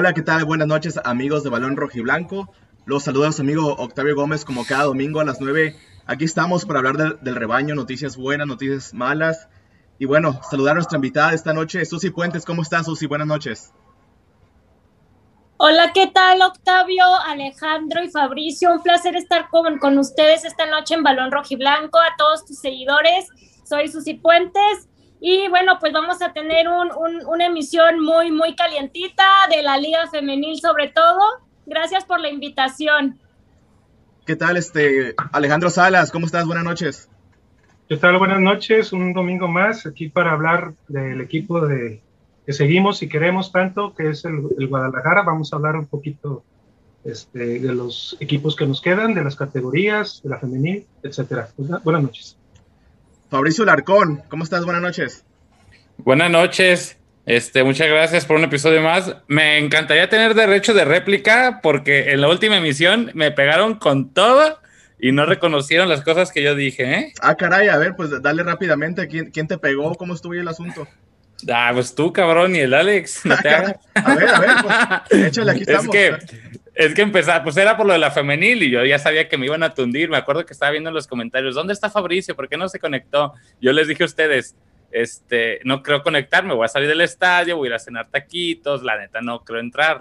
Hola, 0.00 0.14
¿qué 0.14 0.22
tal? 0.22 0.46
Buenas 0.46 0.66
noches, 0.66 0.98
amigos 1.04 1.44
de 1.44 1.50
Balón 1.50 1.76
Rojiblanco. 1.76 2.50
Los 2.86 3.02
saluda 3.02 3.32
su 3.32 3.42
amigo 3.42 3.74
Octavio 3.74 4.16
Gómez, 4.16 4.46
como 4.46 4.64
cada 4.64 4.84
domingo 4.84 5.20
a 5.20 5.26
las 5.26 5.42
9. 5.42 5.76
Aquí 6.06 6.24
estamos 6.24 6.64
para 6.64 6.78
hablar 6.78 6.96
del, 6.96 7.18
del 7.20 7.36
rebaño, 7.36 7.74
noticias 7.74 8.16
buenas, 8.16 8.46
noticias 8.46 8.94
malas. 8.94 9.50
Y 9.98 10.06
bueno, 10.06 10.40
saludar 10.50 10.70
a 10.70 10.74
nuestra 10.76 10.96
invitada 10.96 11.34
esta 11.34 11.52
noche, 11.52 11.84
Susi 11.84 12.08
Puentes. 12.08 12.46
¿Cómo 12.46 12.62
estás, 12.62 12.86
Susi? 12.86 13.04
Buenas 13.04 13.26
noches. 13.26 13.74
Hola, 15.58 15.92
¿qué 15.92 16.06
tal 16.06 16.40
Octavio, 16.40 17.04
Alejandro 17.26 18.02
y 18.02 18.08
Fabricio? 18.08 18.72
Un 18.72 18.82
placer 18.82 19.16
estar 19.16 19.50
con, 19.50 19.78
con 19.78 19.98
ustedes 19.98 20.46
esta 20.46 20.64
noche 20.64 20.94
en 20.94 21.02
Balón 21.02 21.30
Rojiblanco, 21.30 21.98
a 21.98 22.16
todos 22.16 22.46
tus 22.46 22.58
seguidores. 22.58 23.28
Soy 23.64 23.88
Susi 23.88 24.14
Puentes 24.14 24.88
y 25.20 25.48
bueno, 25.48 25.78
pues 25.78 25.92
vamos 25.92 26.22
a 26.22 26.32
tener 26.32 26.68
un, 26.68 26.90
un, 26.92 27.26
una 27.26 27.46
emisión 27.46 28.00
muy, 28.00 28.30
muy 28.30 28.54
calientita 28.54 29.24
de 29.54 29.62
la 29.62 29.76
Liga 29.76 30.08
Femenil 30.10 30.58
sobre 30.60 30.88
todo. 30.88 31.20
Gracias 31.66 32.04
por 32.04 32.20
la 32.20 32.30
invitación. 32.30 33.18
¿Qué 34.26 34.36
tal, 34.36 34.56
este 34.56 35.14
Alejandro 35.32 35.70
Salas? 35.70 36.10
¿Cómo 36.10 36.26
estás? 36.26 36.46
Buenas 36.46 36.64
noches. 36.64 37.08
¿Qué 37.88 37.96
tal? 37.96 38.18
Buenas 38.18 38.40
noches. 38.40 38.92
Un 38.92 39.12
domingo 39.12 39.48
más 39.48 39.84
aquí 39.86 40.08
para 40.08 40.32
hablar 40.32 40.74
del 40.88 41.20
equipo 41.20 41.60
de 41.66 42.00
que 42.46 42.52
seguimos 42.52 43.02
y 43.02 43.08
queremos 43.08 43.52
tanto, 43.52 43.94
que 43.94 44.10
es 44.10 44.24
el, 44.24 44.40
el 44.58 44.68
Guadalajara. 44.68 45.22
Vamos 45.22 45.52
a 45.52 45.56
hablar 45.56 45.76
un 45.76 45.86
poquito 45.86 46.44
este, 47.04 47.58
de 47.58 47.74
los 47.74 48.16
equipos 48.20 48.56
que 48.56 48.66
nos 48.66 48.80
quedan, 48.80 49.14
de 49.14 49.24
las 49.24 49.36
categorías, 49.36 50.20
de 50.22 50.30
la 50.30 50.38
femenil, 50.38 50.86
etcétera. 51.02 51.48
Buenas 51.82 52.02
noches. 52.02 52.36
Fabricio 53.30 53.64
Larcón, 53.64 54.24
¿cómo 54.28 54.42
estás? 54.42 54.64
Buenas 54.64 54.82
noches. 54.82 55.24
Buenas 55.98 56.30
noches. 56.32 56.98
Este, 57.26 57.62
muchas 57.62 57.86
gracias 57.86 58.26
por 58.26 58.36
un 58.36 58.42
episodio 58.42 58.82
más. 58.82 59.14
Me 59.28 59.58
encantaría 59.58 60.08
tener 60.08 60.34
derecho 60.34 60.74
de 60.74 60.84
réplica 60.84 61.60
porque 61.62 62.10
en 62.10 62.22
la 62.22 62.28
última 62.28 62.56
emisión 62.56 63.12
me 63.14 63.30
pegaron 63.30 63.76
con 63.76 64.12
todo 64.12 64.58
y 64.98 65.12
no 65.12 65.26
reconocieron 65.26 65.88
las 65.88 66.02
cosas 66.02 66.32
que 66.32 66.42
yo 66.42 66.56
dije, 66.56 66.92
¿eh? 66.92 67.12
Ah, 67.22 67.36
caray, 67.36 67.68
a 67.68 67.76
ver, 67.76 67.94
pues 67.94 68.10
dale 68.20 68.42
rápidamente. 68.42 69.06
¿Quién, 69.06 69.30
quién 69.30 69.46
te 69.46 69.58
pegó? 69.58 69.94
¿Cómo 69.94 70.14
estuvo 70.14 70.34
el 70.34 70.48
asunto? 70.48 70.88
Ah, 71.48 71.70
pues 71.72 71.94
tú, 71.94 72.12
cabrón, 72.12 72.56
y 72.56 72.58
el 72.58 72.74
Alex, 72.74 73.24
no 73.24 73.36
te 73.36 73.48
hagas. 73.48 73.76
a 73.94 74.14
ver, 74.16 74.28
a 74.28 74.40
ver, 74.40 74.50
pues, 75.08 75.22
échale, 75.22 75.52
aquí 75.52 75.60
estamos. 75.66 75.94
Es 75.94 76.24
que, 76.24 76.49
es 76.74 76.94
que 76.94 77.02
empezar, 77.02 77.42
pues 77.42 77.56
era 77.56 77.76
por 77.76 77.86
lo 77.86 77.92
de 77.92 77.98
la 77.98 78.10
femenil 78.10 78.62
y 78.62 78.70
yo 78.70 78.84
ya 78.84 78.98
sabía 78.98 79.28
que 79.28 79.36
me 79.36 79.46
iban 79.46 79.62
a 79.62 79.74
tundir. 79.74 80.08
Me 80.08 80.16
acuerdo 80.16 80.46
que 80.46 80.52
estaba 80.52 80.70
viendo 80.70 80.90
en 80.90 80.94
los 80.94 81.06
comentarios, 81.06 81.54
¿dónde 81.54 81.72
está 81.72 81.90
Fabricio? 81.90 82.36
¿Por 82.36 82.48
qué 82.48 82.56
no 82.56 82.68
se 82.68 82.78
conectó? 82.78 83.34
Yo 83.60 83.72
les 83.72 83.88
dije 83.88 84.02
a 84.02 84.06
ustedes, 84.06 84.56
este, 84.90 85.60
no 85.64 85.82
creo 85.82 86.02
conectarme, 86.02 86.54
voy 86.54 86.64
a 86.64 86.68
salir 86.68 86.88
del 86.88 87.00
estadio, 87.00 87.56
voy 87.56 87.68
a 87.68 87.70
ir 87.70 87.74
a 87.74 87.78
cenar 87.78 88.08
taquitos, 88.10 88.82
la 88.82 88.98
neta 88.98 89.20
no 89.20 89.44
creo 89.44 89.60
entrar. 89.60 90.00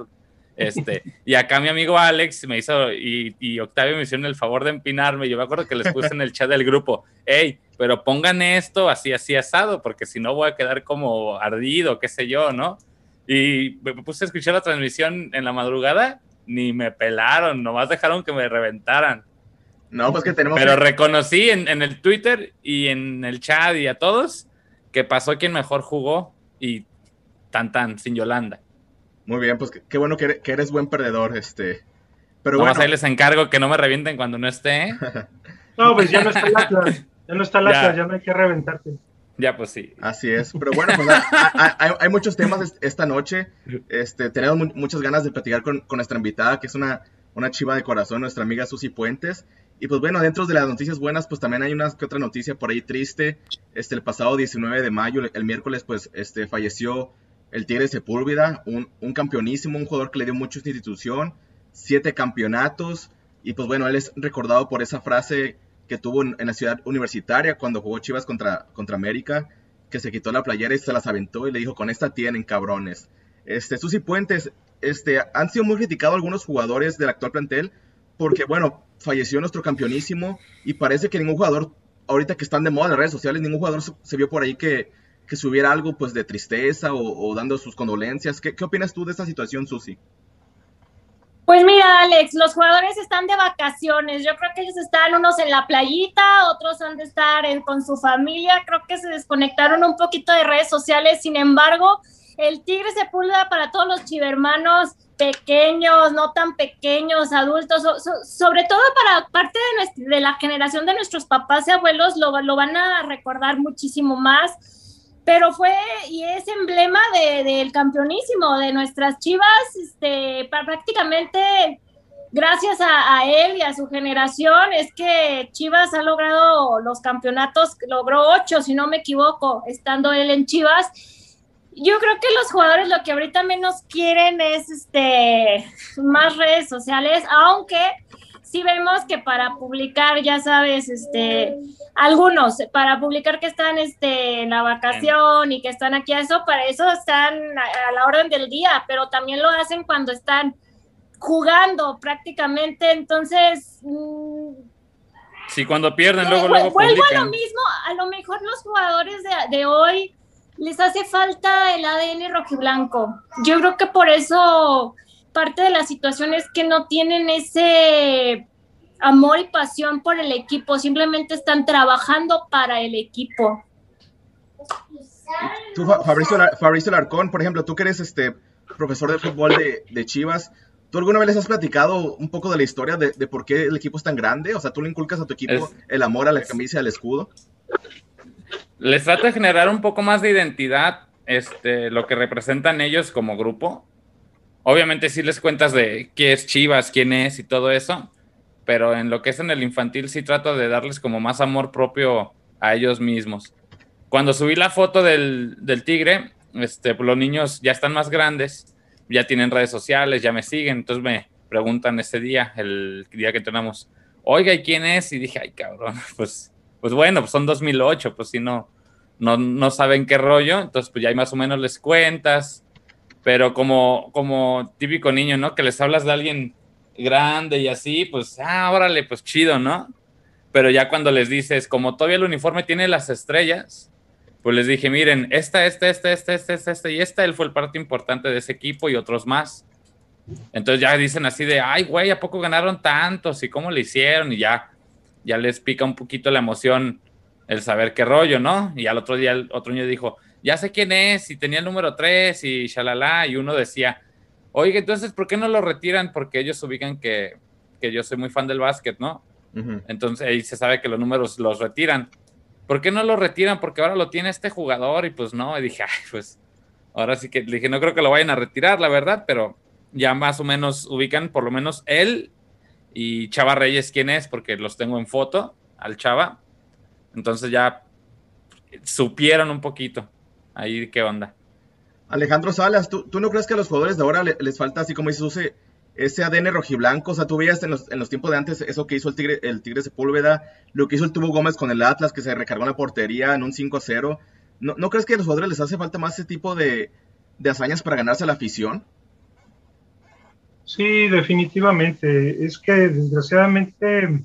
Este, 0.55 1.03
y 1.25 1.35
acá 1.35 1.59
mi 1.59 1.69
amigo 1.69 1.97
Alex 1.97 2.47
me 2.47 2.57
hizo, 2.57 2.91
y, 2.91 3.35
y, 3.39 3.59
Octavio 3.59 3.95
me 3.95 4.03
hicieron 4.03 4.25
el 4.25 4.35
favor 4.35 4.63
de 4.63 4.71
empinarme. 4.71 5.29
Yo 5.29 5.37
me 5.37 5.43
acuerdo 5.43 5.67
que 5.67 5.75
les 5.75 5.91
puse 5.93 6.13
en 6.13 6.21
el 6.21 6.33
chat 6.33 6.49
del 6.49 6.65
grupo, 6.65 7.05
hey, 7.25 7.59
pero 7.77 8.03
pongan 8.03 8.41
esto 8.41 8.89
así, 8.89 9.13
así 9.13 9.35
asado, 9.35 9.81
porque 9.81 10.05
si 10.05 10.19
no 10.19 10.33
voy 10.35 10.49
a 10.49 10.55
quedar 10.55 10.83
como 10.83 11.39
ardido, 11.39 11.99
qué 11.99 12.09
sé 12.09 12.27
yo, 12.27 12.51
¿no? 12.51 12.77
Y 13.25 13.77
me 13.83 13.93
puse 14.03 14.25
a 14.25 14.27
escuchar 14.27 14.53
la 14.55 14.61
transmisión 14.61 15.29
en 15.33 15.45
la 15.45 15.53
madrugada, 15.53 16.19
ni 16.49 16.73
me 16.73 16.91
pelaron, 16.91 17.61
nomás 17.61 17.89
dejaron 17.89 18.23
que 18.23 18.33
me 18.33 18.49
reventaran. 18.49 19.23
No, 19.91 20.11
pues 20.11 20.23
que 20.23 20.33
tenemos. 20.33 20.59
Pero 20.59 20.73
que... 20.73 20.79
reconocí 20.79 21.49
en, 21.51 21.67
en 21.67 21.81
el 21.83 22.01
Twitter 22.01 22.53
y 22.63 22.87
en 22.87 23.23
el 23.23 23.39
chat 23.39 23.75
y 23.75 23.87
a 23.87 23.99
todos 23.99 24.47
que 24.91 25.03
pasó 25.03 25.37
quien 25.37 25.53
mejor 25.53 25.81
jugó 25.81 26.33
y 26.59 26.85
tan 27.51 27.71
tan, 27.71 27.99
sin 27.99 28.15
Yolanda. 28.15 28.59
Muy 29.27 29.39
bien, 29.39 29.59
pues 29.59 29.71
qué 29.87 29.97
bueno 29.99 30.17
que 30.17 30.25
eres, 30.25 30.39
que 30.39 30.51
eres 30.51 30.71
buen 30.71 30.87
perdedor, 30.87 31.37
este. 31.37 31.81
Pero 32.41 32.57
no, 32.57 32.63
bueno. 32.63 32.81
ahí 32.81 32.89
les 32.89 33.03
encargo 33.03 33.49
que 33.51 33.59
no 33.59 33.69
me 33.69 33.77
revienten 33.77 34.17
cuando 34.17 34.39
no 34.39 34.47
esté. 34.47 34.95
no, 35.77 35.93
pues 35.93 36.09
ya 36.09 36.23
no 36.23 36.31
está 36.31 36.47
el 36.47 36.53
Atlas, 36.57 37.05
ya 37.27 37.35
no 37.35 37.43
está 37.43 37.59
el 37.59 37.67
Atlas, 37.67 37.95
ya. 37.95 37.95
ya 37.95 38.07
no 38.07 38.13
hay 38.15 38.21
que 38.21 38.33
reventarte. 38.33 38.95
Ya, 39.39 39.55
pues 39.55 39.69
sí. 39.69 39.93
Así 40.01 40.29
es. 40.29 40.51
Pero 40.59 40.73
bueno, 40.73 40.93
pues 40.97 41.07
hay, 41.09 41.69
hay, 41.79 41.91
hay, 41.97 42.09
muchos 42.09 42.35
temas 42.35 42.75
esta 42.81 43.05
noche. 43.05 43.47
Este, 43.87 44.29
tenemos 44.29 44.57
mu 44.57 44.65
muchas 44.75 45.01
ganas 45.01 45.23
de 45.23 45.31
platicar 45.31 45.63
con, 45.63 45.79
con, 45.79 45.97
nuestra 45.97 46.17
invitada, 46.17 46.59
que 46.59 46.67
es 46.67 46.75
una, 46.75 47.03
una 47.35 47.49
chiva 47.49 47.73
de 47.75 47.83
corazón, 47.83 48.19
nuestra 48.19 48.43
amiga 48.43 48.65
Susi 48.65 48.89
Puentes. 48.89 49.45
Y 49.79 49.87
pues 49.87 50.01
bueno, 50.01 50.19
dentro 50.19 50.45
de 50.45 50.53
las 50.53 50.67
noticias 50.67 50.99
buenas, 50.99 51.25
pues 51.27 51.39
también 51.39 51.63
hay 51.63 51.71
una 51.71 51.89
que 51.95 52.03
otra 52.03 52.19
noticia 52.19 52.55
por 52.55 52.69
ahí 52.69 52.81
triste. 52.81 53.37
Este, 53.73 53.95
el 53.95 54.03
pasado 54.03 54.35
19 54.35 54.81
de 54.81 54.91
mayo, 54.91 55.21
el 55.33 55.45
miércoles, 55.45 55.85
pues 55.85 56.09
este, 56.13 56.45
falleció 56.45 57.13
el 57.51 57.65
Tigre 57.65 57.87
Sepúlveda, 57.87 58.61
un, 58.65 58.89
un, 58.99 59.13
campeonísimo, 59.13 59.79
un 59.79 59.85
jugador 59.85 60.11
que 60.11 60.19
le 60.19 60.25
dio 60.25 60.33
mucho 60.33 60.57
a 60.57 60.59
esta 60.59 60.69
institución, 60.69 61.33
siete 61.71 62.13
campeonatos, 62.13 63.09
y 63.41 63.53
pues 63.53 63.67
bueno, 63.69 63.87
él 63.87 63.95
es 63.95 64.11
recordado 64.17 64.67
por 64.67 64.81
esa 64.81 64.99
frase 64.99 65.55
que 65.89 65.97
tuvo 65.97 66.21
en, 66.21 66.35
la 66.37 66.53
ciudad 66.53 66.79
universitaria 66.85 67.57
cuando 67.57 67.81
jugó 67.81 67.99
Chivas 67.99 68.25
contra, 68.25 68.67
contra 68.73 68.95
América, 68.95 69.49
que 69.89 69.99
se 69.99 70.11
quitó 70.11 70.31
la 70.31 70.43
playera 70.43 70.75
y 70.75 70.77
se 70.77 70.93
las 70.93 71.07
aventó 71.07 71.47
y 71.47 71.51
le 71.51 71.59
dijo, 71.59 71.75
con 71.75 71.89
esta 71.89 72.11
tienen, 72.11 72.43
cabrones. 72.43 73.09
Este, 73.45 73.77
Susi 73.77 73.99
Puentes, 73.99 74.51
este, 74.81 75.19
han 75.33 75.49
sido 75.49 75.65
muy 75.65 75.77
criticados 75.77 76.15
algunos 76.15 76.45
jugadores 76.45 76.97
del 76.97 77.09
actual 77.09 77.31
plantel, 77.31 77.71
porque 78.17 78.45
bueno, 78.45 78.85
falleció 78.99 79.39
nuestro 79.39 79.63
campeonísimo 79.63 80.39
y 80.63 80.75
parece 80.75 81.09
que 81.09 81.17
ningún 81.17 81.35
jugador, 81.35 81.71
ahorita 82.07 82.35
que 82.35 82.43
están 82.43 82.63
de 82.63 82.69
moda 82.69 82.85
en 82.85 82.91
las 82.91 82.99
redes 82.99 83.11
sociales, 83.11 83.41
ningún 83.41 83.57
jugador 83.57 83.81
se, 83.81 84.17
vio 84.17 84.29
por 84.29 84.43
ahí 84.43 84.55
que, 84.55 84.91
que 85.27 85.35
subiera 85.35 85.71
algo 85.71 85.97
pues 85.97 86.13
de 86.13 86.23
tristeza 86.23 86.93
o, 86.93 87.29
o 87.29 87.33
dando 87.33 87.57
sus 87.57 87.75
condolencias. 87.75 88.39
¿Qué, 88.39 88.55
¿Qué, 88.55 88.63
opinas 88.63 88.93
tú 88.93 89.05
de 89.05 89.11
esta 89.11 89.25
situación, 89.25 89.65
Susi? 89.65 89.97
Pues 91.49 91.65
mira, 91.65 92.01
Alex, 92.01 92.35
los 92.35 92.53
jugadores 92.53 92.95
están 92.99 93.25
de 93.25 93.35
vacaciones. 93.35 94.23
Yo 94.23 94.35
creo 94.35 94.51
que 94.53 94.61
ellos 94.61 94.77
están 94.77 95.15
unos 95.15 95.39
en 95.39 95.49
la 95.49 95.65
playita, 95.65 96.47
otros 96.51 96.79
han 96.79 96.95
de 96.95 97.05
estar 97.05 97.43
en, 97.43 97.63
con 97.63 97.83
su 97.83 97.97
familia. 97.97 98.61
Creo 98.67 98.81
que 98.87 98.99
se 98.99 99.07
desconectaron 99.07 99.83
un 99.83 99.95
poquito 99.95 100.31
de 100.31 100.43
redes 100.43 100.69
sociales. 100.69 101.23
Sin 101.23 101.35
embargo, 101.35 102.01
el 102.37 102.63
Tigre 102.63 102.91
se 102.91 103.05
pulga 103.05 103.49
para 103.49 103.71
todos 103.71 103.87
los 103.87 104.05
chivermanos 104.05 104.89
pequeños, 105.17 106.11
no 106.11 106.33
tan 106.33 106.55
pequeños, 106.55 107.33
adultos, 107.33 107.81
so, 107.81 107.99
so, 107.99 108.11
sobre 108.23 108.65
todo 108.65 108.81
para 108.93 109.27
parte 109.29 109.57
de, 109.57 109.75
nuestra, 109.77 110.05
de, 110.17 110.21
la 110.21 110.33
generación 110.35 110.85
de 110.85 110.93
nuestros 110.93 111.25
papás 111.25 111.67
y 111.67 111.71
abuelos, 111.71 112.15
lo, 112.15 112.39
lo 112.41 112.55
van 112.55 112.77
a 112.77 113.01
recordar 113.07 113.57
muchísimo 113.57 114.15
más 114.15 114.78
pero 115.29 115.53
fue 115.53 115.75
y 116.09 116.23
es 116.23 116.47
emblema 116.47 116.99
de, 117.13 117.43
del 117.43 117.71
campeonísimo 117.71 118.57
de 118.57 118.73
nuestras 118.73 119.19
chivas, 119.19 119.75
este, 119.79 120.49
prácticamente 120.49 121.79
gracias 122.31 122.81
a, 122.81 123.15
a, 123.15 123.25
él 123.25 123.57
y 123.57 123.61
a 123.61 123.75
su 123.75 123.85
generación 123.85 124.73
es 124.73 124.91
que 124.91 125.49
Chivas 125.51 125.93
ha 125.93 126.01
logrado 126.01 126.79
los 126.79 126.99
campeonatos, 127.01 127.77
logró 127.87 128.23
ocho, 128.41 128.63
si 128.63 128.73
no 128.73 128.87
me 128.87 128.97
equivoco, 128.97 129.61
estando 129.67 130.11
él 130.13 130.31
en 130.31 130.47
Chivas. 130.47 130.87
Yo 131.75 131.99
creo 131.99 132.15
que 132.19 132.33
los 132.41 132.51
jugadores 132.51 132.89
lo 132.89 133.03
que 133.03 133.11
ahorita 133.11 133.43
menos 133.43 133.83
quieren 133.87 134.41
es 134.41 134.71
este 134.71 135.63
más 135.97 136.37
redes 136.37 136.69
sociales, 136.69 137.23
aunque 137.29 137.79
sí 138.49 138.63
vemos 138.63 139.05
que 139.07 139.19
para 139.19 139.55
publicar, 139.55 140.21
ya 140.23 140.39
sabes, 140.39 140.89
este, 140.89 141.55
algunos, 141.93 142.57
para 142.73 142.99
publicar 142.99 143.39
que 143.39 143.45
están 143.45 143.77
este, 143.77 144.41
en 144.41 144.49
la 144.49 144.63
vacación 144.63 145.51
y 145.51 145.61
que 145.61 145.69
están 145.69 145.93
aquí 145.93 146.13
a 146.13 146.21
eso, 146.21 146.41
para 146.47 146.65
eso 146.65 146.89
están 146.89 147.35
a, 147.57 147.89
a, 147.89 147.91
la 147.91 148.05
orden 148.07 148.27
del 148.27 148.49
día, 148.49 148.83
pero 148.87 149.07
también 149.09 149.39
lo 149.39 149.49
hacen 149.49 149.83
cuando 149.83 150.11
están 150.11 150.55
jugando 151.19 151.99
prácticamente, 151.99 152.91
entonces... 152.91 153.79
Mmm, 153.83 154.53
sí, 155.49 155.65
cuando 155.65 155.95
pierden, 155.95 156.27
luego, 156.27 156.47
luego 156.47 156.71
Vuelvo 156.71 156.95
publican. 156.95 157.17
a 157.17 157.25
lo 157.25 157.29
mismo, 157.29 157.61
a 157.85 157.93
lo 157.93 158.07
mejor 158.07 158.41
los 158.41 158.63
jugadores 158.63 159.21
de, 159.21 159.57
de 159.57 159.65
hoy 159.67 160.15
les 160.57 160.79
hace 160.79 161.05
falta 161.05 161.75
el 161.75 161.85
ADN 161.85 162.33
rojiblanco. 162.33 163.13
Yo 163.45 163.59
creo 163.59 163.77
que 163.77 163.85
por 163.85 164.09
eso 164.09 164.95
parte 165.33 165.61
de 165.61 165.69
la 165.69 165.85
situación 165.85 166.33
es 166.33 166.49
que 166.53 166.63
no 166.63 166.87
tienen 166.87 167.29
ese 167.29 168.47
amor 168.99 169.39
y 169.39 169.47
pasión 169.47 170.01
por 170.01 170.19
el 170.19 170.31
equipo, 170.31 170.77
simplemente 170.77 171.33
están 171.33 171.65
trabajando 171.65 172.47
para 172.49 172.81
el 172.81 172.95
equipo. 172.95 173.63
Tú, 175.75 175.85
Fabricio, 175.85 176.37
Fabricio 176.59 176.91
Larcón, 176.91 177.31
por 177.31 177.41
ejemplo, 177.41 177.63
tú 177.63 177.75
que 177.75 177.83
eres 177.83 177.99
este 177.99 178.35
profesor 178.77 179.11
de 179.11 179.19
fútbol 179.19 179.55
de, 179.55 179.83
de, 179.89 180.05
Chivas, 180.05 180.51
¿tú 180.89 180.97
alguna 180.97 181.19
vez 181.19 181.27
les 181.27 181.37
has 181.37 181.47
platicado 181.47 182.15
un 182.15 182.29
poco 182.29 182.49
de 182.51 182.57
la 182.57 182.63
historia 182.63 182.97
de, 182.97 183.11
de, 183.11 183.27
por 183.27 183.45
qué 183.45 183.63
el 183.63 183.75
equipo 183.75 183.97
es 183.97 184.03
tan 184.03 184.15
grande? 184.15 184.55
O 184.55 184.59
sea, 184.59 184.71
¿tú 184.71 184.81
le 184.81 184.89
inculcas 184.89 185.19
a 185.19 185.25
tu 185.25 185.33
equipo 185.33 185.53
es, 185.53 185.75
el 185.87 186.03
amor 186.03 186.27
a 186.27 186.31
la 186.31 186.43
camisa 186.43 186.77
y 186.77 186.79
al 186.79 186.87
escudo? 186.87 187.29
Les 188.79 189.03
trata 189.03 189.27
de 189.27 189.33
generar 189.33 189.69
un 189.69 189.81
poco 189.81 190.01
más 190.01 190.21
de 190.21 190.31
identidad, 190.31 191.07
este, 191.25 191.91
lo 191.91 192.07
que 192.07 192.15
representan 192.15 192.81
ellos 192.81 193.11
como 193.11 193.37
grupo, 193.37 193.85
obviamente 194.63 195.09
sí 195.09 195.23
les 195.23 195.39
cuentas 195.39 195.71
de 195.73 196.11
qué 196.15 196.33
es 196.33 196.47
Chivas, 196.47 196.91
quién 196.91 197.13
es 197.13 197.39
y 197.39 197.43
todo 197.43 197.71
eso, 197.71 198.11
pero 198.65 198.95
en 198.95 199.09
lo 199.09 199.21
que 199.21 199.31
es 199.31 199.39
en 199.39 199.51
el 199.51 199.63
infantil 199.63 200.09
sí 200.09 200.23
trato 200.23 200.55
de 200.55 200.67
darles 200.67 200.99
como 200.99 201.19
más 201.19 201.41
amor 201.41 201.71
propio 201.71 202.33
a 202.59 202.75
ellos 202.75 202.99
mismos. 202.99 203.53
Cuando 204.09 204.33
subí 204.33 204.55
la 204.55 204.69
foto 204.69 205.03
del, 205.03 205.55
del 205.59 205.83
tigre, 205.83 206.31
este, 206.53 206.93
los 206.93 207.17
niños 207.17 207.61
ya 207.61 207.71
están 207.71 207.93
más 207.93 208.09
grandes 208.09 208.75
ya 209.09 209.25
tienen 209.25 209.51
redes 209.51 209.71
sociales, 209.71 210.21
ya 210.21 210.31
me 210.31 210.43
siguen, 210.43 210.77
entonces 210.77 211.03
me 211.03 211.27
preguntan 211.49 211.99
ese 211.99 212.19
día, 212.19 212.53
el 212.55 213.07
día 213.11 213.31
que 213.31 213.39
entrenamos, 213.39 213.89
oiga, 214.23 214.53
¿y 214.53 214.61
quién 214.61 214.85
es? 214.85 215.11
Y 215.11 215.19
dije, 215.19 215.39
ay, 215.41 215.51
cabrón, 215.51 215.95
pues, 216.15 216.53
pues 216.79 216.93
bueno, 216.93 217.21
pues 217.21 217.31
son 217.31 217.45
2008, 217.45 218.15
pues 218.15 218.29
si 218.29 218.39
no, 218.39 218.69
no, 219.17 219.35
no 219.37 219.71
saben 219.71 220.05
qué 220.05 220.17
rollo, 220.17 220.59
entonces 220.59 220.91
pues 220.91 221.03
ya 221.03 221.13
más 221.13 221.33
o 221.33 221.35
menos 221.35 221.59
les 221.59 221.79
cuentas, 221.79 222.63
pero 223.29 223.53
como, 223.53 224.09
como 224.11 224.73
típico 224.79 225.11
niño, 225.11 225.37
¿no? 225.37 225.53
Que 225.53 225.61
les 225.61 225.79
hablas 225.79 226.03
de 226.03 226.11
alguien 226.11 226.55
grande 226.97 227.59
y 227.59 227.67
así, 227.67 228.05
pues, 228.05 228.39
ah, 228.43 228.71
órale, 228.71 229.03
pues 229.03 229.23
chido, 229.23 229.59
¿no? 229.59 229.87
Pero 230.51 230.71
ya 230.71 230.89
cuando 230.89 231.11
les 231.11 231.29
dices, 231.29 231.67
como 231.67 231.95
todavía 231.95 232.15
el 232.15 232.23
uniforme 232.23 232.63
tiene 232.63 232.87
las 232.87 233.07
estrellas, 233.11 233.91
pues 234.41 234.55
les 234.55 234.65
dije, 234.65 234.89
miren, 234.89 235.27
esta, 235.29 235.67
esta, 235.67 235.89
esta, 235.89 236.11
esta, 236.11 236.33
esta, 236.33 236.53
esta, 236.55 236.71
esta 236.71 236.89
y 236.89 237.01
esta, 237.01 237.23
él 237.23 237.35
fue 237.35 237.45
el 237.45 237.51
parte 237.51 237.77
importante 237.77 238.29
de 238.29 238.39
ese 238.39 238.53
equipo 238.53 238.89
y 238.89 238.95
otros 238.95 239.27
más. 239.27 239.63
Entonces 240.51 240.81
ya 240.81 240.97
dicen 240.97 241.27
así 241.27 241.45
de, 241.45 241.59
ay, 241.59 241.83
güey, 241.83 242.09
¿a 242.09 242.19
poco 242.19 242.39
ganaron 242.39 242.81
tantos? 242.81 243.43
¿Y 243.43 243.49
cómo 243.49 243.69
le 243.69 243.81
hicieron? 243.81 244.33
Y 244.33 244.37
ya, 244.37 244.71
ya 245.23 245.37
les 245.37 245.59
pica 245.59 245.85
un 245.85 245.95
poquito 245.95 246.31
la 246.31 246.39
emoción 246.39 246.99
el 247.47 247.61
saber 247.61 247.93
qué 247.93 248.05
rollo, 248.05 248.39
¿no? 248.39 248.73
Y 248.75 248.87
al 248.87 248.97
otro 248.97 249.17
día, 249.17 249.33
el 249.33 249.49
otro 249.51 249.71
niño 249.71 249.85
dijo, 249.85 250.17
ya 250.43 250.57
sé 250.57 250.71
quién 250.71 250.91
es, 250.91 251.29
y 251.29 251.37
tenía 251.37 251.59
el 251.59 251.65
número 251.65 251.95
3 251.95 252.43
y 252.43 252.67
shalala, 252.67 253.27
y 253.27 253.35
uno 253.35 253.53
decía, 253.53 254.01
oye, 254.51 254.77
entonces, 254.77 255.13
¿por 255.13 255.27
qué 255.27 255.37
no 255.37 255.47
lo 255.47 255.61
retiran? 255.61 256.11
Porque 256.13 256.39
ellos 256.39 256.61
ubican 256.63 256.99
que, 256.99 257.37
que 257.81 257.91
yo 257.91 258.03
soy 258.03 258.17
muy 258.17 258.29
fan 258.29 258.47
del 258.47 258.59
básquet, 258.59 258.99
¿no? 258.99 259.23
Entonces 259.87 260.27
ahí 260.27 260.41
se 260.41 260.55
sabe 260.55 260.79
que 260.79 260.87
los 260.87 260.99
números 260.99 261.39
los 261.39 261.59
retiran. 261.59 262.09
¿Por 262.67 262.81
qué 262.81 262.91
no 262.91 263.03
lo 263.03 263.15
retiran? 263.15 263.59
Porque 263.59 263.81
ahora 263.81 263.95
lo 263.95 264.09
tiene 264.09 264.29
este 264.29 264.51
jugador 264.51 265.05
y 265.05 265.09
pues 265.09 265.33
no, 265.33 265.57
y 265.57 265.61
dije, 265.61 265.83
ay, 265.83 266.03
pues 266.11 266.39
ahora 266.93 267.15
sí 267.15 267.29
que 267.29 267.41
dije, 267.41 267.67
no 267.67 267.79
creo 267.79 267.95
que 267.95 268.03
lo 268.03 268.11
vayan 268.11 268.29
a 268.29 268.35
retirar, 268.35 268.79
la 268.79 268.89
verdad, 268.89 269.23
pero 269.25 269.57
ya 269.91 270.13
más 270.13 270.39
o 270.39 270.43
menos 270.43 270.85
ubican 270.85 271.29
por 271.29 271.43
lo 271.43 271.49
menos 271.49 271.81
él 271.87 272.31
y 272.93 273.29
Chava 273.29 273.55
Reyes 273.55 273.91
quién 273.91 274.09
es, 274.09 274.27
porque 274.27 274.55
los 274.55 274.77
tengo 274.77 274.99
en 274.99 275.07
foto 275.07 275.55
al 275.77 275.97
Chava. 275.97 276.39
Entonces 277.15 277.49
ya 277.49 277.83
supieron 278.83 279.49
un 279.49 279.61
poquito 279.61 280.07
ahí 280.59 280.89
qué 280.89 281.01
onda. 281.01 281.33
Alejandro 282.09 282.51
Salas, 282.51 282.89
¿tú, 282.89 283.07
no 283.19 283.29
crees 283.29 283.47
que 283.47 283.53
a 283.53 283.57
los 283.57 283.67
jugadores 283.67 283.97
de 283.97 284.03
ahora 284.03 284.23
les 284.23 284.57
falta, 284.57 284.81
así 284.81 284.93
como 284.93 285.09
dices, 285.09 285.53
ese 285.95 286.23
ADN 286.23 286.51
rojiblanco? 286.51 287.11
O 287.11 287.15
sea, 287.15 287.27
tú 287.27 287.37
veías 287.37 287.61
en 287.63 287.69
los, 287.69 287.91
en 287.91 287.99
los, 287.99 288.09
tiempos 288.09 288.31
de 288.31 288.37
antes 288.37 288.61
eso 288.61 288.87
que 288.87 288.95
hizo 288.95 289.09
el 289.09 289.15
Tigre, 289.15 289.39
el 289.43 289.61
Tigre 289.61 289.83
Sepúlveda, 289.83 290.43
lo 290.73 290.87
que 290.87 290.95
hizo 290.95 291.05
el 291.05 291.11
Tubo 291.11 291.27
Gómez 291.27 291.55
con 291.55 291.71
el 291.71 291.81
Atlas, 291.83 292.11
que 292.11 292.21
se 292.21 292.33
recargó 292.33 292.63
en 292.63 292.69
la 292.69 292.75
portería 292.75 293.35
en 293.35 293.43
un 293.43 293.51
5-0. 293.51 294.17
¿No, 294.59 294.75
¿No, 294.77 294.89
crees 294.89 295.05
que 295.05 295.13
a 295.13 295.17
los 295.17 295.25
jugadores 295.25 295.49
les 295.49 295.59
hace 295.59 295.77
falta 295.77 295.99
más 295.99 296.13
ese 296.13 296.25
tipo 296.25 296.55
de, 296.55 296.91
de 297.37 297.49
hazañas 297.49 297.83
para 297.83 297.97
ganarse 297.97 298.25
la 298.25 298.33
afición? 298.33 298.83
Sí, 300.65 301.09
definitivamente. 301.09 302.43
Es 302.43 302.57
que 302.57 302.73
desgraciadamente 302.73 304.23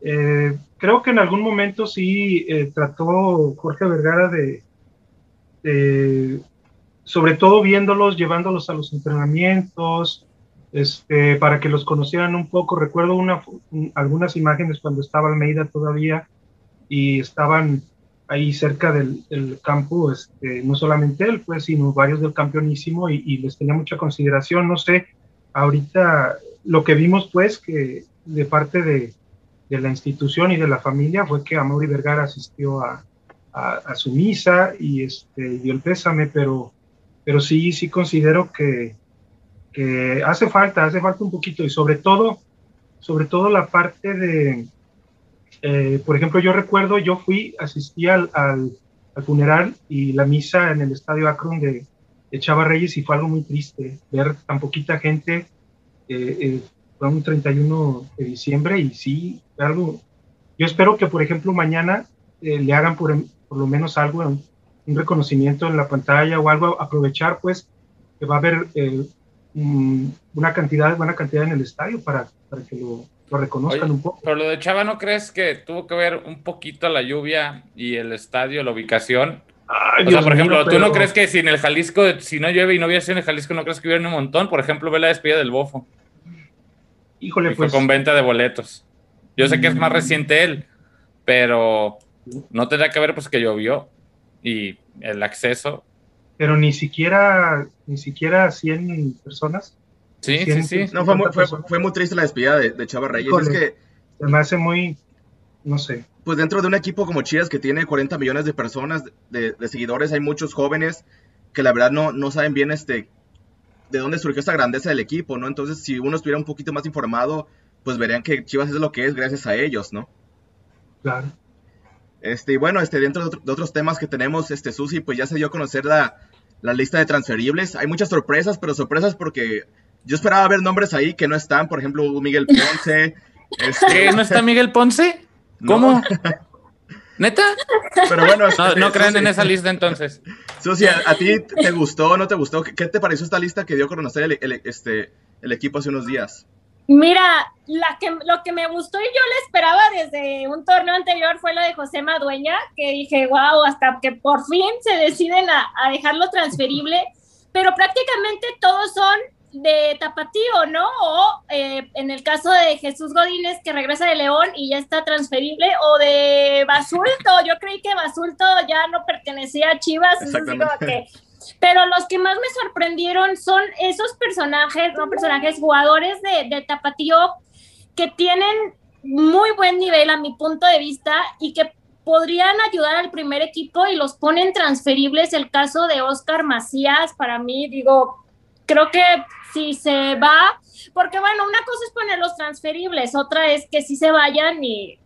eh, 0.00 0.56
creo 0.78 1.02
que 1.02 1.10
en 1.10 1.18
algún 1.18 1.40
momento 1.40 1.86
sí 1.86 2.44
eh, 2.48 2.70
trató 2.74 3.54
Jorge 3.56 3.86
Vergara 3.86 4.28
de, 4.28 4.62
sobre 7.04 7.34
todo 7.34 7.62
viéndolos, 7.62 8.16
llevándolos 8.16 8.70
a 8.70 8.74
los 8.74 8.92
entrenamientos, 8.92 10.26
este, 10.72 11.36
para 11.36 11.60
que 11.60 11.68
los 11.68 11.84
conocieran 11.84 12.34
un 12.34 12.48
poco. 12.48 12.76
Recuerdo 12.76 13.14
una, 13.14 13.42
algunas 13.94 14.36
imágenes 14.36 14.80
cuando 14.80 15.00
estaba 15.00 15.28
Almeida 15.28 15.66
todavía 15.66 16.28
y 16.88 17.20
estaban 17.20 17.82
ahí 18.28 18.52
cerca 18.52 18.92
del, 18.92 19.58
campo, 19.62 20.10
este, 20.10 20.62
no 20.62 20.74
solamente 20.74 21.24
él, 21.24 21.42
pues, 21.42 21.66
sino 21.66 21.92
varios 21.92 22.20
del 22.20 22.32
campeonísimo 22.32 23.10
y, 23.10 23.38
les 23.38 23.58
tenía 23.58 23.74
mucha 23.74 23.96
consideración. 23.96 24.68
No 24.68 24.78
sé, 24.78 25.06
ahorita 25.52 26.36
lo 26.64 26.82
que 26.84 26.94
vimos, 26.94 27.28
pues, 27.30 27.58
que 27.58 28.04
de 28.24 28.44
parte 28.46 28.82
de, 28.82 29.12
de 29.68 29.80
la 29.80 29.90
institución 29.90 30.52
y 30.52 30.56
de 30.56 30.68
la 30.68 30.78
familia 30.78 31.26
fue 31.26 31.44
que 31.44 31.56
Amaury 31.56 31.86
Vergara 31.86 32.22
asistió 32.22 32.80
a, 32.80 33.04
a, 33.52 33.94
su 33.94 34.12
misa 34.12 34.72
y 34.78 35.02
este, 35.02 35.58
dio 35.58 35.72
el 35.72 35.80
pésame, 35.80 36.26
pero, 36.26 36.72
pero 37.24 37.40
sí, 37.40 37.72
sí 37.72 37.88
considero 37.88 38.50
que, 38.50 38.96
que 39.72 40.22
hace 40.24 40.48
falta, 40.48 40.84
hace 40.84 41.00
falta 41.00 41.24
un 41.24 41.30
poquito 41.30 41.62
y 41.62 41.70
sobre 41.70 41.96
todo, 41.96 42.38
sobre 43.00 43.26
todo 43.26 43.50
la 43.50 43.66
parte 43.66 44.14
de, 44.14 44.66
eh, 45.60 46.02
por 46.04 46.16
ejemplo, 46.16 46.40
yo 46.40 46.52
recuerdo, 46.52 46.98
yo 46.98 47.18
fui, 47.18 47.54
asistí 47.58 48.08
al, 48.08 48.30
al, 48.32 48.72
funeral 49.26 49.74
y 49.90 50.12
la 50.12 50.24
misa 50.24 50.70
en 50.70 50.80
el 50.80 50.92
estadio 50.92 51.28
Akron 51.28 51.60
de, 51.60 51.84
de, 52.30 52.40
Chava 52.40 52.64
Reyes 52.64 52.96
y 52.96 53.02
fue 53.02 53.16
algo 53.16 53.28
muy 53.28 53.42
triste 53.42 53.98
ver 54.10 54.34
tan 54.46 54.58
poquita 54.58 54.98
gente. 54.98 55.46
Eh, 56.08 56.38
eh, 56.40 56.60
fue 56.98 57.08
un 57.08 57.22
31 57.22 58.10
de 58.16 58.24
diciembre 58.24 58.78
y 58.78 58.94
sí, 58.94 59.42
algo. 59.58 60.00
Yo 60.58 60.66
espero 60.66 60.96
que, 60.96 61.08
por 61.08 61.22
ejemplo, 61.22 61.52
mañana 61.52 62.06
le 62.40 62.72
hagan 62.72 62.96
por, 62.96 63.12
por 63.52 63.58
lo 63.58 63.66
menos 63.66 63.98
algo, 63.98 64.20
un, 64.20 64.42
reconocimiento 64.96 65.66
en 65.66 65.76
la 65.76 65.86
pantalla 65.88 66.40
o 66.40 66.48
algo, 66.48 66.80
aprovechar 66.80 67.38
pues 67.42 67.68
que 68.18 68.24
va 68.24 68.36
a 68.36 68.38
haber 68.38 68.66
eh, 68.74 69.04
una 69.52 70.54
cantidad, 70.54 70.96
buena 70.96 71.14
cantidad 71.14 71.44
en 71.44 71.52
el 71.52 71.60
estadio 71.60 72.00
para, 72.00 72.28
para 72.48 72.62
que 72.62 72.76
lo, 72.76 73.04
lo 73.30 73.36
reconozcan 73.36 73.90
un 73.90 74.00
poco. 74.00 74.20
Pero 74.24 74.36
lo 74.36 74.48
de 74.48 74.58
Chava, 74.58 74.84
¿no 74.84 74.96
crees 74.96 75.30
que 75.30 75.54
tuvo 75.54 75.86
que 75.86 75.94
ver 75.94 76.22
un 76.24 76.42
poquito 76.42 76.88
la 76.88 77.02
lluvia 77.02 77.64
y 77.76 77.96
el 77.96 78.12
estadio, 78.12 78.62
la 78.62 78.70
ubicación? 78.70 79.42
o 79.68 80.10
sea, 80.10 80.22
por 80.22 80.32
ejemplo, 80.32 80.64
¿tú 80.64 80.78
no 80.78 80.90
crees 80.90 81.12
que 81.12 81.28
si 81.28 81.40
en 81.40 81.48
el 81.48 81.58
Jalisco, 81.58 82.04
si 82.20 82.40
no 82.40 82.48
llueve 82.48 82.74
y 82.74 82.78
no 82.78 82.86
hubiera 82.86 83.02
sido 83.02 83.12
en 83.12 83.18
el 83.18 83.24
Jalisco, 83.24 83.52
no 83.52 83.64
crees 83.64 83.82
que 83.82 83.88
hubiera 83.88 84.02
un 84.02 84.10
montón? 84.10 84.48
Por 84.48 84.60
ejemplo, 84.60 84.90
ve 84.90 84.98
la 84.98 85.08
despedida 85.08 85.36
del 85.36 85.50
Bofo. 85.50 85.86
Híjole, 87.20 87.54
pues. 87.54 87.70
con 87.70 87.86
venta 87.86 88.14
de 88.14 88.22
boletos. 88.22 88.86
Yo 89.36 89.46
sé 89.46 89.60
que 89.60 89.66
es 89.66 89.76
más 89.76 89.90
mm. 89.90 89.94
reciente 89.94 90.42
él, 90.42 90.64
pero 91.26 91.98
no 92.50 92.68
tendría 92.68 92.90
que 92.90 93.00
ver 93.00 93.14
pues 93.14 93.28
que 93.28 93.40
llovió 93.40 93.88
y 94.42 94.78
el 95.00 95.22
acceso. 95.22 95.84
Pero 96.36 96.56
ni 96.56 96.72
siquiera, 96.72 97.68
ni 97.86 97.96
siquiera 97.96 98.50
100 98.50 99.14
personas. 99.24 99.76
Sí, 100.20 100.38
sí, 100.44 100.62
sí. 100.62 100.84
No, 100.92 101.04
fue 101.04 101.16
muy, 101.16 101.26
fue, 101.32 101.78
muy, 101.78 101.92
triste 101.92 102.14
la 102.14 102.22
despedida 102.22 102.56
de, 102.56 102.86
Chava 102.86 103.08
Reyes. 103.08 103.32
es 103.42 103.48
que, 103.48 103.76
se 104.18 104.26
me 104.26 104.38
hace 104.38 104.56
muy, 104.56 104.96
no 105.64 105.78
sé. 105.78 106.04
Pues 106.24 106.38
dentro 106.38 106.60
de 106.60 106.68
un 106.68 106.74
equipo 106.74 107.06
como 107.06 107.22
Chivas 107.22 107.48
que 107.48 107.58
tiene 107.58 107.84
40 107.84 108.18
millones 108.18 108.44
de 108.44 108.54
personas, 108.54 109.02
de, 109.30 109.56
seguidores, 109.68 110.12
hay 110.12 110.20
muchos 110.20 110.54
jóvenes 110.54 111.04
que 111.52 111.62
la 111.62 111.72
verdad 111.72 111.90
no, 111.90 112.12
no 112.12 112.30
saben 112.30 112.54
bien 112.54 112.70
este 112.70 113.08
de 113.90 113.98
dónde 113.98 114.18
surgió 114.18 114.40
esta 114.40 114.52
grandeza 114.52 114.88
del 114.88 115.00
equipo, 115.00 115.36
¿no? 115.36 115.46
Entonces, 115.46 115.82
si 115.82 115.98
uno 115.98 116.16
estuviera 116.16 116.38
un 116.38 116.44
poquito 116.44 116.72
más 116.72 116.86
informado, 116.86 117.46
pues 117.84 117.98
verían 117.98 118.22
que 118.22 118.44
Chivas 118.44 118.70
es 118.70 118.76
lo 118.76 118.90
que 118.90 119.04
es 119.04 119.14
gracias 119.14 119.46
a 119.46 119.54
ellos, 119.54 119.92
¿no? 119.92 120.08
Claro. 121.02 121.26
Este, 122.22 122.52
y 122.52 122.56
bueno, 122.56 122.80
este, 122.80 123.00
dentro 123.00 123.28
de, 123.28 123.50
otros 123.50 123.72
temas 123.72 123.98
que 123.98 124.06
tenemos, 124.06 124.50
este, 124.50 124.72
Susi, 124.72 125.00
pues 125.00 125.18
ya 125.18 125.26
se 125.26 125.34
dio 125.34 125.48
a 125.48 125.50
conocer 125.50 125.84
la, 125.84 126.16
lista 126.62 126.98
de 126.98 127.06
transferibles. 127.06 127.74
Hay 127.74 127.88
muchas 127.88 128.08
sorpresas, 128.08 128.58
pero 128.58 128.74
sorpresas 128.74 129.16
porque 129.16 129.64
yo 130.04 130.14
esperaba 130.14 130.46
ver 130.48 130.62
nombres 130.62 130.94
ahí 130.94 131.14
que 131.14 131.26
no 131.26 131.34
están, 131.34 131.68
por 131.68 131.80
ejemplo, 131.80 132.04
Miguel 132.20 132.46
Ponce. 132.46 133.14
Este... 133.58 134.10
¿No 134.12 134.22
está 134.22 134.40
Miguel 134.40 134.72
Ponce? 134.72 135.26
¿Cómo? 135.66 136.02
¿Neta? 137.18 137.42
Pero 138.08 138.24
bueno, 138.24 138.46
no, 138.56 138.74
no 138.76 138.92
creen 138.92 139.16
en 139.16 139.26
esa 139.26 139.44
lista 139.44 139.68
entonces. 139.68 140.22
Susi, 140.62 140.86
¿a, 140.86 141.14
ti 141.18 141.40
te 141.40 141.70
gustó 141.70 142.12
o 142.12 142.16
no 142.16 142.26
te 142.26 142.34
gustó? 142.34 142.62
¿Qué, 142.62 142.86
te 142.86 142.98
pareció 142.98 143.24
esta 143.24 143.38
lista 143.38 143.66
que 143.66 143.74
dio 143.74 143.84
a 143.84 143.88
conocer 143.88 144.38
el, 144.40 144.60
este, 144.64 145.12
el 145.42 145.52
equipo 145.52 145.80
hace 145.80 145.90
unos 145.90 146.06
días? 146.06 146.46
Mira, 146.86 147.52
la 147.66 147.96
que, 148.00 148.10
lo 148.10 148.42
que 148.44 148.52
me 148.52 148.66
gustó 148.66 149.00
y 149.00 149.04
yo 149.04 149.08
le 149.10 149.44
esperaba 149.44 149.82
desde 149.90 150.48
un 150.48 150.64
torneo 150.64 150.94
anterior 150.94 151.38
fue 151.38 151.54
lo 151.54 151.60
de 151.60 151.74
José 151.74 152.02
Madueña, 152.02 152.56
que 152.76 152.90
dije, 152.90 153.26
wow, 153.28 153.62
hasta 153.64 153.98
que 154.02 154.12
por 154.12 154.44
fin 154.46 154.70
se 154.80 154.96
deciden 154.96 155.48
a, 155.48 155.90
dejarlo 155.90 156.28
transferible, 156.30 157.02
pero 157.52 157.74
prácticamente 157.74 158.46
todos 158.60 158.92
son 158.92 159.18
de 159.52 159.96
Tapatío, 160.00 160.66
¿no? 160.70 160.88
O 161.02 161.42
eh, 161.50 161.90
en 161.94 162.10
el 162.10 162.22
caso 162.22 162.50
de 162.50 162.78
Jesús 162.78 163.12
Godínez, 163.12 163.58
que 163.62 163.72
regresa 163.72 164.06
de 164.06 164.16
León 164.16 164.48
y 164.56 164.70
ya 164.70 164.78
está 164.78 165.04
transferible, 165.04 165.66
o 165.82 165.98
de 165.98 166.64
Basulto, 166.66 167.30
yo 167.46 167.54
creí 167.60 167.80
que 167.82 167.94
Basulto 167.94 168.44
ya 168.66 168.86
no 168.88 169.04
pertenecía 169.06 169.70
a 169.70 169.78
Chivas, 169.78 170.18
que 170.80 171.06
pero 171.60 171.86
los 171.86 172.06
que 172.08 172.18
más 172.18 172.36
me 172.36 172.62
sorprendieron 172.62 173.36
son 173.36 173.62
esos 173.80 174.14
personajes, 174.14 174.92
no 174.96 175.08
personajes, 175.08 175.58
jugadores 175.58 176.20
de, 176.22 176.48
de 176.48 176.62
Tapatío 176.62 177.16
que 177.94 178.08
tienen 178.08 178.74
muy 179.02 179.50
buen 179.52 179.78
nivel 179.78 180.10
a 180.10 180.16
mi 180.16 180.34
punto 180.34 180.66
de 180.66 180.78
vista 180.78 181.14
y 181.40 181.52
que 181.52 181.72
podrían 182.04 182.56
ayudar 182.68 182.96
al 182.96 183.10
primer 183.10 183.42
equipo 183.42 183.86
y 183.86 183.96
los 183.96 184.14
ponen 184.14 184.52
transferibles. 184.52 185.32
El 185.32 185.50
caso 185.50 185.86
de 185.86 186.02
Oscar 186.02 186.42
Macías, 186.42 187.12
para 187.16 187.38
mí, 187.38 187.68
digo, 187.68 188.24
creo 188.66 188.90
que 188.90 189.02
si 189.52 189.74
se 189.74 190.14
va, 190.16 190.60
porque 190.94 191.20
bueno, 191.20 191.44
una 191.46 191.58
cosa 191.64 191.84
es 191.86 191.92
poner 191.92 192.18
los 192.18 192.36
transferibles, 192.36 193.14
otra 193.14 193.52
es 193.52 193.68
que 193.70 193.82
si 193.82 193.96
se 193.96 194.10
vayan 194.10 194.62
y, 194.64 194.98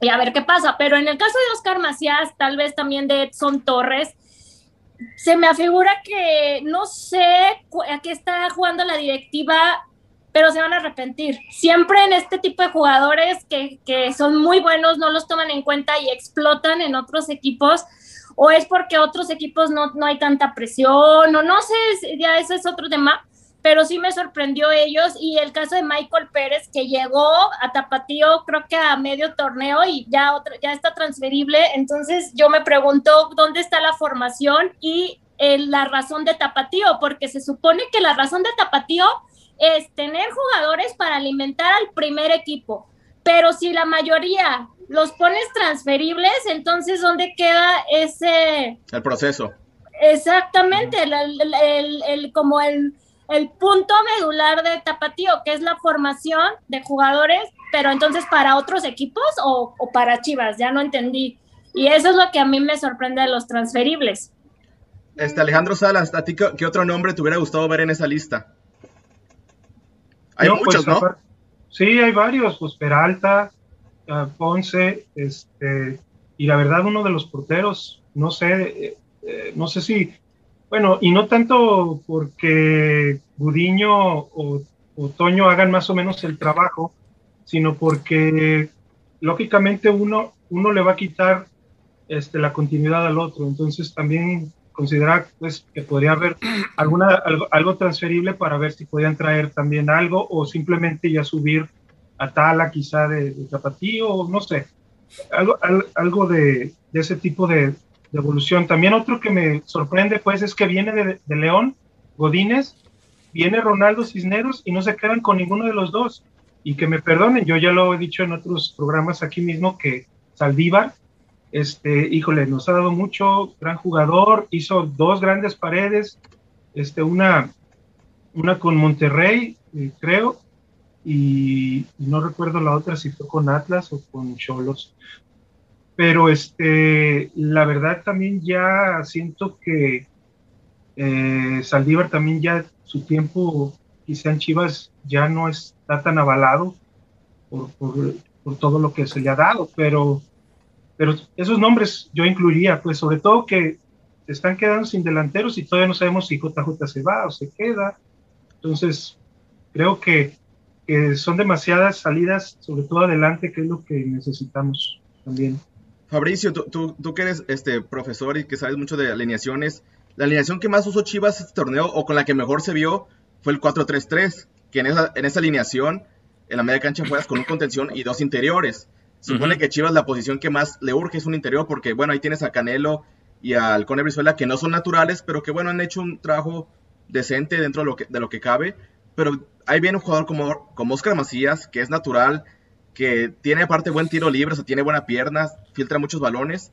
y 0.00 0.08
a 0.08 0.16
ver 0.16 0.32
qué 0.32 0.42
pasa. 0.42 0.76
Pero 0.78 0.96
en 0.96 1.08
el 1.08 1.18
caso 1.18 1.36
de 1.38 1.56
Oscar 1.56 1.78
Macías, 1.78 2.36
tal 2.38 2.56
vez 2.56 2.74
también 2.74 3.08
de 3.08 3.24
Edson 3.24 3.64
Torres, 3.64 4.14
se 5.16 5.36
me 5.36 5.46
afigura 5.46 5.90
que 6.04 6.60
no 6.62 6.86
sé 6.86 7.24
a 7.90 7.98
qué 8.02 8.12
está 8.12 8.48
jugando 8.50 8.84
la 8.84 8.96
directiva, 8.96 9.86
pero 10.32 10.50
se 10.50 10.60
van 10.60 10.72
a 10.72 10.76
arrepentir. 10.76 11.38
Siempre 11.50 12.04
en 12.04 12.12
este 12.12 12.38
tipo 12.38 12.62
de 12.62 12.68
jugadores 12.68 13.44
que, 13.48 13.80
que 13.86 14.12
son 14.12 14.36
muy 14.36 14.60
buenos 14.60 14.98
no 14.98 15.10
los 15.10 15.26
toman 15.26 15.50
en 15.50 15.62
cuenta 15.62 15.98
y 15.98 16.10
explotan 16.10 16.80
en 16.80 16.94
otros 16.94 17.28
equipos 17.30 17.84
o 18.36 18.50
es 18.50 18.66
porque 18.66 18.98
otros 18.98 19.30
equipos 19.30 19.70
no, 19.70 19.92
no 19.94 20.06
hay 20.06 20.18
tanta 20.18 20.54
presión, 20.54 21.34
o 21.34 21.42
no 21.42 21.62
sé, 21.62 22.18
ya 22.18 22.38
ese 22.38 22.54
es 22.56 22.66
otro 22.66 22.88
tema, 22.88 23.26
pero 23.66 23.84
sí 23.84 23.98
me 23.98 24.12
sorprendió 24.12 24.70
ellos 24.70 25.14
y 25.20 25.38
el 25.38 25.50
caso 25.50 25.74
de 25.74 25.82
Michael 25.82 26.28
Pérez 26.32 26.68
que 26.72 26.86
llegó 26.86 27.28
a 27.60 27.72
Tapatío 27.72 28.44
creo 28.46 28.64
que 28.68 28.76
a 28.76 28.96
medio 28.96 29.34
torneo 29.34 29.80
y 29.84 30.06
ya, 30.08 30.36
otro, 30.36 30.54
ya 30.62 30.72
está 30.72 30.94
transferible, 30.94 31.58
entonces 31.74 32.30
yo 32.34 32.48
me 32.48 32.60
pregunto 32.60 33.10
dónde 33.34 33.58
está 33.58 33.80
la 33.80 33.94
formación 33.94 34.76
y 34.78 35.20
eh, 35.38 35.58
la 35.58 35.86
razón 35.86 36.24
de 36.24 36.34
Tapatío, 36.34 36.98
porque 37.00 37.26
se 37.26 37.40
supone 37.40 37.82
que 37.90 38.00
la 38.00 38.14
razón 38.14 38.44
de 38.44 38.50
Tapatío 38.56 39.04
es 39.58 39.92
tener 39.96 40.30
jugadores 40.30 40.94
para 40.94 41.16
alimentar 41.16 41.74
al 41.74 41.90
primer 41.92 42.30
equipo, 42.30 42.88
pero 43.24 43.52
si 43.52 43.72
la 43.72 43.84
mayoría 43.84 44.68
los 44.86 45.10
pones 45.10 45.42
transferibles, 45.54 46.30
entonces 46.48 47.00
¿dónde 47.00 47.34
queda 47.36 47.84
ese... 47.90 48.78
El 48.92 49.02
proceso. 49.02 49.52
Exactamente, 50.00 50.98
el, 51.02 52.32
como 52.32 52.60
el, 52.60 52.94
el 53.28 53.50
punto 53.50 53.94
medular 54.18 54.62
de 54.62 54.80
Tapatío, 54.84 55.32
que 55.44 55.52
es 55.52 55.60
la 55.60 55.76
formación 55.76 56.44
de 56.68 56.82
jugadores, 56.82 57.50
pero 57.72 57.90
entonces 57.90 58.24
para 58.30 58.56
otros 58.56 58.84
equipos 58.84 59.24
o, 59.44 59.74
para 59.92 60.20
Chivas, 60.20 60.56
ya 60.58 60.70
no 60.72 60.80
entendí. 60.80 61.38
Y 61.74 61.88
eso 61.88 62.10
es 62.10 62.16
lo 62.16 62.30
que 62.32 62.38
a 62.38 62.44
mí 62.46 62.60
me 62.60 62.78
sorprende 62.78 63.22
de 63.22 63.28
los 63.28 63.46
transferibles. 63.46 64.32
Este 65.16 65.40
Alejandro 65.40 65.74
Salas, 65.74 66.14
¿a 66.14 66.24
ti 66.24 66.34
qué, 66.36 66.66
otro 66.66 66.84
nombre 66.84 67.14
te 67.14 67.22
hubiera 67.22 67.38
gustado 67.38 67.68
ver 67.68 67.80
en 67.80 67.90
esa 67.90 68.06
lista? 68.06 68.54
Hay 70.36 70.50
muchos, 70.50 70.84
pues, 70.84 70.86
¿no? 70.86 71.16
Sí, 71.70 71.84
hay 71.84 72.12
varios, 72.12 72.58
pues 72.58 72.74
Peralta, 72.74 73.50
Ponce, 74.38 75.06
este, 75.14 76.00
y 76.38 76.46
la 76.46 76.56
verdad 76.56 76.84
uno 76.86 77.02
de 77.02 77.10
los 77.10 77.26
porteros, 77.26 78.02
no 78.14 78.30
sé, 78.30 78.62
eh, 78.62 78.96
eh, 79.22 79.52
no 79.56 79.66
sé 79.66 79.80
si, 79.80 80.14
bueno, 80.68 80.98
y 81.00 81.10
no 81.10 81.26
tanto 81.26 82.00
porque 82.06 83.20
Gudiño 83.36 84.18
o, 84.18 84.62
Toño 85.16 85.50
hagan 85.50 85.70
más 85.70 85.90
o 85.90 85.94
menos 85.94 86.24
el 86.24 86.38
trabajo, 86.38 86.92
sino 87.44 87.74
porque 87.74 88.70
lógicamente 89.20 89.90
uno, 89.90 90.32
uno 90.48 90.72
le 90.72 90.80
va 90.80 90.92
a 90.92 90.96
quitar 90.96 91.46
este, 92.08 92.38
la 92.38 92.54
continuidad 92.54 93.06
al 93.06 93.18
otro, 93.18 93.46
entonces 93.46 93.92
también 93.92 94.52
considerar 94.72 95.26
pues, 95.38 95.66
que 95.74 95.82
podría 95.82 96.12
haber 96.12 96.36
alguna, 96.76 97.22
algo, 97.50 97.76
transferible 97.76 98.34
para 98.34 98.58
ver 98.58 98.72
si 98.72 98.86
podían 98.86 99.16
traer 99.16 99.50
también 99.50 99.90
algo 99.90 100.26
o 100.30 100.46
simplemente 100.46 101.10
ya 101.10 101.24
subir 101.24 101.68
Atala 102.18 102.70
quizá 102.70 103.08
de, 103.08 103.32
de 103.32 103.48
Zapatillo, 103.48 104.26
no 104.28 104.40
sé, 104.40 104.66
algo, 105.30 105.58
algo 105.94 106.26
de, 106.26 106.72
ese 106.92 107.16
tipo 107.16 107.46
de, 107.46 107.74
evolución. 108.12 108.66
También 108.66 108.94
otro 108.94 109.20
que 109.20 109.30
me 109.30 109.62
sorprende 109.64 110.18
pues 110.18 110.42
es 110.42 110.54
que 110.54 110.66
viene 110.66 110.92
de, 110.92 111.36
León, 111.36 111.74
Godínez, 112.16 112.74
viene 113.32 113.60
Ronaldo 113.60 114.04
Cisneros 114.04 114.62
y 114.64 114.72
no 114.72 114.82
se 114.82 114.96
quedan 114.96 115.20
con 115.20 115.36
ninguno 115.36 115.64
de 115.66 115.74
los 115.74 115.92
dos. 115.92 116.24
Y 116.64 116.74
que 116.74 116.88
me 116.88 117.00
perdonen, 117.00 117.44
yo 117.44 117.56
ya 117.56 117.70
lo 117.70 117.94
he 117.94 117.98
dicho 117.98 118.24
en 118.24 118.32
otros 118.32 118.74
programas 118.76 119.22
aquí 119.22 119.40
mismo 119.40 119.78
que 119.78 120.06
Saldívar, 120.34 120.94
este, 121.52 122.08
híjole, 122.08 122.46
nos 122.46 122.68
ha 122.68 122.72
dado 122.72 122.90
mucho, 122.90 123.54
gran 123.60 123.76
jugador, 123.76 124.48
hizo 124.50 124.82
dos 124.82 125.20
grandes 125.20 125.54
paredes, 125.54 126.18
este, 126.74 127.02
una, 127.02 127.52
una 128.34 128.58
con 128.58 128.76
Monterrey, 128.76 129.56
eh, 129.74 129.92
creo, 130.00 130.40
y 131.04 131.86
no 131.98 132.20
recuerdo 132.20 132.60
la 132.60 132.74
otra 132.74 132.96
si 132.96 133.10
fue 133.10 133.28
con 133.28 133.48
Atlas 133.48 133.92
o 133.92 134.02
con 134.10 134.36
Cholos. 134.36 134.92
Pero 135.96 136.28
este, 136.28 137.30
la 137.34 137.64
verdad 137.64 138.02
también 138.04 138.40
ya 138.42 139.02
siento 139.04 139.58
que 139.58 140.06
eh, 140.96 141.60
Saldívar 141.62 142.10
también 142.10 142.40
ya 142.40 142.64
su 142.84 143.00
tiempo 143.02 143.72
quizá 144.04 144.30
en 144.30 144.38
Chivas 144.38 144.92
ya 145.04 145.28
no 145.28 145.48
está 145.48 146.02
tan 146.02 146.18
avalado 146.18 146.74
por, 147.50 147.70
por, 147.72 148.14
todo 148.58 148.78
lo 148.78 148.92
que 148.92 149.06
se 149.06 149.20
le 149.20 149.28
ha 149.28 149.34
dado, 149.34 149.68
pero, 149.74 150.22
pero 150.96 151.16
esos 151.36 151.58
nombres 151.58 152.10
yo 152.14 152.24
incluiría, 152.24 152.80
pues 152.80 152.98
sobre 152.98 153.18
todo 153.18 153.44
que 153.44 153.78
se 154.26 154.32
están 154.32 154.56
quedando 154.56 154.86
sin 154.86 155.02
delanteros 155.02 155.58
y 155.58 155.64
todavía 155.64 155.88
no 155.88 155.94
sabemos 155.94 156.28
si 156.28 156.38
JJ 156.38 156.86
se 156.86 157.02
va 157.02 157.26
o 157.26 157.30
se 157.30 157.50
queda. 157.50 157.98
Entonces, 158.54 159.18
creo 159.72 159.98
que 159.98 160.36
que 160.86 161.16
son 161.16 161.36
demasiadas 161.36 161.98
salidas, 161.98 162.56
sobre 162.60 162.84
todo 162.84 163.00
adelante, 163.00 163.52
que 163.52 163.62
es 163.62 163.66
lo 163.66 163.84
que 163.84 163.94
necesitamos 164.06 165.00
también. 165.24 165.58
Fabricio, 166.08 166.52
tú, 166.52 166.94
tú, 167.00 167.14
que 167.14 167.22
eres 167.22 167.44
este 167.48 167.82
profesor 167.82 168.36
y 168.36 168.44
que 168.44 168.56
sabes 168.56 168.76
mucho 168.76 168.96
de 168.96 169.10
alineaciones, 169.10 169.82
la 170.16 170.24
alineación 170.24 170.60
que 170.60 170.68
más 170.68 170.86
usó 170.86 171.02
Chivas 171.02 171.40
este 171.40 171.52
torneo 171.52 171.86
o 171.86 172.04
con 172.04 172.16
la 172.16 172.24
que 172.24 172.34
mejor 172.34 172.62
se 172.62 172.72
vio 172.72 173.08
fue 173.42 173.52
el 173.52 173.60
4-3-3, 173.60 174.46
que 174.70 174.80
en 174.80 174.86
esa, 174.86 175.12
en 175.14 175.24
esa 175.24 175.40
alineación, 175.40 176.04
en 176.48 176.56
la 176.56 176.62
media 176.62 176.80
cancha 176.80 177.04
juegas 177.06 177.26
con 177.26 177.38
un 177.38 177.44
contención 177.44 177.90
y 177.94 178.02
dos 178.02 178.20
interiores. 178.20 178.88
Supone 179.20 179.58
que 179.58 179.68
Chivas 179.68 179.92
la 179.92 180.06
posición 180.06 180.38
que 180.38 180.50
más 180.50 180.78
le 180.80 180.94
urge 180.94 181.18
es 181.18 181.26
un 181.26 181.34
interior 181.34 181.66
porque, 181.66 181.92
bueno, 181.92 182.12
ahí 182.12 182.20
tienes 182.20 182.42
a 182.44 182.52
Canelo 182.52 183.02
y 183.42 183.54
al 183.54 183.84
Cone 183.84 184.02
Brizuela 184.02 184.36
que 184.36 184.46
no 184.46 184.56
son 184.56 184.70
naturales, 184.70 185.22
pero 185.22 185.42
que, 185.42 185.50
bueno, 185.50 185.70
han 185.70 185.80
hecho 185.80 186.00
un 186.00 186.18
trabajo 186.20 186.68
decente 187.08 187.60
dentro 187.60 187.82
de 187.82 187.86
lo 187.86 187.96
que, 187.96 188.06
de 188.08 188.20
lo 188.20 188.28
que 188.28 188.40
cabe 188.40 188.76
pero 189.16 189.48
ahí 189.66 189.80
viene 189.80 189.96
un 189.96 190.04
jugador 190.04 190.26
como, 190.26 190.72
como 190.74 190.94
Oscar 190.94 191.16
Macías, 191.16 191.66
que 191.66 191.80
es 191.80 191.90
natural, 191.90 192.44
que 192.96 193.30
tiene 193.42 193.62
aparte 193.62 193.90
buen 193.90 194.08
tiro 194.08 194.30
libre, 194.30 194.54
o 194.54 194.56
sea, 194.56 194.64
tiene 194.64 194.80
buena 194.80 195.04
pierna, 195.04 195.50
filtra 195.74 195.98
muchos 195.98 196.18
balones, 196.18 196.72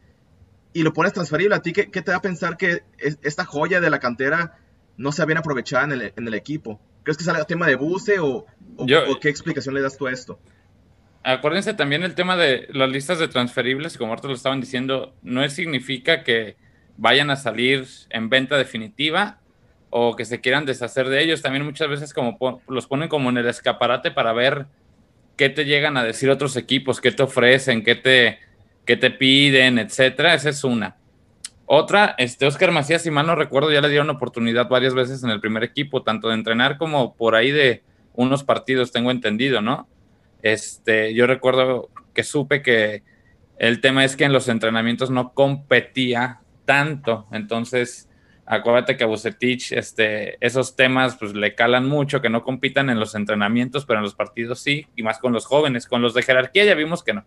y 0.71 0.83
lo 0.83 0.93
pones 0.93 1.11
transferible. 1.11 1.53
¿A 1.53 1.61
ti 1.61 1.73
qué, 1.73 1.85
te 1.85 2.11
va 2.11 2.17
a 2.17 2.21
pensar 2.21 2.55
que 2.55 2.83
esta 2.97 3.43
joya 3.43 3.81
de 3.81 3.89
la 3.89 3.99
cantera 3.99 4.57
no 4.95 5.11
sea 5.11 5.25
bien 5.25 5.37
aprovechada 5.37 5.83
en 5.83 6.27
el, 6.27 6.33
equipo? 6.33 6.79
¿Crees 7.03 7.17
que 7.17 7.29
el 7.29 7.45
tema 7.45 7.67
de 7.67 7.75
buce 7.75 8.19
o, 8.19 8.45
qué 9.19 9.27
explicación 9.27 9.75
le 9.75 9.81
das 9.81 9.97
tú 9.97 10.07
a 10.07 10.13
esto? 10.13 10.39
Acuérdense 11.23 11.73
también 11.73 12.03
el 12.03 12.15
tema 12.15 12.37
de 12.37 12.69
las 12.71 12.89
listas 12.89 13.19
de 13.19 13.27
transferibles, 13.27 13.97
como 13.97 14.11
ahorita 14.11 14.29
lo 14.29 14.33
estaban 14.33 14.61
diciendo, 14.61 15.13
no 15.23 15.47
significa 15.49 16.23
que 16.23 16.55
vayan 16.95 17.31
a 17.31 17.35
salir 17.35 17.85
en 18.09 18.29
venta 18.29 18.57
definitiva 18.57 19.41
o 19.89 20.15
que 20.15 20.23
se 20.23 20.39
quieran 20.39 20.65
deshacer 20.65 21.09
de 21.09 21.21
ellos. 21.21 21.41
También 21.41 21.65
muchas 21.65 21.89
veces 21.89 22.13
como 22.13 22.61
los 22.69 22.87
ponen 22.87 23.09
como 23.09 23.29
en 23.29 23.37
el 23.37 23.47
escaparate 23.47 24.09
para 24.11 24.31
ver 24.31 24.67
qué 25.35 25.49
te 25.49 25.65
llegan 25.65 25.97
a 25.97 26.03
decir 26.03 26.29
otros 26.29 26.55
equipos, 26.57 27.01
qué 27.01 27.11
te 27.11 27.23
ofrecen, 27.23 27.83
qué 27.83 27.95
te, 27.95 28.39
qué 28.85 28.97
te 28.97 29.11
piden, 29.11 29.79
etcétera. 29.79 30.33
Esa 30.33 30.49
es 30.49 30.63
una. 30.63 30.95
Otra, 31.65 32.15
este 32.17 32.45
Oscar 32.45 32.71
Macías, 32.71 33.01
si 33.01 33.11
mal 33.11 33.25
no 33.25 33.35
recuerdo, 33.35 33.71
ya 33.71 33.81
le 33.81 33.89
dieron 33.89 34.09
oportunidad 34.09 34.67
varias 34.67 34.93
veces 34.93 35.23
en 35.23 35.29
el 35.29 35.39
primer 35.39 35.63
equipo, 35.63 36.03
tanto 36.03 36.27
de 36.27 36.35
entrenar 36.35 36.77
como 36.77 37.15
por 37.15 37.35
ahí 37.35 37.51
de 37.51 37.83
unos 38.13 38.43
partidos, 38.43 38.91
tengo 38.91 39.11
entendido, 39.11 39.61
¿no? 39.61 39.87
Este, 40.41 41.13
yo 41.13 41.25
recuerdo 41.25 41.89
que 42.13 42.23
supe 42.23 42.61
que 42.61 43.03
el 43.57 43.79
tema 43.79 44.03
es 44.03 44.15
que 44.15 44.25
en 44.25 44.33
los 44.33 44.49
entrenamientos 44.49 45.09
no 45.09 45.33
competía 45.33 46.41
tanto, 46.65 47.27
entonces 47.31 48.09
Acuérdate 48.45 48.97
que 48.97 49.05
a 49.05 49.07
Bucetich 49.07 49.71
este, 49.71 50.37
esos 50.45 50.75
temas 50.75 51.15
pues, 51.15 51.33
le 51.33 51.55
calan 51.55 51.87
mucho, 51.87 52.21
que 52.21 52.29
no 52.29 52.43
compitan 52.43 52.89
en 52.89 52.99
los 52.99 53.15
entrenamientos, 53.15 53.85
pero 53.85 53.99
en 53.99 54.03
los 54.03 54.15
partidos 54.15 54.59
sí, 54.59 54.87
y 54.95 55.03
más 55.03 55.19
con 55.19 55.31
los 55.31 55.45
jóvenes. 55.45 55.87
Con 55.87 56.01
los 56.01 56.13
de 56.13 56.23
jerarquía 56.23 56.65
ya 56.65 56.75
vimos 56.75 57.03
que 57.03 57.13
no. 57.13 57.25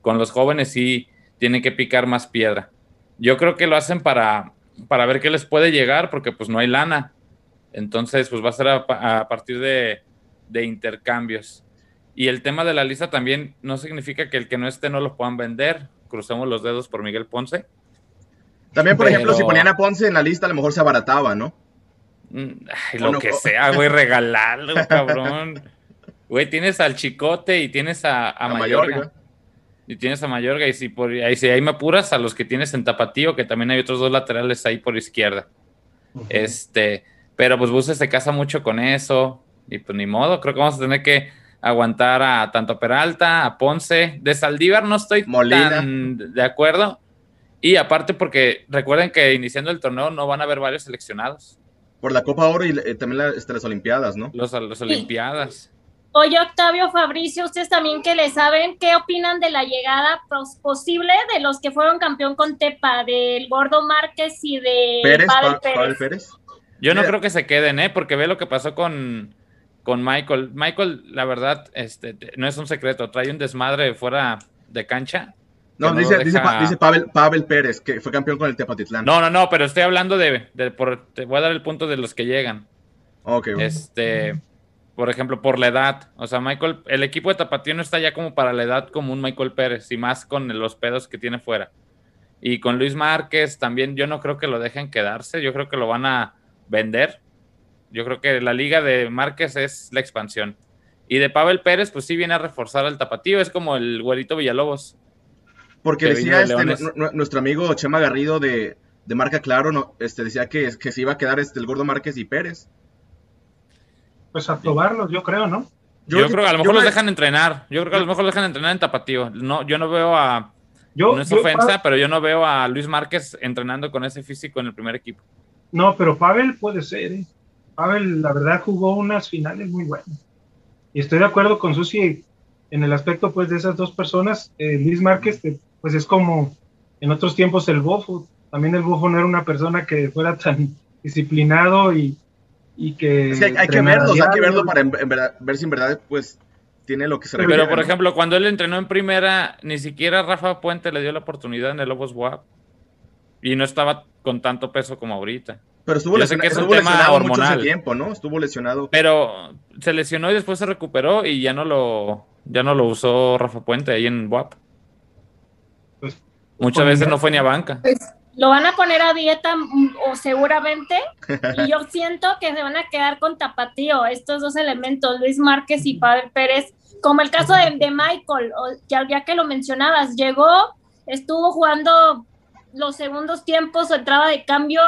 Con 0.00 0.18
los 0.18 0.32
jóvenes 0.32 0.72
sí 0.72 1.08
tienen 1.38 1.62
que 1.62 1.70
picar 1.70 2.06
más 2.06 2.26
piedra. 2.26 2.70
Yo 3.18 3.36
creo 3.36 3.54
que 3.54 3.68
lo 3.68 3.76
hacen 3.76 4.00
para, 4.00 4.52
para 4.88 5.06
ver 5.06 5.20
qué 5.20 5.30
les 5.30 5.44
puede 5.44 5.70
llegar, 5.70 6.10
porque 6.10 6.32
pues 6.32 6.48
no 6.48 6.58
hay 6.58 6.66
lana. 6.66 7.12
Entonces, 7.72 8.28
pues 8.28 8.44
va 8.44 8.48
a 8.48 8.52
ser 8.52 8.68
a, 8.68 9.28
partir 9.28 9.60
de, 9.60 10.02
de 10.48 10.64
intercambios. 10.64 11.64
Y 12.16 12.28
el 12.28 12.42
tema 12.42 12.64
de 12.64 12.74
la 12.74 12.82
lista 12.82 13.10
también 13.10 13.54
no 13.62 13.76
significa 13.76 14.28
que 14.28 14.38
el 14.38 14.48
que 14.48 14.58
no 14.58 14.66
esté 14.66 14.90
no 14.90 15.00
lo 15.00 15.16
puedan 15.16 15.36
vender. 15.36 15.88
Crucemos 16.08 16.48
los 16.48 16.62
dedos 16.62 16.88
por 16.88 17.02
Miguel 17.02 17.26
Ponce 17.26 17.66
también, 18.72 18.96
por 18.96 19.08
ejemplo, 19.08 19.34
si 19.34 19.42
ponían 19.42 19.68
a 19.68 19.76
Ponce 19.76 20.06
en 20.06 20.14
la 20.14 20.22
lista, 20.22 20.46
a 20.46 20.48
lo 20.48 20.54
mejor 20.54 20.72
se 20.72 20.80
abarataba, 20.80 21.34
¿no? 21.34 21.54
Mm, 22.30 22.66
lo 22.98 23.18
que 23.18 23.32
sea, 23.32 23.70
güey, 23.74 23.88
regalarlo, 23.88 24.74
cabrón. 24.88 25.62
Güey, 26.28 26.50
tienes 26.50 26.80
al 26.80 26.96
Chicote 26.96 27.60
y 27.60 27.68
tienes 27.68 28.04
a, 28.04 28.30
a, 28.30 28.48
Mayorga. 28.48 29.12
Y 29.86 29.96
tienes 29.96 30.22
a 30.22 30.28
Mayorga, 30.28 30.66
y 30.66 30.72
si, 30.72 30.88
por, 30.88 31.10
ahí, 31.10 31.36
si 31.36 31.48
ahí 31.48 31.60
me 31.60 31.70
apuras, 31.70 32.12
a 32.12 32.18
los 32.18 32.34
que 32.34 32.44
tienes 32.44 32.74
en 32.74 32.84
Tapatío, 32.84 33.36
que 33.36 33.44
también 33.44 33.70
hay 33.70 33.78
otros 33.78 34.00
dos 34.00 34.10
laterales 34.10 34.66
ahí 34.66 34.78
por 34.78 34.96
izquierda. 34.96 35.46
Este, 36.28 37.04
pero 37.36 37.58
pues 37.58 37.70
Buses 37.70 37.98
se 37.98 38.08
casa 38.08 38.32
mucho 38.32 38.62
con 38.62 38.80
eso, 38.80 39.44
y 39.68 39.78
pues 39.78 39.96
ni 39.96 40.06
modo, 40.06 40.40
creo 40.40 40.54
que 40.54 40.60
vamos 40.60 40.76
a 40.76 40.80
tener 40.80 41.02
que 41.02 41.30
aguantar 41.60 42.22
a 42.22 42.50
tanto 42.50 42.78
Peralta, 42.78 43.44
a 43.44 43.58
Ponce, 43.58 44.18
de 44.20 44.34
Saldívar 44.34 44.84
no 44.84 44.96
estoy 44.96 45.24
tan 45.24 46.32
de 46.34 46.42
acuerdo, 46.42 47.00
Y 47.60 47.76
aparte 47.76 48.14
porque 48.14 48.64
recuerden 48.68 49.10
que 49.10 49.34
iniciando 49.34 49.70
el 49.70 49.80
torneo 49.80 50.10
no 50.10 50.26
van 50.26 50.40
a 50.40 50.44
haber 50.44 50.60
varios 50.60 50.84
seleccionados. 50.84 51.58
Por 52.00 52.12
la 52.12 52.22
Copa 52.22 52.46
Oro 52.48 52.64
y 52.64 52.70
eh, 52.70 52.94
también 52.94 53.32
este, 53.36 53.54
las 53.54 53.64
Olimpiadas, 53.64 54.16
¿no? 54.16 54.30
Los, 54.34 54.52
las 54.52 54.80
Olimpiadas. 54.82 55.72
Oye, 56.12 56.38
Octavio, 56.40 56.90
Fabricio, 56.90 57.44
ustedes 57.44 57.68
también 57.68 58.02
que 58.02 58.14
le 58.14 58.30
saben, 58.30 58.78
¿qué 58.78 58.96
opinan 58.96 59.38
de 59.38 59.50
la 59.50 59.64
llegada 59.64 60.22
posible 60.62 61.12
de 61.34 61.40
los 61.40 61.60
que 61.60 61.70
fueron 61.70 61.98
campeón 61.98 62.36
con 62.36 62.56
Tepa, 62.56 63.04
del 63.04 63.48
Gordo 63.48 63.86
Márquez 63.86 64.38
y 64.42 64.58
de 64.58 65.00
Pérez, 65.02 65.26
Pavel 65.26 65.96
Pérez? 65.96 66.30
Yo 66.80 66.94
no 66.94 67.02
creo 67.02 67.20
que 67.20 67.28
se 67.30 67.46
queden, 67.46 67.78
¿eh? 67.80 67.90
Porque 67.90 68.16
ve 68.16 68.26
lo 68.26 68.38
que 68.38 68.46
pasó 68.46 68.74
con, 68.74 69.34
con 69.82 70.04
Michael. 70.04 70.50
Michael, 70.54 71.02
la 71.14 71.24
verdad, 71.24 71.70
este, 71.74 72.16
no 72.36 72.46
es 72.46 72.56
un 72.56 72.66
secreto, 72.66 73.10
trae 73.10 73.30
un 73.30 73.38
desmadre 73.38 73.94
fuera 73.94 74.38
de 74.68 74.86
cancha 74.86 75.34
no, 75.78 75.94
dice, 75.94 76.18
dice, 76.24 76.40
Pavel, 76.40 77.44
Pérez, 77.44 77.80
que 77.80 78.00
fue 78.00 78.10
campeón 78.10 78.38
con 78.38 78.48
el 78.48 78.56
Tepatitlán. 78.56 79.04
No, 79.04 79.20
no, 79.20 79.30
no, 79.30 79.48
pero 79.50 79.64
estoy 79.64 79.82
hablando 79.82 80.16
de, 80.16 80.40
por, 80.76 81.06
te 81.12 81.24
voy 81.24 81.38
a 81.38 81.42
dar 81.42 81.52
el 81.52 81.62
punto 81.62 81.86
de 81.86 81.96
los 81.96 82.14
que 82.14 82.24
llegan. 82.24 82.66
Ok. 83.24 83.48
Este, 83.58 84.40
por 84.94 85.10
ejemplo, 85.10 85.42
por 85.42 85.58
la 85.58 85.66
edad. 85.68 86.10
O 86.16 86.26
sea, 86.26 86.40
Michael, 86.40 86.78
el 86.86 87.02
equipo 87.02 87.28
de 87.28 87.34
Tapatío 87.34 87.74
no 87.74 87.82
está 87.82 87.98
ya 87.98 88.14
como 88.14 88.34
para 88.34 88.52
la 88.52 88.62
edad 88.62 88.88
como 88.88 89.12
un 89.12 89.20
Michael 89.20 89.52
Pérez, 89.52 89.90
y 89.92 89.96
más 89.96 90.24
con 90.24 90.48
los 90.58 90.76
pedos 90.76 91.08
que 91.08 91.18
tiene 91.18 91.38
fuera. 91.38 91.70
Y 92.40 92.60
con 92.60 92.78
Luis 92.78 92.94
Márquez 92.94 93.58
también 93.58 93.96
yo 93.96 94.06
no 94.06 94.20
creo 94.20 94.38
que 94.38 94.46
lo 94.46 94.58
dejen 94.58 94.90
quedarse, 94.90 95.42
yo 95.42 95.52
creo 95.52 95.68
que 95.68 95.76
lo 95.76 95.86
van 95.86 96.06
a 96.06 96.34
vender. 96.68 97.20
Yo 97.90 98.04
creo 98.04 98.20
que 98.20 98.40
la 98.40 98.52
liga 98.52 98.80
de 98.80 99.10
Márquez 99.10 99.56
es 99.56 99.90
la 99.92 100.00
expansión. 100.00 100.56
Y 101.08 101.18
de 101.18 101.30
Pavel 101.30 101.60
Pérez, 101.60 101.90
pues 101.90 102.04
sí 102.04 102.16
viene 102.16 102.34
a 102.34 102.38
reforzar 102.38 102.84
al 102.84 102.98
tapatío, 102.98 103.40
es 103.40 103.50
como 103.50 103.76
el 103.76 104.02
güerito 104.02 104.36
Villalobos. 104.36 104.96
Porque 105.86 106.06
decía 106.06 106.42
este, 106.42 106.82
nuestro 107.12 107.38
amigo 107.38 107.72
Chema 107.74 108.00
Garrido 108.00 108.40
de, 108.40 108.76
Marca 109.06 109.38
Claro, 109.38 109.70
no, 109.70 109.94
este, 110.00 110.24
decía 110.24 110.48
que, 110.48 110.68
que 110.80 110.90
se 110.90 111.02
iba 111.02 111.12
a 111.12 111.16
quedar 111.16 111.38
este, 111.38 111.60
el 111.60 111.66
Gordo 111.66 111.84
Márquez 111.84 112.16
y 112.16 112.24
Pérez. 112.24 112.68
Pues 114.32 114.50
a 114.50 114.60
probarlos, 114.60 115.12
yo 115.12 115.22
creo, 115.22 115.46
¿no? 115.46 115.70
Yo, 116.08 116.26
creo 116.26 116.42
que 116.42 116.48
a 116.48 116.52
lo 116.54 116.58
mejor 116.58 116.74
los 116.74 116.82
dejan 116.82 117.08
entrenar. 117.08 117.68
Yo 117.70 117.82
creo 117.82 117.90
que 117.92 117.96
a 117.98 118.00
lo 118.00 118.06
mejor 118.06 118.24
los 118.24 118.34
dejan 118.34 118.48
entrenar 118.48 118.72
en 118.72 118.80
Tapatío. 118.80 119.30
No, 119.30 119.64
yo 119.64 119.78
no 119.78 119.88
veo 119.88 120.16
a. 120.16 120.52
Yo, 120.96 121.14
no 121.14 121.22
es 121.22 121.30
ofensa, 121.30 121.80
pero 121.84 121.96
yo 121.96 122.08
no 122.08 122.20
veo 122.20 122.44
a 122.44 122.66
Luis 122.66 122.88
Márquez 122.88 123.38
entrenando 123.40 123.92
con 123.92 124.02
ese 124.02 124.24
físico 124.24 124.58
en 124.58 124.66
el 124.66 124.74
primer 124.74 124.96
equipo. 124.96 125.22
No, 125.70 125.96
pero 125.96 126.18
Pavel 126.18 126.56
puede 126.58 126.82
ser. 126.82 127.12
¿eh? 127.12 127.24
Pavel, 127.76 128.22
la 128.22 128.32
verdad, 128.32 128.60
jugó 128.60 128.96
unas 128.96 129.28
finales 129.30 129.70
muy 129.70 129.84
buenas. 129.84 130.26
Y 130.92 130.98
estoy 130.98 131.20
de 131.20 131.26
acuerdo 131.26 131.60
con 131.60 131.76
Susi 131.76 132.24
en 132.72 132.82
el 132.82 132.92
aspecto 132.92 133.30
pues 133.30 133.48
de 133.48 133.58
esas 133.58 133.76
dos 133.76 133.92
personas. 133.92 134.52
Eh, 134.58 134.80
Luis 134.80 135.00
Márquez 135.00 135.40
pues 135.86 135.94
es 135.94 136.04
como 136.04 136.52
en 137.00 137.12
otros 137.12 137.36
tiempos 137.36 137.68
el 137.68 137.80
Bofo. 137.80 138.26
También 138.50 138.74
el 138.74 138.82
Bofo 138.82 139.08
no 139.08 139.18
era 139.18 139.24
una 139.24 139.44
persona 139.44 139.86
que 139.86 140.10
fuera 140.10 140.36
tan 140.36 140.74
disciplinado 141.04 141.92
y, 141.92 142.16
que... 142.98 143.32
hay, 143.56 143.68
que 143.68 143.80
verlo, 143.80 144.12
hay 144.12 144.30
que 144.34 144.40
verlo 144.40 144.64
para 144.64 144.82
ver 145.38 145.56
si 145.56 145.62
en 145.62 145.70
verdad 145.70 146.00
pues 146.08 146.40
tiene 146.86 147.06
lo 147.06 147.20
que 147.20 147.28
se 147.28 147.36
requiere. 147.36 147.62
Pero 147.62 147.70
por 147.70 147.78
ejemplo, 147.78 148.14
cuando 148.14 148.36
él 148.36 148.46
entrenó 148.46 148.78
en 148.78 148.88
primera, 148.88 149.58
ni 149.62 149.78
siquiera 149.78 150.24
Rafa 150.24 150.60
Puente 150.60 150.90
le 150.90 151.02
dio 151.02 151.12
la 151.12 151.20
oportunidad 151.20 151.70
en 151.70 151.78
el 151.78 151.88
Lobos 151.88 152.10
WAP. 152.12 152.42
Y 153.40 153.54
no 153.54 153.62
estaba 153.62 154.06
con 154.22 154.42
tanto 154.42 154.72
peso 154.72 154.98
como 154.98 155.14
ahorita. 155.14 155.60
Pero 155.84 155.98
estuvo, 155.98 156.18
lesionado 156.18 157.14
hormonal. 157.14 157.62
tiempo, 157.62 157.94
¿no? 157.94 158.10
Estuvo 158.10 158.40
lesionado. 158.40 158.88
Pero 158.90 159.54
se 159.80 159.92
lesionó 159.92 160.32
y 160.32 160.34
después 160.34 160.58
se 160.58 160.66
recuperó 160.66 161.24
y 161.24 161.40
ya 161.42 161.52
no 161.52 161.64
lo, 161.64 162.26
ya 162.44 162.64
no 162.64 162.74
lo 162.74 162.86
usó 162.86 163.38
Rafa 163.38 163.60
Puente 163.60 163.92
ahí 163.92 164.08
en 164.08 164.26
WAP. 164.28 164.54
Muchas 166.58 166.84
veces 166.84 167.08
no 167.08 167.18
fue 167.18 167.30
ni 167.30 167.36
a 167.36 167.42
banca. 167.42 167.80
Pues, 167.82 167.98
lo 168.36 168.50
van 168.50 168.66
a 168.66 168.76
poner 168.76 169.00
a 169.02 169.14
dieta 169.14 169.56
mm, 169.56 169.96
o 170.10 170.14
seguramente 170.14 171.00
y 171.56 171.70
yo 171.70 171.84
siento 171.90 172.28
que 172.40 172.54
se 172.54 172.62
van 172.62 172.76
a 172.76 172.88
quedar 172.90 173.18
con 173.18 173.38
tapatío 173.38 174.04
estos 174.06 174.42
dos 174.42 174.56
elementos, 174.56 175.18
Luis 175.20 175.38
Márquez 175.38 175.86
y 175.86 175.94
Pavel 175.94 176.30
Pérez, 176.30 176.74
como 177.02 177.22
el 177.22 177.30
caso 177.30 177.54
de, 177.54 177.90
Michael, 177.90 178.52
ya, 178.88 179.06
ya, 179.08 179.24
que 179.24 179.34
lo 179.34 179.44
mencionabas, 179.44 180.16
llegó, 180.16 180.74
estuvo 181.06 181.52
jugando 181.52 182.26
los 182.72 182.96
segundos 182.96 183.44
tiempos 183.44 183.90
o 183.90 183.94
entrada 183.94 184.28
de 184.28 184.44
cambio 184.44 184.82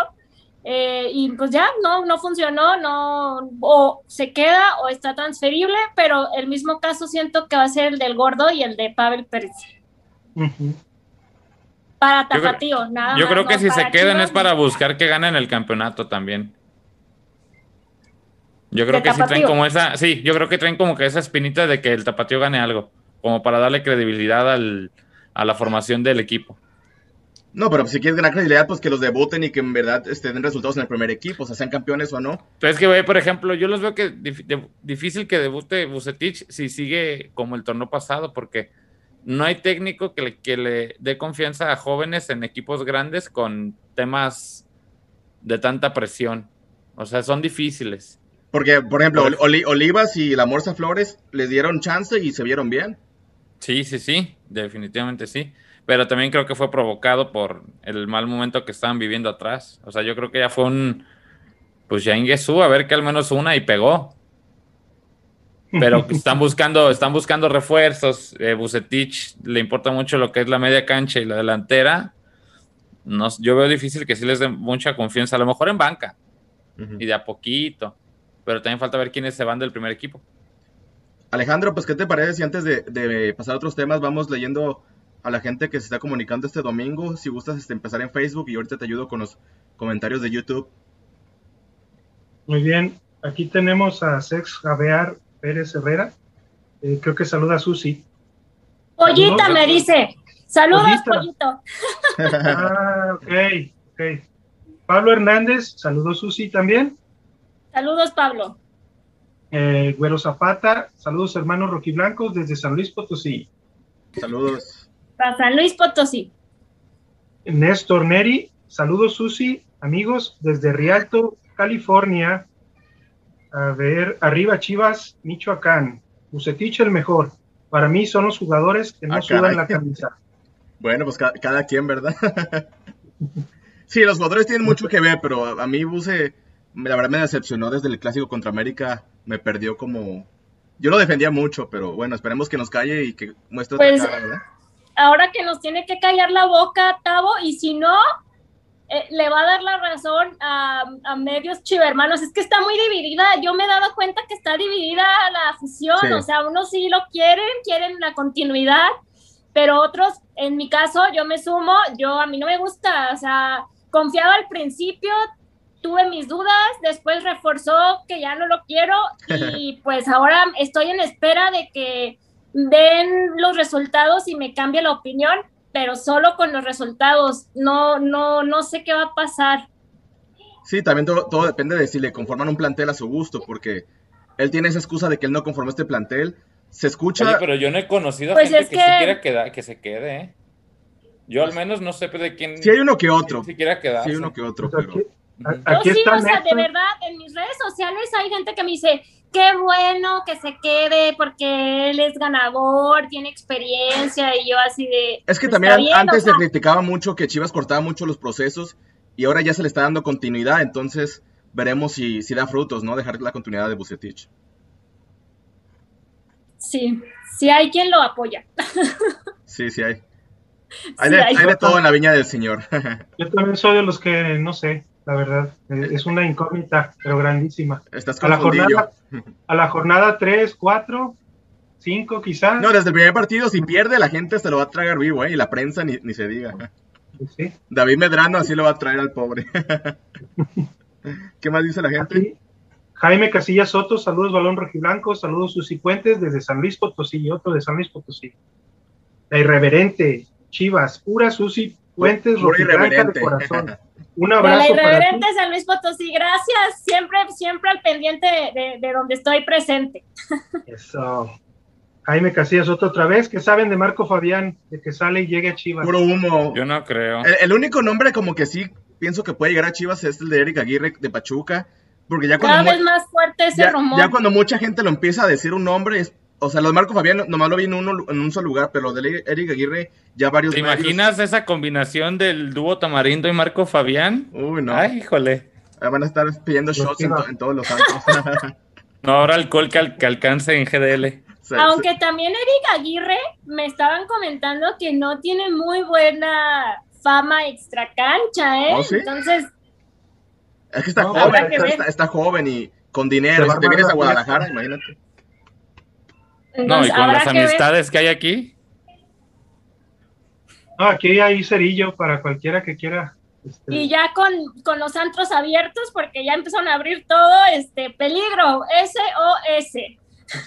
eh, 0.64 1.08
y 1.12 1.30
pues 1.32 1.50
ya 1.50 1.68
no, 1.82 2.04
no 2.04 2.18
funcionó, 2.18 2.76
no, 2.76 3.50
o 3.60 4.02
se 4.06 4.32
queda 4.32 4.78
o 4.82 4.88
está 4.88 5.14
transferible, 5.14 5.76
pero 5.96 6.28
el 6.36 6.48
mismo 6.48 6.80
caso 6.80 7.06
siento 7.06 7.48
que 7.48 7.56
va 7.56 7.62
a 7.62 7.68
ser 7.68 7.94
el 7.94 7.98
del 7.98 8.14
gordo 8.14 8.50
y 8.50 8.62
el 8.62 8.76
de 8.76 8.92
Pavel 8.94 9.24
Pérez. 9.24 9.52
Para 11.98 12.28
Tapatío, 12.28 12.78
yo, 12.78 12.90
nada 12.90 13.18
Yo 13.18 13.28
creo 13.28 13.46
que 13.46 13.58
si 13.58 13.70
se 13.70 13.90
quedan 13.90 14.20
es 14.20 14.30
para 14.30 14.52
buscar 14.52 14.96
que 14.96 15.06
ganen 15.06 15.34
el 15.36 15.48
campeonato 15.48 16.06
también. 16.06 16.54
Yo 18.70 18.86
creo 18.86 19.02
que 19.02 19.12
sí 19.12 19.22
traen 19.26 19.44
como 19.44 19.64
esa, 19.64 19.96
sí, 19.96 20.22
yo 20.22 20.34
creo 20.34 20.48
que 20.48 20.58
traen 20.58 20.76
como 20.76 20.94
que 20.94 21.06
esa 21.06 21.18
espinita 21.18 21.66
de 21.66 21.80
que 21.80 21.92
el 21.92 22.04
Tapatío 22.04 22.38
gane 22.38 22.58
algo, 22.58 22.90
como 23.22 23.42
para 23.42 23.58
darle 23.58 23.82
credibilidad 23.82 24.52
al, 24.52 24.90
a 25.32 25.44
la 25.44 25.54
formación 25.54 26.02
del 26.02 26.20
equipo. 26.20 26.58
No, 27.54 27.70
pero 27.70 27.86
si 27.86 27.98
quieres 27.98 28.16
ganar 28.16 28.32
credibilidad, 28.32 28.66
pues 28.66 28.78
que 28.78 28.90
los 28.90 29.00
debuten 29.00 29.42
y 29.42 29.50
que 29.50 29.60
en 29.60 29.72
verdad 29.72 30.04
den 30.04 30.42
resultados 30.42 30.76
en 30.76 30.82
el 30.82 30.88
primer 30.88 31.10
equipo, 31.10 31.44
o 31.44 31.46
sea, 31.46 31.56
sean 31.56 31.70
campeones 31.70 32.12
o 32.12 32.20
no. 32.20 32.46
Pero 32.60 32.72
es 32.72 32.78
que, 32.78 33.04
por 33.04 33.16
ejemplo, 33.16 33.54
yo 33.54 33.68
los 33.68 33.80
veo 33.80 33.94
que 33.94 34.14
difícil 34.82 35.26
que 35.26 35.38
debute 35.38 35.86
Bucetich 35.86 36.44
si 36.50 36.68
sigue 36.68 37.30
como 37.34 37.56
el 37.56 37.64
torneo 37.64 37.88
pasado, 37.88 38.34
porque 38.34 38.70
no 39.28 39.44
hay 39.44 39.56
técnico 39.56 40.14
que 40.14 40.22
le, 40.22 40.38
que 40.38 40.56
le 40.56 40.96
dé 41.00 41.18
confianza 41.18 41.70
a 41.70 41.76
jóvenes 41.76 42.30
en 42.30 42.44
equipos 42.44 42.86
grandes 42.86 43.28
con 43.28 43.76
temas 43.94 44.66
de 45.42 45.58
tanta 45.58 45.92
presión. 45.92 46.48
O 46.94 47.04
sea, 47.04 47.22
son 47.22 47.42
difíciles. 47.42 48.18
Porque, 48.50 48.80
por 48.80 49.02
ejemplo, 49.02 49.26
Olivas 49.38 50.16
y 50.16 50.34
la 50.34 50.46
Morsa 50.46 50.74
Flores 50.74 51.18
les 51.30 51.50
dieron 51.50 51.80
chance 51.80 52.18
y 52.18 52.32
se 52.32 52.42
vieron 52.42 52.70
bien. 52.70 52.96
Sí, 53.58 53.84
sí, 53.84 53.98
sí, 53.98 54.34
definitivamente 54.48 55.26
sí. 55.26 55.52
Pero 55.84 56.08
también 56.08 56.30
creo 56.30 56.46
que 56.46 56.54
fue 56.54 56.70
provocado 56.70 57.30
por 57.30 57.64
el 57.82 58.06
mal 58.06 58.26
momento 58.26 58.64
que 58.64 58.72
estaban 58.72 58.98
viviendo 58.98 59.28
atrás. 59.28 59.78
O 59.84 59.92
sea, 59.92 60.00
yo 60.00 60.16
creo 60.16 60.30
que 60.30 60.38
ya 60.38 60.48
fue 60.48 60.64
un, 60.64 61.04
pues 61.86 62.02
ya 62.02 62.16
Ingesu, 62.16 62.62
a 62.62 62.68
ver 62.68 62.86
que 62.86 62.94
al 62.94 63.02
menos 63.02 63.30
una 63.30 63.54
y 63.56 63.60
pegó 63.60 64.17
pero 65.70 66.06
están 66.10 66.38
buscando, 66.38 66.90
están 66.90 67.12
buscando 67.12 67.48
refuerzos. 67.48 68.34
Eh, 68.38 68.54
Bucetich 68.54 69.36
le 69.44 69.60
importa 69.60 69.90
mucho 69.90 70.18
lo 70.18 70.32
que 70.32 70.40
es 70.40 70.48
la 70.48 70.58
media 70.58 70.86
cancha 70.86 71.20
y 71.20 71.24
la 71.24 71.36
delantera. 71.36 72.14
No, 73.04 73.28
yo 73.38 73.56
veo 73.56 73.68
difícil 73.68 74.06
que 74.06 74.16
sí 74.16 74.24
les 74.24 74.38
den 74.38 74.52
mucha 74.52 74.94
confianza, 74.96 75.36
a 75.36 75.38
lo 75.38 75.46
mejor 75.46 75.68
en 75.68 75.78
banca 75.78 76.16
y 76.98 77.06
de 77.06 77.12
a 77.12 77.24
poquito, 77.24 77.96
pero 78.44 78.62
también 78.62 78.78
falta 78.78 78.98
ver 78.98 79.10
quiénes 79.10 79.34
se 79.34 79.44
van 79.44 79.58
del 79.58 79.72
primer 79.72 79.90
equipo. 79.90 80.20
Alejandro, 81.30 81.74
pues, 81.74 81.86
¿qué 81.86 81.94
te 81.94 82.06
parece 82.06 82.34
si 82.34 82.42
antes 82.42 82.64
de, 82.64 83.34
pasar 83.36 83.54
a 83.54 83.56
otros 83.56 83.74
temas 83.74 84.00
vamos 84.00 84.30
leyendo 84.30 84.82
a 85.22 85.30
la 85.30 85.40
gente 85.40 85.68
que 85.68 85.80
se 85.80 85.84
está 85.84 85.98
comunicando 85.98 86.46
este 86.46 86.62
domingo? 86.62 87.16
Si 87.16 87.28
gustas 87.28 87.58
este, 87.58 87.72
empezar 87.72 88.00
en 88.00 88.10
Facebook 88.10 88.48
y 88.48 88.54
ahorita 88.54 88.78
te 88.78 88.84
ayudo 88.84 89.08
con 89.08 89.20
los 89.20 89.38
comentarios 89.76 90.22
de 90.22 90.30
YouTube. 90.30 90.68
Muy 92.46 92.62
bien, 92.62 92.98
aquí 93.22 93.46
tenemos 93.46 94.02
a 94.02 94.20
Sex 94.20 94.54
Javear 94.54 95.16
Pérez 95.40 95.74
Herrera. 95.74 96.12
Eh, 96.82 96.98
creo 97.02 97.14
que 97.14 97.24
saluda 97.24 97.56
a 97.56 97.58
Susi. 97.58 98.04
Pollita 98.96 99.48
me 99.48 99.66
dice. 99.66 100.16
Saludos, 100.46 101.00
Pollito. 101.04 101.62
Ah, 102.18 103.14
ok, 103.14 103.32
ok. 103.92 104.00
Pablo 104.86 105.12
Hernández, 105.12 105.74
saludos 105.76 106.20
Susi 106.20 106.48
también. 106.48 106.96
Saludos, 107.72 108.10
Pablo. 108.12 108.56
Eh, 109.50 109.94
Güero 109.96 110.18
Zapata, 110.18 110.90
saludos 110.96 111.36
hermanos 111.36 111.70
Roquiblancos 111.70 112.34
desde 112.34 112.56
San 112.56 112.74
Luis 112.74 112.90
Potosí. 112.90 113.48
Saludos. 114.18 114.90
Para 115.16 115.36
San 115.36 115.56
Luis 115.56 115.74
Potosí. 115.74 116.32
Néstor 117.44 118.04
Neri, 118.04 118.50
saludos 118.66 119.14
Susi, 119.14 119.62
amigos 119.80 120.36
desde 120.40 120.72
Rialto, 120.72 121.36
California. 121.54 122.46
A 123.52 123.72
ver, 123.72 124.18
arriba 124.20 124.58
Chivas, 124.60 125.16
Michoacán. 125.22 126.02
Bucetich 126.30 126.80
el 126.80 126.90
mejor. 126.90 127.32
Para 127.70 127.88
mí 127.88 128.06
son 128.06 128.26
los 128.26 128.38
jugadores 128.38 128.92
que 128.92 129.06
no 129.06 129.16
ah, 129.16 129.22
sudan 129.22 129.56
la 129.56 129.66
camisa. 129.66 130.16
Bueno, 130.80 131.04
pues 131.04 131.18
cada, 131.18 131.64
quien, 131.64 131.88
¿verdad? 131.88 132.14
sí, 133.86 134.04
los 134.04 134.18
jugadores 134.18 134.46
tienen 134.46 134.64
mucho 134.64 134.86
que 134.86 135.00
ver, 135.00 135.18
pero 135.20 135.60
a, 135.60 135.66
mí 135.66 135.82
Buce, 135.82 136.34
la 136.72 136.94
verdad 136.94 137.10
me 137.10 137.18
decepcionó 137.18 137.68
desde 137.68 137.88
el 137.88 137.98
clásico 137.98 138.28
contra 138.28 138.52
América. 138.52 139.02
Me 139.24 139.40
perdió 139.40 139.76
como... 139.76 140.24
Yo 140.78 140.92
lo 140.92 140.98
defendía 140.98 141.32
mucho, 141.32 141.68
pero 141.68 141.94
bueno, 141.94 142.14
esperemos 142.14 142.48
que 142.48 142.58
nos 142.58 142.70
calle 142.70 143.02
y 143.02 143.14
que 143.14 143.32
muestre 143.50 143.76
pues, 143.76 144.08
Ahora 144.94 145.32
que 145.32 145.42
nos 145.42 145.58
tiene 145.60 145.84
que 145.84 145.98
callar 145.98 146.30
la 146.30 146.46
boca, 146.46 147.00
Tavo, 147.02 147.32
y 147.42 147.54
si 147.54 147.74
no, 147.74 147.96
eh, 148.88 149.06
le 149.10 149.28
va 149.28 149.40
a 149.40 149.46
dar 149.46 149.62
la 149.62 149.76
razón 149.78 150.36
a, 150.40 150.84
medios 151.16 151.62
chivermanos. 151.62 152.22
Es 152.22 152.32
que 152.32 152.40
está 152.40 152.60
muy 152.60 152.74
dividida. 152.78 153.24
Yo 153.42 153.54
me 153.54 153.64
he 153.64 153.68
dado 153.68 153.94
cuenta 153.94 154.22
que 154.28 154.34
está 154.34 154.56
dividida 154.56 155.04
la 155.32 155.50
afición. 155.50 156.12
O 156.12 156.22
sea, 156.22 156.46
unos 156.46 156.70
sí 156.70 156.88
lo 156.88 156.98
quieren, 157.10 157.46
quieren 157.64 157.98
la 158.00 158.14
continuidad. 158.14 158.88
pero 159.52 159.80
otros, 159.80 160.14
en 160.36 160.56
mi 160.56 160.68
caso, 160.68 161.02
yo 161.12 161.24
me 161.24 161.38
sumo, 161.38 161.74
yo 161.98 162.20
a 162.20 162.26
mí 162.26 162.38
no 162.38 162.46
me 162.46 162.58
gusta, 162.58 163.10
o 163.12 163.16
sea, 163.16 163.64
confiaba 163.90 164.34
al 164.34 164.46
principio, 164.46 165.12
tuve 165.80 166.08
mis 166.08 166.28
dudas, 166.28 166.70
después 166.82 167.24
reforzó 167.24 168.04
que 168.06 168.20
ya 168.20 168.34
no 168.34 168.46
lo 168.46 168.62
quiero 168.66 168.94
y 169.56 169.80
pues 169.84 170.06
ahora 170.08 170.44
estoy 170.58 170.90
en 170.90 171.00
espera 171.00 171.50
de 171.50 171.70
que 171.72 172.18
den 172.52 173.30
los 173.36 173.56
resultados 173.56 174.28
y 174.28 174.34
me 174.34 174.54
cambie 174.54 174.82
la 174.82 174.92
opinión, 174.92 175.38
pero 175.72 175.96
solo 175.96 176.34
con 176.36 176.52
los 176.52 176.64
resultados, 176.64 177.46
no, 177.54 177.98
no, 177.98 178.42
no 178.42 178.62
sé 178.62 178.84
qué 178.84 178.92
va 178.94 179.02
a 179.04 179.14
pasar. 179.14 179.68
Sí, 180.64 180.82
también 180.82 181.06
todo, 181.06 181.26
todo 181.26 181.46
depende 181.46 181.76
de 181.76 181.86
si 181.86 181.98
le 181.98 182.12
conforman 182.12 182.48
un 182.48 182.56
plantel 182.56 182.90
a 182.90 182.94
su 182.94 183.06
gusto, 183.08 183.40
porque 183.46 183.84
él 184.36 184.50
tiene 184.50 184.68
esa 184.68 184.78
excusa 184.78 185.08
de 185.08 185.18
que 185.18 185.26
él 185.26 185.32
no 185.32 185.42
conformó 185.42 185.70
este 185.70 185.84
plantel. 185.84 186.36
Se 186.70 186.86
escucha. 186.86 187.24
Oye, 187.24 187.36
pero 187.40 187.54
yo 187.54 187.70
no 187.70 187.78
he 187.78 187.86
conocido 187.88 188.32
a 188.32 188.34
Pues 188.34 188.50
gente 188.50 188.64
es 188.64 188.68
que, 188.68 188.76
que- 188.76 188.82
se 188.82 188.98
quiera 188.98 189.20
quedar, 189.22 189.52
que 189.52 189.62
se 189.62 189.80
quede, 189.80 190.16
¿eh? 190.16 190.34
Yo 191.26 191.44
al 191.44 191.52
menos 191.54 191.80
no 191.80 191.92
sé 191.92 192.08
de 192.08 192.34
quién. 192.36 192.62
Sí 192.62 192.70
hay 192.70 192.78
uno 192.80 192.96
que 192.96 193.10
otro. 193.10 193.42
quién 193.42 193.44
se 193.52 193.56
quiera 193.56 193.80
quedar. 193.80 194.04
Sí 194.04 194.10
hay 194.10 194.16
uno 194.16 194.32
que 194.32 194.40
otro, 194.42 194.70
pero. 194.70 194.92
aquí, 194.92 195.60
aquí 195.64 195.88
Yo 195.90 195.94
sí, 195.94 196.00
está 196.00 196.16
o 196.16 196.20
sea, 196.20 196.40
de 196.40 196.54
verdad, 196.54 196.86
en 197.08 197.18
mis 197.18 197.34
redes 197.34 197.56
sociales 197.66 198.10
hay 198.18 198.30
gente 198.30 198.54
que 198.54 198.64
me 198.64 198.70
dice, 198.70 199.02
qué 199.32 199.56
bueno 199.62 200.22
que 200.26 200.36
se 200.36 200.56
quede 200.62 201.14
porque 201.16 201.90
él 201.90 202.00
es 202.00 202.14
ganador, 202.18 203.06
tiene 203.08 203.28
experiencia 203.28 204.34
y 204.36 204.50
yo 204.50 204.56
así 204.58 204.86
de... 204.86 205.22
Es 205.26 205.38
que 205.38 205.48
pues, 205.48 205.52
también 205.52 205.76
bien, 205.76 205.94
antes 205.94 206.22
o 206.22 206.24
sea, 206.24 206.32
se 206.32 206.38
criticaba 206.38 206.82
mucho 206.82 207.14
que 207.14 207.26
Chivas 207.26 207.52
cortaba 207.52 207.80
mucho 207.80 208.06
los 208.06 208.18
procesos 208.18 208.76
y 209.16 209.24
ahora 209.24 209.40
ya 209.40 209.54
se 209.54 209.62
le 209.62 209.68
está 209.68 209.82
dando 209.82 210.02
continuidad, 210.02 210.62
entonces 210.62 211.22
veremos 211.52 211.92
si, 211.92 212.22
si 212.22 212.34
da 212.34 212.46
frutos, 212.46 212.84
¿no? 212.84 212.96
Dejar 212.96 213.20
la 213.20 213.32
continuidad 213.32 213.68
de 213.68 213.74
Bucetich. 213.74 214.28
Sí, 216.58 217.02
sí 217.38 217.50
hay 217.50 217.70
quien 217.70 217.90
lo 217.90 218.00
apoya. 218.02 218.44
Sí, 219.44 219.70
sí 219.70 219.82
hay. 219.82 220.02
Hay, 220.98 221.08
Sí 221.08 221.16
de, 221.16 221.22
hay. 221.22 221.36
hay 221.36 221.46
de 221.46 221.56
todo 221.56 221.78
en 221.78 221.84
la 221.84 221.90
viña 221.90 222.12
del 222.12 222.26
señor. 222.26 222.64
Yo 223.18 223.30
también 223.30 223.56
soy 223.56 223.76
de 223.76 223.82
los 223.82 223.98
que 223.98 224.38
no 224.38 224.52
sé, 224.52 224.84
la 225.08 225.14
verdad. 225.14 225.54
eh, 225.70 225.88
Es 225.92 226.04
una 226.04 226.26
incógnita, 226.26 226.92
pero 227.02 227.16
grandísima. 227.16 227.80
Estás 227.92 228.22
A 228.22 228.28
la 228.28 228.36
jornada, 228.36 228.90
a 229.46 229.54
la 229.54 229.68
jornada 229.68 230.18
3, 230.18 230.54
4, 230.54 231.14
5 231.78 232.20
quizás. 232.20 232.60
No, 232.60 232.70
desde 232.72 232.90
el 232.90 232.94
primer 232.94 233.14
partido, 233.14 233.48
si 233.48 233.62
pierde, 233.62 233.98
la 233.98 234.10
gente 234.10 234.38
se 234.38 234.50
lo 234.50 234.58
va 234.58 234.64
a 234.64 234.70
tragar 234.70 234.98
vivo, 234.98 235.24
¿eh? 235.24 235.32
Y 235.32 235.36
la 235.36 235.48
prensa 235.48 235.82
ni, 235.82 235.96
ni 236.02 236.12
se 236.12 236.28
diga. 236.28 236.70
Pues 237.16 237.30
sí. 237.36 237.50
David 237.70 237.96
Medrano 237.96 238.36
así 238.36 238.54
lo 238.54 238.64
va 238.64 238.70
a 238.70 238.78
traer 238.78 239.00
al 239.00 239.12
pobre. 239.12 239.46
¿Qué 241.40 241.50
más 241.50 241.64
dice 241.64 241.80
la 241.80 241.88
gente? 241.88 242.18
Aquí, 242.18 242.34
Jaime 242.92 243.30
Casillas 243.30 243.70
Soto, 243.70 243.96
saludos 243.96 244.32
Balón 244.34 244.56
Rojiblanco, 244.58 245.14
saludos 245.14 245.54
Susi 245.54 245.78
Puentes 245.78 246.20
desde 246.20 246.42
San 246.42 246.60
Luis 246.60 246.76
Potosí 246.76 247.16
y 247.16 247.30
otro 247.30 247.54
de 247.54 247.62
San 247.62 247.76
Luis 247.76 247.88
Potosí. 247.88 248.34
La 249.30 249.38
irreverente, 249.38 250.26
Chivas, 250.50 250.98
pura 250.98 251.30
Susi 251.30 251.74
Puentes 251.96 252.38
Rojiblanca 252.42 252.86
irreverente. 252.88 253.20
de 253.20 253.24
corazón. 253.24 253.76
Un 254.20 254.30
De 254.30 254.34
la 254.34 254.38
abrazo 254.40 254.58
para 254.58 254.68
ti. 254.68 254.72
irreverente 254.88 255.26
San 255.36 255.50
Luis 255.50 255.64
Potosí, 255.64 256.12
gracias, 256.12 256.82
siempre, 256.84 257.18
siempre 257.36 257.70
al 257.70 257.80
pendiente 257.80 258.26
de, 258.26 258.60
de- 258.60 258.78
de 258.80 258.92
donde 258.92 259.14
estoy 259.14 259.44
presente. 259.44 260.04
Eso. 260.66 261.30
Jaime 262.04 262.32
Casillas 262.32 262.66
Soto 262.66 262.86
otra 262.86 263.06
vez, 263.06 263.28
que 263.28 263.38
saben 263.40 263.68
de 263.68 263.76
Marco 263.76 264.06
Fabián, 264.06 264.56
de 264.70 264.80
que 264.80 264.92
sale 264.92 265.20
y 265.22 265.26
llegue 265.26 265.50
a 265.50 265.54
Chivas. 265.54 265.84
Puro 265.86 266.00
humo. 266.00 266.54
Yo 266.56 266.64
no 266.64 266.82
creo. 266.84 267.22
El, 267.24 267.36
el 267.42 267.52
único 267.52 267.82
nombre 267.82 268.12
como 268.12 268.34
que 268.34 268.46
sí 268.46 268.64
pienso 268.98 269.22
que 269.22 269.34
puede 269.34 269.52
llegar 269.52 269.66
a 269.66 269.72
Chivas 269.72 270.02
es 270.04 270.20
el 270.20 270.30
de 270.30 270.40
Eric 270.40 270.58
Aguirre 270.58 270.94
de 270.98 271.10
Pachuca. 271.10 271.66
Porque 272.08 272.26
ya 272.26 272.38
Cada 272.38 272.54
cuando, 272.64 272.70
vez 272.70 272.80
mu- 272.80 272.84
más 272.86 273.02
fuerte 273.10 273.46
ese 273.48 273.62
ya, 273.62 273.70
rumor. 273.70 273.98
ya 274.00 274.08
cuando 274.08 274.30
mucha 274.30 274.56
gente 274.56 274.82
lo 274.82 274.88
empieza 274.88 275.24
a 275.24 275.26
decir 275.26 275.52
un 275.52 275.62
nombre, 275.64 276.00
es- 276.00 276.14
o 276.40 276.48
sea, 276.50 276.60
los 276.60 276.70
de 276.70 276.74
Marco 276.74 276.94
Fabián 276.94 277.24
nomás 277.28 277.48
lo 277.48 277.56
vi 277.56 277.64
en, 277.64 277.74
uno, 277.74 278.04
en 278.08 278.20
un 278.20 278.30
solo 278.32 278.46
lugar, 278.48 278.70
pero 278.72 278.84
lo 278.90 278.92
de 278.92 279.24
Eric 279.26 279.50
Aguirre 279.50 279.90
ya 280.14 280.30
varios 280.30 280.54
¿Te 280.54 280.62
medios- 280.62 280.78
imaginas 280.80 281.18
esa 281.18 281.44
combinación 281.44 282.16
del 282.18 282.52
dúo 282.54 282.78
Tamarindo 282.78 283.28
y 283.28 283.32
Marco 283.32 283.66
Fabián? 283.66 284.28
Uy, 284.32 284.62
no. 284.62 284.74
Ay, 284.74 284.98
híjole. 284.98 285.50
Ah, 285.80 285.88
Van 285.90 286.02
a 286.02 286.06
estar 286.06 286.26
pidiendo 286.44 286.72
shots 286.72 287.00
en, 287.02 287.10
to- 287.14 287.28
en 287.28 287.38
todos 287.38 287.54
los 287.54 287.66
santos. 287.66 287.86
No 289.02 289.12
habrá 289.20 289.36
alcohol 289.36 289.68
que, 289.68 289.78
al- 289.78 289.96
que 289.96 290.06
alcance 290.06 290.56
en 290.56 290.64
GDL. 290.64 291.22
Aunque 291.56 291.94
también 292.00 292.32
Eric 292.32 292.80
Aguirre 292.80 293.16
me 293.46 293.64
estaban 293.64 294.06
comentando 294.08 294.66
que 294.78 294.92
no 294.92 295.20
tiene 295.20 295.50
muy 295.50 295.82
buena 295.84 296.82
fama 297.00 297.46
extra 297.46 297.88
cancha, 297.94 298.60
¿eh? 298.60 298.72
¿Oh, 298.74 298.82
sí? 298.82 298.96
Entonces, 298.96 299.46
es 300.72 300.82
que 300.82 300.90
está 300.90 301.02
No, 301.04 301.14
joven, 301.14 301.46
que 301.48 301.56
está, 301.56 301.84
está 301.84 302.06
joven 302.08 302.46
y 302.48 302.70
con 302.90 303.08
dinero. 303.08 303.50
Si 303.50 303.60
te 303.60 303.68
vienes 303.68 303.88
a 303.88 303.94
Guadalajara, 303.94 304.46
fiesta. 304.46 304.76
No, 306.66 306.84
y 306.84 306.90
con 306.90 307.08
las 307.08 307.24
que 307.24 307.32
ver. 307.32 307.46
amistades 307.46 307.90
que 307.90 307.98
hay 307.98 308.06
aquí. 308.08 308.54
No, 310.78 310.86
aquí 310.86 311.18
hay 311.20 311.42
cerillo 311.42 311.94
para 311.96 312.22
cualquiera 312.22 312.62
que 312.62 312.76
quiera. 312.76 313.14
este, 313.44 313.74
Y 313.74 313.88
ya 313.88 314.12
con, 314.14 314.32
con 314.64 314.78
los 314.78 314.94
antros 314.96 315.32
abiertos, 315.32 315.90
porque 315.92 316.24
ya 316.24 316.34
empezaron 316.34 316.68
a 316.68 316.74
abrir 316.74 317.04
todo, 317.08 317.32
este 317.52 317.90
peligro, 317.90 318.62
SOS. 318.84 319.72
sí, 319.72 319.98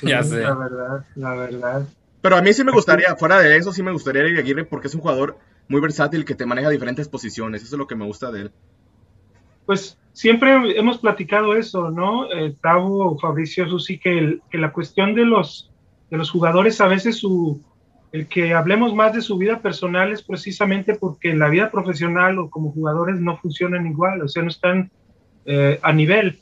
Ya 0.02 0.24
sé. 0.24 0.41
La 0.41 0.54
verdad, 0.56 1.06
la 1.15 1.34
verdad. 1.36 1.84
Pero 2.21 2.36
a 2.38 2.41
mí 2.41 2.54
sí 2.54 2.63
me 2.63 2.71
gustaría, 2.71 3.15
fuera 3.15 3.39
de 3.39 3.58
eso, 3.58 3.74
sí 3.74 3.82
me 3.84 3.91
gustaría 3.91 4.21
Eric 4.21 4.39
Aguirre 4.39 4.65
porque 4.65 4.88
es 4.88 4.95
un 4.95 5.02
jugador 5.02 5.38
muy 5.67 5.82
versátil 5.82 6.24
que 6.24 6.36
te 6.36 6.45
maneja 6.45 6.69
diferentes 6.69 7.08
posiciones. 7.10 7.63
Eso 7.63 7.76
es 7.76 7.80
lo 7.80 7.88
que 7.88 7.95
me 7.95 8.06
gusta 8.06 8.32
de 8.32 8.41
él. 8.41 8.52
Pues 9.65 9.97
siempre 10.13 10.78
hemos 10.78 11.00
platicado 11.00 11.56
eso, 11.56 11.89
¿no? 11.89 12.32
Eh, 12.32 12.54
Tavo, 12.62 13.17
Fabricio, 13.19 13.67
Susi, 13.67 13.97
que, 13.97 14.17
el- 14.17 14.41
que 14.52 14.58
la 14.60 14.71
cuestión 14.71 15.15
de 15.15 15.26
los, 15.26 15.70
de 16.12 16.17
los 16.17 16.30
jugadores, 16.30 16.82
a 16.82 16.88
veces 16.88 17.15
su, 17.15 17.62
el 18.12 18.28
que 18.28 18.54
hablemos 18.54 18.93
más 18.93 19.13
de 19.13 19.21
su 19.21 19.38
vida 19.38 19.62
personal 19.62 20.12
es 20.12 20.21
precisamente 20.21 20.93
porque 20.93 21.34
la 21.34 21.47
vida 21.47 21.71
profesional 21.71 22.38
o 22.38 22.50
como 22.50 22.74
jugadores 22.74 23.19
no 23.21 23.38
funcionan 23.38 23.88
igual, 23.88 24.21
o 24.21 24.28
sea, 24.28 24.43
no 24.43 24.50
están 24.50 24.91
eh, 25.45 25.80
a 25.82 25.93
nivel. 25.93 26.38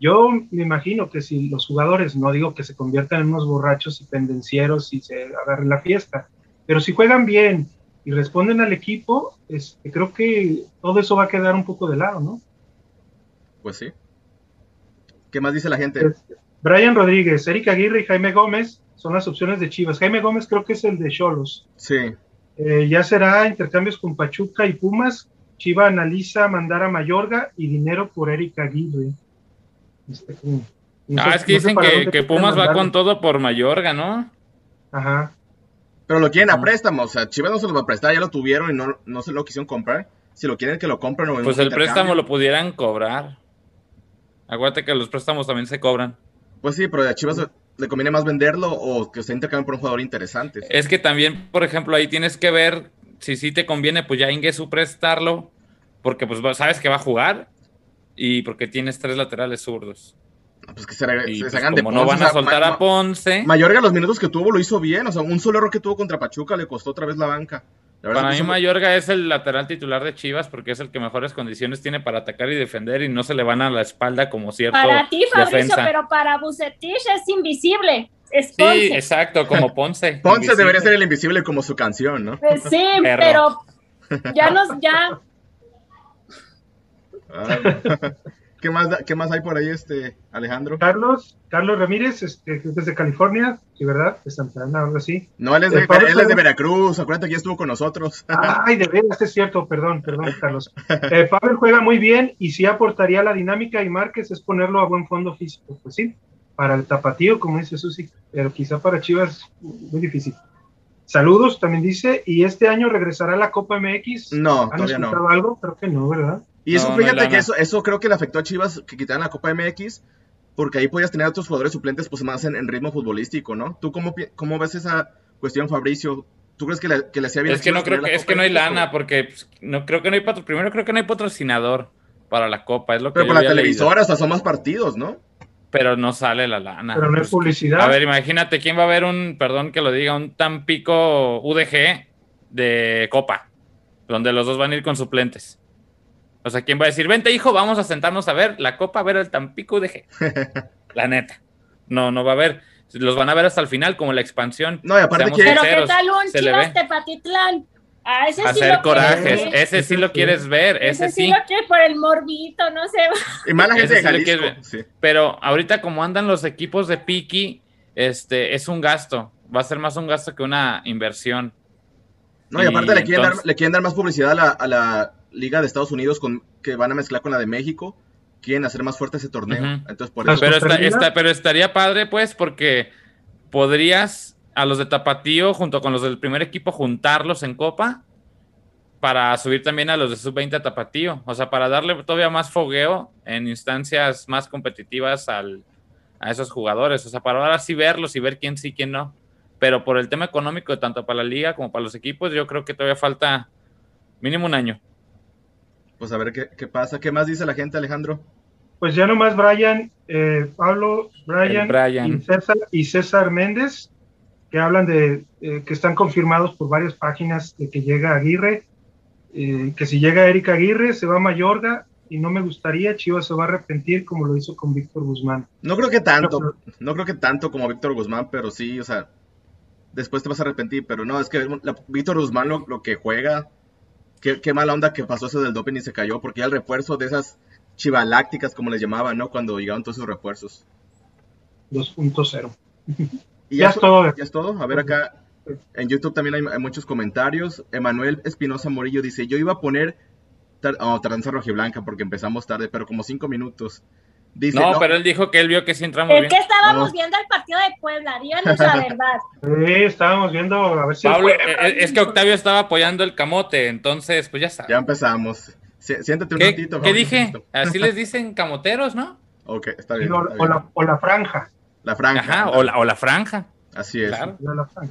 Yo 0.00 0.30
me 0.30 0.62
imagino 0.62 1.10
que 1.10 1.20
si 1.20 1.48
los 1.48 1.66
jugadores, 1.66 2.14
no 2.14 2.30
digo 2.30 2.54
que 2.54 2.62
se 2.62 2.76
conviertan 2.76 3.22
en 3.22 3.28
unos 3.30 3.44
borrachos 3.44 4.00
y 4.00 4.04
pendencieros 4.04 4.92
y 4.92 5.00
se 5.00 5.24
agarren 5.42 5.68
la 5.68 5.80
fiesta, 5.80 6.28
pero 6.64 6.78
si 6.78 6.92
juegan 6.92 7.26
bien 7.26 7.66
y 8.04 8.12
responden 8.12 8.60
al 8.60 8.72
equipo, 8.72 9.36
este, 9.48 9.90
creo 9.90 10.14
que 10.14 10.62
todo 10.80 11.00
eso 11.00 11.16
va 11.16 11.24
a 11.24 11.28
quedar 11.28 11.56
un 11.56 11.64
poco 11.64 11.90
de 11.90 11.96
lado, 11.96 12.20
¿no? 12.20 12.40
Pues 13.64 13.78
sí. 13.78 13.86
¿Qué 15.32 15.40
más 15.40 15.52
dice 15.54 15.68
la 15.68 15.76
gente? 15.76 16.14
Brian 16.62 16.94
Rodríguez, 16.94 17.48
Eric 17.48 17.66
Aguirre 17.66 18.02
y 18.02 18.04
Jaime 18.04 18.32
Gómez 18.32 18.80
son 18.98 19.14
las 19.14 19.26
opciones 19.26 19.58
de 19.60 19.70
Chivas. 19.70 19.98
Jaime 19.98 20.20
Gómez 20.20 20.46
creo 20.46 20.64
que 20.64 20.74
es 20.74 20.84
el 20.84 20.98
de 20.98 21.08
Cholos. 21.08 21.66
Sí. 21.76 21.96
Eh, 22.58 22.86
ya 22.88 23.02
será 23.02 23.46
intercambios 23.48 23.96
con 23.96 24.14
Pachuca 24.16 24.66
y 24.66 24.74
Pumas. 24.74 25.28
Chiva 25.56 25.86
analiza 25.86 26.46
mandar 26.48 26.82
a 26.82 26.88
Mayorga 26.90 27.50
y 27.56 27.66
dinero 27.68 28.10
por 28.12 28.28
Eric 28.30 28.58
Aguirre. 28.58 29.12
Este, 30.10 30.36
mm, 30.42 30.58
no 31.08 31.22
Ah, 31.22 31.30
sé- 31.32 31.36
es 31.38 31.44
que 31.44 31.52
no 31.54 31.60
sé 31.60 31.68
dicen 31.68 31.76
que, 32.04 32.10
que 32.10 32.22
Pumas 32.24 32.56
va 32.58 32.72
con 32.74 32.92
todo 32.92 33.20
por 33.20 33.38
Mayorga, 33.38 33.92
¿no? 33.94 34.30
Ajá. 34.92 35.32
Pero 36.06 36.20
lo 36.20 36.30
quieren 36.30 36.50
a 36.50 36.60
préstamo. 36.60 37.02
O 37.04 37.08
sea, 37.08 37.28
Chivas 37.28 37.50
no 37.52 37.58
se 37.58 37.66
los 37.66 37.74
va 37.76 37.80
a 37.80 37.86
prestar, 37.86 38.12
ya 38.14 38.20
lo 38.20 38.28
tuvieron 38.28 38.70
y 38.70 38.74
no, 38.74 38.98
no 39.06 39.22
se 39.22 39.32
lo 39.32 39.44
quisieron 39.44 39.66
comprar. 39.66 40.08
Si 40.34 40.46
lo 40.46 40.56
quieren, 40.56 40.78
que 40.78 40.86
lo 40.86 40.98
compren. 41.00 41.28
o 41.30 41.38
en 41.38 41.44
Pues 41.44 41.58
el 41.58 41.70
préstamo 41.70 42.14
lo 42.14 42.24
pudieran 42.26 42.72
cobrar. 42.72 43.38
Acuérdate 44.46 44.84
que 44.84 44.94
los 44.94 45.08
préstamos 45.08 45.46
también 45.46 45.66
se 45.66 45.78
cobran. 45.80 46.16
Pues 46.62 46.76
sí, 46.76 46.88
pero 46.88 47.06
a 47.08 47.14
Chivas 47.14 47.46
le 47.78 47.88
conviene 47.88 48.10
más 48.10 48.24
venderlo 48.24 48.72
o 48.72 49.10
que 49.10 49.22
se 49.22 49.32
intercambie 49.32 49.64
por 49.64 49.74
un 49.74 49.80
jugador 49.80 50.00
interesante. 50.00 50.60
Es 50.68 50.88
que 50.88 50.98
también, 50.98 51.48
por 51.50 51.62
ejemplo, 51.64 51.96
ahí 51.96 52.08
tienes 52.08 52.36
que 52.36 52.50
ver 52.50 52.90
si 53.20 53.36
sí 53.36 53.52
te 53.52 53.66
conviene, 53.66 54.02
pues 54.02 54.20
ya 54.20 54.30
Ingesu 54.30 54.68
prestarlo, 54.68 55.50
porque 56.02 56.26
pues 56.26 56.40
sabes 56.56 56.80
que 56.80 56.88
va 56.88 56.96
a 56.96 57.00
jugar 57.00 57.48
y 58.16 58.42
porque 58.42 58.66
tienes 58.66 58.98
tres 58.98 59.16
laterales 59.16 59.60
zurdos. 59.60 60.16
Pues 60.74 60.86
que 60.86 60.94
se, 60.94 61.06
Y 61.28 61.36
se 61.36 61.40
pues, 61.42 61.52
sacan 61.52 61.74
de 61.74 61.82
como 61.82 61.92
no 61.92 62.04
Ponce, 62.04 62.14
van 62.14 62.22
o 62.22 62.26
a 62.26 62.32
sea, 62.32 62.42
soltar 62.42 62.64
a 62.64 62.78
Ponce, 62.78 63.42
Mayorga 63.46 63.80
los 63.80 63.92
minutos 63.92 64.18
que 64.18 64.28
tuvo 64.28 64.50
lo 64.50 64.58
hizo 64.58 64.80
bien. 64.80 65.06
O 65.06 65.12
sea, 65.12 65.22
un 65.22 65.40
solo 65.40 65.58
error 65.58 65.70
que 65.70 65.80
tuvo 65.80 65.96
contra 65.96 66.18
Pachuca 66.18 66.56
le 66.56 66.66
costó 66.66 66.90
otra 66.90 67.06
vez 67.06 67.16
la 67.16 67.26
banca. 67.26 67.64
Para 68.00 68.30
mí 68.30 68.42
Mayorga 68.42 68.94
es 68.94 69.08
el 69.08 69.28
lateral 69.28 69.66
titular 69.66 70.04
de 70.04 70.14
Chivas 70.14 70.48
porque 70.48 70.70
es 70.70 70.78
el 70.80 70.90
que 70.90 71.00
mejores 71.00 71.32
condiciones 71.32 71.82
tiene 71.82 71.98
para 72.00 72.18
atacar 72.18 72.48
y 72.48 72.54
defender 72.54 73.02
y 73.02 73.08
no 73.08 73.24
se 73.24 73.34
le 73.34 73.42
van 73.42 73.60
a 73.60 73.70
la 73.70 73.80
espalda 73.82 74.30
como 74.30 74.52
cierto 74.52 74.78
Para 74.80 75.08
ti, 75.08 75.24
Fabricio, 75.32 75.58
defensa. 75.58 75.84
pero 75.84 76.06
para 76.08 76.38
Bucetich 76.38 76.94
es 77.14 77.28
invisible. 77.28 78.10
Es 78.30 78.48
Sí, 78.48 78.54
Ponce. 78.62 78.86
exacto, 78.94 79.46
como 79.48 79.74
Ponce. 79.74 80.20
Ponce 80.22 80.36
invisible. 80.36 80.56
debería 80.56 80.80
ser 80.80 80.92
el 80.94 81.02
invisible 81.02 81.42
como 81.42 81.60
su 81.62 81.74
canción, 81.74 82.24
¿no? 82.24 82.38
Pues 82.38 82.62
sí, 82.64 82.84
Perro. 83.02 83.64
pero 84.08 84.32
ya 84.34 84.50
nos, 84.50 84.68
ya, 84.80 85.18
Ah, 87.30 87.58
¿Qué, 88.60 88.70
más, 88.70 88.90
da- 88.90 88.98
¿Qué 89.06 89.14
más 89.14 89.30
hay 89.30 89.40
por 89.40 89.56
ahí, 89.56 89.68
este 89.68 90.16
Alejandro? 90.32 90.78
Carlos, 90.78 91.38
Carlos 91.48 91.78
Ramírez, 91.78 92.22
este, 92.22 92.60
desde 92.64 92.94
California, 92.94 93.58
sí, 93.76 93.84
¿verdad? 93.84 94.16
De 94.24 94.30
Santa 94.30 94.64
Ana, 94.64 94.82
algo 94.82 94.96
así. 94.96 95.28
No, 95.38 95.54
él 95.54 95.64
es, 95.64 95.72
de, 95.72 95.86
Pablo 95.86 96.08
él 96.08 96.18
es 96.18 96.28
de. 96.28 96.34
Veracruz. 96.34 96.98
Acuérdate 96.98 97.26
que 97.26 97.32
ya 97.32 97.36
estuvo 97.36 97.56
con 97.56 97.68
nosotros. 97.68 98.24
Ay, 98.66 98.76
de 98.76 98.88
veras, 98.88 99.20
es 99.22 99.32
cierto, 99.32 99.66
perdón, 99.68 100.02
perdón, 100.02 100.34
Carlos. 100.40 100.74
Eh, 100.88 101.28
Pavel 101.30 101.56
juega 101.56 101.80
muy 101.80 101.98
bien 101.98 102.34
y 102.38 102.50
sí 102.50 102.66
aportaría 102.66 103.22
la 103.22 103.32
dinámica 103.32 103.82
y 103.82 103.88
Márquez 103.88 104.30
es 104.30 104.40
ponerlo 104.40 104.80
a 104.80 104.86
buen 104.86 105.06
fondo 105.06 105.34
físico. 105.36 105.78
Pues 105.82 105.94
sí, 105.94 106.16
para 106.56 106.74
el 106.74 106.84
tapatío, 106.84 107.38
como 107.38 107.58
dice 107.58 107.78
Susi, 107.78 108.10
pero 108.32 108.52
quizá 108.52 108.80
para 108.80 109.00
Chivas 109.00 109.42
muy 109.60 110.00
difícil. 110.00 110.34
Saludos, 111.04 111.58
también 111.58 111.82
dice, 111.82 112.22
y 112.26 112.44
este 112.44 112.68
año 112.68 112.90
regresará 112.90 113.34
la 113.36 113.50
Copa 113.50 113.78
MX. 113.80 114.32
No, 114.32 114.64
¿Han 114.64 114.70
todavía 114.70 114.98
no. 114.98 115.06
escuchado 115.06 115.28
algo? 115.30 115.58
Creo 115.60 115.76
que 115.76 115.86
no, 115.88 116.08
¿verdad? 116.08 116.42
Y 116.68 116.74
eso, 116.76 116.90
No, 116.90 116.96
no 116.96 116.98
hay 116.98 117.10
fíjate 117.10 117.28
que 117.30 117.36
eso, 117.38 117.54
eso 117.56 117.82
creo 117.82 117.98
que 117.98 118.08
le 118.08 118.14
afectó 118.14 118.38
a 118.38 118.42
Chivas 118.42 118.82
que 118.86 118.96
quitaran 118.96 119.22
la 119.22 119.30
Copa 119.30 119.54
MX, 119.54 120.02
porque 120.54 120.78
ahí 120.78 120.88
podías 120.88 121.10
tener 121.10 121.26
a 121.26 121.30
otros 121.30 121.46
jugadores 121.46 121.72
suplentes 121.72 122.08
pues 122.08 122.22
más 122.22 122.44
en, 122.44 122.56
en 122.56 122.68
ritmo 122.68 122.92
futbolístico, 122.92 123.56
¿no? 123.56 123.78
¿Tú 123.80 123.90
cómo, 123.90 124.14
cómo 124.34 124.58
ves 124.58 124.74
esa 124.74 125.10
cuestión, 125.40 125.68
Fabricio? 125.68 126.26
¿Tú 126.58 126.66
crees 126.66 126.80
que 126.80 126.88
le, 126.88 127.10
que 127.12 127.20
le 127.20 127.28
hacía 127.28 127.42
bien 127.42 127.54
Es 127.54 127.62
que 127.62 127.72
no 127.72 127.82
creo 127.84 128.02
que, 128.02 128.14
es 128.14 128.24
que 128.26 128.34
no 128.34 128.42
hay 128.42 128.50
lana, 128.50 128.90
porque 128.90 129.24
pues, 129.24 129.48
no 129.62 129.86
creo 129.86 130.02
que 130.02 130.10
no 130.10 130.16
hay 130.16 130.22
patro- 130.22 130.44
primero 130.44 130.70
creo 130.70 130.84
que 130.84 130.92
no 130.92 130.98
hay 130.98 131.04
patrocinador 131.06 131.90
para 132.28 132.48
la 132.48 132.64
copa, 132.66 132.96
es 132.96 133.00
lo 133.02 133.10
que 133.10 133.14
Pero 133.14 133.26
yo 133.28 133.32
por 133.34 133.42
la 133.42 133.48
televisora, 133.48 134.02
o 134.02 134.04
sea, 134.04 134.16
son 134.16 134.28
más 134.28 134.42
partidos, 134.42 134.96
¿no? 134.96 135.16
Pero 135.70 135.96
no 135.96 136.12
sale 136.12 136.48
la 136.48 136.60
lana. 136.60 136.94
Pero 136.96 137.06
no 137.10 137.16
es 137.16 137.20
Pues, 137.22 137.30
publicidad. 137.30 137.80
A 137.80 137.86
ver, 137.88 138.02
imagínate 138.02 138.58
quién 138.58 138.76
va 138.76 138.82
a 138.84 138.86
ver 138.86 139.04
un, 139.04 139.36
perdón 139.38 139.72
que 139.72 139.80
lo 139.80 139.90
diga, 139.92 140.16
un 140.16 140.34
Tampico 140.34 141.40
UDG 141.40 142.08
de 142.50 143.08
Copa, 143.10 143.48
donde 144.08 144.32
los 144.32 144.44
dos 144.46 144.58
van 144.58 144.72
a 144.72 144.76
ir 144.76 144.82
con 144.82 144.96
suplentes. 144.96 145.57
O 146.44 146.50
sea, 146.50 146.62
¿quién 146.62 146.80
va 146.80 146.84
a 146.84 146.86
decir, 146.88 147.08
vente 147.08 147.30
hijo, 147.32 147.52
vamos 147.52 147.78
a 147.78 147.84
sentarnos 147.84 148.28
a 148.28 148.32
ver 148.32 148.56
la 148.58 148.76
Copa, 148.76 149.00
a 149.00 149.02
ver 149.02 149.16
el 149.16 149.30
Tampico 149.30 149.76
UDG? 149.76 150.04
la 150.94 151.08
neta. 151.08 151.40
No, 151.88 152.10
no 152.10 152.24
va 152.24 152.32
a 152.32 152.34
haber. 152.34 152.62
Los 152.92 153.16
van 153.16 153.28
a 153.28 153.34
ver 153.34 153.44
hasta 153.46 153.60
el 153.60 153.66
final, 153.66 153.96
como 153.96 154.12
la 154.12 154.20
expansión. 154.20 154.80
No, 154.82 154.98
y 154.98 155.02
aparte 155.02 155.30
que- 155.32 155.42
Pero 155.42 155.62
¿qué 155.62 155.84
tal 155.86 156.06
un 156.10 156.32
Chivas. 156.32 156.72
Tepatitlán? 156.72 157.66
A 158.04 158.28
ese 158.28 158.40
sí 158.40 158.48
Hacer 158.48 158.74
lo 158.76 158.82
corajes. 158.82 159.20
quieres 159.22 159.44
ver. 159.44 159.54
Ese 159.54 159.82
sí 159.82 159.96
lo 159.98 160.12
quieres 160.12 160.48
ver, 160.48 160.82
ese 160.82 161.10
sí. 161.10 161.28
lo 161.28 161.36
quiero 161.46 161.66
por 161.68 161.78
el 161.80 161.96
morbito, 161.96 162.70
no 162.70 162.88
sé. 162.88 162.98
Y 163.46 163.52
más 163.52 163.68
la 163.68 163.74
gente 163.74 163.94
Ese 163.98 164.08
de 164.08 164.18
sí 164.24 164.24
Jalisco. 164.24 164.62
Sí. 164.62 164.78
Pero 165.00 165.38
ahorita 165.44 165.82
como 165.82 166.02
andan 166.02 166.26
los 166.26 166.44
equipos 166.44 166.88
de 166.88 166.96
Piki, 166.96 167.60
este 167.94 168.54
es 168.54 168.66
un 168.68 168.80
gasto. 168.80 169.30
Va 169.54 169.60
a 169.60 169.64
ser 169.64 169.78
más 169.78 169.96
un 169.98 170.06
gasto 170.06 170.34
que 170.34 170.42
una 170.42 170.80
inversión. 170.86 171.52
No, 172.48 172.62
y 172.62 172.66
aparte 172.66 172.92
Y 172.92 172.94
le, 172.94 173.02
quieren 173.02 173.22
dar, 173.22 173.24
entonces- 173.32 173.46
le 173.46 173.54
quieren 173.54 173.72
dar 173.72 173.82
más 173.82 173.92
publicidad 173.92 174.30
a 174.30 174.34
la, 174.34 174.48
a 174.52 174.66
la 174.66 175.12
Liga 175.32 175.60
de 175.60 175.66
Estados 175.66 175.92
Unidos 175.92 176.20
con, 176.20 176.42
que 176.62 176.76
van 176.76 176.92
a 176.92 176.94
mezclar 176.94 177.20
con 177.22 177.32
la 177.32 177.38
de 177.38 177.46
México. 177.46 177.96
Quieren 178.40 178.64
hacer 178.64 178.82
más 178.82 178.96
fuerte 178.98 179.16
ese 179.16 179.28
torneo. 179.28 179.62
Entonces, 179.88 180.10
por 180.10 180.28
eso. 180.28 180.40
Pero, 180.40 180.56
está- 180.56 180.68
termina- 180.68 180.88
está- 180.88 181.14
pero 181.14 181.28
estaría 181.30 181.72
padre, 181.72 182.06
pues, 182.06 182.34
porque 182.34 182.90
podrías 183.50 184.36
a 184.54 184.64
los 184.64 184.78
de 184.78 184.86
Tapatío 184.86 185.54
junto 185.54 185.80
con 185.80 185.92
los 185.92 186.02
del 186.02 186.18
primer 186.18 186.42
equipo 186.42 186.72
juntarlos 186.72 187.42
en 187.42 187.54
Copa 187.54 188.02
para 189.00 189.36
subir 189.38 189.62
también 189.62 189.90
a 189.90 189.96
los 189.96 190.10
de 190.10 190.16
sub-20 190.16 190.54
a 190.56 190.62
Tapatío. 190.62 191.22
O 191.24 191.34
sea, 191.34 191.50
para 191.50 191.68
darle 191.68 191.94
todavía 192.02 192.30
más 192.30 192.50
fogueo 192.50 193.12
en 193.24 193.46
instancias 193.46 194.28
más 194.28 194.48
competitivas 194.48 195.28
al, 195.28 195.62
a 196.18 196.30
esos 196.30 196.50
jugadores. 196.50 197.06
O 197.06 197.08
sea, 197.08 197.20
para 197.20 197.38
ahora 197.40 197.58
sí 197.60 197.74
verlos 197.74 198.16
y 198.16 198.20
ver 198.20 198.38
quién 198.38 198.56
sí, 198.56 198.72
quién 198.72 198.90
no. 198.90 199.14
Pero 199.60 199.84
por 199.84 199.98
el 199.98 200.08
tema 200.08 200.24
económico, 200.24 200.78
tanto 200.78 201.06
para 201.06 201.18
la 201.18 201.24
liga 201.24 201.54
como 201.54 201.70
para 201.72 201.82
los 201.84 201.94
equipos, 201.94 202.32
yo 202.32 202.46
creo 202.46 202.64
que 202.64 202.74
todavía 202.74 202.96
falta 202.96 203.48
mínimo 204.20 204.46
un 204.46 204.54
año. 204.54 204.80
Pues 205.98 206.12
a 206.12 206.16
ver 206.16 206.32
qué, 206.32 206.48
qué 206.56 206.66
pasa. 206.66 207.00
¿Qué 207.00 207.10
más 207.12 207.26
dice 207.26 207.44
la 207.46 207.54
gente, 207.54 207.76
Alejandro? 207.78 208.20
Pues 208.78 208.94
ya 208.94 209.06
nomás 209.06 209.36
Brian, 209.36 209.90
eh, 210.06 210.48
Pablo, 210.56 211.10
Brian. 211.26 211.66
Y, 212.14 212.20
César, 212.22 212.56
y 212.70 212.84
César 212.84 213.30
Méndez, 213.30 213.90
que 214.50 214.58
hablan 214.60 214.86
de 214.86 215.24
eh, 215.40 215.62
que 215.66 215.74
están 215.74 215.94
confirmados 215.94 216.54
por 216.54 216.68
varias 216.68 216.94
páginas 216.94 217.56
de 217.58 217.68
que 217.68 217.82
llega 217.82 218.14
Aguirre, 218.14 218.62
eh, 219.34 219.74
que 219.76 219.86
si 219.86 219.98
llega 220.00 220.26
Erika 220.28 220.54
Aguirre 220.54 220.94
se 220.94 221.06
va 221.06 221.16
a 221.16 221.20
Mayorga 221.20 221.86
y 222.08 222.18
no 222.18 222.30
me 222.30 222.40
gustaría, 222.40 222.96
Chivas 222.96 223.26
se 223.26 223.34
va 223.34 223.44
a 223.44 223.48
arrepentir 223.48 224.04
como 224.04 224.24
lo 224.26 224.36
hizo 224.36 224.56
con 224.56 224.72
Víctor 224.72 225.02
Guzmán. 225.04 225.46
No 225.60 225.76
creo 225.76 225.90
que 225.90 226.00
tanto. 226.00 226.38
Pero- 226.38 226.54
No 226.78 226.94
creo 226.94 227.04
que 227.04 227.14
tanto 227.14 227.50
como 227.50 227.68
Víctor 227.68 227.94
Guzmán, 227.94 228.28
pero 228.30 228.50
sí, 228.50 228.78
o 228.80 228.84
sea. 228.84 229.08
Después 229.92 230.22
te 230.22 230.28
vas 230.28 230.38
a 230.38 230.42
arrepentir, 230.44 230.86
pero 230.86 231.04
no, 231.04 231.18
es 231.18 231.28
que 231.28 231.40
la- 231.62 231.74
Víctor 231.88 232.18
Guzmán 232.20 232.48
lo, 232.48 232.64
lo 232.68 232.82
que 232.82 232.94
juega. 232.94 233.48
Qué, 234.20 234.40
qué 234.40 234.54
mala 234.54 234.74
onda 234.74 234.92
que 234.92 235.04
pasó 235.04 235.26
eso 235.26 235.40
del 235.40 235.52
doping 235.54 235.74
y 235.74 235.80
se 235.80 235.92
cayó, 235.92 236.20
porque 236.20 236.40
ya 236.40 236.46
el 236.46 236.52
refuerzo 236.52 236.96
de 236.96 237.06
esas 237.06 237.38
chivalácticas, 237.76 238.54
como 238.54 238.70
les 238.70 238.80
llamaban, 238.80 239.16
¿no? 239.18 239.30
Cuando 239.30 239.58
llegaron 239.58 239.82
todos 239.82 239.98
esos 239.98 240.08
refuerzos. 240.08 240.66
2.0. 241.70 242.50
Y 243.50 243.58
Ya 243.58 243.70
es 243.70 243.76
todo. 243.76 244.14
Ya 244.14 244.24
es 244.24 244.30
todo. 244.30 244.60
A 244.62 244.66
ver 244.66 244.80
acá. 244.80 245.24
En 245.74 245.88
YouTube 245.88 246.12
también 246.12 246.34
hay, 246.34 246.42
hay 246.52 246.58
muchos 246.58 246.84
comentarios. 246.84 247.64
Emanuel 247.72 248.20
Espinosa 248.24 248.68
Morillo 248.70 249.02
dice: 249.02 249.26
Yo 249.26 249.38
iba 249.38 249.52
a 249.52 249.60
poner 249.60 249.96
tar- 250.60 250.76
oh, 250.80 251.00
Tardanza 251.00 251.30
Rojiblanca 251.30 251.82
porque 251.84 252.02
empezamos 252.02 252.46
tarde, 252.46 252.68
pero 252.68 252.86
como 252.86 253.02
cinco 253.02 253.28
minutos. 253.28 253.82
Dice: 254.38 254.58
No, 254.58 254.72
"No, 254.72 254.78
pero 254.78 254.94
él 254.94 255.02
dijo 255.02 255.30
que 255.30 255.40
él 255.40 255.48
vio 255.48 255.64
que 255.64 255.74
sí 255.74 255.84
entramos 255.84 256.14
Es 256.14 256.20
bien. 256.20 256.30
que 256.30 256.36
estábamos 256.38 256.88
No. 256.88 256.92
viendo 256.92 257.16
el 257.18 257.26
partido 257.26 257.58
de 257.58 257.74
Puebla, 257.80 258.18
díganos 258.22 258.58
la 258.58 258.76
verdad. 258.76 259.18
Sí, 259.66 259.72
estábamos 259.82 260.32
viendo 260.32 260.56
a 260.56 260.86
ver 260.86 260.96
si. 260.96 261.08
Pablo, 261.08 261.28
eh, 261.30 261.76
es 261.78 261.92
que 261.92 262.00
Octavio 262.00 262.32
estaba 262.34 262.60
apoyando 262.60 263.02
el 263.04 263.14
camote, 263.16 263.66
entonces, 263.68 264.28
pues 264.28 264.40
ya 264.42 264.46
está. 264.46 264.66
Ya 264.68 264.76
empezamos. 264.78 265.56
Si- 265.80 266.02
Siéntate 266.04 266.34
un 266.34 266.38
¿Qué, 266.40 266.46
ratito. 266.50 266.80
qué 266.80 266.92
dije? 266.92 267.32
Así 267.52 267.78
les 267.80 267.94
dicen 267.96 268.32
camoteros, 268.34 268.94
¿no? 268.94 269.18
Ok, 269.46 269.68
está 269.78 269.96
bien. 269.96 270.12
o, 270.12 270.22
está 270.22 270.34
o 270.34 270.36
bien. 270.38 270.50
la, 270.50 270.64
o 270.72 270.82
la 270.84 270.98
franja. 270.98 271.50
La 271.82 271.96
franja. 271.96 272.20
Ajá, 272.20 272.50
o 272.50 272.62
la, 272.62 272.78
o 272.78 272.84
la 272.84 272.94
franja, 272.96 273.46
Así 273.74 274.02
es. 274.02 274.08
claro. 274.10 274.36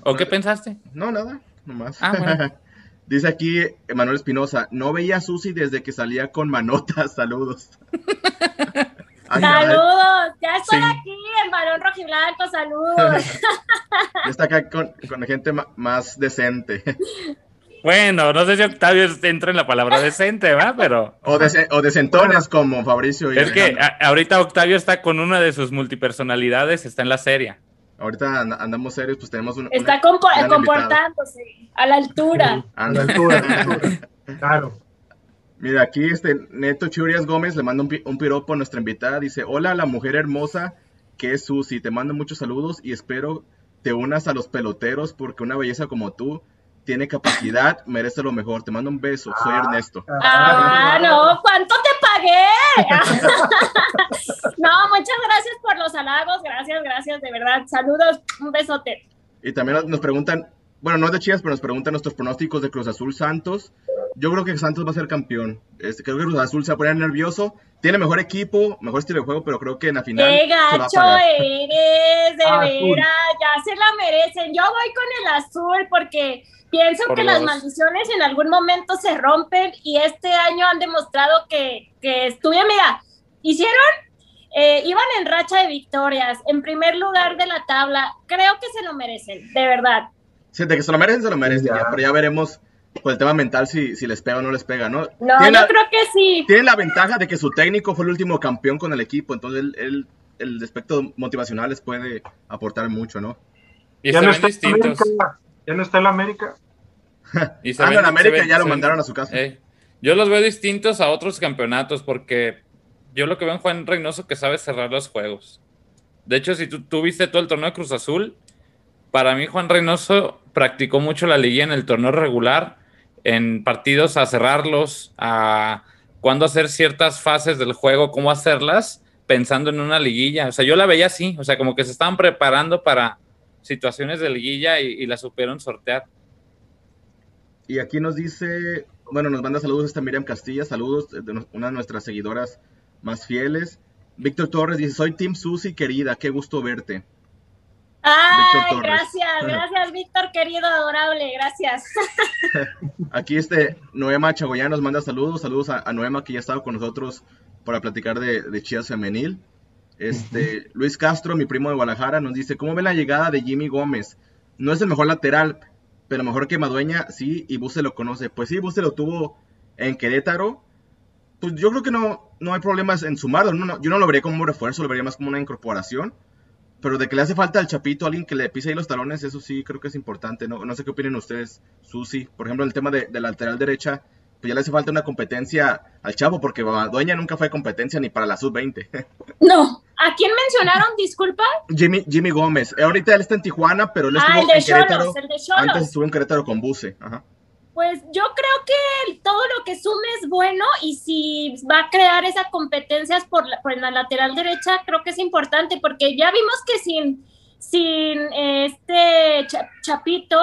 ¿O 0.03 0.15
qué 0.15 0.25
pensaste? 0.25 0.77
No, 0.93 1.11
nada, 1.11 1.39
nomás. 1.65 1.97
Ah, 2.01 2.13
bueno. 2.17 2.53
Dice 3.07 3.25
aquí 3.29 3.61
Emanuel 3.87 4.17
Espinosa, 4.17 4.67
no 4.71 4.91
veía 4.91 5.15
a 5.17 5.21
Susi 5.21 5.53
desde 5.53 5.81
que 5.83 5.93
salía 5.93 6.27
con 6.33 6.49
manotas, 6.49 7.15
saludos. 7.15 7.69
Ay, 9.29 9.41
Saludos, 9.41 10.33
ya 10.41 10.55
estoy 10.57 10.79
Sí. 10.79 10.85
aquí, 10.85 11.15
el 11.45 11.49
varón 11.51 11.81
rojiblanco, 11.81 12.47
saludos. 12.51 13.23
ya 14.25 14.29
está 14.29 14.43
acá 14.45 14.69
con, 14.69 14.91
con 15.07 15.21
gente 15.23 15.51
más 15.75 16.17
decente. 16.19 16.83
Bueno, 17.83 18.33
no 18.33 18.45
sé 18.45 18.57
si 18.57 18.63
Octavio 18.63 19.07
entra 19.23 19.51
en 19.51 19.57
la 19.57 19.67
palabra 19.67 19.99
decente, 20.01 20.53
¿va? 20.53 20.73
Pero 20.75 21.15
O, 21.23 21.37
dece- 21.39 21.67
o 21.71 21.81
decentones 21.81 22.49
como 22.49 22.83
Fabricio 22.83 23.31
y 23.31 23.37
es 23.37 23.51
que 23.51 23.77
a- 23.79 23.97
ahorita 24.07 24.41
Octavio 24.41 24.75
está 24.75 25.01
con 25.01 25.19
una 25.19 25.39
de 25.39 25.53
sus 25.53 25.71
multipersonalidades, 25.71 26.85
está 26.85 27.03
en 27.03 27.09
la 27.09 27.17
serie. 27.17 27.57
Ahorita 27.99 28.41
and- 28.41 28.53
andamos 28.53 28.93
serios, 28.95 29.17
pues 29.17 29.29
tenemos 29.29 29.57
un, 29.57 29.69
Está 29.71 29.93
una- 29.93 30.01
compo- 30.01 30.47
comportándose 30.49 31.41
a 31.75 31.85
la 31.85 31.95
altura. 31.95 32.63
A 32.75 32.89
la 32.89 33.01
altura, 33.01 33.37
a 33.39 33.41
la 33.41 33.61
altura. 33.73 33.99
Claro. 34.39 34.73
Mira, 35.59 35.81
aquí 35.81 36.05
este 36.05 36.35
Neto 36.51 36.87
Churias 36.87 37.25
Gómez 37.25 37.55
le 37.55 37.63
manda 37.63 37.81
un, 37.83 37.89
pi- 37.89 38.03
un 38.05 38.17
piropo 38.17 38.53
a 38.53 38.55
nuestra 38.57 38.79
invitada. 38.79 39.19
Dice, 39.19 39.43
hola 39.43 39.73
la 39.75 39.85
mujer 39.85 40.15
hermosa 40.15 40.75
que 41.17 41.33
es 41.33 41.45
Susi. 41.45 41.81
Te 41.81 41.89
mando 41.91 42.13
muchos 42.13 42.37
saludos 42.37 42.79
y 42.83 42.91
espero 42.91 43.43
te 43.81 43.93
unas 43.93 44.27
a 44.27 44.33
los 44.33 44.47
peloteros 44.47 45.13
porque 45.13 45.43
una 45.43 45.57
belleza 45.57 45.87
como 45.87 46.11
tú 46.13 46.41
tiene 46.83 47.07
capacidad, 47.07 47.85
merece 47.85 48.21
lo 48.23 48.31
mejor. 48.31 48.63
Te 48.63 48.71
mando 48.71 48.89
un 48.89 49.01
beso. 49.01 49.31
Soy 49.43 49.51
Ah. 49.53 49.61
Ernesto. 49.65 50.05
Ah, 50.23 50.99
no, 51.01 51.41
¿cuánto 51.41 51.75
te 51.83 51.89
pagué? 52.05 52.87
no, 54.57 54.69
muchas 54.89 55.17
gracias 55.25 55.55
por 55.61 55.77
los 55.77 55.93
halagos, 55.95 56.41
gracias, 56.43 56.83
gracias, 56.83 57.21
de 57.21 57.31
verdad. 57.31 57.63
Saludos, 57.67 58.19
un 58.39 58.51
besote. 58.51 59.07
Y 59.43 59.53
también 59.53 59.79
nos 59.87 59.99
preguntan, 59.99 60.47
bueno, 60.81 60.97
no 60.99 61.09
de 61.09 61.19
Chivas, 61.19 61.41
pero 61.41 61.51
nos 61.51 61.61
preguntan 61.61 61.93
nuestros 61.93 62.13
pronósticos 62.13 62.61
de 62.61 62.69
Cruz 62.69 62.87
Azul 62.87 63.13
Santos. 63.13 63.71
Yo 64.19 64.31
creo 64.31 64.43
que 64.43 64.57
Santos 64.57 64.83
va 64.83 64.89
a 64.89 64.93
ser 64.95 65.07
campeón. 65.07 65.61
Este, 65.77 66.01
creo 66.01 66.17
que 66.17 66.23
Cruz 66.23 66.39
Azul 66.39 66.65
se 66.65 66.71
va 66.71 66.73
a 66.73 66.77
poner 66.77 66.95
nervioso. 66.95 67.53
Tiene 67.83 67.99
mejor 67.99 68.19
equipo, 68.19 68.75
mejor 68.81 68.99
estilo 68.99 69.19
de 69.19 69.25
juego, 69.25 69.43
pero 69.43 69.59
creo 69.59 69.77
que 69.77 69.89
en 69.89 69.95
la 69.95 70.03
final 70.03 70.27
Qué 70.27 70.47
se 70.47 70.55
va 70.55 70.69
a 70.69 70.77
gacho 70.77 70.95
pagar. 70.95 71.21
eres, 71.39 72.37
de 72.37 72.43
veras, 72.43 73.07
ya 73.39 73.63
se 73.63 73.75
la 73.75 73.85
merecen. 73.95 74.53
Yo 74.55 74.63
voy 74.63 74.93
con 74.95 75.05
el 75.21 75.27
azul 75.35 75.87
porque 75.91 76.43
pienso 76.71 77.03
Por 77.05 77.15
que 77.15 77.23
las 77.25 77.43
maldiciones 77.43 78.09
en 78.09 78.23
algún 78.23 78.49
momento 78.49 78.95
se 78.97 79.15
rompen 79.19 79.71
y 79.83 79.97
este 79.97 80.33
año 80.33 80.65
han 80.65 80.79
demostrado 80.79 81.45
que, 81.47 81.93
que 82.01 82.25
estuve, 82.25 82.57
mira, 82.67 83.03
hicieron, 83.43 83.75
eh, 84.55 84.81
iban 84.83 85.05
en 85.19 85.27
racha 85.27 85.61
de 85.61 85.67
victorias, 85.67 86.39
en 86.47 86.63
primer 86.63 86.95
lugar 86.95 87.37
de 87.37 87.45
la 87.45 87.63
tabla, 87.67 88.15
creo 88.25 88.53
que 88.59 88.67
se 88.75 88.83
lo 88.83 88.95
merecen, 88.95 89.53
de 89.53 89.67
verdad. 89.67 90.09
Sí, 90.49 90.65
de 90.65 90.75
que 90.75 90.81
se 90.81 90.91
lo 90.91 90.97
merecen, 90.97 91.21
se 91.21 91.29
lo 91.29 91.37
merecen. 91.37 91.67
Ya. 91.67 91.77
ya, 91.77 91.87
pero 91.91 92.01
ya 92.01 92.11
veremos 92.11 92.59
por 93.01 93.11
el 93.11 93.17
tema 93.17 93.33
mental 93.33 93.67
si, 93.67 93.95
si 93.95 94.07
les 94.07 94.21
pega 94.21 94.37
o 94.37 94.41
no 94.41 94.51
les 94.51 94.63
pega, 94.63 94.89
¿no? 94.89 95.01
No, 95.19 95.45
yo 95.45 95.51
la- 95.51 95.67
creo 95.67 95.81
que 95.91 95.97
sí. 96.13 96.43
tienen 96.47 96.65
la 96.65 96.75
ventaja 96.75 97.17
de 97.17 97.27
que 97.27 97.37
su 97.37 97.49
técnico 97.51 97.95
fue 97.95 98.05
el 98.05 98.11
último 98.11 98.39
campeón 98.39 98.77
con 98.77 98.93
el 98.93 99.01
equipo, 99.01 99.33
entonces 99.33 99.61
él, 99.61 99.75
él- 99.77 100.07
el 100.39 100.63
aspecto 100.63 101.13
motivacional 101.17 101.69
les 101.69 101.81
puede 101.81 102.21
aportar 102.47 102.89
mucho, 102.89 103.19
¿no? 103.21 103.37
Y 104.03 104.11
Ya 104.11 104.19
se 104.19 104.25
no, 104.25 104.31
ven 104.31 104.35
está 104.35 104.47
en 104.47 104.51
distintos. 104.73 105.01
América, 105.01 105.39
ya 105.65 105.73
no 105.73 105.81
está 105.83 105.97
en 105.97 106.03
la 106.03 106.09
América. 106.11 106.55
Y 107.63 107.73
se 107.73 107.83
Ah, 107.83 107.89
ven- 107.89 107.99
en 107.99 108.05
América 108.05 108.35
se 108.35 108.41
ven- 108.41 108.49
ya 108.49 108.57
lo 108.57 108.63
se 108.63 108.69
ven- 108.69 108.69
mandaron 108.69 108.99
a 108.99 109.03
su 109.03 109.13
casa. 109.13 109.35
Eh, 109.37 109.59
yo 110.01 110.15
los 110.15 110.29
veo 110.29 110.41
distintos 110.41 111.01
a 111.01 111.09
otros 111.09 111.39
campeonatos 111.39 112.03
porque 112.03 112.59
yo 113.15 113.25
lo 113.25 113.37
que 113.37 113.45
veo 113.45 113.55
en 113.55 113.59
Juan 113.59 113.87
Reynoso 113.87 114.27
que 114.27 114.35
sabe 114.35 114.57
cerrar 114.59 114.91
los 114.91 115.09
juegos. 115.09 115.59
De 116.25 116.35
hecho, 116.37 116.53
si 116.55 116.67
tú, 116.67 116.81
tú 116.83 117.01
viste 117.01 117.27
todo 117.27 117.41
el 117.41 117.47
torneo 117.47 117.67
de 117.67 117.73
Cruz 117.73 117.91
Azul, 117.91 118.35
para 119.11 119.35
mí 119.35 119.47
Juan 119.47 119.69
Reynoso 119.69 120.41
practicó 120.53 120.99
mucho 120.99 121.25
la 121.25 121.37
liguilla 121.37 121.63
en 121.63 121.71
el 121.71 121.85
torneo 121.85 122.11
regular, 122.11 122.77
en 123.27 123.65
partidos 123.65 124.15
a 124.15 124.25
cerrarlos, 124.25 125.13
a 125.17 125.83
cuándo 126.21 126.45
hacer 126.45 126.69
ciertas 126.69 127.19
fases 127.21 127.57
del 127.57 127.73
juego, 127.73 128.09
cómo 128.09 128.31
hacerlas, 128.31 129.03
pensando 129.25 129.69
en 129.69 129.81
una 129.81 129.99
liguilla. 129.99 130.47
O 130.47 130.53
sea, 130.53 130.63
yo 130.63 130.77
la 130.77 130.85
veía 130.85 131.07
así, 131.07 131.35
o 131.37 131.43
sea, 131.43 131.57
como 131.57 131.75
que 131.75 131.83
se 131.83 131.91
estaban 131.91 132.15
preparando 132.15 132.83
para 132.83 133.19
situaciones 133.63 134.21
de 134.21 134.29
liguilla 134.29 134.79
y, 134.79 135.05
la 135.07 135.17
supieron 135.17 135.59
sortear. 135.59 136.05
Y 137.67 137.79
aquí 137.79 137.99
nos 137.99 138.15
dice, 138.15 138.85
bueno, 139.11 139.29
nos 139.29 139.41
manda 139.41 139.59
saludos 139.59 139.87
esta 139.87 139.99
Miriam 139.99 140.23
Castilla, 140.23 140.63
saludos 140.63 141.09
de 141.09 141.45
una 141.51 141.67
de 141.67 141.73
nuestras 141.73 142.05
seguidoras 142.05 142.61
más 143.01 143.27
fieles. 143.27 143.81
Víctor 144.15 144.47
Torres 144.47 144.77
dice, 144.77 144.93
soy 144.93 145.11
Team 145.11 145.35
Susi, 145.35 145.73
querida, 145.73 146.15
qué 146.15 146.29
gusto 146.29 146.61
verte. 146.61 147.03
Ay, 148.09 148.79
gracias, 148.81 149.43
gracias, 149.43 149.91
Víctor, 149.91 150.31
querido, 150.31 150.65
adorable, 150.65 151.29
gracias. 151.33 151.83
Aquí 153.11 153.35
este 153.35 153.77
Noema 153.93 154.33
Chagoyán 154.33 154.71
nos 154.71 154.81
manda 154.81 155.01
saludos, 155.01 155.41
saludos 155.41 155.69
a, 155.69 155.91
Noema 155.91 156.23
que 156.23 156.33
ya 156.33 156.39
ha 156.39 156.41
estado 156.41 156.63
con 156.63 156.75
nosotros 156.75 157.23
para 157.65 157.81
platicar 157.81 158.19
de, 158.19 158.43
de 158.43 158.61
Chivas 158.61 158.87
Femenil. 158.87 159.39
Este, 159.99 160.69
Luis 160.73 160.97
Castro, 160.97 161.35
mi 161.35 161.45
primo 161.45 161.69
de 161.69 161.75
Guadalajara, 161.75 162.21
nos 162.21 162.33
dice, 162.33 162.55
¿cómo 162.55 162.75
ve 162.75 162.81
la 162.81 162.93
llegada 162.93 163.29
de 163.29 163.41
Jimmy 163.41 163.67
Gómez? 163.67 164.17
No 164.57 164.71
es 164.71 164.79
el 164.81 164.87
mejor 164.87 165.07
lateral, 165.07 165.59
pero 166.07 166.23
mejor 166.23 166.47
que 166.47 166.57
Madueña, 166.57 167.07
sí, 167.09 167.45
y 167.49 167.57
Buse 167.57 167.81
lo 167.81 167.93
conoce. 167.93 168.29
Pues 168.29 168.47
sí, 168.47 168.59
Buse 168.59 168.81
lo 168.81 168.91
tuvo 168.91 169.37
en 169.75 169.97
Querétaro. 169.97 170.63
Pues 171.41 171.55
yo 171.55 171.71
creo 171.71 171.83
que 171.83 171.91
no, 171.91 172.31
no 172.39 172.53
hay 172.53 172.61
problemas 172.61 173.03
en 173.03 173.17
sumarlo. 173.17 173.51
yo 173.81 173.89
no 173.89 173.99
lo 173.99 174.07
vería 174.07 174.21
como 174.21 174.41
un 174.41 174.47
refuerzo, 174.47 174.83
lo 174.83 174.89
vería 174.89 175.03
más 175.03 175.17
como 175.17 175.27
una 175.27 175.39
incorporación. 175.39 176.13
Pero 176.81 176.97
de 176.97 177.07
que 177.07 177.15
le 177.15 177.23
hace 177.23 177.35
falta 177.35 177.59
al 177.59 177.67
Chapito, 177.67 178.05
alguien 178.05 178.25
que 178.25 178.35
le 178.35 178.49
pise 178.49 178.69
ahí 178.69 178.75
los 178.75 178.87
talones, 178.87 179.23
eso 179.23 179.39
sí 179.39 179.63
creo 179.63 179.79
que 179.79 179.87
es 179.87 179.95
importante. 179.95 180.47
No, 180.47 180.63
no 180.63 180.75
sé 180.75 180.83
qué 180.83 180.91
opinan 180.91 181.15
ustedes, 181.15 181.61
Susi. 181.81 182.25
Por 182.25 182.47
ejemplo, 182.47 182.65
el 182.65 182.73
tema 182.73 182.91
de, 182.91 183.07
de, 183.07 183.19
la 183.19 183.29
lateral 183.29 183.57
derecha, 183.57 184.03
pues 184.39 184.49
ya 184.49 184.53
le 184.53 184.61
hace 184.61 184.71
falta 184.71 184.91
una 184.91 185.03
competencia 185.03 185.81
al 186.03 186.15
Chavo, 186.15 186.39
porque 186.39 186.61
Dueña 186.61 187.15
nunca 187.15 187.35
fue 187.35 187.49
competencia 187.49 187.99
ni 187.99 188.09
para 188.09 188.25
la 188.25 188.37
sub-20. 188.37 188.87
No. 189.39 189.83
¿A 189.99 190.15
quién 190.15 190.31
mencionaron, 190.35 190.89
disculpa? 190.95 191.43
Jimmy, 191.75 192.05
Jimmy 192.07 192.29
Gómez. 192.29 192.75
Ahorita 192.79 193.15
él 193.15 193.21
está 193.21 193.33
en 193.33 193.41
Tijuana, 193.41 193.93
pero 193.93 194.09
él 194.09 194.17
ah, 194.17 194.39
estuvo 194.39 194.53
en 194.53 194.63
Querétaro. 194.63 195.13
El 195.15 195.27
de 195.27 195.53
antes 195.55 195.83
estuvo 195.83 196.03
en 196.03 196.11
Querétaro 196.11 196.43
con 196.43 196.61
Buse. 196.61 196.97
Ajá. 196.99 197.23
Pues 197.77 198.01
yo 198.11 198.23
creo 198.35 198.65
que 198.65 199.19
todo 199.21 199.37
lo 199.55 199.63
que 199.63 199.75
sume 199.75 200.07
es 200.19 200.27
bueno 200.27 200.65
y 200.81 200.95
si 200.95 201.53
va 201.69 201.81
a 201.81 201.89
crear 201.91 202.25
esas 202.25 202.47
competencias 202.49 203.23
por 203.25 203.47
la, 203.47 203.61
por 203.61 203.77
la 203.77 203.91
lateral 203.91 204.33
derecha, 204.33 204.81
creo 204.83 205.03
que 205.03 205.11
es 205.11 205.19
importante 205.19 205.77
porque 205.79 206.17
ya 206.17 206.31
vimos 206.31 206.55
que 206.65 206.79
sin, 206.79 207.23
sin 207.59 208.33
este 208.33 209.45
Chapito, 209.83 210.39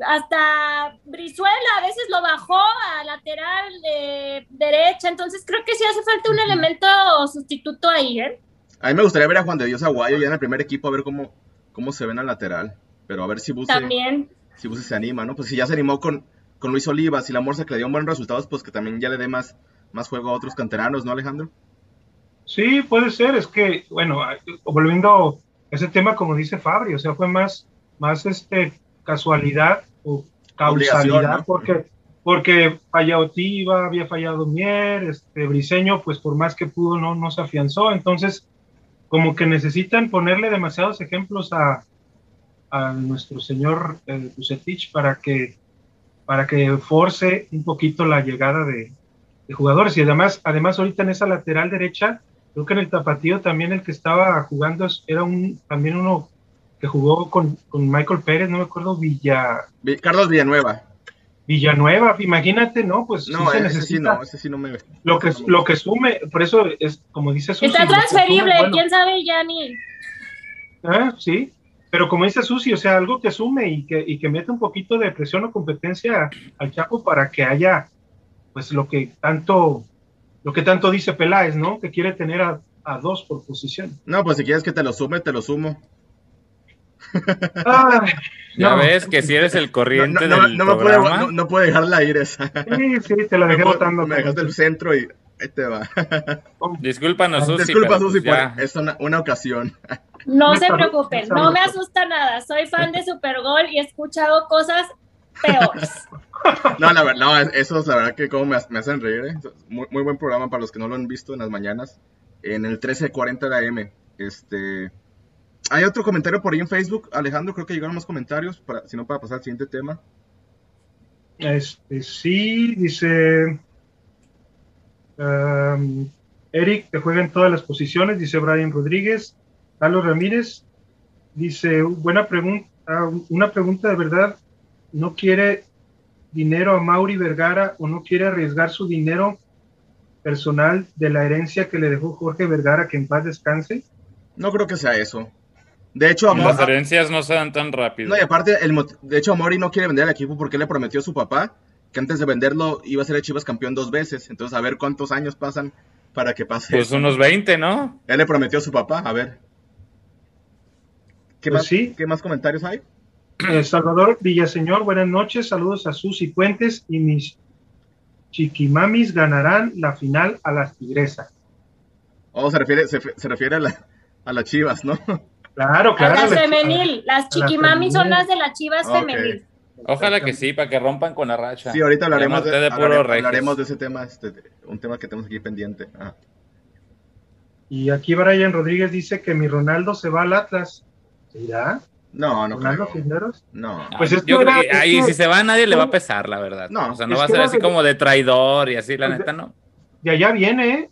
hasta 0.00 0.98
Brizuela 1.04 1.52
a 1.78 1.86
veces 1.86 2.04
lo 2.08 2.22
bajó 2.22 2.56
a 2.56 3.04
lateral 3.04 3.82
de 3.82 4.46
derecha, 4.48 5.10
entonces 5.10 5.44
creo 5.46 5.60
que 5.66 5.74
sí 5.74 5.84
hace 5.84 6.02
falta 6.02 6.30
un 6.30 6.38
elemento 6.38 6.86
sustituto 7.30 7.90
ahí, 7.90 8.18
¿eh? 8.18 8.40
A 8.80 8.88
mí 8.88 8.94
me 8.94 9.02
gustaría 9.02 9.28
ver 9.28 9.36
a 9.36 9.42
Juan 9.42 9.58
de 9.58 9.66
Dios 9.66 9.82
Aguayo 9.82 10.16
ya 10.16 10.28
en 10.28 10.32
el 10.32 10.38
primer 10.38 10.62
equipo, 10.62 10.88
a 10.88 10.90
ver 10.90 11.02
cómo, 11.02 11.34
cómo 11.72 11.92
se 11.92 12.06
ven 12.06 12.18
al 12.18 12.24
lateral, 12.28 12.76
pero 13.06 13.24
a 13.24 13.26
ver 13.26 13.40
si 13.40 13.52
Buse, 13.52 13.70
También. 13.70 14.30
si 14.56 14.68
Buse 14.68 14.84
se 14.84 14.94
anima, 14.94 15.26
¿no? 15.26 15.36
Pues 15.36 15.50
si 15.50 15.56
ya 15.56 15.66
se 15.66 15.74
animó 15.74 16.00
con, 16.00 16.24
con 16.62 16.70
Luis 16.70 16.86
Olivas 16.86 17.28
y 17.28 17.32
la 17.32 17.40
Morsa 17.40 17.64
que 17.66 17.74
le 17.74 17.78
dio 17.78 17.90
buenos 17.90 18.08
resultados, 18.08 18.46
pues 18.46 18.62
que 18.62 18.70
también 18.70 19.00
ya 19.00 19.08
le 19.08 19.18
dé 19.18 19.26
más, 19.26 19.56
más 19.92 20.08
juego 20.08 20.30
a 20.30 20.32
otros 20.32 20.54
canteranos, 20.54 21.04
¿no, 21.04 21.10
Alejandro? 21.10 21.50
Sí, 22.44 22.82
puede 22.82 23.10
ser, 23.10 23.34
es 23.34 23.48
que, 23.48 23.84
bueno, 23.90 24.20
volviendo 24.64 25.10
a 25.10 25.34
ese 25.74 25.88
tema, 25.88 26.14
como 26.14 26.36
dice 26.36 26.58
Fabri, 26.58 26.94
o 26.94 26.98
sea, 27.00 27.14
fue 27.14 27.26
más, 27.26 27.66
más 27.98 28.24
este, 28.26 28.72
casualidad 29.02 29.82
o 30.04 30.24
causalidad, 30.54 31.44
porque, 31.44 31.86
porque 32.22 32.78
fallado 32.92 33.30
Tiva, 33.30 33.86
había 33.86 34.06
fallado 34.06 34.46
Mier, 34.46 35.02
este, 35.04 35.48
Briseño, 35.48 36.00
pues 36.02 36.18
por 36.18 36.36
más 36.36 36.54
que 36.54 36.66
pudo, 36.66 36.96
no, 36.96 37.16
no 37.16 37.30
se 37.32 37.40
afianzó, 37.40 37.90
entonces, 37.90 38.46
como 39.08 39.34
que 39.34 39.46
necesitan 39.46 40.10
ponerle 40.10 40.48
demasiados 40.48 41.00
ejemplos 41.00 41.52
a, 41.52 41.84
a 42.70 42.92
nuestro 42.92 43.40
señor 43.40 43.98
eh, 44.06 44.30
para 44.92 45.16
que 45.16 45.60
para 46.24 46.46
que 46.46 46.76
force 46.78 47.48
un 47.52 47.64
poquito 47.64 48.04
la 48.04 48.20
llegada 48.20 48.64
de, 48.64 48.92
jugadores. 49.52 49.96
Y 49.98 50.02
además, 50.02 50.40
además 50.44 50.78
ahorita 50.78 51.02
en 51.02 51.10
esa 51.10 51.26
lateral 51.26 51.68
derecha, 51.68 52.22
creo 52.54 52.64
que 52.64 52.72
en 52.72 52.78
el 52.78 52.88
tapatío 52.88 53.40
también 53.40 53.72
el 53.72 53.82
que 53.82 53.90
estaba 53.90 54.42
jugando 54.44 54.86
era 55.06 55.24
un 55.24 55.60
también 55.68 55.96
uno 55.96 56.30
que 56.80 56.86
jugó 56.86 57.30
con, 57.30 57.58
Michael 57.72 58.22
Pérez, 58.22 58.48
no 58.50 58.58
me 58.58 58.64
acuerdo, 58.64 58.96
Villa... 58.96 59.66
Carlos 60.00 60.28
Villanueva. 60.28 60.82
Villanueva, 61.46 62.16
imagínate, 62.18 62.82
¿no? 62.82 63.06
Pues 63.06 63.28
no, 63.28 63.50
sí 63.50 63.58
ese 63.58 63.82
sí 63.82 63.98
no, 64.00 64.20
ese 64.20 64.36
sí 64.36 64.48
no 64.48 64.58
me... 64.58 64.78
Lo 65.04 65.18
que, 65.20 65.32
lo 65.46 65.62
que 65.62 65.76
sume, 65.76 66.20
por 66.32 66.42
eso 66.42 66.64
es, 66.80 67.00
como 67.12 67.32
dice 67.32 67.54
Susi... 67.54 67.66
Está 67.66 67.86
transferible, 67.86 68.52
quién 68.72 68.90
sabe 68.90 69.24
ya 69.24 69.44
ni... 69.44 69.74
Ah, 70.82 71.14
sí, 71.18 71.52
pero 71.92 72.08
como 72.08 72.24
dice 72.24 72.42
Susi, 72.42 72.72
o 72.72 72.76
sea, 72.78 72.96
algo 72.96 73.20
que 73.20 73.30
sume 73.30 73.68
y 73.68 73.84
que, 73.84 74.02
y 74.06 74.18
que 74.18 74.30
mete 74.30 74.50
un 74.50 74.58
poquito 74.58 74.96
de 74.96 75.10
presión 75.10 75.44
o 75.44 75.52
competencia 75.52 76.30
al 76.56 76.70
Chapo 76.70 77.04
para 77.04 77.30
que 77.30 77.44
haya, 77.44 77.86
pues, 78.54 78.72
lo 78.72 78.88
que 78.88 79.10
tanto, 79.20 79.84
lo 80.42 80.54
que 80.54 80.62
tanto 80.62 80.90
dice 80.90 81.12
Peláez, 81.12 81.54
¿no? 81.54 81.80
Que 81.80 81.90
quiere 81.90 82.14
tener 82.14 82.40
a, 82.40 82.62
dos 83.02 83.24
por 83.28 83.44
posición. 83.44 84.00
No, 84.06 84.24
pues 84.24 84.38
si 84.38 84.44
quieres 84.44 84.62
que 84.62 84.72
te 84.72 84.82
lo 84.82 84.94
sume, 84.94 85.20
te 85.20 85.34
lo 85.34 85.42
sumo. 85.42 85.82
ya 88.56 88.74
ves 88.74 89.04
que 89.04 89.20
si 89.20 89.34
eres 89.34 89.54
el 89.54 89.70
corriente 89.70 90.26
no, 90.28 90.40
del 90.40 90.56
no, 90.56 90.64
programa. 90.64 91.20
Puede, 91.20 91.32
no, 91.34 91.46
puede 91.46 91.66
dejarla 91.66 92.02
ir 92.04 92.16
esa. 92.16 92.50
Sí, 92.74 93.00
sí, 93.02 93.14
te 93.28 93.36
la 93.36 93.46
dejé 93.48 93.64
votando. 93.64 94.06
Me 94.06 94.16
dejaste 94.16 94.40
el 94.40 94.54
centro 94.54 94.96
y 94.96 95.08
ahí 95.42 95.48
te 95.48 95.64
va. 95.66 95.88
Discúlpanos, 96.80 97.46
Susi. 97.46 97.64
Disculpa, 97.64 97.98
Susi, 97.98 98.20
pues 98.20 98.48
por 98.50 98.60
es 98.60 98.76
una, 98.76 98.96
una 99.00 99.20
ocasión. 99.20 99.76
No 100.24 100.54
se 100.56 100.66
preocupen, 100.66 101.28
no 101.28 101.52
me 101.52 101.60
asusta 101.60 102.06
nada. 102.06 102.40
Soy 102.40 102.66
fan 102.66 102.92
de 102.92 103.04
Supergol 103.04 103.68
y 103.70 103.78
he 103.78 103.82
escuchado 103.82 104.46
cosas 104.48 104.86
peores. 105.40 105.90
No, 106.80 106.92
la 106.92 107.04
verdad, 107.04 107.20
no, 107.20 107.38
eso 107.38 107.78
es 107.78 107.86
la 107.86 107.94
verdad 107.94 108.14
que 108.16 108.28
como 108.28 108.46
me, 108.46 108.56
hacen 108.56 109.00
reír. 109.00 109.26
¿eh? 109.26 109.34
Muy, 109.68 109.86
muy, 109.92 110.02
buen 110.02 110.18
programa 110.18 110.50
para 110.50 110.62
los 110.62 110.72
que 110.72 110.80
no 110.80 110.88
lo 110.88 110.96
han 110.96 111.06
visto 111.06 111.34
en 111.34 111.38
las 111.38 111.50
mañanas. 111.50 112.00
En 112.42 112.64
el 112.64 112.72
1340 112.72 113.48
de 113.48 113.68
AM. 113.68 113.90
Este. 114.18 114.90
Hay 115.70 115.84
otro 115.84 116.02
comentario 116.02 116.42
por 116.42 116.52
ahí 116.52 116.58
en 116.58 116.66
Facebook. 116.66 117.08
Alejandro, 117.12 117.54
creo 117.54 117.64
que 117.64 117.74
llegaron 117.74 117.94
más 117.94 118.06
comentarios, 118.06 118.58
para, 118.58 118.88
si 118.88 118.96
no, 118.96 119.06
para 119.06 119.20
pasar 119.20 119.38
al 119.38 119.44
siguiente 119.44 119.66
tema. 119.66 120.00
Este, 121.38 122.02
sí, 122.02 122.74
dice. 122.74 123.60
Um, 125.22 126.08
Eric, 126.52 126.90
que 126.90 126.98
juega 126.98 127.22
en 127.22 127.30
todas 127.30 127.50
las 127.50 127.62
posiciones, 127.62 128.18
dice 128.18 128.38
Brian 128.38 128.72
Rodríguez. 128.72 129.36
Carlos 129.78 130.04
Ramírez 130.04 130.64
dice, 131.34 131.82
buena 131.82 132.26
pregunta, 132.26 132.68
una 133.28 133.52
pregunta 133.52 133.88
de 133.88 133.96
verdad, 133.96 134.36
¿no 134.92 135.14
quiere 135.14 135.64
dinero 136.32 136.76
a 136.76 136.82
Mauri 136.82 137.16
Vergara 137.16 137.74
o 137.78 137.86
no 137.86 138.02
quiere 138.02 138.26
arriesgar 138.26 138.70
su 138.70 138.86
dinero 138.86 139.38
personal 140.22 140.86
de 140.96 141.10
la 141.10 141.24
herencia 141.24 141.68
que 141.68 141.78
le 141.78 141.90
dejó 141.90 142.14
Jorge 142.14 142.46
Vergara, 142.46 142.88
que 142.88 142.96
en 142.96 143.06
paz 143.06 143.24
descanse? 143.24 143.84
No 144.36 144.50
creo 144.50 144.66
que 144.66 144.76
sea 144.76 144.96
eso. 144.96 145.30
De 145.94 146.10
hecho, 146.10 146.34
las 146.34 146.58
herencias 146.58 147.10
no 147.10 147.22
se 147.22 147.34
dan 147.34 147.52
tan 147.52 147.70
rápido. 147.70 148.08
No, 148.08 148.16
y 148.16 148.20
aparte, 148.20 148.56
el, 148.62 148.74
de 149.02 149.18
hecho, 149.18 149.36
Mauri 149.36 149.58
no 149.58 149.70
quiere 149.70 149.88
vender 149.88 150.04
el 150.04 150.10
equipo 150.10 150.36
porque 150.36 150.58
le 150.58 150.66
prometió 150.66 151.00
a 151.00 151.02
su 151.02 151.12
papá 151.12 151.54
que 151.92 152.00
antes 152.00 152.18
de 152.18 152.24
venderlo 152.24 152.80
iba 152.84 153.02
a 153.02 153.04
ser 153.04 153.16
el 153.16 153.22
Chivas 153.22 153.44
campeón 153.44 153.74
dos 153.74 153.90
veces. 153.90 154.30
Entonces, 154.30 154.56
a 154.56 154.60
ver 154.60 154.78
cuántos 154.78 155.12
años 155.12 155.36
pasan 155.36 155.72
para 156.14 156.34
que 156.34 156.46
pase. 156.46 156.74
Pues 156.74 156.90
unos 156.90 157.18
20, 157.18 157.58
¿no? 157.58 158.00
Él 158.06 158.18
le 158.18 158.26
prometió 158.26 158.58
a 158.58 158.62
su 158.62 158.72
papá, 158.72 159.00
a 159.00 159.12
ver. 159.12 159.38
¿Qué, 161.40 161.50
pues 161.50 161.72
más, 161.72 161.96
¿Qué 161.96 162.06
más 162.06 162.22
comentarios 162.22 162.64
hay? 162.64 162.80
Eh, 163.50 163.64
Salvador 163.64 164.18
Villaseñor, 164.20 164.84
buenas 164.84 165.08
noches. 165.08 165.48
Saludos 165.48 165.86
a 165.86 165.92
Susi 165.92 166.28
Puentes 166.28 166.84
y 166.88 166.98
mis 166.98 167.36
chiquimamis 168.30 169.12
ganarán 169.12 169.72
la 169.76 169.94
final 169.94 170.38
a 170.42 170.52
las 170.52 170.76
tigresas. 170.76 171.32
Oh, 172.32 172.50
se 172.50 172.58
refiere, 172.58 172.86
se, 172.86 173.28
refiere 173.28 173.56
a, 173.56 173.60
la, 173.60 173.86
a 174.24 174.32
las 174.32 174.44
chivas, 174.44 174.84
¿no? 174.84 174.98
Claro, 175.54 175.94
claro. 175.96 176.18
A 176.18 176.26
las 176.26 176.40
femenil. 176.40 177.02
Las 177.04 177.28
chiquimamis 177.28 177.92
son 177.92 178.08
las 178.08 178.26
de 178.26 178.36
las 178.36 178.58
chivas 178.58 178.90
femenil. 178.90 179.44
Ojalá 179.86 180.20
que 180.20 180.32
sí, 180.32 180.52
para 180.52 180.68
que 180.68 180.78
rompan 180.78 181.14
con 181.14 181.28
la 181.28 181.36
racha. 181.36 181.72
Sí, 181.72 181.80
ahorita 181.80 182.06
hablaremos, 182.06 182.44
de, 182.44 182.66
hablaremos, 182.66 183.56
de, 183.56 183.62
ese 183.62 183.76
tema, 183.76 184.04
este, 184.04 184.32
un 184.66 184.78
tema 184.78 184.98
que 184.98 185.08
tenemos 185.08 185.26
aquí 185.26 185.40
pendiente. 185.40 185.88
Y 187.68 187.90
aquí 187.90 188.14
Brian 188.14 188.52
Rodríguez 188.52 188.90
dice 188.90 189.22
que 189.22 189.34
mi 189.34 189.48
Ronaldo 189.48 189.94
se 189.94 190.08
va 190.08 190.22
al 190.22 190.32
Atlas. 190.34 190.84
¿Ya? 191.34 191.80
No, 192.12 192.46
no 192.46 192.58
creo. 192.58 192.86
Cisneros? 192.92 193.44
No. 193.52 193.88
Pues 193.96 194.10
yo 194.10 194.38
creo 194.38 194.60
que 194.60 194.76
ahí 194.76 195.02
si 195.02 195.14
se 195.14 195.26
va 195.26 195.42
nadie 195.42 195.66
le 195.66 195.76
va 195.76 195.84
a 195.84 195.90
pesar, 195.90 196.28
la 196.28 196.38
verdad. 196.38 196.68
No. 196.70 196.92
O 196.92 196.94
sea, 196.94 197.06
no 197.06 197.16
va 197.16 197.24
a 197.24 197.28
ser 197.28 197.40
así 197.40 197.58
como 197.58 197.82
de 197.82 197.94
traidor 197.94 198.68
y 198.68 198.76
así, 198.76 198.96
la 198.96 199.06
pues 199.06 199.20
neta, 199.20 199.32
no. 199.32 199.54
De 200.02 200.10
allá 200.10 200.32
viene, 200.32 200.74
¿eh? 200.74 200.90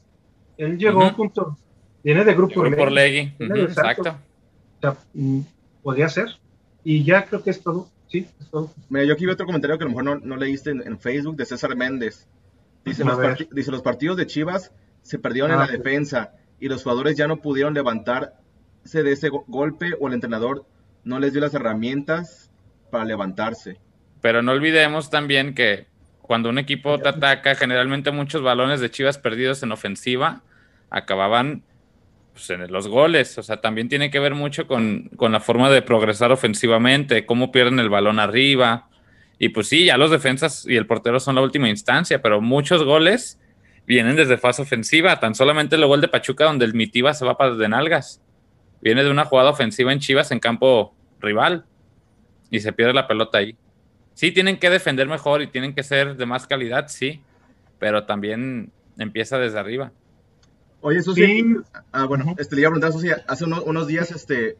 Él 0.57 0.79
llegó 0.79 1.11
junto, 1.13 1.57
viene 2.03 2.25
de 2.25 2.35
Grupo 2.35 2.63
Por 2.63 2.93
Legui, 2.93 3.35
exacto. 3.39 4.11
O 4.11 4.81
sea, 4.81 4.97
mm, 5.15 5.41
podría 5.83 6.09
ser. 6.09 6.29
Y 6.85 7.05
ya 7.05 7.25
creo 7.25 7.43
que 7.43 7.51
es 7.51 7.63
todo. 7.63 7.89
Sí, 8.11 8.27
es 8.41 8.51
todo. 8.51 8.73
Mira, 8.89 9.05
yo 9.05 9.15
aquí 9.15 9.25
veo 9.25 9.35
otro 9.35 9.47
comentario 9.47 9.79
que 9.79 9.85
a 9.85 9.89
lo 9.89 9.95
mejor 9.95 10.23
no, 10.25 10.37
leíste 10.37 10.71
en, 10.71 10.99
Facebook 10.99 11.37
de 11.37 11.47
César 11.47 11.77
Méndez. 11.77 12.27
Dice 12.85 13.05
los, 13.05 13.19
dice, 13.53 13.71
los 13.71 13.83
partidos 13.83 14.17
de 14.17 14.27
Chivas 14.27 14.73
se 15.03 15.19
perdieron 15.19 15.53
en 15.53 15.59
ah, 15.59 15.67
la 15.67 15.73
defensa 15.73 16.33
y 16.59 16.69
los 16.69 16.83
jugadores 16.83 17.17
ya 17.17 17.29
no 17.29 17.41
pudieron 17.41 17.75
levantar 17.75 18.41
de 18.85 19.13
ese 19.13 19.29
golpe 19.47 19.93
o 20.01 20.09
el 20.09 20.15
entrenador 20.15 20.65
no 21.05 21.19
les 21.21 21.33
dio 21.33 21.41
las 21.41 21.55
herramientas 21.55 22.51
para 22.91 23.05
levantarse. 23.05 23.79
Pero 24.21 24.43
no 24.43 24.53
olvidemos 24.53 25.11
también 25.11 25.55
que 25.55 25.87
cuando 26.21 26.49
un 26.49 26.59
equipo 26.59 26.99
te 26.99 27.09
ataca, 27.09 27.55
generalmente 27.55 28.11
muchos 28.11 28.43
balones 28.43 28.81
de 28.81 28.91
Chivas 28.91 29.19
perdidos 29.19 29.63
en 29.63 29.73
ofensiva 29.73 30.43
acababan 30.91 31.63
pues, 32.47 32.59
en 32.59 32.73
los 32.73 32.89
goles. 32.89 33.37
O 33.39 33.43
sea, 33.43 33.61
también 33.61 33.89
tiene 33.89 34.11
que 34.11 34.19
ver 34.19 34.35
mucho 34.35 34.67
con, 34.67 35.11
con, 35.17 35.33
la 35.33 35.41
forma 35.41 35.71
de 35.71 35.83
progresar 35.83 36.33
ofensivamente, 36.33 37.27
cómo 37.27 37.53
pierden 37.53 37.79
el 37.79 37.91
balón 37.91 38.19
arriba. 38.19 38.89
Y 39.39 39.51
pues 39.51 39.69
sí, 39.69 39.87
ya 39.87 39.97
los 39.97 40.11
defensas 40.11 40.67
y 40.67 40.77
el 40.77 40.87
portero 40.87 41.21
son 41.21 41.35
la 41.35 41.43
última 41.43 41.69
instancia, 41.69 42.21
pero 42.23 42.41
muchos 42.41 42.83
goles 42.85 43.39
vienen 43.87 44.17
desde 44.17 44.39
fase 44.39 44.63
ofensiva. 44.63 45.21
Tan 45.21 45.35
solamente 45.35 45.77
el 45.77 45.87
gol 45.87 46.01
de 46.01 46.09
Pachuca 46.09 46.45
donde 46.45 46.65
el 46.65 46.75
Mitiba 46.75 47.15
se 47.15 47.25
va 47.25 47.37
para 47.37 47.55
de 47.55 47.69
nalgas. 47.69 48.23
Viene 48.81 49.05
de 49.05 49.11
una 49.11 49.25
jugada 49.25 49.51
ofensiva 49.51 49.93
en 49.93 49.99
Chivas 49.99 50.31
en 50.31 50.41
campo 50.41 50.95
rival 51.21 51.65
y 52.51 52.61
se 52.61 52.73
pierde 52.73 52.95
la 52.95 53.07
pelota 53.07 53.39
ahí. 53.39 53.57
Sí, 54.15 54.33
tienen 54.33 54.59
que 54.59 54.71
defender 54.71 55.09
mejor 55.09 55.43
y 55.43 55.47
tienen 55.47 55.75
que 55.75 55.83
ser 55.83 56.17
de 56.17 56.27
más 56.27 56.47
calidad, 56.47 56.89
sí, 56.89 57.23
pero 57.79 58.05
también 58.05 58.73
empieza 58.99 59.39
desde 59.39 59.59
arriba. 59.59 59.93
Oye, 60.83 61.03
Susi, 61.03 61.45
ah, 61.93 62.07
bueno, 62.07 62.35
este, 62.39 62.55
le 62.55 62.63
iba 62.63 62.69
a 62.69 62.73
preguntar, 62.73 62.93
Susi, 62.93 63.11
hace 63.27 63.45
unos, 63.45 63.87
días, 63.87 64.11
este, 64.11 64.57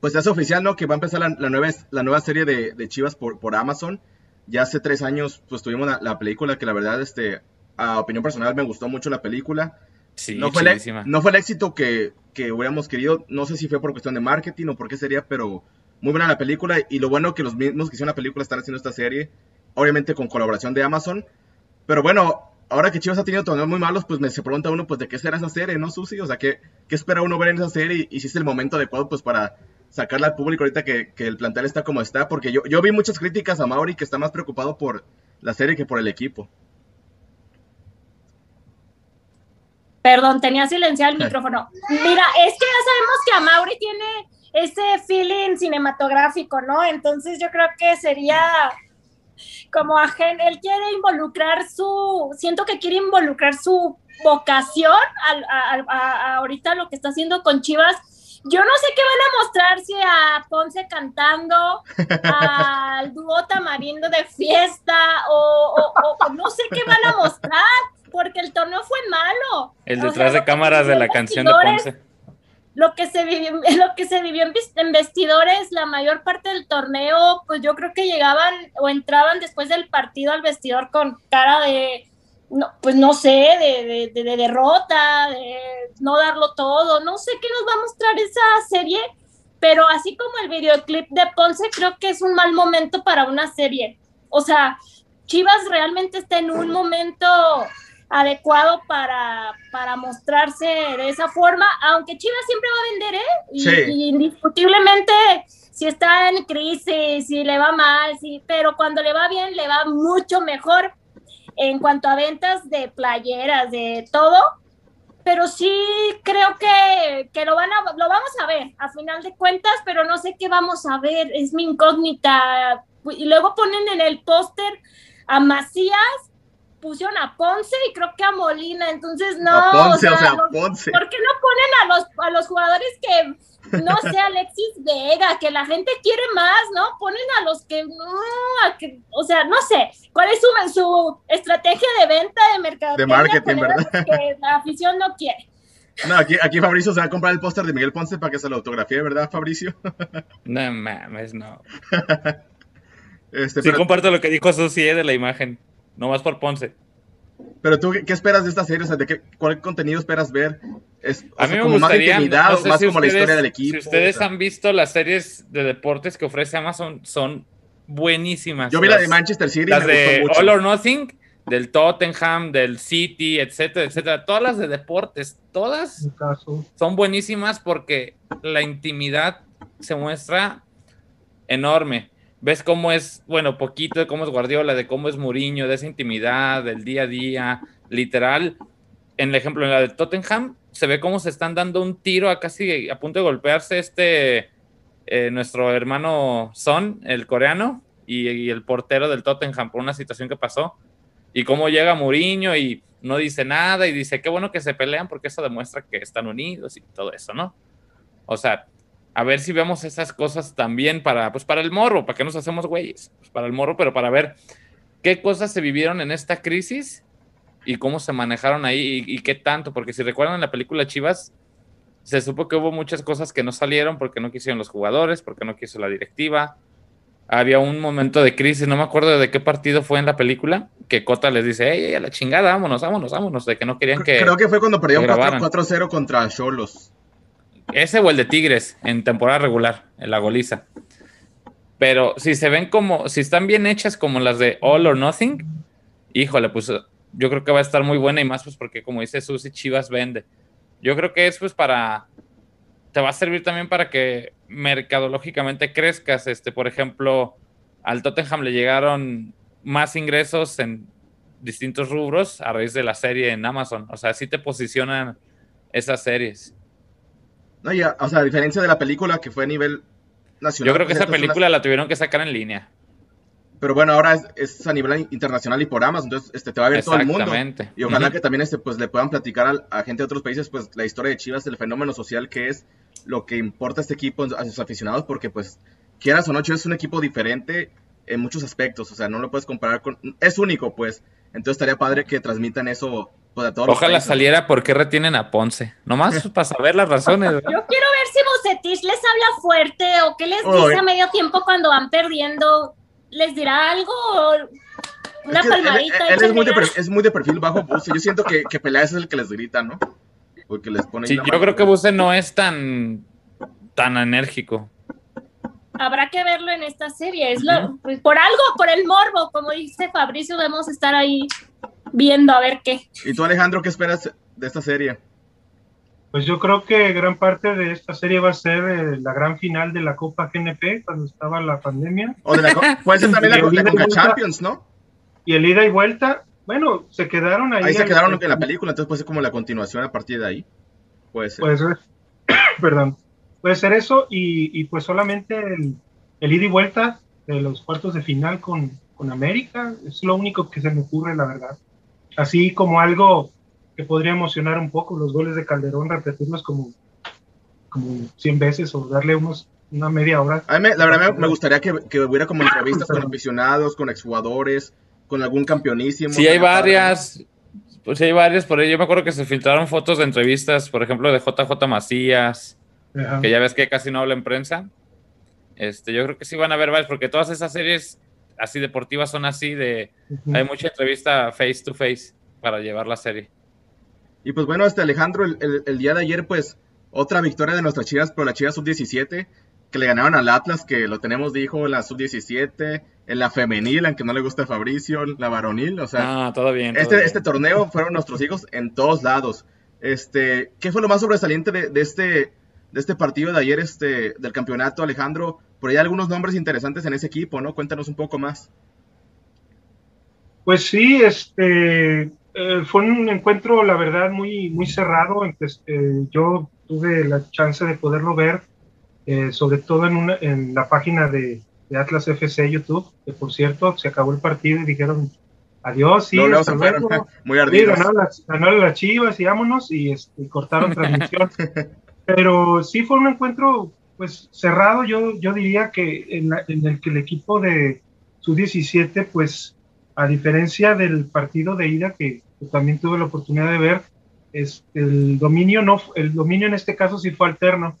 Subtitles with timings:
[0.00, 0.76] pues se hace oficial, ¿no?
[0.76, 4.00] Que va a empezar la, nueva, la nueva serie de, Chivas por, por, Amazon.
[4.46, 7.42] Ya hace tres años, pues tuvimos la, película que la verdad, este,
[7.76, 9.78] a opinión personal me gustó mucho la película.
[10.14, 13.68] Sí, no fue, el, no fue el éxito que, que hubiéramos querido, no sé si
[13.68, 15.62] fue por cuestión de marketing o por qué sería, pero
[16.00, 18.58] muy buena la película y lo bueno que los mismos que hicieron la película están
[18.58, 19.30] haciendo esta serie,
[19.74, 21.24] obviamente con colaboración de Amazon.
[21.86, 24.86] Pero bueno, ahora que Chivas ha tenido torneos muy malos, pues me se pregunta uno,
[24.86, 26.18] pues, ¿de qué será esa serie, no, Susi?
[26.20, 28.08] O sea, ¿qué, qué espera uno ver en esa serie?
[28.10, 29.56] Y, si es el momento adecuado, pues, para
[29.90, 32.28] sacarla al público ahorita que, que, el plantel está como está.
[32.28, 35.04] Porque yo, yo vi muchas críticas a Mauri que está más preocupado por
[35.42, 36.48] la serie que por el equipo.
[40.00, 41.68] Perdón, tenía silenciado el micrófono.
[41.90, 46.82] Mira, es que ya sabemos que a Mauri tiene ese feeling cinematográfico, ¿no?
[46.84, 48.40] Entonces yo creo que sería
[49.72, 54.92] como ajeno, él quiere involucrar su, siento que quiere involucrar su vocación
[55.88, 57.96] a, ahorita lo que está haciendo con Chivas.
[58.44, 61.82] Yo no sé qué van a mostrar si a Ponce cantando,
[62.24, 64.96] al dúo tamarindo de fiesta,
[65.30, 65.94] o,
[66.32, 67.62] no sé qué van a mostrar,
[68.10, 69.74] porque el torneo fue malo.
[69.86, 72.11] El detrás de cámaras de la canción de Ponce
[72.74, 74.44] lo que se vivió, lo que se vivió
[74.76, 79.68] en, vestidores, la mayor parte del torneo, pues yo creo que llegaban o entraban después
[79.68, 82.08] del partido al vestidor con cara de,
[82.50, 85.58] no, pues no sé, de, de, de, derrota, de
[86.00, 89.00] no darlo todo, no sé qué nos va a mostrar esa serie,
[89.60, 93.52] pero así como el videoclip de Ponce, creo que es un mal momento para una
[93.52, 93.98] serie.
[94.28, 94.78] O sea,
[95.26, 97.26] Chivas realmente está en un momento
[98.12, 103.90] adecuado para, para mostrarse de esa forma, aunque Chivas siempre va a vender, ¿eh?
[103.90, 105.12] Y, indiscutiblemente,
[105.48, 109.66] si está en crisis, si le va mal, sí, pero cuando le va bien, le
[109.66, 110.92] va mucho mejor
[111.56, 114.36] en cuanto a ventas de playeras, de todo.
[115.24, 115.72] Pero sí
[116.22, 120.04] creo que, que lo, van a, lo vamos a ver a final de cuentas, pero
[120.04, 122.84] no sé qué vamos a ver, es mi incógnita.
[123.16, 124.80] Y luego ponen en el póster
[125.26, 126.31] a Macías
[126.82, 129.50] pusieron a Ponce y creo que a Molina, entonces no.
[129.50, 130.90] A Ponce, o sea, Ponce.
[130.90, 135.50] ¿Por qué no ponen a los, a los jugadores que, no sé, Alexis Vega, que
[135.50, 136.98] la gente quiere más, ¿no?
[136.98, 141.88] Ponen a los que, no, que o sea, no sé, ¿cuál es su, su estrategia
[142.00, 142.96] de venta, de mercado?
[142.96, 144.04] De marketing, ¿verdad?
[144.04, 145.48] Que la afición no quiere.
[146.08, 148.38] No, aquí, aquí Fabricio se va a comprar el póster de Miguel Ponce para que
[148.38, 149.76] se lo autografíe, ¿verdad, Fabricio?
[150.44, 151.62] No mames, no.
[153.32, 155.58] Este, sí, comparto lo que dijo Susi de la imagen.
[155.96, 156.74] No más por Ponce.
[157.60, 158.84] Pero tú, ¿qué esperas de esta serie?
[158.84, 160.60] O sea, ¿de qué, ¿cuál contenido esperas ver?
[161.00, 163.80] Es, a mí me como gustaría, más más como la historia del equipo.
[163.80, 167.44] Si ustedes han visto las series de deportes que ofrece Amazon, son
[167.86, 168.72] buenísimas.
[168.72, 169.70] Yo vi la de Manchester City.
[169.70, 171.12] Las de All or Nothing,
[171.46, 174.24] del Tottenham, del City, etcétera, etcétera.
[174.24, 176.08] Todas las de deportes, todas
[176.76, 179.40] son buenísimas porque la intimidad
[179.80, 180.64] se muestra
[181.48, 182.10] enorme
[182.42, 185.86] ves cómo es, bueno, poquito de cómo es Guardiola, de cómo es Mourinho, de esa
[185.86, 188.58] intimidad, del día a día, literal.
[189.16, 192.28] En el ejemplo, en la de Tottenham, se ve cómo se están dando un tiro
[192.28, 194.50] a casi a punto de golpearse este,
[195.06, 200.36] eh, nuestro hermano Son, el coreano, y, el portero del Tottenham por una situación que
[200.36, 200.74] pasó.
[201.32, 205.08] Y cómo llega Mourinho y no dice nada y dice, qué bueno que se pelean
[205.08, 207.54] porque eso demuestra que están unidos y todo eso, ¿no?
[208.26, 208.66] O sea,
[209.14, 212.36] a ver si vemos esas cosas también para, pues para el morro, para que nos
[212.36, 214.36] hacemos güeyes, pues para el morro, pero para ver
[215.02, 217.04] qué cosas se vivieron en esta crisis
[217.64, 221.32] y cómo se manejaron ahí y, qué tanto, porque si recuerdan en la película Chivas,
[222.02, 225.44] se supo que hubo muchas cosas que no salieron porque no quisieron los jugadores, porque
[225.44, 226.56] no quiso la directiva.
[227.28, 230.70] Había un momento de crisis, no me acuerdo de qué partido fue en la película,
[230.88, 234.02] que Cota les dice, ey, a la chingada, vámonos, vámonos, vámonos, de que no querían
[234.02, 234.18] que...
[234.18, 236.92] Creo que fue cuando perdieron 4-0 contra Cholos.
[237.72, 240.66] Ese o el de Tigres en temporada regular, en la goliza.
[241.78, 245.44] Pero si se ven como, si están bien hechas como las de All or Nothing,
[246.12, 246.70] híjole, pues
[247.12, 249.50] yo creo que va a estar muy buena y más pues porque como dice Susi,
[249.50, 250.24] Chivas vende.
[250.80, 252.06] Yo creo que es pues para,
[252.92, 256.26] te va a servir también para que mercadológicamente crezcas.
[256.26, 257.36] Este, por ejemplo,
[257.82, 260.86] al Tottenham le llegaron más ingresos en
[261.40, 263.86] distintos rubros a raíz de la serie en Amazon.
[263.90, 265.18] O sea, así te posicionan
[265.72, 266.54] esas series.
[267.62, 269.82] No, ya, o sea, a diferencia de la película que fue a nivel
[270.40, 270.68] nacional.
[270.68, 272.68] Yo creo que pues, esa película la tuvieron que sacar en línea.
[273.60, 276.66] Pero bueno, ahora es, es a nivel internacional y por Amazon, entonces este, te va
[276.66, 277.22] a ver todo el mundo.
[277.22, 277.70] Exactamente.
[277.76, 280.70] Y ojalá que también este, pues, le puedan platicar a, gente de otros países pues,
[280.74, 282.66] la historia de Chivas, el fenómeno social que es,
[283.04, 285.60] lo que importa a este equipo, a sus aficionados, porque pues
[286.00, 287.70] quieras o no, Chivas es un equipo diferente
[288.06, 289.96] en muchos aspectos, o sea, no lo puedes comparar con...
[290.18, 291.04] Es único, pues.
[291.28, 294.08] Entonces estaría padre que transmitan eso pues, a todos los Ojalá países.
[294.08, 295.74] saliera por qué retienen a Ponce.
[295.84, 297.32] Nomás para saber las razones.
[297.32, 297.50] ¿verdad?
[297.50, 298.18] Yo quiero ver si
[298.50, 302.74] Bucetich les habla fuerte o qué les dice a medio tiempo cuando van perdiendo.
[303.10, 303.92] ¿Les dirá algo?
[303.92, 304.34] o
[305.24, 306.06] Una Es que palmadita.
[306.08, 307.90] él, él es, muy de, échenle per- es muy de perfil bajo, Buse.
[307.94, 309.78] Yo siento que, que Peláez es el que les grita, ¿no?
[310.48, 311.06] Porque les pone...
[311.06, 311.40] Sí, yo mano.
[311.40, 313.04] creo que Buse no es tan,
[313.74, 314.68] tan enérgico.
[315.78, 317.32] Habrá que verlo en esta serie.
[317.32, 321.26] Es lo, pues, por algo, por el morbo, como dice Fabricio, debemos estar ahí
[321.92, 322.80] viendo a ver qué.
[323.04, 324.98] ¿Y tú, Alejandro, qué esperas de esta serie?
[326.10, 329.38] Pues yo creo que gran parte de esta serie va a ser eh, la gran
[329.38, 333.30] final de la Copa GNP cuando estaba la pandemia O de la, puede ser también
[333.30, 334.66] la, nunca- Champions, ¿no?
[335.24, 336.24] y el ida y vuelta.
[336.44, 337.62] Bueno, se quedaron ahí.
[337.64, 340.26] Ahí se quedaron en la película, entonces puede ser como la continuación a partir de
[340.26, 340.46] ahí.
[341.12, 341.40] Puede ser.
[341.40, 341.78] Puede ser,
[342.60, 342.96] perdón,
[343.40, 345.76] puede ser eso y, y pues solamente el,
[346.20, 350.50] el ida y vuelta de los cuartos de final con, con América es lo único
[350.50, 351.56] que se me ocurre, la verdad.
[352.16, 353.30] Así como algo
[353.76, 356.72] que podría emocionar un poco, los goles de Calderón, repetirlos como,
[357.68, 360.44] como 100 veces o darle unos, una media hora.
[360.46, 363.74] A mí, me- la verdad, me, me gustaría que, que hubiera como entrevistas con aficionados,
[363.76, 364.74] con exjugadores,
[365.08, 366.12] con algún campeonísimo.
[366.12, 367.24] Sí, hay padre, varias.
[367.84, 368.70] Pues sí, hay varias por ahí.
[368.70, 372.56] Yo me acuerdo que se filtraron fotos de entrevistas, por ejemplo, de JJ Macías,
[372.94, 373.20] Ajá.
[373.20, 374.68] que ya ves que casi no habla en prensa.
[375.56, 377.98] Este, yo creo que sí van a haber varias, porque todas esas series
[378.38, 379.92] así deportivas son así de.
[380.32, 383.30] Hay mucha entrevista face to face para llevar la serie.
[384.24, 386.56] Y pues bueno, este Alejandro, el, el- el día de ayer, pues,
[386.90, 389.26] otra victoria de nuestras chivas, pero la chivas sub-17,
[389.70, 393.86] que le ganaron al Atlas, que lo tenemos, dijo, en la sub-17, en la femenil,
[393.86, 396.74] aunque no le gusta a Fabricio, la varonil, o sea, Ah, todo bien.
[396.74, 397.06] todo este, bien.
[397.06, 399.44] este torneo fueron nuestros hijos en todos lados.
[399.80, 404.14] Este, ¿qué fue lo más sobresaliente de, de este, de este partido de ayer, este,
[404.18, 405.38] del campeonato, Alejandro?
[405.62, 407.54] Por ahí algunos nombres interesantes en ese equipo, ¿no?
[407.54, 408.50] Cuéntanos un poco más.
[410.42, 412.02] Pues sí, este
[412.34, 415.20] eh, fue un encuentro, la verdad, muy, muy cerrado.
[415.22, 418.42] Empe- eh, yo tuve la chance de poderlo ver,
[419.06, 423.32] eh, sobre todo en, una, en la página de, de Atlas FC YouTube, que por
[423.32, 425.10] cierto se acabó el partido y dijeron
[425.62, 426.82] adiós, sí, hasta se fueron,
[427.24, 427.68] muy Sí, ardidos.
[427.78, 431.30] ganaron las, ganaron las chivas y vámonos y, este, y cortaron transmisión.
[432.04, 433.70] Pero sí fue un encuentro
[434.02, 436.32] pues cerrado, yo, yo diría que en,
[436.66, 437.82] el que el equipo de
[438.18, 439.54] sub-17 pues
[439.94, 443.82] a diferencia del partido de ida que, también tuve la oportunidad de ver,
[444.32, 447.78] es, el dominio no, el dominio en este caso sí fue alterno.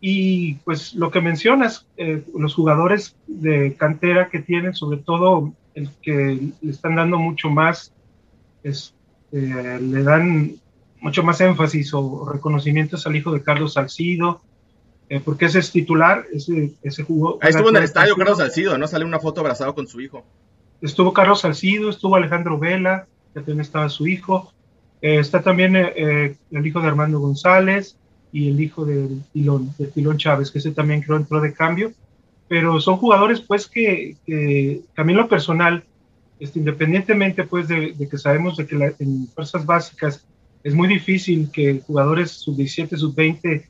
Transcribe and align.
Y 0.00 0.54
pues 0.64 0.92
lo 0.94 1.12
que 1.12 1.20
mencionas, 1.20 1.86
eh, 1.98 2.24
los 2.36 2.52
jugadores 2.52 3.14
de 3.28 3.76
cantera 3.76 4.30
que 4.30 4.40
tienen, 4.40 4.74
sobre 4.74 4.98
todo 4.98 5.52
el 5.76 5.88
que 6.02 6.50
le 6.62 6.70
están 6.72 6.96
dando 6.96 7.16
mucho 7.16 7.48
más, 7.48 7.92
es, 8.64 8.92
eh, 9.30 9.78
le 9.80 10.02
dan 10.02 10.56
mucho 11.00 11.22
más 11.22 11.40
énfasis 11.40 11.94
o 11.94 12.28
reconocimientos 12.28 13.06
al 13.06 13.14
hijo 13.14 13.30
de 13.30 13.44
Carlos 13.44 13.74
Salcido, 13.74 14.42
eh, 15.08 15.20
porque 15.20 15.46
ese 15.46 15.58
es 15.58 15.70
titular, 15.70 16.24
ese, 16.32 16.72
ese 16.82 17.02
jugó. 17.02 17.38
Ahí 17.42 17.50
estuvo 17.50 17.68
en 17.70 17.76
el 17.76 17.82
estadio. 17.84 18.16
Carlos 18.16 18.38
Salcido, 18.38 18.78
¿no? 18.78 18.86
Sale 18.86 19.04
una 19.04 19.20
foto 19.20 19.40
abrazado 19.40 19.74
con 19.74 19.86
su 19.86 20.00
hijo. 20.00 20.24
Estuvo 20.80 21.12
Carlos 21.12 21.40
Salcido, 21.40 21.90
estuvo 21.90 22.16
Alejandro 22.16 22.58
Vela, 22.58 23.06
que 23.32 23.40
también 23.40 23.60
estaba 23.60 23.88
su 23.88 24.06
hijo. 24.06 24.52
Eh, 25.02 25.18
está 25.18 25.42
también 25.42 25.76
eh, 25.76 25.92
eh, 25.96 26.36
el 26.50 26.66
hijo 26.66 26.80
de 26.80 26.88
Armando 26.88 27.18
González 27.20 27.96
y 28.32 28.48
el 28.48 28.60
hijo 28.60 28.84
del 28.84 29.22
Tilón, 29.32 29.74
de 29.78 29.86
Tilón 29.88 30.16
Chávez, 30.18 30.50
que 30.50 30.58
ese 30.58 30.72
también 30.72 31.02
creo 31.02 31.16
entró 31.16 31.40
de 31.40 31.52
cambio. 31.52 31.92
Pero 32.48 32.80
son 32.80 32.96
jugadores, 32.96 33.40
pues, 33.40 33.66
que, 33.66 34.16
que 34.26 34.82
también 34.94 35.18
lo 35.18 35.28
personal, 35.28 35.84
este, 36.38 36.58
independientemente, 36.58 37.44
pues, 37.44 37.68
de, 37.68 37.92
de 37.92 38.08
que 38.08 38.18
sabemos 38.18 38.56
de 38.56 38.66
que 38.66 38.76
la- 38.76 38.92
en 38.98 39.28
fuerzas 39.28 39.64
básicas 39.64 40.26
es 40.62 40.74
muy 40.74 40.88
difícil 40.88 41.50
que 41.50 41.80
jugadores 41.86 42.30
sub-17, 42.32 42.96
sub-20 42.96 43.40
au- 43.44 43.64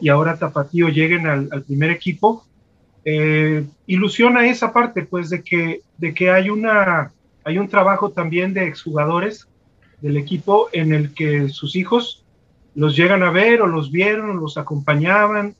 y 0.00 0.08
ahora 0.08 0.38
Tapatío 0.38 0.88
lleguen 0.88 1.26
al, 1.26 1.62
primer 1.62 1.90
equipo, 1.90 2.44
eh, 3.04 3.64
ilusiona 3.86 4.46
esa 4.46 4.72
parte, 4.72 5.02
pues, 5.02 5.30
de 5.30 5.42
que, 5.42 5.80
de 5.96 6.14
que 6.14 6.30
hay, 6.30 6.50
una, 6.50 7.12
hay 7.44 7.58
un 7.58 7.68
trabajo 7.68 8.10
también 8.10 8.54
de 8.54 8.66
exjugadores 8.66 9.48
del 10.00 10.16
equipo 10.16 10.68
en 10.72 10.92
el 10.92 11.14
que 11.14 11.48
sus 11.48 11.74
hijos 11.76 12.24
los 12.74 12.96
llegan 12.96 13.22
a 13.22 13.30
ver 13.30 13.62
o 13.62 13.66
los 13.66 13.90
vieron 13.90 14.30
o 14.30 14.34
los 14.34 14.56
acompañaban 14.56 15.54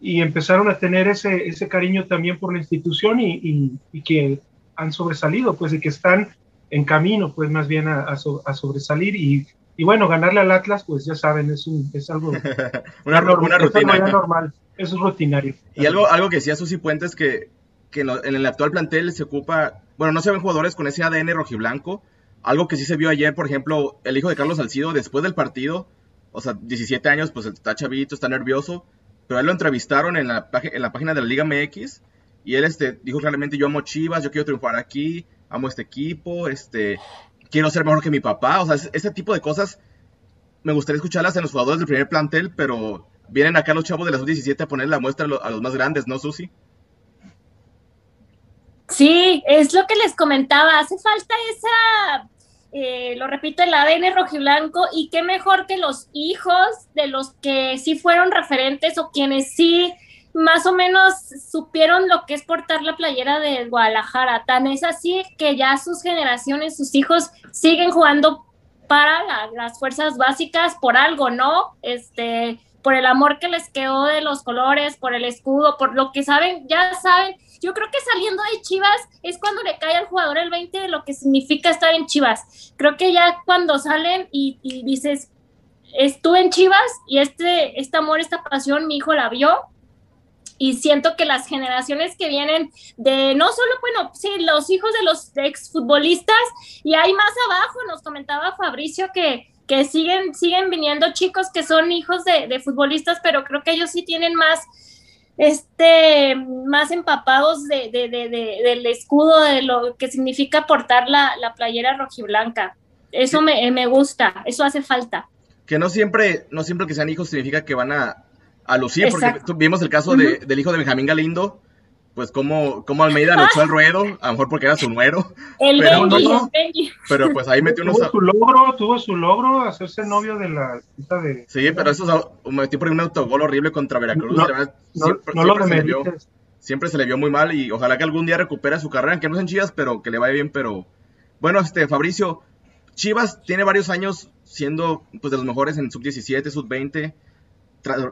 y 0.00 0.20
empezaron 0.20 0.68
a 0.68 0.78
tener 0.78 1.08
ese, 1.08 1.48
ese 1.48 1.66
cariño 1.66 2.04
también 2.06 2.38
por 2.38 2.52
la 2.52 2.58
institución 2.58 3.20
y, 3.20 3.78
y- 3.92 4.02
que 4.02 4.38
han 4.76 4.92
sobresalido, 4.92 5.54
pues, 5.54 5.72
de 5.72 5.80
que 5.80 5.88
están 5.88 6.28
en 6.70 6.84
camino, 6.84 7.32
pues, 7.32 7.50
más 7.50 7.68
bien 7.68 7.88
a, 7.88 8.00
a 8.02 8.54
sobresalir 8.54 9.16
y, 9.16 9.46
y 9.76 9.84
bueno, 9.84 10.08
ganarle 10.08 10.40
al 10.40 10.50
Atlas, 10.50 10.84
pues, 10.84 11.04
ya 11.04 11.14
saben, 11.14 11.50
es, 11.50 11.66
un, 11.66 11.90
es 11.92 12.08
algo 12.10 12.28
Una, 13.04 13.20
ru- 13.20 13.38
una 13.38 13.56
es 13.56 13.62
rutina. 13.62 13.98
normal, 13.98 14.52
eso 14.76 14.94
es 14.96 15.00
rutinario. 15.00 15.54
Y 15.74 15.86
algo, 15.86 16.06
algo 16.08 16.28
que 16.28 16.36
decía 16.36 16.56
Susi 16.56 16.76
Puentes 16.76 17.14
que, 17.16 17.48
que 17.90 18.02
en, 18.02 18.06
lo- 18.08 18.24
en 18.24 18.34
el 18.34 18.46
actual 18.46 18.70
plantel 18.70 19.12
se 19.12 19.22
ocupa, 19.24 19.80
bueno, 19.98 20.12
no 20.12 20.20
se 20.20 20.30
ven 20.30 20.40
jugadores 20.40 20.74
con 20.76 20.86
ese 20.86 21.02
ADN 21.02 21.30
rojiblanco. 21.34 22.02
Algo 22.42 22.68
que 22.68 22.76
sí 22.76 22.84
se 22.84 22.96
vio 22.96 23.08
ayer, 23.08 23.34
por 23.34 23.46
ejemplo, 23.46 23.98
el 24.04 24.16
hijo 24.18 24.28
de 24.28 24.36
Carlos 24.36 24.58
Salcido, 24.58 24.92
después 24.92 25.22
del 25.24 25.34
partido, 25.34 25.86
o 26.32 26.40
sea, 26.40 26.56
17 26.60 27.08
años, 27.08 27.30
pues 27.30 27.46
está 27.46 27.74
chavito, 27.74 28.14
está 28.14 28.28
nervioso, 28.28 28.84
pero 29.26 29.38
a 29.38 29.40
él 29.40 29.46
lo 29.46 29.52
entrevistaron 29.52 30.16
en 30.18 30.28
la, 30.28 30.50
página- 30.50 30.74
en 30.76 30.82
la 30.82 30.92
página 30.92 31.14
de 31.14 31.20
la 31.22 31.26
Liga 31.26 31.44
MX 31.44 32.02
y 32.44 32.56
él 32.56 32.64
este, 32.64 32.98
dijo 33.02 33.18
realmente 33.20 33.56
yo 33.56 33.66
amo 33.66 33.80
Chivas, 33.80 34.22
yo 34.22 34.30
quiero 34.30 34.44
triunfar 34.44 34.76
aquí, 34.76 35.24
amo 35.48 35.68
este 35.68 35.80
equipo, 35.82 36.48
este, 36.48 36.98
quiero 37.50 37.70
ser 37.70 37.84
mejor 37.84 38.02
que 38.02 38.10
mi 38.10 38.20
papá, 38.20 38.60
o 38.60 38.66
sea, 38.66 38.90
ese, 38.92 39.10
tipo 39.10 39.34
de 39.34 39.40
cosas 39.40 39.78
me 40.62 40.72
gustaría 40.72 40.96
escucharlas 40.96 41.36
en 41.36 41.42
los 41.42 41.52
jugadores 41.52 41.78
del 41.78 41.86
primer 41.86 42.08
plantel, 42.08 42.52
pero 42.54 43.08
vienen 43.28 43.56
acá 43.56 43.74
los 43.74 43.84
chavos 43.84 44.06
de 44.06 44.12
la 44.12 44.18
sub-17 44.18 44.60
a 44.60 44.68
poner 44.68 44.88
la 44.88 45.00
muestra 45.00 45.26
a 45.26 45.50
los 45.50 45.60
más 45.60 45.74
grandes, 45.74 46.06
¿no, 46.06 46.18
Susi? 46.18 46.50
Sí, 48.88 49.42
es 49.46 49.72
lo 49.72 49.86
que 49.86 49.96
les 49.96 50.14
comentaba, 50.14 50.78
hace 50.78 50.96
falta 50.98 51.34
esa, 51.52 52.28
eh, 52.72 53.14
lo 53.16 53.26
repito, 53.26 53.62
el 53.62 53.74
ADN 53.74 54.14
rojiblanco 54.14 54.86
y 54.92 55.08
qué 55.10 55.22
mejor 55.22 55.66
que 55.66 55.78
los 55.78 56.08
hijos 56.12 56.68
de 56.94 57.08
los 57.08 57.34
que 57.34 57.78
sí 57.78 57.98
fueron 57.98 58.30
referentes 58.30 58.98
o 58.98 59.10
quienes 59.10 59.54
sí 59.54 59.92
más 60.34 60.66
o 60.66 60.72
menos 60.72 61.14
supieron 61.50 62.08
lo 62.08 62.26
que 62.26 62.34
es 62.34 62.42
portar 62.42 62.82
la 62.82 62.96
playera 62.96 63.38
de 63.38 63.66
Guadalajara. 63.66 64.44
Tan 64.44 64.66
es 64.66 64.82
así 64.82 65.22
que 65.38 65.56
ya 65.56 65.76
sus 65.76 66.02
generaciones, 66.02 66.76
sus 66.76 66.94
hijos 66.94 67.30
siguen 67.52 67.92
jugando 67.92 68.44
para 68.88 69.22
las 69.54 69.78
fuerzas 69.78 70.18
básicas 70.18 70.76
por 70.80 70.96
algo, 70.96 71.30
¿no? 71.30 71.76
Este, 71.82 72.58
por 72.82 72.94
el 72.94 73.06
amor 73.06 73.38
que 73.38 73.48
les 73.48 73.70
quedó 73.70 74.04
de 74.04 74.20
los 74.20 74.42
colores, 74.42 74.96
por 74.96 75.14
el 75.14 75.24
escudo, 75.24 75.76
por 75.78 75.94
lo 75.94 76.12
que 76.12 76.22
saben, 76.22 76.66
ya 76.68 76.92
saben. 76.94 77.36
Yo 77.62 77.72
creo 77.72 77.88
que 77.90 77.98
saliendo 78.00 78.42
de 78.52 78.60
Chivas 78.60 79.08
es 79.22 79.38
cuando 79.38 79.62
le 79.62 79.78
cae 79.78 79.96
al 79.96 80.06
jugador 80.06 80.36
el 80.36 80.50
20 80.50 80.80
de 80.80 80.88
lo 80.88 81.04
que 81.04 81.14
significa 81.14 81.70
estar 81.70 81.94
en 81.94 82.06
Chivas. 82.06 82.74
Creo 82.76 82.96
que 82.96 83.12
ya 83.12 83.38
cuando 83.46 83.78
salen 83.78 84.28
y, 84.32 84.58
dices, 84.84 85.30
estuve 85.94 86.40
en 86.40 86.50
Chivas 86.50 87.00
y 87.06 87.20
este, 87.20 87.80
este 87.80 87.96
amor, 87.96 88.20
esta 88.20 88.42
pasión, 88.42 88.86
mi 88.86 88.96
hijo 88.96 89.14
la 89.14 89.30
vio, 89.30 89.62
y 90.58 90.74
siento 90.74 91.16
que 91.16 91.24
las 91.24 91.46
generaciones 91.46 92.16
que 92.16 92.28
vienen 92.28 92.70
de 92.96 93.34
no 93.34 93.48
solo, 93.52 93.72
bueno, 93.80 94.10
sí, 94.14 94.28
los 94.40 94.70
hijos 94.70 94.92
de 94.92 95.02
los 95.02 95.32
exfutbolistas 95.36 96.36
y 96.82 96.94
hay 96.94 97.12
más 97.12 97.32
abajo, 97.48 97.78
nos 97.88 98.02
comentaba 98.02 98.56
Fabricio 98.56 99.08
que, 99.12 99.52
que 99.66 99.84
siguen, 99.84 100.34
siguen 100.34 100.70
viniendo 100.70 101.12
chicos 101.12 101.48
que 101.52 101.62
son 101.62 101.90
hijos 101.92 102.24
de, 102.24 102.60
futbolistas, 102.60 103.18
pero 103.22 103.44
creo 103.44 103.62
que 103.62 103.72
ellos 103.72 103.90
sí 103.90 104.04
tienen 104.04 104.34
más, 104.34 104.60
este, 105.38 106.36
más 106.36 106.90
empapados 106.90 107.64
de, 107.64 107.90
del 107.90 108.86
escudo, 108.86 109.42
de 109.42 109.62
lo 109.62 109.96
que 109.96 110.08
significa 110.08 110.66
portar 110.66 111.08
la, 111.08 111.54
playera 111.56 111.96
rojiblanca. 111.96 112.76
Eso 113.10 113.40
me, 113.40 113.70
me 113.70 113.86
gusta, 113.86 114.42
eso 114.44 114.64
hace 114.64 114.82
falta. 114.82 115.28
Que 115.66 115.78
no 115.78 115.88
siempre, 115.88 116.46
no 116.50 116.62
siempre 116.62 116.86
que 116.86 116.94
sean 116.94 117.08
hijos 117.08 117.30
significa 117.30 117.64
que 117.64 117.74
van 117.74 117.92
a, 117.92 118.23
a 118.66 118.78
lucir, 118.78 119.08
porque 119.10 119.34
vimos 119.56 119.82
el 119.82 119.88
caso 119.88 120.16
de, 120.16 120.38
del 120.38 120.58
hijo 120.58 120.72
de 120.72 120.78
Benjamín 120.78 121.06
Galindo, 121.06 121.60
pues 122.14 122.30
como, 122.30 122.84
como 122.84 123.04
Almeida 123.04 123.36
lo 123.36 123.44
echó 123.44 123.60
al 123.60 123.68
ruedo, 123.68 124.04
a 124.20 124.26
lo 124.28 124.32
mejor 124.32 124.48
porque 124.48 124.66
era 124.66 124.76
su 124.76 124.88
nuero. 124.88 125.34
El 125.58 125.80
pero, 125.80 126.08
pero 127.08 127.32
pues 127.32 127.48
ahí 127.48 127.60
metió 127.60 127.84
unos... 127.84 127.96
Tuvo 127.96 128.10
su 128.10 128.20
logro, 128.20 128.76
tuvo 128.76 128.98
su 128.98 129.16
logro, 129.16 129.62
hacerse 129.62 130.06
novio 130.06 130.36
de 130.38 130.48
la 130.48 130.80
de... 131.22 131.44
Sí, 131.48 131.70
pero 131.72 131.90
eso 131.90 132.38
metió 132.50 132.78
por 132.78 132.90
un 132.90 133.00
autogol 133.00 133.42
horrible 133.42 133.72
contra 133.72 133.98
Veracruz. 133.98 134.36
No, 134.36 134.46
siempre, 134.92 135.34
no, 135.34 135.44
lo 135.44 135.66
se 135.66 135.74
le 135.74 135.82
vio, 135.82 136.02
siempre 136.60 136.88
se 136.88 136.98
le 136.98 137.06
vio 137.06 137.18
muy 137.18 137.30
mal 137.30 137.52
y 137.52 137.70
ojalá 137.70 137.98
que 137.98 138.04
algún 138.04 138.26
día 138.26 138.36
recupere 138.36 138.78
su 138.78 138.90
carrera, 138.90 139.20
que 139.20 139.28
no 139.28 139.34
sean 139.34 139.46
Chivas, 139.46 139.72
pero 139.72 140.02
que 140.02 140.10
le 140.10 140.18
vaya 140.18 140.32
bien, 140.32 140.50
pero... 140.50 140.86
Bueno, 141.40 141.60
este, 141.60 141.88
Fabricio, 141.88 142.40
Chivas 142.94 143.42
tiene 143.42 143.64
varios 143.64 143.90
años 143.90 144.30
siendo 144.44 145.04
pues 145.20 145.30
de 145.32 145.36
los 145.36 145.44
mejores 145.44 145.78
en 145.78 145.90
sub-17, 145.90 146.48
sub-20, 146.48 147.12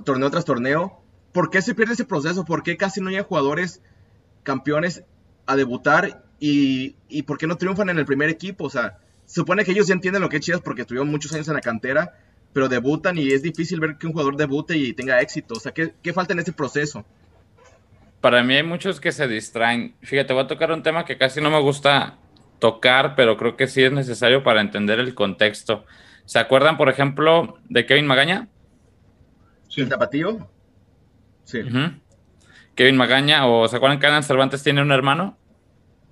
torneo 0.04 0.30
tras 0.30 0.44
torneo. 0.44 1.02
¿Por 1.32 1.50
qué 1.50 1.62
se 1.62 1.74
pierde 1.74 1.94
ese 1.94 2.04
proceso? 2.04 2.44
¿Por 2.44 2.62
qué 2.62 2.76
casi 2.76 3.00
no 3.00 3.08
hay 3.08 3.20
jugadores 3.22 3.80
campeones 4.42 5.04
a 5.46 5.56
debutar 5.56 6.24
y, 6.38 6.96
y 7.08 7.22
por 7.22 7.38
qué 7.38 7.46
no 7.46 7.56
triunfan 7.56 7.88
en 7.88 7.98
el 7.98 8.04
primer 8.04 8.28
equipo? 8.28 8.64
O 8.64 8.70
sea, 8.70 8.98
se 9.24 9.36
supone 9.36 9.64
que 9.64 9.72
ellos 9.72 9.86
ya 9.86 9.94
entienden 9.94 10.22
lo 10.22 10.28
que 10.28 10.36
es 10.36 10.42
Chivas 10.42 10.60
porque 10.60 10.82
estuvieron 10.82 11.10
muchos 11.10 11.32
años 11.32 11.48
en 11.48 11.54
la 11.54 11.60
cantera, 11.60 12.18
pero 12.52 12.68
debutan 12.68 13.16
y 13.16 13.32
es 13.32 13.42
difícil 13.42 13.80
ver 13.80 13.96
que 13.96 14.06
un 14.06 14.12
jugador 14.12 14.36
debute 14.36 14.76
y 14.76 14.92
tenga 14.92 15.20
éxito. 15.20 15.54
O 15.54 15.60
sea, 15.60 15.72
¿qué, 15.72 15.94
qué 16.02 16.12
falta 16.12 16.34
en 16.34 16.40
ese 16.40 16.52
proceso? 16.52 17.04
Para 18.20 18.42
mí 18.44 18.54
hay 18.54 18.62
muchos 18.62 19.00
que 19.00 19.10
se 19.10 19.26
distraen. 19.26 19.94
Fíjate, 20.02 20.32
voy 20.32 20.44
a 20.44 20.46
tocar 20.46 20.70
un 20.70 20.82
tema 20.82 21.04
que 21.04 21.18
casi 21.18 21.40
no 21.40 21.50
me 21.50 21.60
gusta 21.60 22.18
tocar, 22.58 23.16
pero 23.16 23.36
creo 23.36 23.56
que 23.56 23.66
sí 23.66 23.82
es 23.82 23.90
necesario 23.90 24.44
para 24.44 24.60
entender 24.60 25.00
el 25.00 25.14
contexto. 25.14 25.84
¿Se 26.26 26.38
acuerdan, 26.38 26.76
por 26.76 26.88
ejemplo, 26.88 27.58
de 27.68 27.86
Kevin 27.86 28.06
Magaña? 28.06 28.48
Sí. 29.72 29.80
¿El 29.80 29.88
tapatío? 29.88 30.50
Sí. 31.44 31.62
Kevin 32.74 32.96
Magaña, 32.98 33.46
o 33.46 33.66
¿se 33.68 33.76
acuerdan 33.76 33.98
que 33.98 34.06
Alan 34.06 34.22
Cervantes 34.22 34.62
tiene 34.62 34.82
un 34.82 34.92
hermano? 34.92 35.38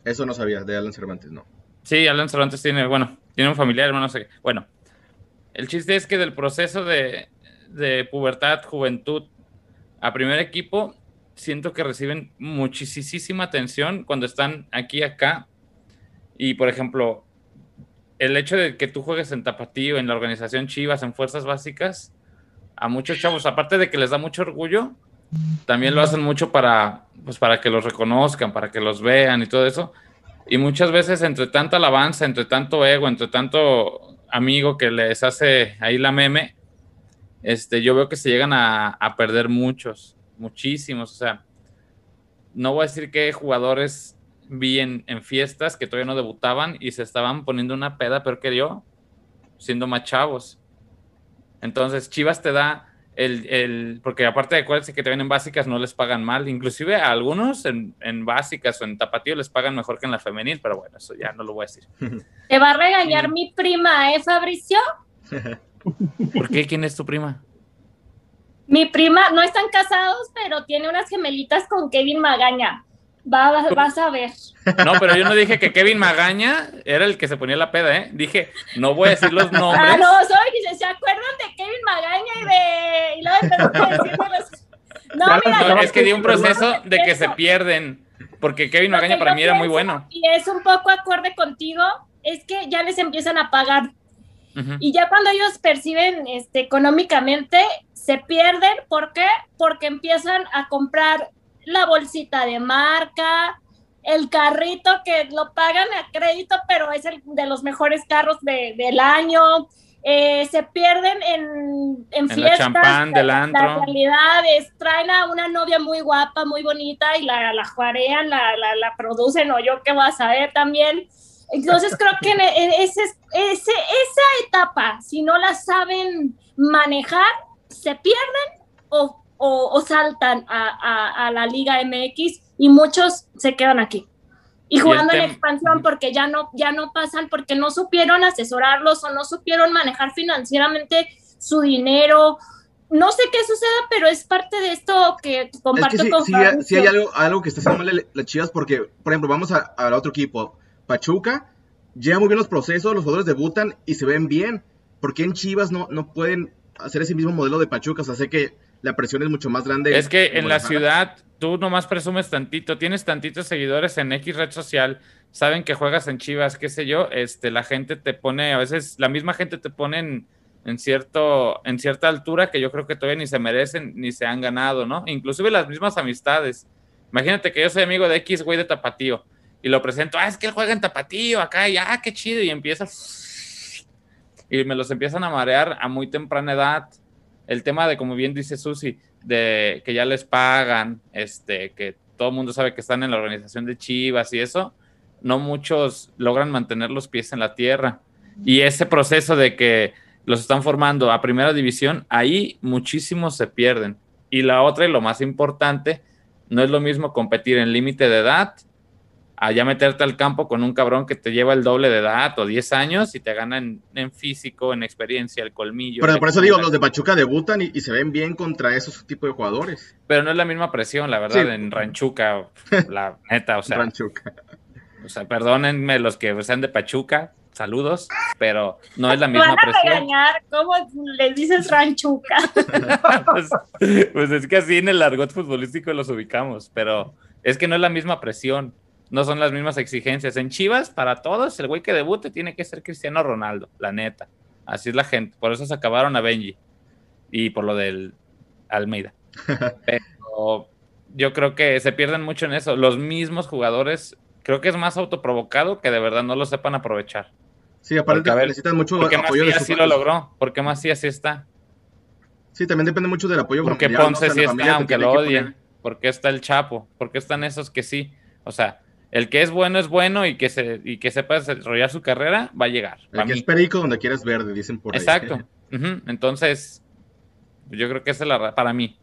Eso 0.02 0.24
no 0.24 0.32
sabía, 0.32 0.64
de 0.64 0.78
Alan 0.78 0.94
Cervantes, 0.94 1.30
no. 1.30 1.44
Sí, 1.82 2.06
Alan 2.06 2.30
Cervantes 2.30 2.62
tiene, 2.62 2.86
bueno, 2.86 3.18
tiene 3.34 3.50
un 3.50 3.56
familiar, 3.56 3.88
hermano, 3.88 4.06
no 4.06 4.08
sé 4.08 4.28
Bueno, 4.42 4.66
el 5.52 5.68
chiste 5.68 5.94
es 5.94 6.06
que 6.06 6.16
del 6.16 6.32
proceso 6.32 6.86
de, 6.86 7.28
de 7.68 8.06
pubertad, 8.10 8.62
juventud 8.64 9.24
a 10.00 10.14
primer 10.14 10.38
equipo, 10.38 10.96
siento 11.34 11.74
que 11.74 11.84
reciben 11.84 12.32
muchísima 12.38 13.44
atención 13.44 14.04
cuando 14.04 14.24
están 14.24 14.68
aquí 14.72 15.02
acá. 15.02 15.48
Y 16.38 16.54
por 16.54 16.70
ejemplo, 16.70 17.26
el 18.18 18.38
hecho 18.38 18.56
de 18.56 18.78
que 18.78 18.88
tú 18.88 19.02
juegues 19.02 19.32
en 19.32 19.44
Tapatío, 19.44 19.98
en 19.98 20.06
la 20.06 20.14
organización 20.14 20.66
Chivas, 20.66 21.02
en 21.02 21.12
Fuerzas 21.12 21.44
Básicas, 21.44 22.14
a 22.80 22.88
muchos 22.88 23.18
chavos, 23.20 23.44
aparte 23.46 23.76
de 23.78 23.90
que 23.90 23.98
les 23.98 24.10
da 24.10 24.18
mucho 24.18 24.42
orgullo, 24.42 24.92
también 25.66 25.94
lo 25.94 26.00
hacen 26.00 26.22
mucho 26.22 26.50
para, 26.50 27.04
pues, 27.24 27.38
para 27.38 27.60
que 27.60 27.70
los 27.70 27.84
reconozcan, 27.84 28.52
para 28.52 28.70
que 28.70 28.80
los 28.80 29.02
vean 29.02 29.42
y 29.42 29.46
todo 29.46 29.66
eso. 29.66 29.92
Y 30.48 30.58
muchas 30.58 30.90
veces 30.90 31.22
entre 31.22 31.46
tanta 31.46 31.76
alabanza, 31.76 32.24
entre 32.24 32.46
tanto 32.46 32.84
ego, 32.84 33.06
entre 33.06 33.28
tanto 33.28 34.16
amigo 34.32 34.78
que 34.78 34.90
les 34.90 35.22
hace 35.22 35.76
ahí 35.78 35.98
la 35.98 36.10
meme, 36.10 36.56
este, 37.42 37.82
yo 37.82 37.94
veo 37.94 38.08
que 38.08 38.16
se 38.16 38.30
llegan 38.30 38.52
a, 38.52 38.88
a 38.88 39.14
perder 39.14 39.48
muchos, 39.48 40.16
muchísimos. 40.38 41.12
O 41.12 41.14
sea, 41.14 41.44
no 42.54 42.72
voy 42.72 42.84
a 42.84 42.86
decir 42.88 43.10
que 43.10 43.32
jugadores 43.32 44.16
vi 44.48 44.80
en, 44.80 45.04
en, 45.06 45.22
fiestas 45.22 45.76
que 45.76 45.86
todavía 45.86 46.06
no 46.06 46.16
debutaban 46.16 46.76
y 46.80 46.90
se 46.92 47.02
estaban 47.02 47.44
poniendo 47.44 47.74
una 47.74 47.98
peda 47.98 48.22
peor 48.24 48.40
que 48.40 48.56
yo, 48.56 48.82
siendo 49.58 49.86
más 49.86 50.04
chavos. 50.04 50.59
Entonces, 51.62 52.10
Chivas 52.10 52.42
te 52.42 52.52
da 52.52 52.90
el, 53.16 53.46
el 53.48 54.00
porque 54.02 54.24
aparte 54.24 54.54
de 54.54 54.62
acuérdense 54.62 54.94
que 54.94 55.02
te 55.02 55.10
ven 55.10 55.20
en 55.20 55.28
básicas, 55.28 55.66
no 55.66 55.78
les 55.78 55.94
pagan 55.94 56.24
mal. 56.24 56.48
Inclusive 56.48 56.96
a 56.96 57.10
algunos 57.10 57.64
en, 57.66 57.94
en, 58.00 58.24
básicas 58.24 58.80
o 58.80 58.84
en 58.84 58.96
tapatío 58.96 59.34
les 59.36 59.48
pagan 59.48 59.74
mejor 59.74 59.98
que 59.98 60.06
en 60.06 60.12
la 60.12 60.18
femenil, 60.18 60.60
pero 60.60 60.78
bueno, 60.78 60.96
eso 60.96 61.14
ya 61.14 61.32
no 61.32 61.44
lo 61.44 61.54
voy 61.54 61.64
a 61.64 61.66
decir. 61.66 61.86
Te 62.48 62.58
va 62.58 62.70
a 62.70 62.76
regañar 62.76 63.30
mi 63.30 63.52
prima, 63.54 64.14
¿eh, 64.14 64.22
Fabricio? 64.22 64.78
¿Por 66.34 66.48
qué? 66.48 66.66
¿Quién 66.66 66.84
es 66.84 66.96
tu 66.96 67.04
prima? 67.04 67.42
Mi 68.66 68.86
prima, 68.86 69.30
no 69.30 69.42
están 69.42 69.68
casados, 69.72 70.30
pero 70.32 70.64
tiene 70.64 70.88
unas 70.88 71.08
gemelitas 71.08 71.66
con 71.68 71.90
Kevin 71.90 72.20
Magaña. 72.20 72.84
Va, 73.32 73.68
vas 73.74 73.98
a 73.98 74.10
ver. 74.10 74.30
No, 74.84 74.92
pero 74.98 75.14
yo 75.16 75.24
no 75.24 75.34
dije 75.34 75.58
que 75.58 75.72
Kevin 75.72 75.98
Magaña 75.98 76.70
era 76.84 77.04
el 77.04 77.18
que 77.18 77.28
se 77.28 77.36
ponía 77.36 77.56
la 77.56 77.70
peda, 77.70 77.96
¿eh? 77.96 78.10
Dije, 78.12 78.50
no 78.76 78.94
voy 78.94 79.08
a 79.08 79.10
decir 79.10 79.32
los 79.32 79.52
nombres. 79.52 79.82
Ah, 79.82 79.96
no, 79.96 80.10
soy, 80.26 80.76
¿se 80.76 80.84
acuerdan 80.84 81.22
de 81.38 81.54
Kevin 81.56 81.80
Magaña 81.84 82.32
y 82.40 82.44
de. 82.44 83.18
Y 83.18 83.22
luego 83.22 83.38
No, 85.14 85.26
mira, 85.44 85.74
no, 85.74 85.80
es 85.80 85.92
que 85.92 86.02
dio 86.02 86.16
un 86.16 86.22
proceso 86.22 86.80
de 86.84 87.02
que 87.02 87.14
se 87.14 87.28
pierden. 87.30 88.06
Porque 88.40 88.70
Kevin 88.70 88.90
Magaña 88.90 89.18
para 89.18 89.34
mí 89.34 89.42
era 89.42 89.54
muy 89.54 89.68
bueno. 89.68 90.06
Y 90.08 90.26
es 90.28 90.48
un 90.48 90.62
poco 90.62 90.90
acorde 90.90 91.34
contigo, 91.34 91.82
es 92.22 92.44
que 92.44 92.68
ya 92.68 92.82
les 92.82 92.98
empiezan 92.98 93.36
a 93.38 93.50
pagar. 93.50 93.90
Y 94.80 94.92
ya 94.92 95.08
cuando 95.08 95.30
ellos 95.30 95.58
perciben 95.58 96.26
este, 96.26 96.60
económicamente, 96.60 97.58
se 97.92 98.18
pierden. 98.18 98.72
¿Por 98.88 99.12
qué? 99.12 99.26
Porque 99.56 99.86
empiezan 99.86 100.42
a 100.52 100.68
comprar 100.68 101.30
la 101.70 101.86
bolsita 101.86 102.44
de 102.46 102.60
marca, 102.60 103.60
el 104.02 104.28
carrito 104.28 104.90
que 105.04 105.24
lo 105.30 105.52
pagan 105.52 105.88
a 105.98 106.10
crédito, 106.12 106.56
pero 106.66 106.90
es 106.92 107.04
el 107.04 107.22
de 107.24 107.46
los 107.46 107.62
mejores 107.62 108.02
carros 108.08 108.38
del 108.40 109.00
año. 109.00 109.68
Eh, 110.02 110.48
se 110.50 110.62
pierden 110.62 111.22
en, 111.22 112.06
en, 112.10 112.28
fiestas. 112.30 112.58
champán 112.58 113.12
del 113.12 113.28
antro. 113.28 113.62
La 113.62 113.84
realidad 113.84 114.42
es, 114.56 114.74
traen 114.78 115.10
a 115.10 115.30
una 115.30 115.46
novia 115.48 115.78
muy 115.78 116.00
guapa, 116.00 116.46
muy 116.46 116.62
bonita 116.62 117.18
y 117.18 117.24
la, 117.24 117.52
la 117.52 117.66
juarean, 117.66 118.30
la, 118.30 118.56
la, 118.56 118.94
producen, 118.96 119.50
o 119.50 119.58
yo 119.60 119.82
qué 119.84 119.92
voy 119.92 120.06
a 120.06 120.12
saber 120.12 120.52
también. 120.54 121.06
Entonces 121.52 121.94
creo 121.98 122.12
que 122.22 122.30
ese, 122.78 123.02
ese, 123.02 123.72
esa 123.72 124.46
etapa, 124.46 125.00
si 125.02 125.22
no 125.22 125.36
la 125.36 125.54
saben 125.54 126.38
manejar, 126.56 127.32
se 127.68 127.94
pierden 127.96 128.64
o 128.88 129.19
o, 129.42 129.80
saltan 129.80 130.44
a, 130.48 131.30
la 131.32 131.46
Liga 131.46 131.82
MX 131.82 132.40
y 132.58 132.68
muchos 132.68 133.26
se 133.36 133.56
quedan 133.56 133.78
aquí. 133.78 134.06
Y 134.68 134.78
jugando 134.78 135.14
en 135.14 135.22
expansión 135.22 135.82
porque 135.82 136.12
ya 136.12 136.28
no, 136.28 136.50
ya 136.52 136.72
no 136.72 136.92
pasan, 136.92 137.28
porque 137.28 137.56
no 137.56 137.70
supieron 137.70 138.22
asesorarlos 138.22 139.02
o 139.02 139.12
no 139.12 139.24
supieron 139.24 139.72
manejar 139.72 140.12
financieramente 140.12 141.08
su 141.38 141.60
dinero. 141.60 142.38
No 142.90 143.10
sé 143.12 143.22
qué 143.32 143.38
suceda, 143.40 143.70
pero 143.88 144.08
es 144.08 144.24
parte 144.24 144.60
de 144.60 144.72
esto 144.72 145.16
que 145.22 145.50
comparto 145.62 146.08
con 146.10 146.24
sí, 146.24 146.32
sí, 146.62 146.76
hay 146.76 146.86
algo, 146.86 147.10
algo 147.14 147.40
que 147.40 147.48
está 147.48 147.60
haciendo 147.60 147.84
mal 147.84 148.06
las 148.12 148.26
chivas 148.26 148.50
porque, 148.50 148.90
por 149.02 149.12
ejemplo, 149.12 149.28
vamos 149.28 149.50
al 149.52 149.92
otro 149.94 150.10
equipo. 150.10 150.56
Pachuca 150.86 151.50
lleva 151.94 152.18
muy 152.18 152.28
bien 152.28 152.38
los 152.38 152.48
procesos, 152.48 152.94
los 152.94 153.04
jugadores 153.04 153.26
debutan 153.26 153.76
y 153.86 153.94
se 153.94 154.06
ven 154.06 154.28
bien. 154.28 154.62
¿Por 155.00 155.14
qué 155.14 155.24
en 155.24 155.32
Chivas 155.32 155.72
no, 155.72 155.88
no 155.90 156.12
pueden 156.12 156.52
hacer 156.78 157.02
ese 157.02 157.14
mismo 157.14 157.32
modelo 157.32 157.58
de 157.58 157.66
Pachuca? 157.66 158.02
O 158.02 158.04
sea, 158.04 158.14
sé 158.14 158.28
que 158.28 158.54
la 158.82 158.94
presión 158.94 159.22
es 159.22 159.30
mucho 159.30 159.50
más 159.50 159.64
grande. 159.64 159.96
Es 159.98 160.08
que 160.08 160.38
en 160.38 160.48
la 160.48 160.60
ciudad 160.60 161.16
tú 161.38 161.58
nomás 161.58 161.86
presumes 161.86 162.30
tantito, 162.30 162.78
tienes 162.78 163.04
tantitos 163.04 163.46
seguidores 163.46 163.98
en 163.98 164.12
X 164.12 164.36
red 164.36 164.50
social, 164.50 165.00
saben 165.30 165.64
que 165.64 165.74
juegas 165.74 166.08
en 166.08 166.18
Chivas, 166.18 166.58
qué 166.58 166.68
sé 166.68 166.86
yo, 166.86 167.08
este, 167.10 167.50
la 167.50 167.62
gente 167.62 167.96
te 167.96 168.14
pone, 168.14 168.52
a 168.52 168.58
veces 168.58 168.96
la 168.98 169.08
misma 169.08 169.34
gente 169.34 169.58
te 169.58 169.70
pone 169.70 169.98
en, 169.98 170.26
en, 170.64 170.78
cierto, 170.78 171.60
en 171.64 171.78
cierta 171.78 172.08
altura 172.08 172.50
que 172.50 172.60
yo 172.60 172.70
creo 172.70 172.86
que 172.86 172.96
todavía 172.96 173.18
ni 173.18 173.26
se 173.26 173.38
merecen 173.38 173.92
ni 173.96 174.12
se 174.12 174.26
han 174.26 174.40
ganado, 174.40 174.86
¿no? 174.86 175.04
Inclusive 175.06 175.50
las 175.50 175.68
mismas 175.68 175.96
amistades. 175.96 176.66
Imagínate 177.10 177.52
que 177.52 177.62
yo 177.62 177.70
soy 177.70 177.82
amigo 177.82 178.08
de 178.08 178.16
X 178.16 178.42
güey 178.42 178.58
de 178.58 178.64
Tapatío 178.64 179.24
y 179.62 179.68
lo 179.68 179.82
presento, 179.82 180.18
ah, 180.18 180.26
es 180.26 180.36
que 180.36 180.46
él 180.46 180.52
juega 180.52 180.72
en 180.72 180.80
Tapatío 180.80 181.40
acá 181.40 181.68
y 181.68 181.76
ah, 181.76 182.00
qué 182.02 182.12
chido, 182.12 182.42
y 182.42 182.50
empieza 182.50 182.86
y 184.50 184.64
me 184.64 184.74
los 184.74 184.90
empiezan 184.90 185.22
a 185.22 185.30
marear 185.30 185.78
a 185.80 185.88
muy 185.88 186.08
temprana 186.08 186.52
edad. 186.52 186.88
El 187.50 187.64
tema 187.64 187.88
de, 187.88 187.96
como 187.96 188.14
bien 188.14 188.32
dice 188.32 188.56
Susi, 188.56 188.96
de 189.24 189.82
que 189.84 189.92
ya 189.92 190.04
les 190.04 190.22
pagan, 190.22 191.00
este, 191.12 191.72
que 191.72 191.96
todo 192.16 192.28
el 192.28 192.34
mundo 192.36 192.52
sabe 192.52 192.74
que 192.74 192.80
están 192.80 193.02
en 193.02 193.10
la 193.10 193.16
organización 193.16 193.66
de 193.66 193.76
Chivas 193.76 194.32
y 194.32 194.38
eso, 194.38 194.72
no 195.20 195.40
muchos 195.40 196.12
logran 196.16 196.52
mantener 196.52 196.92
los 196.92 197.08
pies 197.08 197.32
en 197.32 197.40
la 197.40 197.56
tierra. 197.56 198.02
Y 198.44 198.60
ese 198.60 198.86
proceso 198.86 199.34
de 199.34 199.56
que 199.56 199.94
los 200.26 200.38
están 200.38 200.62
formando 200.62 201.10
a 201.10 201.20
primera 201.20 201.52
división, 201.52 202.06
ahí 202.08 202.56
muchísimos 202.60 203.36
se 203.36 203.48
pierden. 203.48 203.96
Y 204.30 204.42
la 204.42 204.62
otra, 204.62 204.86
y 204.86 204.92
lo 204.92 205.00
más 205.00 205.20
importante, 205.20 206.02
no 206.50 206.62
es 206.62 206.70
lo 206.70 206.78
mismo 206.78 207.12
competir 207.12 207.58
en 207.58 207.72
límite 207.72 208.08
de 208.08 208.18
edad 208.18 208.54
allá 209.40 209.64
meterte 209.64 210.04
al 210.04 210.16
campo 210.16 210.46
con 210.46 210.62
un 210.62 210.74
cabrón 210.74 211.06
que 211.06 211.16
te 211.16 211.32
lleva 211.32 211.54
el 211.54 211.64
doble 211.64 211.88
de 211.88 211.98
edad 211.98 212.38
o 212.38 212.44
10 212.44 212.72
años 212.74 213.14
y 213.14 213.20
te 213.20 213.32
gana 213.32 213.56
en, 213.56 214.12
físico, 214.12 214.74
en 214.74 214.82
experiencia, 214.82 215.42
el 215.42 215.52
colmillo. 215.52 216.02
Pero 216.02 216.18
por 216.18 216.28
eso 216.28 216.42
digo, 216.42 216.58
los 216.58 216.70
de 216.70 216.78
Pachuca 216.78 217.14
debutan 217.14 217.62
y, 217.62 217.80
se 217.80 217.90
ven 217.90 218.12
bien 218.12 218.34
contra 218.34 218.76
esos 218.76 219.06
tipos 219.06 219.30
de 219.30 219.32
jugadores. 219.32 219.96
Pero 220.06 220.22
no 220.22 220.30
es 220.30 220.36
la 220.36 220.44
misma 220.44 220.70
presión, 220.70 221.10
la 221.10 221.18
verdad, 221.18 221.54
en 221.54 221.70
Ranchuca, 221.70 222.48
la 222.88 223.16
neta, 223.30 223.58
o 223.58 223.62
sea. 223.62 223.78
Ranchuca. 223.78 224.34
O 225.02 225.08
sea, 225.08 225.26
perdónenme 225.26 225.98
los 225.98 226.18
que 226.18 226.42
sean 226.42 226.60
de 226.60 226.68
Pachuca, 226.68 227.32
saludos, 227.52 228.08
pero 228.38 228.78
no 228.96 229.10
es 229.10 229.18
la 229.18 229.28
misma 229.28 229.56
presión. 229.56 230.06
¿Cómo 230.50 230.72
les 231.16 231.34
dices 231.34 231.70
ranchuca? 231.70 232.36
pues, 233.24 233.48
pues, 234.12 234.30
es 234.32 234.46
que 234.46 234.58
así 234.58 234.76
en 234.76 234.90
el 234.90 235.00
argot 235.00 235.32
futbolístico 235.32 235.90
los 235.94 236.10
ubicamos, 236.10 236.70
pero 236.74 237.14
es 237.42 237.56
que 237.56 237.68
no 237.68 237.76
es 237.76 237.80
la 237.80 237.88
misma 237.88 238.20
presión 238.20 238.74
no 239.10 239.24
son 239.24 239.40
las 239.40 239.52
mismas 239.52 239.76
exigencias. 239.76 240.36
En 240.36 240.48
Chivas, 240.50 240.90
para 240.90 241.16
todos, 241.16 241.58
el 241.60 241.66
güey 241.66 241.82
que 241.82 241.92
debute 241.92 242.30
tiene 242.30 242.54
que 242.54 242.64
ser 242.64 242.82
Cristiano 242.82 243.22
Ronaldo, 243.22 243.68
la 243.78 243.92
neta. 243.92 244.28
Así 244.66 244.90
es 244.90 244.94
la 244.94 245.04
gente. 245.04 245.36
Por 245.38 245.52
eso 245.52 245.66
se 245.66 245.74
acabaron 245.74 246.14
a 246.16 246.20
Benji. 246.20 246.56
Y 247.32 247.50
por 247.50 247.64
lo 247.64 247.74
del 247.74 248.14
Almeida. 248.68 249.12
Pero 249.86 250.68
yo 251.14 251.32
creo 251.32 251.54
que 251.56 251.78
se 251.80 251.92
pierden 251.92 252.22
mucho 252.22 252.46
en 252.46 252.52
eso. 252.52 252.76
Los 252.76 252.98
mismos 252.98 253.48
jugadores, 253.48 254.16
creo 254.44 254.60
que 254.60 254.68
es 254.68 254.76
más 254.76 254.96
autoprovocado 254.96 255.80
que 255.80 255.90
de 255.90 255.98
verdad 255.98 256.22
no 256.22 256.36
lo 256.36 256.46
sepan 256.46 256.76
aprovechar. 256.76 257.32
Sí, 257.80 257.98
aparte 257.98 258.30
necesitan 258.34 258.76
mucho 258.76 259.00
apoyo 259.02 259.44
de 259.44 259.52
sí 259.54 259.74
lo 259.74 259.86
logró. 259.86 260.34
Porque 260.38 260.62
más 260.62 260.80
sí 260.80 260.90
así 260.90 261.08
está. 261.08 261.46
Sí, 262.52 262.66
también 262.66 262.86
depende 262.86 263.08
mucho 263.08 263.26
del 263.28 263.40
apoyo 263.40 263.64
Porque 263.64 263.88
Ponce 263.88 264.30
sí 264.30 264.42
está, 264.42 264.76
aunque 264.76 264.98
lo 264.98 265.12
odien. 265.12 265.56
Porque 265.82 266.08
está 266.08 266.28
el 266.28 266.40
Chapo. 266.40 266.88
Porque 266.98 267.18
están 267.18 267.42
esos 267.42 267.70
que 267.70 267.82
sí. 267.82 268.12
O 268.44 268.52
sea, 268.52 268.82
el 269.10 269.28
que 269.28 269.42
es 269.42 269.50
bueno 269.50 269.78
es 269.78 269.88
bueno 269.88 270.24
y 270.26 270.36
que, 270.36 270.48
se, 270.48 270.80
y 270.84 270.98
que 270.98 271.10
sepa 271.10 271.34
desarrollar 271.34 271.90
su 271.90 272.00
carrera 272.00 272.52
va 272.60 272.66
a 272.66 272.68
llegar. 272.68 272.98
El 273.12 273.24
que 273.26 273.32
es 273.32 273.42
perico 273.42 273.78
donde 273.78 273.98
quieras 273.98 274.24
verde, 274.24 274.52
dicen 274.52 274.78
por 274.78 274.94
ahí. 274.94 275.00
Exacto. 275.00 275.40
Entonces, 275.70 276.82
yo 277.70 277.88
creo 277.88 278.02
que 278.02 278.10
esa 278.10 278.24
es 278.24 278.28
la 278.28 278.54
para 278.54 278.72
mí. 278.72 278.96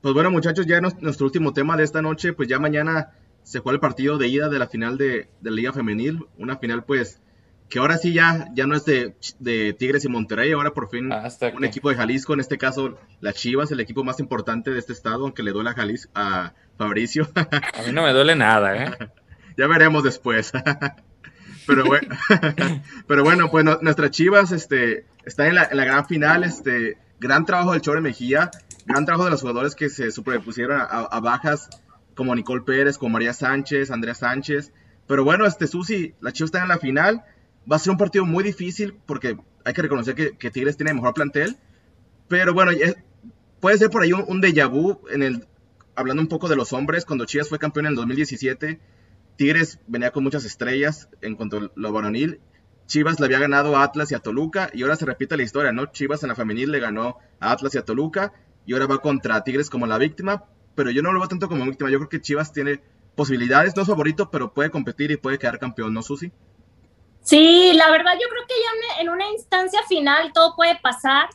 Pues 0.00 0.14
bueno, 0.14 0.30
muchachos, 0.30 0.66
ya 0.66 0.80
nuestro 0.80 1.26
último 1.26 1.52
tema 1.52 1.76
de 1.76 1.84
esta 1.84 2.02
noche, 2.02 2.32
pues 2.32 2.48
ya 2.48 2.58
mañana 2.58 3.10
se 3.42 3.60
juega 3.60 3.74
el 3.74 3.80
partido 3.80 4.18
de 4.18 4.28
ida 4.28 4.48
de 4.48 4.58
la 4.58 4.66
final 4.66 4.98
de, 4.98 5.28
la 5.42 5.50
Liga 5.52 5.72
Femenil. 5.72 6.26
Una 6.38 6.56
final, 6.56 6.84
pues, 6.84 7.20
que 7.68 7.78
ahora 7.78 7.96
sí 7.98 8.12
ya, 8.12 8.48
ya 8.52 8.66
no 8.66 8.74
es 8.74 8.84
de, 8.84 9.14
Tigres 9.78 10.04
y 10.04 10.08
Monterrey, 10.08 10.52
ahora 10.52 10.72
por 10.74 10.90
fin 10.90 11.10
un 11.54 11.64
equipo 11.64 11.88
de 11.88 11.96
Jalisco, 11.96 12.34
en 12.34 12.40
este 12.40 12.58
caso 12.58 12.98
la 13.20 13.32
Chivas, 13.32 13.70
el 13.70 13.80
equipo 13.80 14.02
más 14.04 14.18
importante 14.20 14.70
de 14.72 14.78
este 14.78 14.92
estado, 14.92 15.24
aunque 15.24 15.42
le 15.42 15.52
duele 15.52 15.70
a, 15.70 15.74
Jalisco, 15.74 16.10
a 16.14 16.52
Fabricio. 16.76 17.28
A 17.34 17.82
mí 17.86 17.92
no 17.92 18.02
me 18.02 18.12
duele 18.12 18.34
nada, 18.34 18.84
¿eh? 18.84 18.90
ya 19.56 19.66
veremos 19.66 20.02
después. 20.02 20.52
pero 21.66 21.84
bueno, 21.84 22.08
pero 23.06 23.24
bueno, 23.24 23.50
pues 23.50 23.64
nuestras 23.82 24.10
Chivas 24.10 24.52
este, 24.52 25.06
está 25.24 25.46
en 25.48 25.54
la, 25.54 25.66
gran 25.66 26.06
final, 26.06 26.44
este, 26.44 26.98
gran 27.20 27.46
trabajo 27.46 27.72
del 27.72 27.80
Chore 27.80 28.00
Mejía, 28.00 28.50
gran 28.86 29.04
trabajo 29.04 29.24
de 29.24 29.30
los 29.30 29.40
jugadores 29.40 29.74
que 29.74 29.88
se 29.88 30.10
superpusieron 30.10 30.80
a, 30.80 31.20
bajas 31.20 31.68
como 32.14 32.34
Nicole 32.34 32.62
Pérez, 32.62 32.98
como 32.98 33.14
María 33.14 33.32
Sánchez, 33.32 33.90
Andrea 33.90 34.14
Sánchez. 34.14 34.72
Pero 35.06 35.24
bueno, 35.24 35.46
este 35.46 35.66
Susi, 35.66 36.14
la 36.20 36.32
Chivas 36.32 36.48
está 36.48 36.62
en 36.62 36.68
la 36.68 36.78
final. 36.78 37.24
Va 37.70 37.76
a 37.76 37.78
ser 37.78 37.92
un 37.92 37.98
partido 37.98 38.24
muy 38.24 38.44
difícil 38.44 38.94
porque 39.06 39.36
hay 39.64 39.72
que 39.72 39.82
reconocer 39.82 40.14
que, 40.14 40.50
Tigres 40.50 40.76
tiene 40.76 40.94
mejor 40.94 41.14
plantel. 41.14 41.56
Pero 42.28 42.54
bueno, 42.54 42.72
puede 43.60 43.78
ser 43.78 43.90
por 43.90 44.02
ahí 44.02 44.12
un, 44.12 44.24
un 44.26 44.42
déjà 44.42 44.68
vu 44.68 45.00
en 45.10 45.22
el, 45.22 45.46
hablando 45.94 46.22
un 46.22 46.28
poco 46.28 46.48
de 46.48 46.56
los 46.56 46.72
hombres, 46.72 47.04
cuando 47.04 47.24
Chivas 47.24 47.48
fue 47.48 47.58
campeón 47.58 47.86
en 47.86 47.90
el 47.90 47.96
2017 47.96 48.80
Tigres 49.36 49.78
venía 49.86 50.10
con 50.10 50.24
muchas 50.24 50.44
estrellas 50.44 51.08
en 51.20 51.36
cuanto 51.36 51.58
a 51.58 51.70
lo 51.74 51.92
varonil. 51.92 52.40
Chivas 52.86 53.20
le 53.20 53.26
había 53.26 53.38
ganado 53.38 53.76
a 53.76 53.84
Atlas 53.84 54.10
y 54.12 54.14
a 54.14 54.18
Toluca 54.18 54.70
y 54.72 54.82
ahora 54.82 54.96
se 54.96 55.06
repite 55.06 55.36
la 55.36 55.42
historia, 55.42 55.72
¿no? 55.72 55.86
Chivas 55.86 56.22
en 56.22 56.28
la 56.28 56.34
femenil 56.34 56.70
le 56.70 56.80
ganó 56.80 57.18
a 57.40 57.52
Atlas 57.52 57.74
y 57.74 57.78
a 57.78 57.84
Toluca 57.84 58.32
y 58.66 58.74
ahora 58.74 58.86
va 58.86 58.98
contra 58.98 59.42
Tigres 59.44 59.70
como 59.70 59.86
la 59.86 59.98
víctima, 59.98 60.44
pero 60.74 60.90
yo 60.90 61.02
no 61.02 61.12
lo 61.12 61.20
veo 61.20 61.28
tanto 61.28 61.48
como 61.48 61.64
víctima, 61.64 61.90
yo 61.90 61.98
creo 61.98 62.08
que 62.08 62.20
Chivas 62.20 62.52
tiene 62.52 62.82
posibilidades, 63.14 63.76
no 63.76 63.82
es 63.82 63.88
favorito, 63.88 64.30
pero 64.30 64.52
puede 64.52 64.70
competir 64.70 65.10
y 65.10 65.16
puede 65.16 65.38
quedar 65.38 65.58
campeón, 65.58 65.94
¿no, 65.94 66.02
Susi? 66.02 66.32
Sí, 67.22 67.72
la 67.74 67.90
verdad 67.90 68.12
yo 68.20 68.28
creo 68.28 68.42
que 68.46 68.54
ya 68.54 69.02
en 69.02 69.08
una 69.08 69.30
instancia 69.30 69.80
final 69.88 70.32
todo 70.32 70.56
puede 70.56 70.78
pasar. 70.82 71.28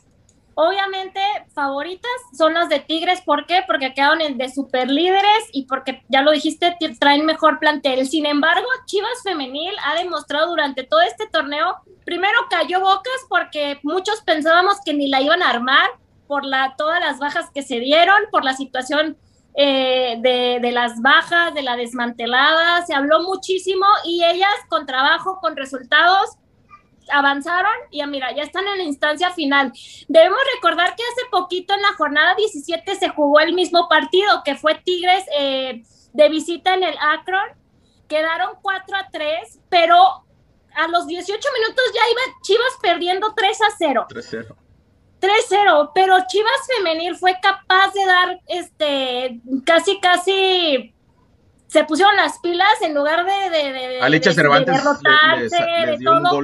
Obviamente, 0.60 1.20
favoritas 1.54 2.10
son 2.36 2.54
las 2.54 2.68
de 2.68 2.80
Tigres. 2.80 3.20
¿Por 3.20 3.46
qué? 3.46 3.62
Porque 3.64 3.94
quedaron 3.94 4.20
en 4.20 4.38
de 4.38 4.48
super 4.48 4.90
líderes 4.90 5.48
y 5.52 5.66
porque, 5.66 6.02
ya 6.08 6.22
lo 6.22 6.32
dijiste, 6.32 6.76
traen 6.98 7.24
mejor 7.24 7.60
plantel. 7.60 8.04
Sin 8.08 8.26
embargo, 8.26 8.66
Chivas 8.86 9.22
Femenil 9.22 9.72
ha 9.84 9.94
demostrado 9.94 10.48
durante 10.48 10.82
todo 10.82 11.00
este 11.02 11.28
torneo, 11.28 11.76
primero 12.04 12.36
cayó 12.50 12.80
bocas 12.80 13.24
porque 13.28 13.78
muchos 13.84 14.20
pensábamos 14.22 14.78
que 14.84 14.94
ni 14.94 15.06
la 15.06 15.20
iban 15.20 15.44
a 15.44 15.50
armar 15.50 15.90
por 16.26 16.44
la, 16.44 16.74
todas 16.76 16.98
las 16.98 17.20
bajas 17.20 17.50
que 17.54 17.62
se 17.62 17.78
dieron, 17.78 18.18
por 18.32 18.44
la 18.44 18.54
situación 18.54 19.16
eh, 19.54 20.16
de, 20.18 20.58
de, 20.60 20.72
las 20.72 21.00
bajas, 21.00 21.54
de 21.54 21.62
la 21.62 21.76
desmantelada, 21.76 22.84
se 22.84 22.96
habló 22.96 23.22
muchísimo 23.22 23.86
y 24.04 24.24
ellas 24.24 24.54
con 24.68 24.86
trabajo, 24.86 25.38
con 25.40 25.56
resultados, 25.56 26.30
avanzaron 27.12 27.72
y 27.90 28.04
mira, 28.06 28.34
ya 28.34 28.42
están 28.42 28.66
en 28.66 28.78
la 28.78 28.84
instancia 28.84 29.30
final. 29.30 29.72
Debemos 30.08 30.38
recordar 30.54 30.94
que 30.96 31.02
hace 31.02 31.28
poquito 31.30 31.74
en 31.74 31.82
la 31.82 31.92
jornada 31.94 32.34
17 32.34 32.96
se 32.96 33.08
jugó 33.08 33.40
el 33.40 33.54
mismo 33.54 33.88
partido 33.88 34.42
que 34.44 34.56
fue 34.56 34.74
Tigres 34.76 35.24
eh, 35.38 35.82
de 36.12 36.28
visita 36.28 36.74
en 36.74 36.82
el 36.84 36.94
Akron. 37.00 37.48
Quedaron 38.08 38.56
4 38.62 38.96
a 38.96 39.08
3, 39.10 39.60
pero 39.68 39.96
a 40.74 40.88
los 40.88 41.06
18 41.06 41.48
minutos 41.60 41.84
ya 41.94 42.00
iba 42.10 42.38
Chivas 42.42 42.78
perdiendo 42.80 43.34
3 43.34 43.62
a 43.62 43.66
0. 43.76 44.06
3-0. 44.08 44.56
3-0, 45.20 45.90
pero 45.94 46.16
Chivas 46.28 46.60
femenil 46.76 47.16
fue 47.16 47.36
capaz 47.42 47.92
de 47.92 48.06
dar 48.06 48.40
este 48.46 49.40
casi 49.64 50.00
casi 50.00 50.94
se 51.68 51.84
pusieron 51.84 52.16
las 52.16 52.38
pilas 52.38 52.80
en 52.80 52.94
lugar 52.94 53.26
de, 53.26 53.50
de, 53.50 53.72
de, 53.72 54.00
a 54.00 54.08
Licha 54.08 54.32
Cervantes 54.32 54.74
derrotarse, 54.74 55.56
de 55.56 55.98
todo. 56.02 56.40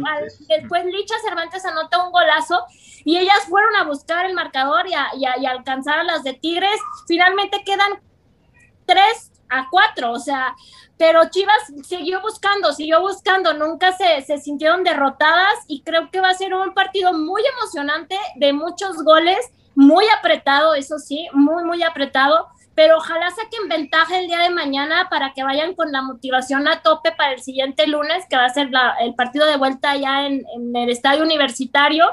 después 0.48 0.84
Licha 0.84 1.14
Cervantes 1.24 1.64
anota 1.64 2.04
un 2.04 2.12
golazo 2.12 2.62
y 3.04 3.16
ellas 3.16 3.46
fueron 3.48 3.74
a 3.76 3.84
buscar 3.84 4.26
el 4.26 4.34
marcador 4.34 4.86
y, 4.86 4.94
a, 4.94 5.08
y, 5.16 5.46
alcanzar 5.46 5.98
a 5.98 6.04
las 6.04 6.24
de 6.24 6.34
Tigres. 6.34 6.78
Finalmente 7.08 7.62
quedan 7.64 8.02
3 8.84 9.32
a 9.48 9.66
4, 9.70 10.12
o 10.12 10.18
sea, 10.18 10.54
pero 10.98 11.28
Chivas 11.30 11.72
siguió 11.86 12.20
buscando, 12.20 12.72
siguió 12.74 13.00
buscando, 13.00 13.54
nunca 13.54 13.92
se, 13.92 14.22
se 14.22 14.38
sintieron 14.38 14.84
derrotadas 14.84 15.54
y 15.68 15.82
creo 15.82 16.10
que 16.10 16.20
va 16.20 16.30
a 16.30 16.34
ser 16.34 16.54
un 16.54 16.74
partido 16.74 17.14
muy 17.14 17.42
emocionante, 17.58 18.18
de 18.36 18.52
muchos 18.52 19.02
goles, 19.02 19.38
muy 19.74 20.04
apretado, 20.18 20.74
eso 20.74 20.98
sí, 20.98 21.28
muy, 21.32 21.64
muy 21.64 21.82
apretado 21.82 22.48
pero 22.74 22.96
ojalá 22.96 23.30
saquen 23.30 23.68
ventaja 23.68 24.18
el 24.18 24.26
día 24.26 24.40
de 24.40 24.50
mañana 24.50 25.08
para 25.08 25.32
que 25.32 25.44
vayan 25.44 25.74
con 25.74 25.92
la 25.92 26.02
motivación 26.02 26.66
a 26.66 26.82
tope 26.82 27.12
para 27.12 27.32
el 27.32 27.40
siguiente 27.40 27.86
lunes, 27.86 28.24
que 28.28 28.36
va 28.36 28.46
a 28.46 28.48
ser 28.48 28.70
el 29.00 29.14
partido 29.14 29.46
de 29.46 29.56
vuelta 29.56 29.96
ya 29.96 30.26
en, 30.26 30.44
el 30.74 30.90
estadio 30.90 31.22
universitario. 31.22 32.06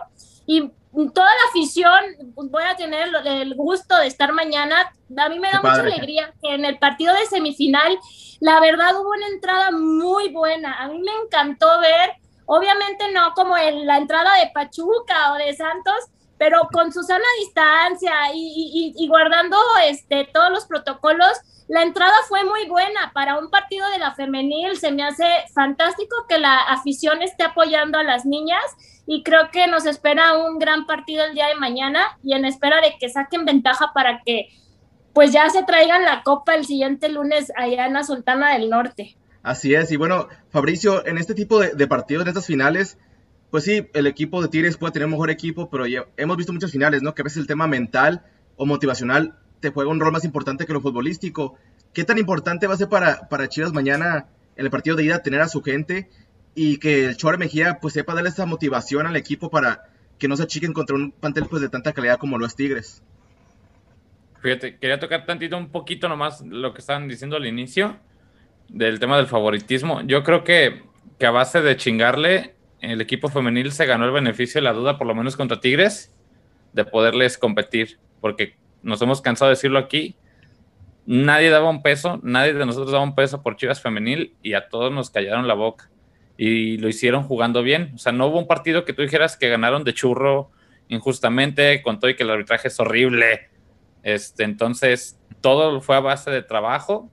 Y 0.46 0.70
toda 1.14 1.30
la 1.30 1.50
afición, 1.50 2.04
voy 2.36 2.64
a 2.64 2.76
tener 2.76 3.10
el 3.26 3.56
gusto 3.56 3.98
de 3.98 4.08
estar 4.08 4.34
mañana. 4.34 4.92
A 5.18 5.30
mí 5.30 5.40
me 5.40 5.50
da 5.50 5.62
mucha 5.62 5.82
alegría 5.82 6.34
que 6.42 6.54
en 6.54 6.66
el 6.66 6.78
partido 6.78 7.14
de 7.16 7.26
semifinal, 7.26 7.98
la 8.40 8.60
verdad 8.60 9.00
hubo 9.00 9.10
una 9.10 9.28
entrada 9.28 9.72
muy 9.72 10.30
buena. 10.30 10.76
A 10.80 10.88
mí 10.90 11.00
me 11.00 11.12
encantó 11.26 11.80
ver, 11.80 12.14
obviamente 12.46 13.12
no 13.12 13.34
como 13.34 13.58
en 13.58 13.88
la 13.88 13.98
entrada 13.98 14.36
de 14.38 14.52
Pachuca 14.54 15.34
o 15.34 15.38
de 15.38 15.54
Santos, 15.56 16.12
pero 16.42 16.70
con 16.74 16.92
su 16.92 17.04
sana 17.04 17.24
distancia 17.40 18.12
y, 18.34 18.96
y, 18.98 19.08
guardando 19.08 19.58
este, 19.88 20.28
todos 20.34 20.50
los 20.50 20.66
protocolos, 20.66 21.34
la 21.68 21.84
entrada 21.84 22.16
fue 22.28 22.44
muy 22.44 22.68
buena 22.68 23.12
para 23.14 23.38
un 23.38 23.52
partido 23.52 23.88
de 23.92 24.00
la 24.00 24.16
femenil. 24.16 24.76
Se 24.76 24.92
me 24.92 25.04
hace 25.04 25.24
fantástico 25.54 26.16
que 26.28 26.40
la 26.40 26.58
afición 26.58 27.22
esté 27.22 27.44
apoyando 27.44 28.00
a 28.00 28.04
las 28.04 28.26
niñas 28.26 28.64
y 29.06 29.22
creo 29.22 29.52
que 29.52 29.68
nos 29.68 29.86
espera 29.86 30.36
un 30.36 30.58
gran 30.58 30.88
partido 30.88 31.26
el 31.26 31.36
día 31.36 31.46
de 31.46 31.58
mañana 31.58 32.18
y 32.24 32.34
en 32.34 32.46
espera 32.46 32.82
de 32.82 32.96
que 33.00 33.10
saquen 33.10 33.46
ventaja 33.46 33.92
para 33.94 34.24
que 34.26 34.48
pues 35.14 35.32
ya 35.32 35.48
se 35.52 35.62
traigan 35.62 36.06
la 36.06 36.24
copa 36.24 36.56
el 36.56 36.66
siguiente 36.66 37.10
lunes 37.10 37.52
allá 37.56 37.86
en 37.86 37.94
la 37.94 38.04
Sultana 38.04 38.54
del 38.54 38.68
Norte. 38.68 39.16
Así 39.44 39.76
es, 39.76 39.92
y 39.92 39.96
bueno, 39.96 40.28
Fabricio, 40.50 41.06
en 41.06 41.20
este 41.20 41.36
tipo 41.36 41.60
de, 41.60 41.88
partidos, 41.88 42.24
en 42.24 42.30
estas 42.30 42.48
finales, 42.48 42.98
pues 43.52 43.66
sí, 43.66 43.88
el 43.94 44.08
equipo 44.08 44.42
de 44.42 44.48
Tigres 44.48 44.78
puede 44.78 44.94
tener 44.94 45.10
mejor 45.10 45.30
equipo, 45.30 45.70
pero 45.70 45.86
hemos 46.18 46.38
visto 46.38 46.54
muchas 46.54 46.72
finales, 46.72 47.02
¿no? 47.02 47.14
Que 47.14 47.22
a 47.22 47.26
veces 47.26 47.40
el 47.40 47.48
tema 47.48 47.68
mental 47.68 48.24
o 48.56 48.66
motivacional 48.66 49.38
te 49.60 49.70
juega 49.70 49.92
un 49.92 50.00
rol 50.00 50.14
más 50.14 50.24
importante 50.24 50.66
que 50.66 50.74
lo 50.74 50.82
futbolístico. 50.82 51.58
¿Qué 51.94 52.06
tan 52.06 52.18
importante 52.18 52.66
va 52.66 52.74
a 52.74 52.78
ser 52.78 52.88
para, 52.88 53.28
para 53.28 53.50
Chivas 53.50 53.74
mañana 53.74 54.28
en 54.56 54.66
el 54.66 54.72
partido 54.72 54.96
de 54.96 55.04
ida 55.04 55.22
tener 55.22 55.42
a 55.42 55.50
su 55.50 55.62
gente 55.62 56.10
y 56.56 56.78
que 56.78 57.06
el 57.06 57.18
Chore 57.18 57.38
Mejía 57.38 57.80
pues 57.82 57.94
sepa 57.94 58.14
darle 58.14 58.30
esa 58.30 58.46
motivación 58.46 59.06
al 59.06 59.18
equipo 59.18 59.50
para 59.50 59.84
que 60.18 60.30
no 60.30 60.38
se 60.38 60.44
achiquen 60.44 60.72
contra 60.72 60.96
un 60.96 61.12
plantel 61.12 61.46
pues 61.48 61.62
de 61.62 61.70
tanta 61.70 61.92
calidad 61.92 62.18
como 62.18 62.38
lo 62.38 62.46
es 62.46 62.56
Tigres? 62.56 63.04
Fíjate, 64.42 64.78
quería 64.78 65.00
tocar 65.00 65.26
tantito 65.26 65.58
un 65.58 65.70
poquito 65.70 66.08
nomás 66.08 66.42
lo 66.42 66.74
que 66.74 66.80
estaban 66.80 67.08
diciendo 67.08 67.36
al 67.36 67.46
inicio 67.46 67.98
del 68.70 69.00
tema 69.00 69.18
del 69.18 69.28
favoritismo. 69.28 70.02
Yo 70.02 70.24
creo 70.24 70.44
que, 70.44 70.84
que 71.20 71.26
a 71.26 71.32
base 71.32 71.62
de 71.62 71.76
chingarle, 71.76 72.56
el 72.82 73.02
equipo 73.02 73.30
femenil 73.30 73.72
se 73.72 73.86
ganó 73.86 74.06
el 74.06 74.12
beneficio 74.12 74.60
de 74.60 74.64
la 74.64 74.74
duda, 74.74 74.98
por 74.98 75.08
lo 75.08 75.16
menos 75.16 75.36
contra 75.36 75.60
Tigres, 75.60 76.14
de 76.74 76.86
poderles 76.86 77.38
competir, 77.38 78.00
porque 78.20 78.56
nos 78.82 79.02
hemos 79.02 79.22
cansado 79.22 79.50
de 79.50 79.56
decirlo 79.56 79.80
aquí. 79.80 80.16
Nadie 81.06 81.50
daba 81.50 81.70
un 81.70 81.82
peso, 81.82 82.20
nadie 82.24 82.54
de 82.54 82.66
nosotros 82.66 82.92
daba 82.92 83.04
un 83.04 83.16
peso 83.16 83.42
por 83.42 83.56
Chivas 83.56 83.82
femenil 83.82 84.36
y 84.42 84.54
a 84.54 84.70
todos 84.70 84.92
nos 84.92 85.10
callaron 85.10 85.48
la 85.48 85.54
boca. 85.54 85.90
Y 86.38 86.78
lo 86.78 86.88
hicieron 86.88 87.24
jugando 87.24 87.64
bien. 87.64 87.92
O 87.96 87.98
sea, 87.98 88.12
no 88.12 88.28
hubo 88.28 88.40
un 88.40 88.48
partido 88.48 88.86
que 88.86 88.94
tú 88.94 89.02
dijeras 89.02 89.38
que 89.38 89.50
ganaron 89.50 89.84
de 89.84 89.94
churro 89.94 90.52
injustamente, 90.88 91.82
con 91.82 92.00
todo 92.00 92.10
y 92.10 92.16
que 92.16 92.24
el 92.24 92.32
arbitraje 92.32 92.68
es 92.68 92.80
horrible, 92.80 93.52
este, 94.04 94.44
entonces, 94.44 95.20
todo 95.42 95.82
fue 95.82 95.96
a 95.96 96.00
base 96.00 96.32
de 96.32 96.42
trabajo. 96.42 97.10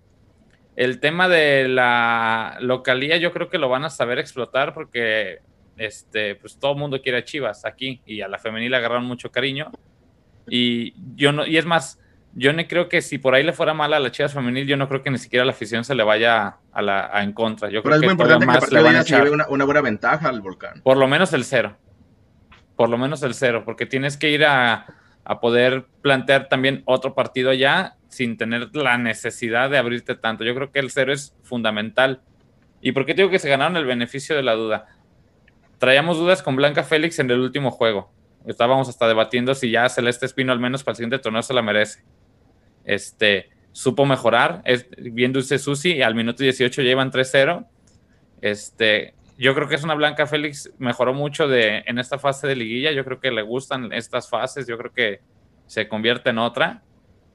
El 0.77 1.01
tema 1.01 1.29
de 1.29 1.69
la 1.69 2.57
localía, 2.61 3.17
yo 3.17 3.33
creo 3.33 3.49
que 3.49 3.59
lo 3.59 3.69
van 3.69 3.85
a 3.85 3.91
saber 3.91 4.19
explotar 4.19 4.75
porque 4.75 5.41
este, 5.79 6.35
pues 6.35 6.59
todo 6.59 6.73
el 6.73 6.79
mundo 6.79 7.01
quiere 7.01 7.19
a 7.19 7.25
Chivas 7.25 7.65
aquí 7.65 8.03
y 8.07 8.21
a 8.21 8.29
la 8.29 8.39
femenil 8.39 8.75
agarraron 8.75 9.05
mucho 9.05 9.31
cariño. 9.31 9.71
Y 10.49 10.95
yo 11.15 11.33
no, 11.33 11.47
y 11.47 11.57
es 11.57 11.67
más, 11.67 12.01
yo 12.35 12.53
no 12.53 12.67
creo 12.67 12.89
que 12.89 13.03
si 13.03 13.19
por 13.19 13.35
ahí 13.35 13.43
le 13.43 13.53
fuera 13.53 13.75
mal 13.75 13.93
a 13.93 14.01
la 14.01 14.11
Chivas 14.11 14.33
femenil, 14.33 14.67
yo 14.67 14.77
no 14.77 14.89
creo 14.89 15.03
que 15.03 15.11
ni 15.11 15.19
siquiera 15.19 15.45
la 15.45 15.53
afición 15.53 15.85
se 15.85 15.95
le 15.95 16.03
vaya 16.03 16.57
a 16.73 16.83
la 16.83 17.23
en 17.23 17.33
contra. 17.33 17.69
Yo 17.69 17.83
Pero 17.83 17.97
creo 17.97 17.97
es 17.97 18.01
muy 18.03 18.13
importante 18.13 18.67
que 18.67 18.75
le 18.75 18.83
van 18.83 18.97
a 18.97 19.01
echar 19.03 19.31
una, 19.31 19.49
una 19.49 19.65
buena 19.65 19.81
ventaja 19.81 20.29
al 20.29 20.41
volcán. 20.41 20.81
Por 20.83 20.97
lo 20.97 21.09
menos 21.09 21.33
el 21.33 21.45
cero. 21.45 21.77
Por 22.77 22.89
lo 22.89 22.99
menos 22.99 23.23
el 23.23 23.35
cero, 23.35 23.63
porque 23.65 23.87
tienes 23.87 24.17
que 24.17 24.31
ir 24.31 24.45
a, 24.45 24.87
a 25.25 25.41
poder 25.41 25.87
plantear 26.01 26.49
también 26.49 26.83
otro 26.87 27.15
partido 27.15 27.53
ya 27.53 27.97
sin 28.09 28.37
tener 28.39 28.75
la 28.75 28.97
necesidad 28.97 29.69
de 29.69 29.77
abrirte 29.77 30.15
tanto. 30.15 30.43
Yo 30.43 30.55
creo 30.55 30.73
que 30.73 30.79
el 30.79 30.91
cero 30.91 31.13
es 31.13 31.37
fundamental. 31.43 32.23
¿Y 32.81 32.93
por 32.93 33.05
qué 33.05 33.15
digo 33.15 33.29
que 33.29 33.39
se 33.39 33.51
ganaron 33.51 33.77
el 33.77 33.85
beneficio 33.85 34.35
de 34.35 34.43
la 34.43 34.55
duda? 34.55 34.87
Traíamos 35.79 36.19
dudas 36.19 36.43
con 36.43 36.57
Blanca 36.57 36.83
Félix 36.83 37.19
en 37.19 37.31
el 37.31 37.41
último 37.41 37.71
juego. 37.71 38.13
Estábamos 38.47 38.89
hasta 38.89 39.07
debatiendo 39.07 39.55
si 39.55 39.71
ya 39.71 39.89
Celeste 39.89 40.27
Espino 40.27 40.53
al 40.53 40.59
menos 40.59 40.83
para 40.83 40.93
el 40.93 40.97
siguiente 40.97 41.19
torneo 41.19 41.43
se 41.43 41.55
la 41.55 41.63
merece. 41.63 42.03
Este, 42.85 43.51
supo 43.73 44.07
mejorar, 44.07 44.63
es 44.65 44.89
bien 44.99 45.33
dulce 45.33 45.59
Susi, 45.59 45.95
y 45.95 46.03
al 46.03 46.15
minuto 46.15 46.43
18 46.43 46.83
ya 46.83 46.91
iban 46.91 47.13
3-0. 47.13 47.67
Este, 48.41 49.15
yo 49.37 49.55
creo 49.55 49.69
que 49.69 49.77
es 49.77 49.85
una 49.85 49.95
Blanca 49.95 50.27
Félix, 50.27 50.73
mejoró 50.79 51.15
mucho 51.15 51.47
de, 51.47 51.85
en 51.87 51.99
esta 51.99 52.19
fase 52.19 52.49
de 52.49 52.57
liguilla, 52.57 52.91
yo 52.91 53.05
creo 53.05 53.21
que 53.21 53.31
le 53.31 53.43
gustan 53.43 53.93
estas 53.93 54.29
fases, 54.29 54.67
yo 54.67 54.77
creo 54.79 54.93
que 54.93 55.21
se 55.67 55.87
convierte 55.87 56.31
en 56.31 56.39
otra. 56.39 56.83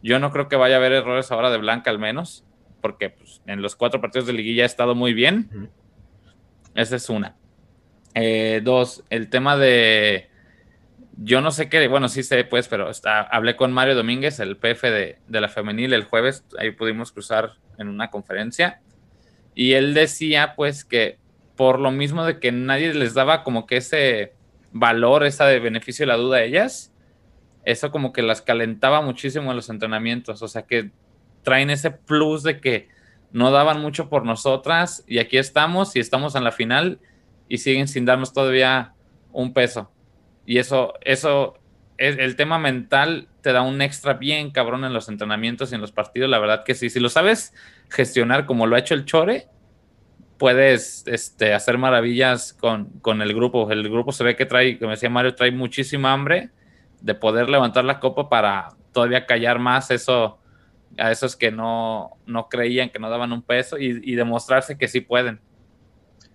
Yo 0.02 0.20
no 0.20 0.32
creo 0.32 0.50
que 0.50 0.58
vaya 0.58 0.76
a 0.76 0.78
haber 0.80 0.92
errores 0.92 1.32
ahora 1.32 1.50
de 1.50 1.60
Blanca 1.60 1.90
al 1.92 2.00
menos, 2.00 2.44
porque 2.82 3.10
pues, 3.10 3.42
en 3.46 3.62
los 3.62 3.78
cuatro 3.78 4.02
partidos 4.02 4.28
de 4.28 4.34
liguilla 4.34 4.64
ha 4.64 4.66
estado 4.66 4.96
muy 4.96 5.14
bien. 5.14 5.70
Esa 6.76 6.98
es 6.98 7.10
una. 7.10 7.38
Eh, 8.16 8.62
dos, 8.64 9.04
el 9.10 9.30
tema 9.30 9.58
de... 9.58 10.30
Yo 11.18 11.42
no 11.42 11.52
sé 11.52 11.70
qué, 11.70 11.88
bueno, 11.88 12.10
sí 12.10 12.24
sé, 12.24 12.44
pues, 12.44 12.68
pero 12.68 12.90
hablé 13.30 13.56
con 13.56 13.72
Mario 13.72 13.96
Domínguez, 13.96 14.40
el 14.40 14.58
PF 14.58 14.90
de, 14.90 15.20
de 15.28 15.42
la 15.42 15.48
femenil, 15.48 15.94
el 15.94 16.06
jueves, 16.06 16.44
ahí 16.58 16.72
pudimos 16.72 17.12
cruzar 17.12 17.54
en 17.78 17.88
una 17.88 18.10
conferencia, 18.10 18.82
y 19.54 19.74
él 19.74 19.94
decía, 19.94 20.56
pues, 20.56 20.84
que 20.84 21.20
por 21.56 21.80
lo 21.80 21.92
mismo 21.92 22.26
de 22.26 22.40
que 22.40 22.52
nadie 22.52 22.94
les 22.96 23.14
daba 23.14 23.44
como 23.44 23.68
que 23.68 23.78
ese 23.78 24.34
valor, 24.72 25.24
esa 25.24 25.46
de 25.46 25.60
beneficio 25.60 26.04
de 26.04 26.08
la 26.08 26.18
duda 26.18 26.38
a 26.38 26.44
ellas, 26.44 26.92
eso 27.66 27.92
como 27.92 28.12
que 28.12 28.22
las 28.22 28.42
calentaba 28.42 29.02
muchísimo 29.02 29.52
en 29.52 29.56
los 29.56 29.70
entrenamientos, 29.70 30.42
o 30.42 30.48
sea 30.48 30.64
que 30.64 30.92
traen 31.44 31.70
ese 31.70 31.92
plus 31.92 32.44
de 32.44 32.60
que 32.60 32.90
no 33.32 33.52
daban 33.52 33.82
mucho 33.82 34.10
por 34.10 34.26
nosotras 34.26 35.04
y 35.08 35.20
aquí 35.20 35.38
estamos 35.38 35.96
y 35.96 36.00
estamos 36.00 36.36
en 36.36 36.44
la 36.44 36.52
final 36.52 37.00
y 37.48 37.58
siguen 37.58 37.88
sin 37.88 38.06
darnos 38.06 38.34
todavía 38.34 38.94
un 39.32 39.54
peso. 39.54 39.92
Y 40.46 40.58
eso, 40.58 40.94
eso, 41.02 41.56
es, 41.98 42.18
el 42.18 42.36
tema 42.36 42.60
mental 42.60 43.28
te 43.42 43.54
da 43.54 43.62
un 43.62 43.82
extra 43.82 44.14
bien 44.14 44.52
cabrón 44.52 44.86
en 44.86 44.94
los 44.94 45.10
entrenamientos 45.10 45.72
y 45.72 45.76
en 45.76 45.82
los 45.82 45.92
partidos, 45.92 46.30
la 46.30 46.40
verdad 46.40 46.64
que 46.64 46.76
sí, 46.76 46.90
si 46.90 47.00
lo 47.00 47.10
sabes 47.10 47.54
gestionar 47.90 48.46
como 48.46 48.68
lo 48.68 48.76
ha 48.76 48.80
hecho 48.80 48.94
el 48.94 49.06
Chore, 49.06 49.48
puedes 50.38 51.04
este, 51.08 51.54
hacer 51.54 51.78
maravillas 51.78 52.54
con, 52.54 52.86
con, 53.02 53.22
el 53.22 53.34
grupo. 53.34 53.72
El 53.72 53.90
grupo 53.90 54.12
se 54.12 54.24
ve 54.24 54.36
que 54.36 54.46
trae, 54.46 54.78
como 54.78 54.92
decía 54.92 55.10
Mario, 55.10 55.36
trae 55.36 55.52
muchísima 55.52 56.12
hambre 56.12 56.50
de 57.02 57.16
poder 57.16 57.50
levantar 57.50 57.86
la 57.86 58.00
copa 58.00 58.30
para 58.30 58.70
todavía 58.92 59.26
callar 59.26 59.60
más 59.60 59.92
eso 59.92 60.40
a 60.98 61.12
esos 61.12 61.36
que 61.36 61.52
no, 61.52 62.18
no 62.26 62.50
creían, 62.50 62.90
que 62.90 63.00
no 63.00 63.10
daban 63.10 63.32
un 63.32 63.42
peso 63.42 63.78
y, 63.78 64.16
demostrarse 64.16 64.78
que 64.78 64.88
sí 64.88 65.02
pueden. 65.02 65.40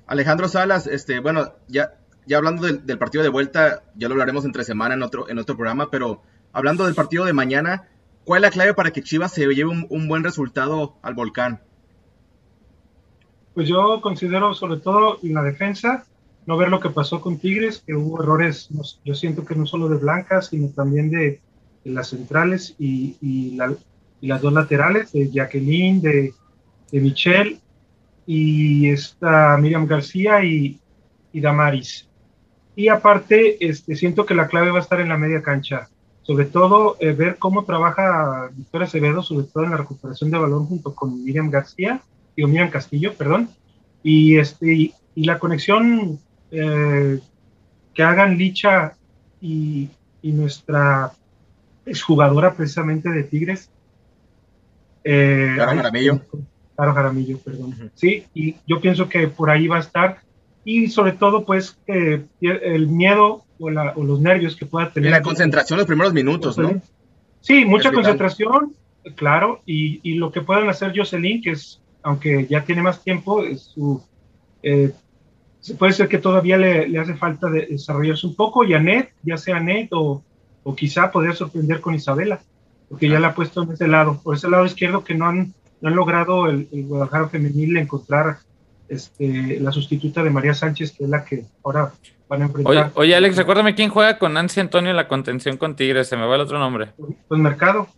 Alejandro 0.09 0.49
Salas, 0.49 0.89
este, 0.89 1.21
bueno, 1.21 1.53
ya, 1.69 1.95
ya 2.27 2.39
hablando 2.39 2.67
del, 2.67 2.99
partido 2.99 3.23
de 3.23 3.31
vuelta, 3.31 3.85
ya 3.95 4.09
lo 4.09 4.15
hablaremos 4.15 4.45
entre 4.45 4.65
semana 4.65 4.95
en 4.95 5.03
otro, 5.03 5.29
en 5.29 5.39
otro 5.39 5.57
programa, 5.57 5.91
pero 5.91 6.23
hablando 6.53 6.85
del 6.85 6.97
partido 6.97 7.25
de 7.25 7.33
mañana, 7.33 7.89
¿cuál 8.25 8.43
es 8.43 8.49
la 8.49 8.51
clave 8.51 8.75
para 8.75 8.91
que 8.91 9.03
Chivas 9.03 9.33
se 9.33 9.47
lleve 9.47 9.67
un 9.67 10.09
buen 10.09 10.25
resultado 10.25 10.97
al 11.03 11.15
volcán? 11.15 11.61
pues 13.59 13.67
yo 13.67 14.01
considero 14.01 14.55
sobre 14.55 14.79
todo 14.79 15.19
en 15.21 15.35
la 15.35 15.43
defensa, 15.43 16.05
no 16.47 16.57
ver 16.57 16.69
lo 16.69 16.79
que 16.79 16.91
pasó 16.91 17.21
con 17.21 17.41
Tigres, 17.41 17.83
que 17.85 17.93
hubo 17.93 18.23
errores, 18.23 18.69
yo 19.05 19.15
siento 19.17 19.45
que 19.45 19.57
no 19.57 19.67
solo 19.67 19.89
de 19.89 19.97
Blanca, 19.97 20.43
sino 20.43 20.69
también 20.69 21.11
de, 21.11 21.41
las 21.83 22.11
centrales 22.11 22.77
y, 22.79 23.17
y, 23.21 23.57
las 23.57 24.43
dos 24.43 24.53
laterales, 24.53 25.11
de 25.11 25.29
Jacqueline, 25.29 26.01
de, 26.01 26.35
de 26.93 27.01
Michelle 27.01 27.59
y 28.29 28.91
esta 28.91 29.57
Miriam 29.57 29.87
García 29.87 30.45
y, 30.45 30.79
y 31.33 31.41
Damaris. 31.41 32.07
Y 32.77 32.89
aparte, 32.89 33.57
este, 33.67 33.97
siento 33.97 34.27
que 34.27 34.35
la 34.35 34.49
clave 34.49 34.71
va 34.71 34.79
a 34.79 34.83
estar 34.83 35.01
en 35.01 35.09
la 35.09 35.17
media 35.17 35.43
cancha. 35.43 35.89
Sobre 36.23 36.45
todo, 36.45 36.99
eh, 37.01 37.13
ver 37.13 37.39
cómo 37.39 37.65
trabaja 37.65 38.51
Victoria 38.55 38.87
Acevedo, 38.87 39.23
sobre 39.23 39.47
todo 39.47 39.65
en 39.65 39.71
la 39.71 39.79
recuperación 39.79 40.31
de 40.31 40.37
balón 40.37 40.67
junto 40.67 40.95
con 40.95 41.25
Miriam 41.25 41.51
García 41.51 42.03
digo, 42.39 42.49
Miriam 42.49 42.71
Castillo, 42.71 43.15
perdón, 43.15 43.51
y, 44.05 44.37
este, 44.39 44.73
y, 44.73 44.95
la 45.17 45.41
conexión 45.41 46.21
eh, 46.53 47.19
que 47.93 48.03
hagan 48.05 48.39
Licha 48.39 48.95
y, 49.41 49.89
y 50.23 50.31
nuestra 50.31 51.11
exjugadora 51.85 52.55
precisamente 52.55 53.11
de 53.11 53.25
Tigres. 53.25 53.71
Eh, 55.03 55.55
Jaramillo. 55.57 56.21
Caro 56.79 56.95
Jaramillo, 56.95 57.39
perdón. 57.39 57.91
Sí, 57.97 58.25
y 58.35 58.55
yo 58.65 58.81
pienso 58.81 59.09
que 59.09 59.27
por 59.27 59.51
ahí 59.51 59.67
va 59.67 59.79
a 59.79 59.81
estar. 59.81 60.21
Y 60.65 60.87
sobre 60.87 61.11
todo, 61.11 61.45
pues, 61.45 61.77
el 61.89 62.87
miedo 62.87 63.43
o, 63.59 63.69
los 63.69 64.21
nervios 64.21 64.55
que 64.55 64.65
pueda 64.65 64.93
tener. 64.93 65.09
Y 65.09 65.11
la 65.11 65.21
concentración 65.21 65.77
los 65.77 65.89
primeros 65.89 66.15
minutos, 66.15 66.57
¿no? 66.57 66.81
Sí, 67.41 67.65
mucha 67.65 67.91
concentración, 67.91 68.75
claro, 69.17 69.61
y, 69.67 69.99
y, 70.09 70.15
lo 70.15 70.31
que 70.31 70.41
puedan 70.41 70.69
hacer 70.69 70.93
Jocelyn, 70.97 71.43
que 71.43 71.51
es 71.51 71.81
aunque 72.03 72.47
ya 72.49 72.65
tiene 72.65 72.83
más 72.83 73.03
tiempo, 73.03 73.43
su, 73.57 74.01
eh, 74.63 74.93
puede 75.79 75.93
ser 75.93 76.07
que 76.07 76.19
todavía 76.19 76.57
le, 76.57 76.97
hace 76.97 77.15
falta 77.15 77.51
desarrollarse 77.51 78.25
un 78.25 78.37
poco, 78.37 78.65
y 78.65 78.75
Anet, 78.75 79.13
ya 79.25 79.37
sea 79.37 79.57
Anet 79.57 79.89
o, 79.93 80.23
o 80.63 80.77
quizá 80.77 81.11
poder 81.11 81.35
sorprender 81.35 81.81
con 81.81 81.97
Isabela, 81.97 82.41
porque 82.89 83.09
ya 83.09 83.19
la 83.19 83.29
ha 83.29 83.35
puesto 83.35 83.65
en 83.65 83.73
ese 83.73 83.89
lado, 83.89 84.21
por 84.23 84.37
ese 84.37 84.49
lado 84.49 84.65
izquierdo 84.65 85.03
que 85.03 85.15
no 85.15 85.27
han, 85.27 85.53
no 85.81 85.89
han 85.89 85.97
logrado 85.97 86.47
el, 86.47 86.69
Guadalajara 86.71 87.29
femenil 87.29 87.77
encontrar 87.77 88.39
este, 88.89 89.61
la 89.61 89.73
sustituta 89.73 90.23
de 90.23 90.31
María 90.31 90.55
Sánchez, 90.55 90.93
que 90.93 91.05
es 91.05 91.11
la 91.11 91.25
que 91.25 91.45
ahora 91.65 91.93
van 92.29 92.43
a 92.43 92.45
enfrentar. 92.47 92.93
Oye, 92.95 93.15
Alex, 93.15 93.37
recuérdame 93.37 93.75
quién 93.75 93.91
juega 93.91 94.19
con 94.19 94.35
Nancy 94.35 94.61
Antonio 94.61 94.91
en 94.91 94.97
la 94.97 95.09
contención 95.09 95.57
con 95.57 95.77
Tigres, 95.77 96.09
se 96.09 96.17
me 96.17 96.27
va 96.27 96.35
el 96.35 96.41
otro 96.41 96.59
nombre. 96.59 96.93
Pues 97.29 97.41
Mercado. 97.41 97.89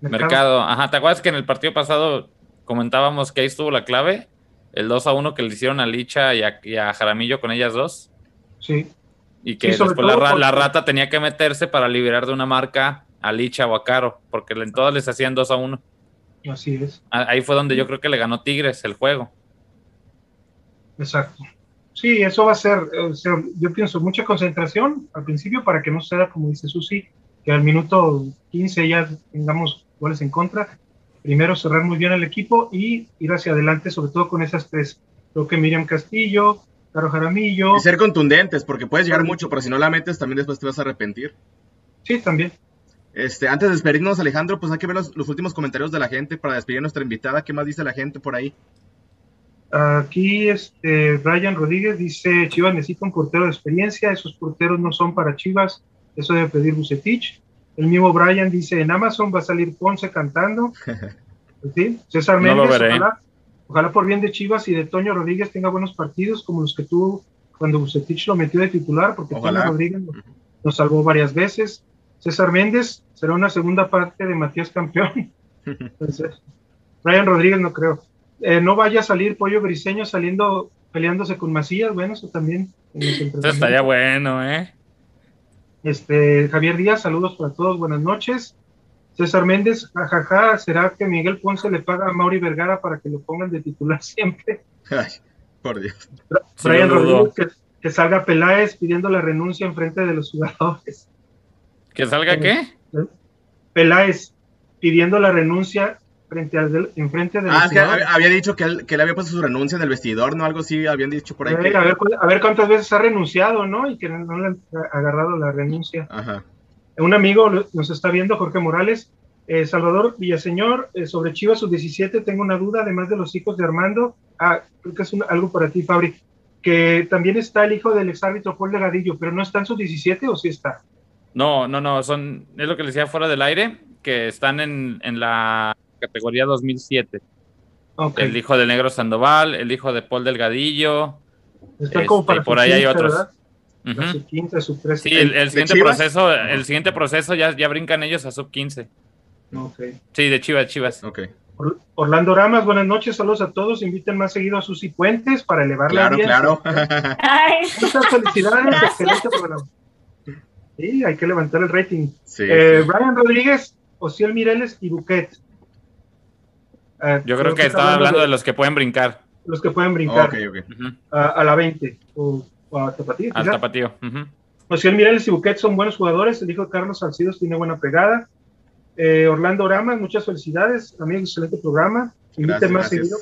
Mercado. 0.00 0.60
ajá, 0.60 0.90
¿te 0.90 0.98
acuerdas 0.98 1.22
que 1.22 1.30
en 1.30 1.36
el 1.36 1.46
partido 1.46 1.72
pasado 1.72 2.28
comentábamos 2.64 3.32
que 3.32 3.40
ahí 3.40 3.46
estuvo 3.46 3.70
la 3.70 3.84
clave? 3.84 4.28
El 4.72 4.88
2 4.88 5.06
a 5.06 5.12
1 5.14 5.34
que 5.34 5.42
le 5.42 5.48
hicieron 5.48 5.80
a 5.80 5.86
Licha 5.86 6.34
y 6.34 6.42
a, 6.42 6.92
Jaramillo 6.92 7.40
con 7.40 7.50
ellas 7.50 7.72
dos. 7.72 8.10
Sí. 8.58 8.88
Y 9.42 9.56
que 9.56 9.68
después 9.68 9.96
la, 9.96 10.50
rata 10.50 10.84
tenía 10.84 11.08
que 11.08 11.18
meterse 11.18 11.66
para 11.66 11.88
liberar 11.88 12.26
de 12.26 12.32
una 12.32 12.44
marca 12.44 13.04
a 13.22 13.32
Licha 13.32 13.66
o 13.66 13.74
a 13.74 13.84
Caro, 13.84 14.20
porque 14.30 14.54
en 14.54 14.72
todas 14.72 14.92
les 14.92 15.08
hacían 15.08 15.34
2 15.34 15.50
a 15.50 15.56
1. 15.56 15.80
Así 16.48 16.76
es. 16.76 17.02
Ahí 17.10 17.42
fue 17.42 17.54
donde 17.54 17.76
yo 17.76 17.86
creo 17.86 18.00
que 18.00 18.08
le 18.08 18.16
ganó 18.16 18.42
Tigres 18.42 18.84
el 18.84 18.94
juego. 18.94 19.30
Exacto. 20.98 21.44
Sí, 21.94 22.22
eso 22.22 22.44
va 22.44 22.52
a 22.52 22.56
ser, 22.56 22.80
yo 23.58 23.72
pienso, 23.72 24.00
mucha 24.00 24.24
concentración 24.24 25.08
al 25.14 25.24
principio 25.24 25.64
para 25.64 25.82
que 25.82 25.90
no 25.90 26.00
suceda, 26.00 26.28
como 26.28 26.50
dice 26.50 26.68
Susi, 26.68 27.08
que 27.42 27.52
al 27.52 27.62
minuto 27.62 28.26
15 28.50 28.86
ya 28.86 29.08
tengamos 29.32 29.86
goles 29.98 30.20
en 30.20 30.28
contra. 30.28 30.78
Primero 31.22 31.56
cerrar 31.56 31.84
muy 31.84 31.96
bien 31.96 32.12
el 32.12 32.22
equipo 32.22 32.68
y 32.70 33.08
ir 33.18 33.32
hacia 33.32 33.52
adelante, 33.52 33.90
sobre 33.90 34.12
todo 34.12 34.28
con 34.28 34.42
esas 34.42 34.68
tres. 34.68 35.00
Creo 35.32 35.48
que 35.48 35.56
Miriam 35.56 35.86
Castillo, 35.86 36.62
Caro 36.92 37.08
Jaramillo. 37.10 37.76
Y 37.76 37.80
ser 37.80 37.96
contundentes, 37.96 38.64
porque 38.64 38.86
puedes 38.86 39.06
llegar 39.06 39.24
mucho, 39.24 39.48
pero 39.48 39.62
si 39.62 39.70
no 39.70 39.78
la 39.78 39.88
metes 39.90 40.18
también 40.18 40.36
después 40.36 40.58
te 40.58 40.66
vas 40.66 40.78
a 40.78 40.82
arrepentir. 40.82 41.34
Sí, 42.02 42.18
también. 42.18 42.52
Este, 43.16 43.48
antes 43.48 43.70
de 43.70 43.74
despedirnos, 43.74 44.20
Alejandro, 44.20 44.60
pues 44.60 44.70
hay 44.70 44.76
que 44.76 44.86
ver 44.86 44.94
los, 44.94 45.16
los 45.16 45.26
últimos 45.30 45.54
comentarios 45.54 45.90
de 45.90 45.98
la 45.98 46.06
gente 46.06 46.36
para 46.36 46.56
despedir 46.56 46.78
a 46.78 46.80
nuestra 46.82 47.02
invitada. 47.02 47.42
¿Qué 47.42 47.54
más 47.54 47.64
dice 47.64 47.82
la 47.82 47.94
gente 47.94 48.20
por 48.20 48.36
ahí? 48.36 48.52
Aquí 49.70 50.50
este, 50.50 51.16
Brian 51.16 51.54
Rodríguez 51.54 51.96
dice, 51.96 52.46
Chivas 52.50 52.74
necesita 52.74 53.06
un 53.06 53.12
portero 53.12 53.44
de 53.44 53.50
experiencia, 53.50 54.12
esos 54.12 54.34
porteros 54.34 54.78
no 54.78 54.92
son 54.92 55.14
para 55.14 55.34
Chivas, 55.34 55.82
eso 56.14 56.34
debe 56.34 56.50
pedir 56.50 56.74
Bucetich. 56.74 57.40
El 57.78 57.86
mismo 57.86 58.12
Brian 58.12 58.50
dice, 58.50 58.82
en 58.82 58.90
Amazon 58.90 59.34
va 59.34 59.38
a 59.38 59.42
salir 59.42 59.74
Ponce 59.74 60.10
cantando. 60.10 60.74
¿Sí? 61.74 61.98
César 62.08 62.38
Méndez, 62.38 62.68
ojalá, 63.66 63.92
por 63.92 64.04
bien 64.04 64.20
de 64.20 64.30
Chivas 64.30 64.68
y 64.68 64.74
de 64.74 64.84
Toño 64.84 65.14
Rodríguez 65.14 65.50
tenga 65.50 65.70
buenos 65.70 65.94
partidos 65.94 66.42
como 66.42 66.60
los 66.60 66.74
que 66.74 66.82
tuvo 66.82 67.24
cuando 67.56 67.78
Bucetich 67.78 68.26
lo 68.26 68.36
metió 68.36 68.60
de 68.60 68.68
titular, 68.68 69.16
porque 69.16 69.34
Toño 69.34 69.64
Rodríguez 69.64 70.02
nos 70.62 70.76
salvó 70.76 71.02
varias 71.02 71.32
veces. 71.32 71.82
César 72.18 72.52
Méndez 72.52 73.02
será 73.14 73.34
una 73.34 73.50
segunda 73.50 73.88
parte 73.88 74.26
de 74.26 74.34
Matías 74.34 74.70
Campeón. 74.70 75.32
Entonces, 75.64 76.42
Brian 77.02 77.26
Rodríguez 77.26 77.60
no 77.60 77.72
creo. 77.72 78.02
Eh, 78.40 78.60
no 78.60 78.76
vaya 78.76 79.00
a 79.00 79.04
salir 79.04 79.36
Pollo 79.36 79.60
Briseño 79.60 80.04
saliendo, 80.04 80.70
peleándose 80.92 81.36
con 81.36 81.52
Macías, 81.52 81.94
bueno, 81.94 82.14
eso 82.14 82.28
también. 82.28 82.72
Eso 82.94 83.48
estaría 83.48 83.80
bueno, 83.80 84.44
¿eh? 84.44 84.72
Este, 85.82 86.48
Javier 86.48 86.76
Díaz, 86.76 87.02
saludos 87.02 87.36
para 87.36 87.52
todos, 87.52 87.78
buenas 87.78 88.00
noches. 88.00 88.56
César 89.16 89.46
Méndez, 89.46 89.90
jajaja, 89.94 90.58
¿será 90.58 90.90
que 90.90 91.06
Miguel 91.06 91.38
Ponce 91.38 91.70
le 91.70 91.80
paga 91.80 92.08
a 92.08 92.12
Mauri 92.12 92.38
Vergara 92.38 92.80
para 92.80 92.98
que 92.98 93.08
lo 93.08 93.20
pongan 93.20 93.50
de 93.50 93.62
titular 93.62 94.02
siempre? 94.02 94.62
Ay, 94.90 95.06
por 95.62 95.80
Dios. 95.80 96.10
Brian 96.62 96.90
Rodríguez, 96.90 97.56
que, 97.80 97.90
salga 97.90 98.24
Peláez 98.24 98.76
pidiendo 98.76 99.08
la 99.08 99.20
renuncia 99.20 99.66
en 99.66 99.74
frente 99.74 100.04
de 100.04 100.12
los 100.12 100.32
jugadores. 100.32 101.08
¿Que 101.96 102.06
salga 102.06 102.38
qué? 102.38 102.68
Peláez 103.72 104.34
pidiendo 104.80 105.18
la 105.18 105.32
renuncia 105.32 105.98
frente 106.28 106.58
al 106.58 106.90
enfrente 106.96 107.40
del 107.40 107.50
Ah, 107.50 107.68
había 108.08 108.28
dicho 108.28 108.54
que 108.54 108.64
él, 108.64 108.86
que 108.86 108.96
le 108.96 109.02
había 109.02 109.14
puesto 109.14 109.32
su 109.32 109.40
renuncia 109.40 109.76
en 109.76 109.82
el 109.82 109.88
vestidor, 109.88 110.36
¿no? 110.36 110.44
Algo 110.44 110.60
así 110.60 110.86
habían 110.86 111.10
dicho 111.10 111.36
por 111.36 111.48
ahí. 111.48 111.54
A 111.54 111.58
ver, 111.58 111.76
a 111.76 112.26
ver, 112.26 112.40
cuántas 112.40 112.68
veces 112.68 112.92
ha 112.92 112.98
renunciado, 112.98 113.66
¿no? 113.66 113.90
Y 113.90 113.96
que 113.96 114.08
no 114.08 114.38
le 114.38 114.46
han 114.46 114.60
agarrado 114.92 115.36
la 115.38 115.52
renuncia. 115.52 116.06
Ajá. 116.10 116.44
Un 116.98 117.14
amigo 117.14 117.50
nos 117.72 117.90
está 117.90 118.10
viendo, 118.10 118.36
Jorge 118.36 118.58
Morales. 118.58 119.10
Eh, 119.48 119.64
Salvador 119.64 120.16
Villaseñor, 120.18 120.90
eh, 120.92 121.06
sobre 121.06 121.32
Chivas 121.32 121.60
sub-17, 121.60 122.24
tengo 122.24 122.42
una 122.42 122.58
duda, 122.58 122.82
además 122.82 123.08
de 123.08 123.16
los 123.16 123.34
hijos 123.36 123.56
de 123.56 123.64
Armando. 123.64 124.16
Ah, 124.38 124.60
creo 124.82 124.94
que 124.94 125.02
es 125.02 125.14
algo 125.28 125.52
para 125.52 125.70
ti, 125.70 125.82
Fabri. 125.82 126.16
Que 126.60 127.06
también 127.08 127.36
está 127.36 127.64
el 127.64 127.72
hijo 127.72 127.94
del 127.94 128.08
exárbitro 128.10 128.56
Paul 128.58 128.72
Legadillo, 128.72 129.16
pero 129.18 129.30
no 129.32 129.42
está 129.42 129.60
en 129.60 129.66
sub-17 129.66 130.28
o 130.28 130.36
sí 130.36 130.48
está? 130.48 130.82
No, 131.36 131.68
no, 131.68 131.82
no, 131.82 132.02
son, 132.02 132.46
es 132.56 132.66
lo 132.66 132.78
que 132.78 132.82
les 132.82 132.94
decía 132.94 133.06
fuera 133.06 133.28
del 133.28 133.42
aire, 133.42 133.76
que 134.02 134.26
están 134.26 134.58
en, 134.58 135.00
en 135.04 135.20
la 135.20 135.76
categoría 136.00 136.46
2007. 136.46 137.20
El 138.16 138.34
hijo 138.34 138.56
del 138.56 138.68
Negro 138.68 138.88
Sandoval, 138.88 139.54
el 139.54 139.70
hijo 139.70 139.92
de 139.92 140.00
Paul 140.00 140.24
Delgadillo. 140.24 141.18
Este, 141.78 142.06
por 142.42 142.58
ahí 142.58 142.72
hay 142.72 142.86
otros. 142.86 143.12
sub 143.84 144.26
15, 144.26 144.60
sub 144.62 144.80
13. 144.80 145.02
Sí, 145.02 145.14
el, 145.14 145.50
siguiente 145.50 145.78
proceso, 145.78 146.32
el 146.32 146.64
siguiente 146.64 146.92
proceso 146.92 147.34
ya, 147.34 147.54
ya 147.54 147.68
brincan 147.68 148.02
ellos 148.02 148.24
a 148.24 148.30
sub 148.30 148.50
15. 148.50 148.88
Sí, 150.14 150.28
de 150.30 150.40
Chivas, 150.40 150.68
Chivas. 150.68 151.02
Orlando 151.96 152.34
Ramas, 152.34 152.64
buenas 152.64 152.86
noches, 152.86 153.14
saludos 153.14 153.42
a 153.42 153.52
todos. 153.52 153.82
Inviten 153.82 154.16
más 154.16 154.32
seguido 154.32 154.56
a 154.56 154.62
Susi 154.62 154.88
Puentes 154.88 155.42
para 155.42 155.64
elevar 155.64 155.92
la 155.92 156.08
Claro, 156.08 156.62
claro. 156.62 156.62
Muchas 157.82 158.06
felicidades, 158.06 158.82
excelente 158.82 159.28
programa. 159.28 159.66
Sí, 160.76 161.04
hay 161.04 161.16
que 161.16 161.26
levantar 161.26 161.62
el 161.62 161.68
rating. 161.68 162.08
Eh, 162.38 162.84
Brian 162.86 163.16
Rodríguez, 163.16 163.74
Ociel 163.98 164.34
Mireles 164.34 164.78
y 164.80 164.90
Buquet. 164.90 165.30
Eh, 167.02 167.22
Yo 167.24 167.38
creo, 167.38 167.54
que, 167.54 167.66
estaba 167.66 167.94
hablando 167.94 168.20
de, 168.20 168.28
los 168.28 168.42
que 168.42 168.52
pueden 168.52 168.74
brincar. 168.74 169.22
Los 169.44 169.60
que 169.60 169.70
pueden 169.70 169.94
brincar. 169.94 170.30
a, 171.10 171.44
la 171.44 171.54
20 171.54 171.98
o, 172.14 172.44
a 172.72 172.92
Tapatío. 172.92 173.32
Al 173.34 173.46
Tapatío. 173.46 173.92
Uh 174.02 174.26
Mireles 174.92 175.28
y 175.28 175.30
Buquet 175.30 175.58
son 175.58 175.76
buenos 175.76 175.96
jugadores. 175.96 176.42
El 176.42 176.50
hijo 176.50 176.64
de 176.64 176.70
Carlos 176.70 176.98
Salcidos 176.98 177.38
tiene 177.38 177.56
buena 177.56 177.78
pegada. 177.78 178.28
Eh, 178.96 179.26
Orlando 179.28 179.68
Ramas, 179.68 180.00
muchas 180.00 180.24
felicidades. 180.24 180.96
Amigo, 180.98 181.20
excelente 181.20 181.56
programa. 181.58 182.12
Inviten 182.36 182.72
más 182.72 182.88
seguido. 182.88 183.16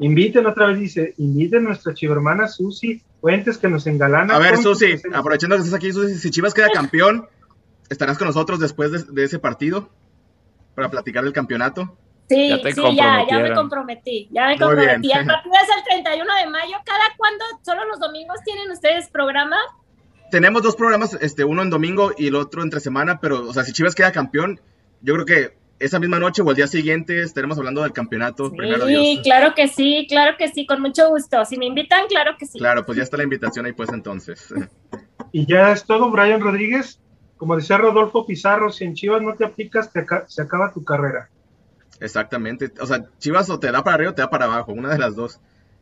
Inviten 0.00 0.46
otra 0.46 0.66
vez, 0.66 0.78
dice, 0.78 1.14
inviten 1.18 1.64
a 1.64 1.68
nuestra 1.68 1.94
hermana 2.02 2.48
Susi 2.48 3.00
Fuentes 3.24 3.56
que 3.56 3.68
nos 3.68 3.86
engalana. 3.86 4.36
A 4.36 4.38
ver, 4.38 4.58
Susi, 4.58 5.00
aprovechando 5.14 5.56
que 5.56 5.62
estás 5.62 5.72
aquí, 5.72 5.90
Susi, 5.90 6.16
si 6.16 6.30
Chivas 6.30 6.52
queda 6.52 6.68
campeón, 6.68 7.26
¿estarás 7.88 8.18
con 8.18 8.26
nosotros 8.26 8.60
después 8.60 9.14
de 9.14 9.24
ese 9.24 9.38
partido 9.38 9.88
para 10.74 10.90
platicar 10.90 11.24
del 11.24 11.32
campeonato? 11.32 11.96
Sí, 12.28 12.50
ya 12.50 12.58
sí, 12.58 12.82
ya, 12.94 13.26
ya 13.26 13.38
me 13.38 13.54
comprometí, 13.54 14.28
ya 14.30 14.48
me 14.48 14.58
comprometí. 14.58 15.10
El 15.10 15.24
partido 15.24 15.54
es 15.54 15.68
el 15.74 16.02
31 16.02 16.34
de 16.34 16.50
mayo. 16.50 16.76
¿Cada 16.84 17.16
cuándo? 17.16 17.46
¿Solo 17.62 17.86
los 17.86 17.98
domingos 17.98 18.40
tienen 18.44 18.70
ustedes 18.70 19.08
programa? 19.08 19.56
Tenemos 20.30 20.60
dos 20.60 20.76
programas, 20.76 21.16
este, 21.22 21.44
uno 21.44 21.62
en 21.62 21.70
domingo 21.70 22.12
y 22.18 22.26
el 22.26 22.34
otro 22.34 22.62
entre 22.62 22.80
semana, 22.80 23.20
pero, 23.20 23.48
o 23.48 23.54
sea, 23.54 23.64
si 23.64 23.72
Chivas 23.72 23.94
queda 23.94 24.12
campeón, 24.12 24.60
yo 25.00 25.14
creo 25.14 25.24
que 25.24 25.56
esa 25.78 25.98
misma 25.98 26.18
noche 26.18 26.42
o 26.42 26.50
el 26.50 26.56
día 26.56 26.66
siguiente 26.66 27.22
estaremos 27.22 27.58
hablando 27.58 27.82
del 27.82 27.92
campeonato. 27.92 28.50
Sí, 28.86 29.20
claro 29.22 29.54
que 29.54 29.68
sí, 29.68 30.06
claro 30.08 30.36
que 30.38 30.48
sí, 30.48 30.66
con 30.66 30.80
mucho 30.80 31.08
gusto. 31.08 31.44
Si 31.44 31.58
me 31.58 31.66
invitan, 31.66 32.06
claro 32.08 32.36
que 32.38 32.46
sí. 32.46 32.58
Claro, 32.58 32.86
pues 32.86 32.96
ya 32.96 33.02
está 33.02 33.16
la 33.16 33.24
invitación 33.24 33.66
ahí 33.66 33.72
pues 33.72 33.90
entonces. 33.92 34.52
Y 35.32 35.46
ya 35.46 35.72
es 35.72 35.84
todo, 35.84 36.10
Brian 36.10 36.40
Rodríguez. 36.40 37.00
Como 37.36 37.56
decía 37.56 37.76
Rodolfo 37.76 38.24
Pizarro, 38.24 38.70
si 38.70 38.84
en 38.84 38.94
Chivas 38.94 39.20
no 39.20 39.34
te 39.34 39.44
aplicas, 39.44 39.90
se 40.28 40.42
acaba 40.42 40.72
tu 40.72 40.84
carrera. 40.84 41.28
Exactamente. 42.00 42.72
O 42.80 42.86
sea, 42.86 43.04
Chivas 43.18 43.50
o 43.50 43.58
te 43.58 43.70
da 43.70 43.82
para 43.82 43.94
arriba 43.94 44.10
o 44.10 44.14
te 44.14 44.22
da 44.22 44.30
para 44.30 44.46
abajo, 44.46 44.72
una 44.72 44.90
de 44.90 44.98
las 44.98 45.16
dos. 45.16 45.40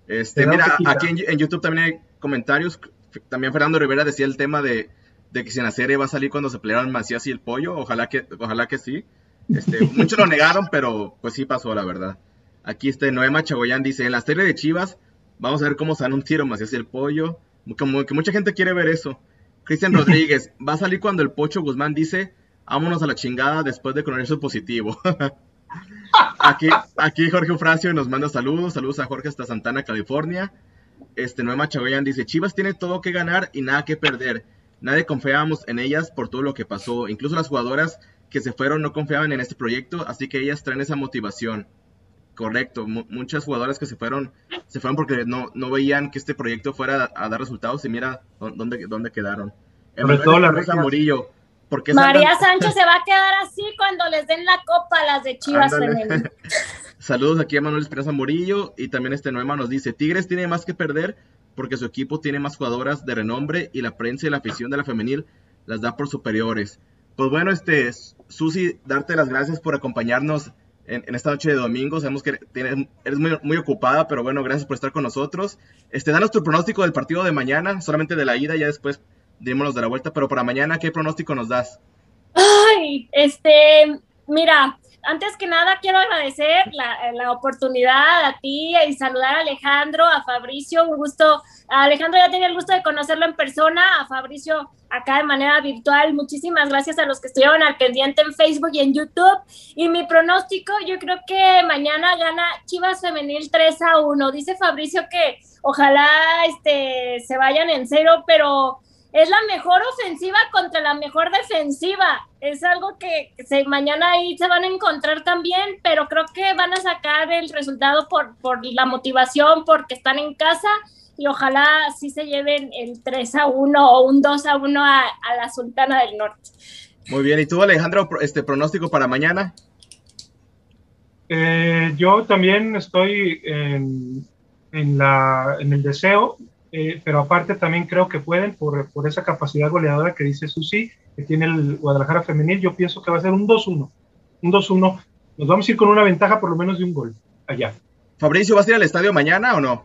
Este, 0.08 0.46
mira, 0.46 0.76
aquí 0.86 1.08
en, 1.08 1.38
YouTube 1.38 1.60
también 1.60 1.84
hay 1.84 1.92
comentarios. 2.18 2.80
También 3.28 3.52
Fernando 3.52 3.78
Rivera 3.78 4.04
decía 4.04 4.26
el 4.26 4.36
tema 4.36 4.62
de, 4.62 4.90
que 5.32 5.50
si 5.50 5.58
en 5.58 5.64
la 5.64 5.70
serie 5.70 5.96
va 5.96 6.06
a 6.06 6.08
salir 6.08 6.30
cuando 6.30 6.50
se 6.50 6.58
pelearon 6.58 6.90
Macías 6.90 7.26
y 7.26 7.30
el 7.30 7.40
pollo. 7.40 7.76
Ojalá 7.76 8.08
que, 8.08 8.26
ojalá 8.38 8.66
que 8.66 8.78
sí. 8.78 9.04
Este, 9.48 9.80
muchos 9.92 10.18
lo 10.18 10.26
negaron, 10.26 10.68
pero 10.70 11.16
pues 11.20 11.34
sí 11.34 11.44
pasó, 11.44 11.74
la 11.74 11.84
verdad. 11.84 12.18
Aquí 12.64 12.88
este 12.88 13.10
Noema 13.12 13.42
Chagoyán 13.42 13.82
dice, 13.82 14.04
en 14.04 14.12
la 14.12 14.20
serie 14.20 14.44
de 14.44 14.54
Chivas, 14.54 14.98
vamos 15.38 15.62
a 15.62 15.64
ver 15.64 15.76
cómo 15.76 15.94
se 15.94 16.04
dan 16.04 16.12
un 16.12 16.22
tiro 16.22 16.46
Macías 16.46 16.72
y 16.72 16.76
el 16.76 16.86
pollo. 16.86 17.38
Como 17.78 18.04
que 18.04 18.14
mucha 18.14 18.32
gente 18.32 18.54
quiere 18.54 18.72
ver 18.72 18.88
eso. 18.88 19.18
Cristian 19.64 19.92
Rodríguez, 19.92 20.52
va 20.66 20.74
a 20.74 20.78
salir 20.78 21.00
cuando 21.00 21.22
el 21.22 21.32
Pocho 21.32 21.62
Guzmán 21.62 21.94
dice, 21.94 22.34
vámonos 22.66 23.02
a 23.02 23.06
la 23.06 23.14
chingada 23.14 23.62
después 23.62 23.94
de 23.94 24.04
conocer 24.04 24.26
su 24.26 24.40
positivo. 24.40 24.98
Aquí, 26.38 26.68
aquí 26.98 27.30
Jorge 27.30 27.52
Ofracio 27.52 27.94
nos 27.94 28.06
manda 28.06 28.28
saludos, 28.28 28.74
saludos 28.74 28.98
a 28.98 29.06
Jorge 29.06 29.28
hasta 29.28 29.46
Santana, 29.46 29.84
California. 29.84 30.52
Este 31.16 31.42
Noema 31.42 31.68
Chagoyan 31.68 32.04
dice, 32.04 32.26
Chivas 32.26 32.54
tiene 32.54 32.74
todo 32.74 33.00
que 33.00 33.12
ganar 33.12 33.48
y 33.54 33.62
nada 33.62 33.86
que 33.86 33.96
perder. 33.96 34.44
Nadie 34.82 35.06
confiábamos 35.06 35.66
en 35.68 35.78
ellas 35.78 36.10
por 36.10 36.28
todo 36.28 36.42
lo 36.42 36.52
que 36.52 36.66
pasó. 36.66 37.08
Incluso 37.08 37.36
las 37.36 37.48
jugadoras 37.48 38.00
que 38.32 38.40
se 38.40 38.52
fueron 38.52 38.82
no 38.82 38.92
confiaban 38.92 39.32
en 39.32 39.40
este 39.40 39.54
proyecto, 39.54 40.04
así 40.08 40.28
que 40.28 40.40
ellas 40.40 40.64
traen 40.64 40.80
esa 40.80 40.96
motivación. 40.96 41.68
Correcto, 42.34 42.86
muchas 42.86 43.44
jugadoras 43.44 43.78
que 43.78 43.84
se 43.84 43.94
fueron, 43.94 44.32
se 44.66 44.80
fueron 44.80 44.96
porque 44.96 45.24
no, 45.26 45.50
no 45.54 45.70
veían 45.70 46.10
que 46.10 46.18
este 46.18 46.34
proyecto 46.34 46.72
fuera 46.72 47.12
a, 47.14 47.28
dar 47.28 47.38
resultados 47.38 47.84
y 47.84 47.90
mira 47.90 48.22
dónde, 48.40 48.86
dónde 48.88 49.12
quedaron. 49.12 49.52
Sobre 49.94 50.16
todo 50.16 50.40
la 50.40 50.50
Rosa 50.50 50.74
Murillo, 50.76 51.30
María 51.94 52.34
Sánchez 52.36 52.74
se 52.74 52.84
va 52.84 52.96
a 52.96 53.04
quedar 53.04 53.34
así 53.42 53.62
cuando 53.76 54.04
les 54.10 54.26
den 54.26 54.44
la 54.44 54.62
copa 54.66 54.98
a 55.00 55.04
las 55.04 55.24
de 55.24 55.38
Chivas 55.38 55.72
Saludos 56.98 57.40
aquí 57.40 57.56
a 57.56 57.60
Manuel 57.60 57.82
Esperanza 57.82 58.12
Murillo 58.12 58.74
y 58.76 58.88
también 58.88 59.12
este 59.12 59.32
Noema 59.32 59.56
nos 59.56 59.68
dice, 59.68 59.92
Tigres 59.92 60.28
tiene 60.28 60.46
más 60.46 60.64
que 60.64 60.74
perder 60.74 61.16
porque 61.54 61.76
su 61.76 61.84
equipo 61.84 62.20
tiene 62.20 62.38
más 62.38 62.56
jugadoras 62.56 63.04
de 63.04 63.14
renombre 63.14 63.70
y 63.72 63.82
la 63.82 63.96
prensa 63.96 64.26
y 64.26 64.30
la 64.30 64.38
afición 64.38 64.70
de 64.70 64.78
la 64.78 64.84
femenil 64.84 65.26
las 65.66 65.80
da 65.80 65.96
por 65.96 66.08
superiores. 66.08 66.78
Pues 67.16 67.30
bueno, 67.30 67.50
este, 67.50 67.90
Susi, 68.28 68.78
darte 68.84 69.16
las 69.16 69.28
gracias 69.28 69.60
por 69.60 69.74
acompañarnos 69.74 70.52
en, 70.86 71.14
esta 71.14 71.30
noche 71.30 71.50
de 71.50 71.56
domingo. 71.56 72.00
Sabemos 72.00 72.22
que 72.22 72.38
eres 72.54 73.18
muy, 73.18 73.38
muy, 73.42 73.56
ocupada, 73.56 74.08
pero 74.08 74.22
bueno, 74.22 74.42
gracias 74.42 74.66
por 74.66 74.74
estar 74.74 74.92
con 74.92 75.02
nosotros. 75.02 75.58
Este, 75.90 76.10
danos 76.10 76.30
tu 76.30 76.42
pronóstico 76.42 76.82
del 76.82 76.92
partido 76.92 77.22
de 77.24 77.32
mañana, 77.32 77.80
solamente 77.80 78.16
de 78.16 78.24
la 78.24 78.36
ida, 78.36 78.56
ya 78.56 78.66
después 78.66 79.00
dimos 79.40 79.74
de 79.74 79.80
la 79.80 79.88
vuelta, 79.88 80.12
pero 80.12 80.28
para 80.28 80.44
mañana, 80.44 80.78
¿qué 80.78 80.90
pronóstico 80.90 81.34
nos 81.34 81.48
das? 81.48 81.80
Ay, 82.34 83.08
este, 83.12 84.00
mira, 84.26 84.78
antes 85.04 85.36
que 85.36 85.46
nada 85.46 85.78
quiero 85.80 85.98
agradecer 85.98 86.70
la, 86.72 87.32
oportunidad 87.32 88.24
a 88.24 88.38
ti 88.40 88.74
y 88.86 88.92
saludar 88.94 89.36
a 89.36 89.40
Alejandro, 89.40 90.04
a 90.06 90.22
Fabricio, 90.22 90.84
un 90.88 90.96
gusto. 90.96 91.42
Alejandro 91.68 92.18
ya 92.18 92.30
tenía 92.30 92.48
el 92.48 92.54
gusto 92.54 92.72
de 92.72 92.82
conocerlo 92.82 93.26
en 93.26 93.34
persona, 93.34 94.00
a 94.00 94.06
Fabricio 94.06 94.70
acá 94.90 95.18
de 95.18 95.24
manera 95.24 95.60
virtual. 95.60 96.14
Muchísimas 96.14 96.68
gracias 96.68 96.98
a 96.98 97.06
los 97.06 97.20
que 97.20 97.28
estuvieron 97.28 97.62
al 97.62 97.76
pendiente 97.78 98.22
en 98.22 98.34
Facebook 98.34 98.70
y 98.72 98.80
en 98.80 98.94
YouTube. 98.94 99.40
Y 99.74 99.88
mi 99.88 100.06
pronóstico, 100.06 100.72
yo 100.86 100.98
creo 100.98 101.18
que 101.26 101.62
mañana 101.66 102.16
gana 102.16 102.44
Chivas 102.66 103.00
Femenil 103.00 103.50
3 103.50 103.82
a 103.82 104.00
1. 104.00 104.32
Dice 104.32 104.56
Fabricio 104.56 105.02
que 105.10 105.40
ojalá 105.62 106.06
este, 106.48 107.20
se 107.26 107.36
vayan 107.38 107.70
en 107.70 107.88
cero, 107.88 108.24
pero 108.26 108.80
es 109.12 109.28
la 109.28 109.36
mejor 109.46 109.82
ofensiva 109.92 110.38
contra 110.50 110.80
la 110.80 110.94
mejor 110.94 111.30
defensiva. 111.30 112.26
Es 112.40 112.64
algo 112.64 112.96
que 112.98 113.34
se, 113.44 113.64
mañana 113.64 114.12
ahí 114.12 114.36
se 114.38 114.48
van 114.48 114.64
a 114.64 114.68
encontrar 114.68 115.22
también, 115.22 115.80
pero 115.82 116.08
creo 116.08 116.24
que 116.32 116.54
van 116.54 116.72
a 116.72 116.76
sacar 116.76 117.30
el 117.30 117.50
resultado 117.50 118.08
por, 118.08 118.34
por 118.36 118.64
la 118.64 118.86
motivación, 118.86 119.64
porque 119.64 119.94
están 119.94 120.18
en 120.18 120.34
casa 120.34 120.68
y 121.18 121.26
ojalá 121.26 121.66
sí 121.98 122.08
se 122.08 122.24
lleven 122.24 122.70
el 122.72 123.02
3 123.02 123.34
a 123.34 123.46
1 123.46 123.90
o 123.90 124.08
un 124.08 124.22
2 124.22 124.46
a 124.46 124.56
1 124.56 124.84
a, 124.84 125.04
la 125.36 125.50
Sultana 125.50 126.04
del 126.04 126.16
Norte. 126.16 126.50
Muy 127.08 127.22
bien, 127.22 127.38
¿y 127.38 127.46
tú 127.46 127.62
Alejandro, 127.62 128.08
este 128.20 128.42
pronóstico 128.42 128.90
para 128.90 129.06
mañana? 129.06 129.54
Eh, 131.28 131.92
yo 131.96 132.24
también 132.24 132.76
estoy 132.76 133.42
en, 133.44 134.26
en, 134.72 134.98
la, 134.98 135.56
en 135.60 135.72
el 135.72 135.82
deseo 135.82 136.38
eh, 136.72 137.00
pero 137.04 137.20
aparte 137.20 137.54
también 137.54 137.86
creo 137.86 138.08
que 138.08 138.18
pueden, 138.18 138.54
por, 138.54 138.90
por, 138.90 139.06
esa 139.06 139.22
capacidad 139.22 139.68
goleadora 139.68 140.14
que 140.14 140.24
dice 140.24 140.48
Susi, 140.48 140.90
que 141.14 141.22
tiene 141.22 141.44
el 141.44 141.76
Guadalajara 141.76 142.22
femenil, 142.22 142.60
yo 142.60 142.74
pienso 142.74 143.02
que 143.02 143.10
va 143.10 143.18
a 143.18 143.20
ser 143.20 143.32
un 143.32 143.46
2-1, 143.46 143.90
un 144.40 144.52
2-1, 144.52 145.02
nos 145.36 145.48
vamos 145.48 145.68
a 145.68 145.70
ir 145.70 145.76
con 145.76 145.88
una 145.88 146.02
ventaja 146.02 146.40
por 146.40 146.48
lo 146.48 146.56
menos 146.56 146.78
de 146.78 146.84
un 146.84 146.94
gol 146.94 147.14
allá. 147.46 147.74
Fabricio, 148.18 148.56
¿vas 148.56 148.66
a 148.66 148.70
ir 148.70 148.76
al 148.76 148.82
estadio 148.82 149.12
mañana 149.12 149.54
o 149.54 149.60
no? 149.60 149.84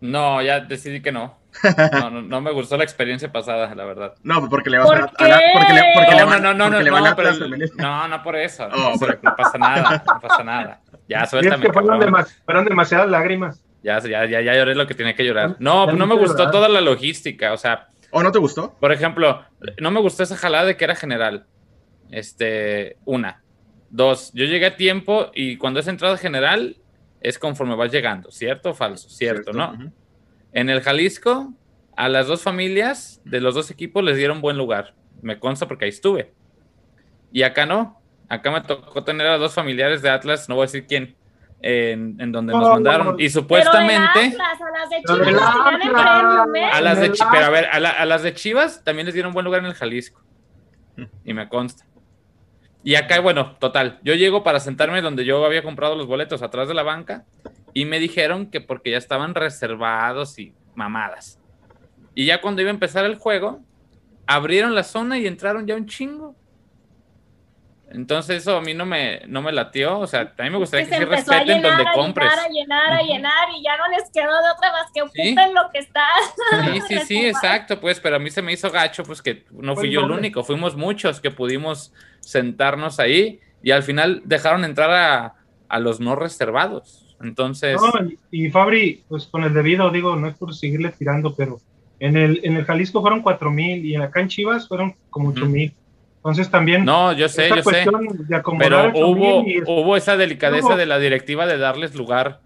No, 0.00 0.40
ya 0.40 0.60
decidí 0.60 1.02
que 1.02 1.10
no. 1.10 1.36
No, 1.92 2.10
no, 2.10 2.40
me 2.40 2.52
gustó 2.52 2.76
la 2.76 2.84
experiencia 2.84 3.32
pasada, 3.32 3.74
la 3.74 3.84
verdad. 3.84 4.14
No, 4.22 4.48
porque 4.48 4.70
le 4.70 4.78
vas 4.78 4.90
a, 4.90 5.04
a, 5.04 5.08
porque 5.08 5.72
le, 5.72 5.82
porque 5.94 6.14
no, 6.14 6.26
no, 6.26 6.38
no, 6.38 6.70
no, 6.70 6.82
no, 6.82 7.00
no, 7.00 7.16
pero, 7.16 7.32
no, 7.76 8.06
no 8.06 8.22
por 8.22 8.36
eso. 8.36 8.68
Oh, 8.72 8.94
no, 9.22 9.36
pasa 9.36 9.58
nada, 9.58 10.04
no 10.06 10.20
pasa 10.20 10.44
nada. 10.44 10.80
Ya, 11.08 11.26
suéltame. 11.26 11.56
Es 11.56 11.62
que 11.62 11.72
fueron, 11.72 12.26
fueron 12.44 12.64
demasiadas 12.64 13.08
lágrimas. 13.08 13.64
Ya, 13.82 14.00
ya, 14.00 14.26
ya, 14.26 14.40
ya 14.40 14.54
lloré 14.54 14.74
lo 14.74 14.86
que 14.86 14.94
tenía 14.94 15.14
que 15.14 15.24
llorar. 15.24 15.56
No, 15.58 15.92
no 15.92 16.06
me 16.06 16.16
gustó 16.16 16.50
toda 16.50 16.68
la 16.68 16.80
logística, 16.80 17.52
o 17.52 17.56
sea. 17.56 17.88
¿O 18.10 18.22
no 18.22 18.32
te 18.32 18.38
gustó? 18.38 18.74
Por 18.80 18.92
ejemplo, 18.92 19.44
no 19.80 19.90
me 19.90 20.00
gustó 20.00 20.22
esa 20.22 20.36
jalada 20.36 20.64
de 20.64 20.76
que 20.76 20.84
era 20.84 20.96
general. 20.96 21.46
Este, 22.10 22.96
una. 23.04 23.42
Dos, 23.90 24.32
yo 24.34 24.44
llegué 24.44 24.66
a 24.66 24.76
tiempo 24.76 25.30
y 25.34 25.56
cuando 25.56 25.80
es 25.80 25.88
entrada 25.88 26.16
general 26.16 26.76
es 27.20 27.38
conforme 27.38 27.74
vas 27.74 27.90
llegando, 27.90 28.30
¿cierto 28.30 28.70
o 28.70 28.74
falso? 28.74 29.08
Cierto, 29.08 29.52
¿no? 29.52 29.92
En 30.52 30.70
el 30.70 30.82
Jalisco, 30.82 31.52
a 31.96 32.08
las 32.08 32.26
dos 32.26 32.42
familias 32.42 33.20
de 33.24 33.40
los 33.40 33.54
dos 33.54 33.70
equipos 33.70 34.04
les 34.04 34.16
dieron 34.16 34.40
buen 34.40 34.56
lugar. 34.56 34.94
Me 35.22 35.38
consta 35.38 35.66
porque 35.66 35.86
ahí 35.86 35.90
estuve. 35.90 36.32
Y 37.32 37.42
acá 37.42 37.66
no. 37.66 38.00
Acá 38.28 38.50
me 38.50 38.60
tocó 38.60 39.04
tener 39.04 39.26
a 39.26 39.38
dos 39.38 39.54
familiares 39.54 40.02
de 40.02 40.10
Atlas, 40.10 40.48
no 40.48 40.54
voy 40.54 40.64
a 40.64 40.66
decir 40.66 40.86
quién, 40.86 41.16
en, 41.60 42.32
donde 42.32 42.52
nos 42.52 42.68
mandaron. 42.68 43.20
Y 43.20 43.30
supuestamente. 43.30 44.36
a 46.72 46.80
las 46.80 47.00
de 47.00 47.12
Chivas, 47.12 47.30
pero 47.32 47.46
a 47.46 47.50
ver, 47.50 47.66
a, 47.66 48.04
las 48.04 48.22
de 48.22 48.34
Chivas 48.34 48.84
también 48.84 49.06
les 49.06 49.14
dieron 49.14 49.32
buen 49.32 49.44
lugar 49.44 49.60
en 49.60 49.66
el 49.66 49.74
Jalisco. 49.74 50.22
Y 51.24 51.34
me 51.34 51.48
consta. 51.48 51.84
Y 52.82 52.94
acá, 52.94 53.20
bueno, 53.20 53.56
total. 53.56 53.98
Yo 54.02 54.14
llego 54.14 54.42
para 54.42 54.60
sentarme 54.60 55.02
donde 55.02 55.24
yo 55.24 55.44
había 55.44 55.62
comprado 55.62 55.96
los 55.96 56.06
boletos 56.06 56.42
atrás 56.42 56.68
de 56.68 56.74
la 56.74 56.82
banca. 56.82 57.24
Y 57.74 57.84
me 57.84 57.98
dijeron 57.98 58.50
que 58.50 58.60
porque 58.60 58.92
ya 58.92 58.98
estaban 58.98 59.34
reservados 59.34 60.38
y 60.38 60.54
mamadas. 60.74 61.38
Y 62.14 62.26
ya 62.26 62.40
cuando 62.40 62.62
iba 62.62 62.70
a 62.70 62.74
empezar 62.74 63.04
el 63.04 63.16
juego, 63.16 63.60
abrieron 64.26 64.74
la 64.74 64.84
zona 64.84 65.18
y 65.18 65.26
entraron 65.26 65.66
ya 65.66 65.74
un 65.74 65.86
chingo. 65.86 66.34
Entonces 67.90 68.42
eso 68.42 68.58
a 68.58 68.60
mí 68.60 68.74
no 68.74 68.84
me, 68.84 69.22
no 69.28 69.40
me 69.40 69.50
latió, 69.50 69.98
o 69.98 70.06
sea, 70.06 70.34
a 70.36 70.42
mí 70.42 70.50
me 70.50 70.58
gustaría 70.58 70.86
que, 70.86 70.98
sí 70.98 71.04
respeten 71.04 71.62
donde 71.62 71.84
compres. 71.94 72.30
A 72.30 72.48
llenar, 72.48 72.92
a 72.92 73.02
llenar, 73.02 73.48
y 73.58 73.62
ya 73.62 73.78
no 73.78 73.88
les 73.88 74.10
quedó 74.10 74.30
de 74.30 74.50
otra 74.54 74.72
más 74.72 74.90
que 74.92 75.02
ocupen 75.02 75.54
lo 75.54 75.70
que 75.72 75.78
está. 75.78 76.04
Sí, 76.64 76.80
sí, 76.88 76.98
sí, 77.06 77.26
exacto, 77.26 77.80
pues, 77.80 77.98
pero 77.98 78.16
a 78.16 78.18
mí 78.18 78.30
se 78.30 78.42
me 78.42 78.52
hizo 78.52 78.70
gacho, 78.70 79.04
pues 79.04 79.22
que 79.22 79.46
no 79.50 79.74
fui 79.74 79.90
yo 79.90 80.00
el 80.00 80.10
único, 80.10 80.44
fuimos 80.44 80.76
muchos 80.76 81.20
que 81.20 81.30
pudimos 81.30 81.92
sentarnos 82.20 83.00
ahí 83.00 83.40
y 83.62 83.70
al 83.70 83.82
final 83.82 84.20
dejaron 84.26 84.64
entrar 84.64 84.90
a, 84.90 85.34
a 85.68 85.78
los 85.78 85.98
no 85.98 86.14
reservados. 86.14 87.16
Entonces... 87.22 87.80
y, 88.30 88.50
Fabri, 88.50 89.02
pues 89.08 89.26
con 89.26 89.44
el 89.44 89.54
debido, 89.54 89.90
digo, 89.90 90.14
no 90.14 90.28
es 90.28 90.36
por 90.36 90.54
seguirle 90.54 90.90
tirando, 90.90 91.34
pero 91.34 91.58
en 92.00 92.16
el, 92.16 92.40
en 92.44 92.56
el 92.56 92.64
Jalisco 92.64 93.00
fueron 93.00 93.22
cuatro 93.22 93.50
mil 93.50 93.84
y 93.84 93.96
acá 93.96 94.20
en 94.20 94.28
Chivas 94.28 94.68
fueron 94.68 94.94
como 95.10 95.30
ocho 95.30 95.46
mil. 95.46 95.72
Entonces 96.18 96.50
también. 96.50 96.84
No, 96.84 97.12
yo 97.12 97.28
sé, 97.28 97.48
yo 97.48 97.62
sé. 97.62 97.86
Pero 98.58 98.92
hubo, 98.94 99.44
hubo 99.66 99.96
esa 99.96 100.16
delicadeza 100.16 100.76
de 100.76 100.86
la 100.86 100.98
directiva 100.98 101.46
de 101.46 101.58
darles 101.58 101.94
lugar 101.94 102.40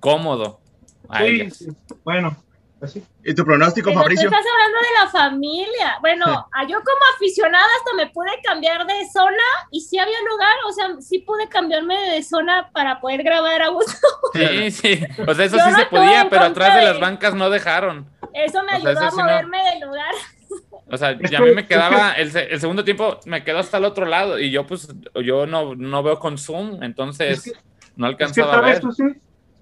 cómodo 0.00 0.60
a 1.08 1.18
sí, 1.18 1.68
bueno, 2.04 2.36
así. 2.80 3.02
¿Y 3.24 3.34
tu 3.34 3.44
pronóstico, 3.44 3.92
Fabricio? 3.92 4.28
Estás 4.28 4.44
hablando 4.52 4.78
de 4.78 5.04
la 5.04 5.10
familia. 5.10 5.96
Bueno, 6.00 6.48
yo 6.68 6.78
como 6.78 7.00
aficionada 7.14 7.66
hasta 7.78 7.96
me 7.96 8.08
pude 8.08 8.30
cambiar 8.42 8.86
de 8.86 9.08
zona 9.12 9.42
y 9.70 9.80
sí 9.80 9.98
había 9.98 10.18
lugar, 10.28 10.54
o 10.68 10.72
sea, 10.72 10.88
sí 11.00 11.20
pude 11.20 11.48
cambiarme 11.48 11.98
de 12.10 12.22
zona 12.22 12.70
para 12.72 13.00
poder 13.00 13.22
grabar 13.22 13.62
a 13.62 13.68
gusto. 13.68 13.92
Sí, 14.34 14.70
sí. 14.70 15.00
O 15.26 15.34
sea, 15.34 15.46
eso 15.46 15.56
sí 15.56 15.74
se 15.74 15.86
podía, 15.86 16.28
pero 16.28 16.44
atrás 16.44 16.76
de 16.76 16.84
las 16.84 17.00
bancas 17.00 17.34
no 17.34 17.48
dejaron. 17.48 18.06
Eso 18.34 18.62
me 18.64 18.72
ayudó 18.72 19.00
a 19.00 19.10
moverme 19.10 19.58
de 19.72 19.86
lugar. 19.86 20.14
O 20.88 20.96
sea, 20.96 21.18
ya 21.30 21.38
a 21.38 21.42
mí 21.42 21.52
me 21.54 21.66
quedaba, 21.66 22.12
el, 22.12 22.30
segundo 22.30 22.84
tiempo 22.84 23.18
me 23.26 23.42
quedó 23.42 23.58
hasta 23.58 23.78
el 23.78 23.84
otro 23.84 24.06
lado 24.06 24.38
y 24.38 24.50
yo 24.50 24.66
pues, 24.66 24.88
yo 25.24 25.46
no, 25.46 25.74
no 25.74 26.02
veo 26.02 26.18
con 26.18 26.38
Zoom, 26.38 26.82
entonces 26.82 27.52
no 27.96 28.06
alcanzaba 28.06 28.58
a 28.58 28.60
ver. 28.60 28.80
Susi? 28.80 29.04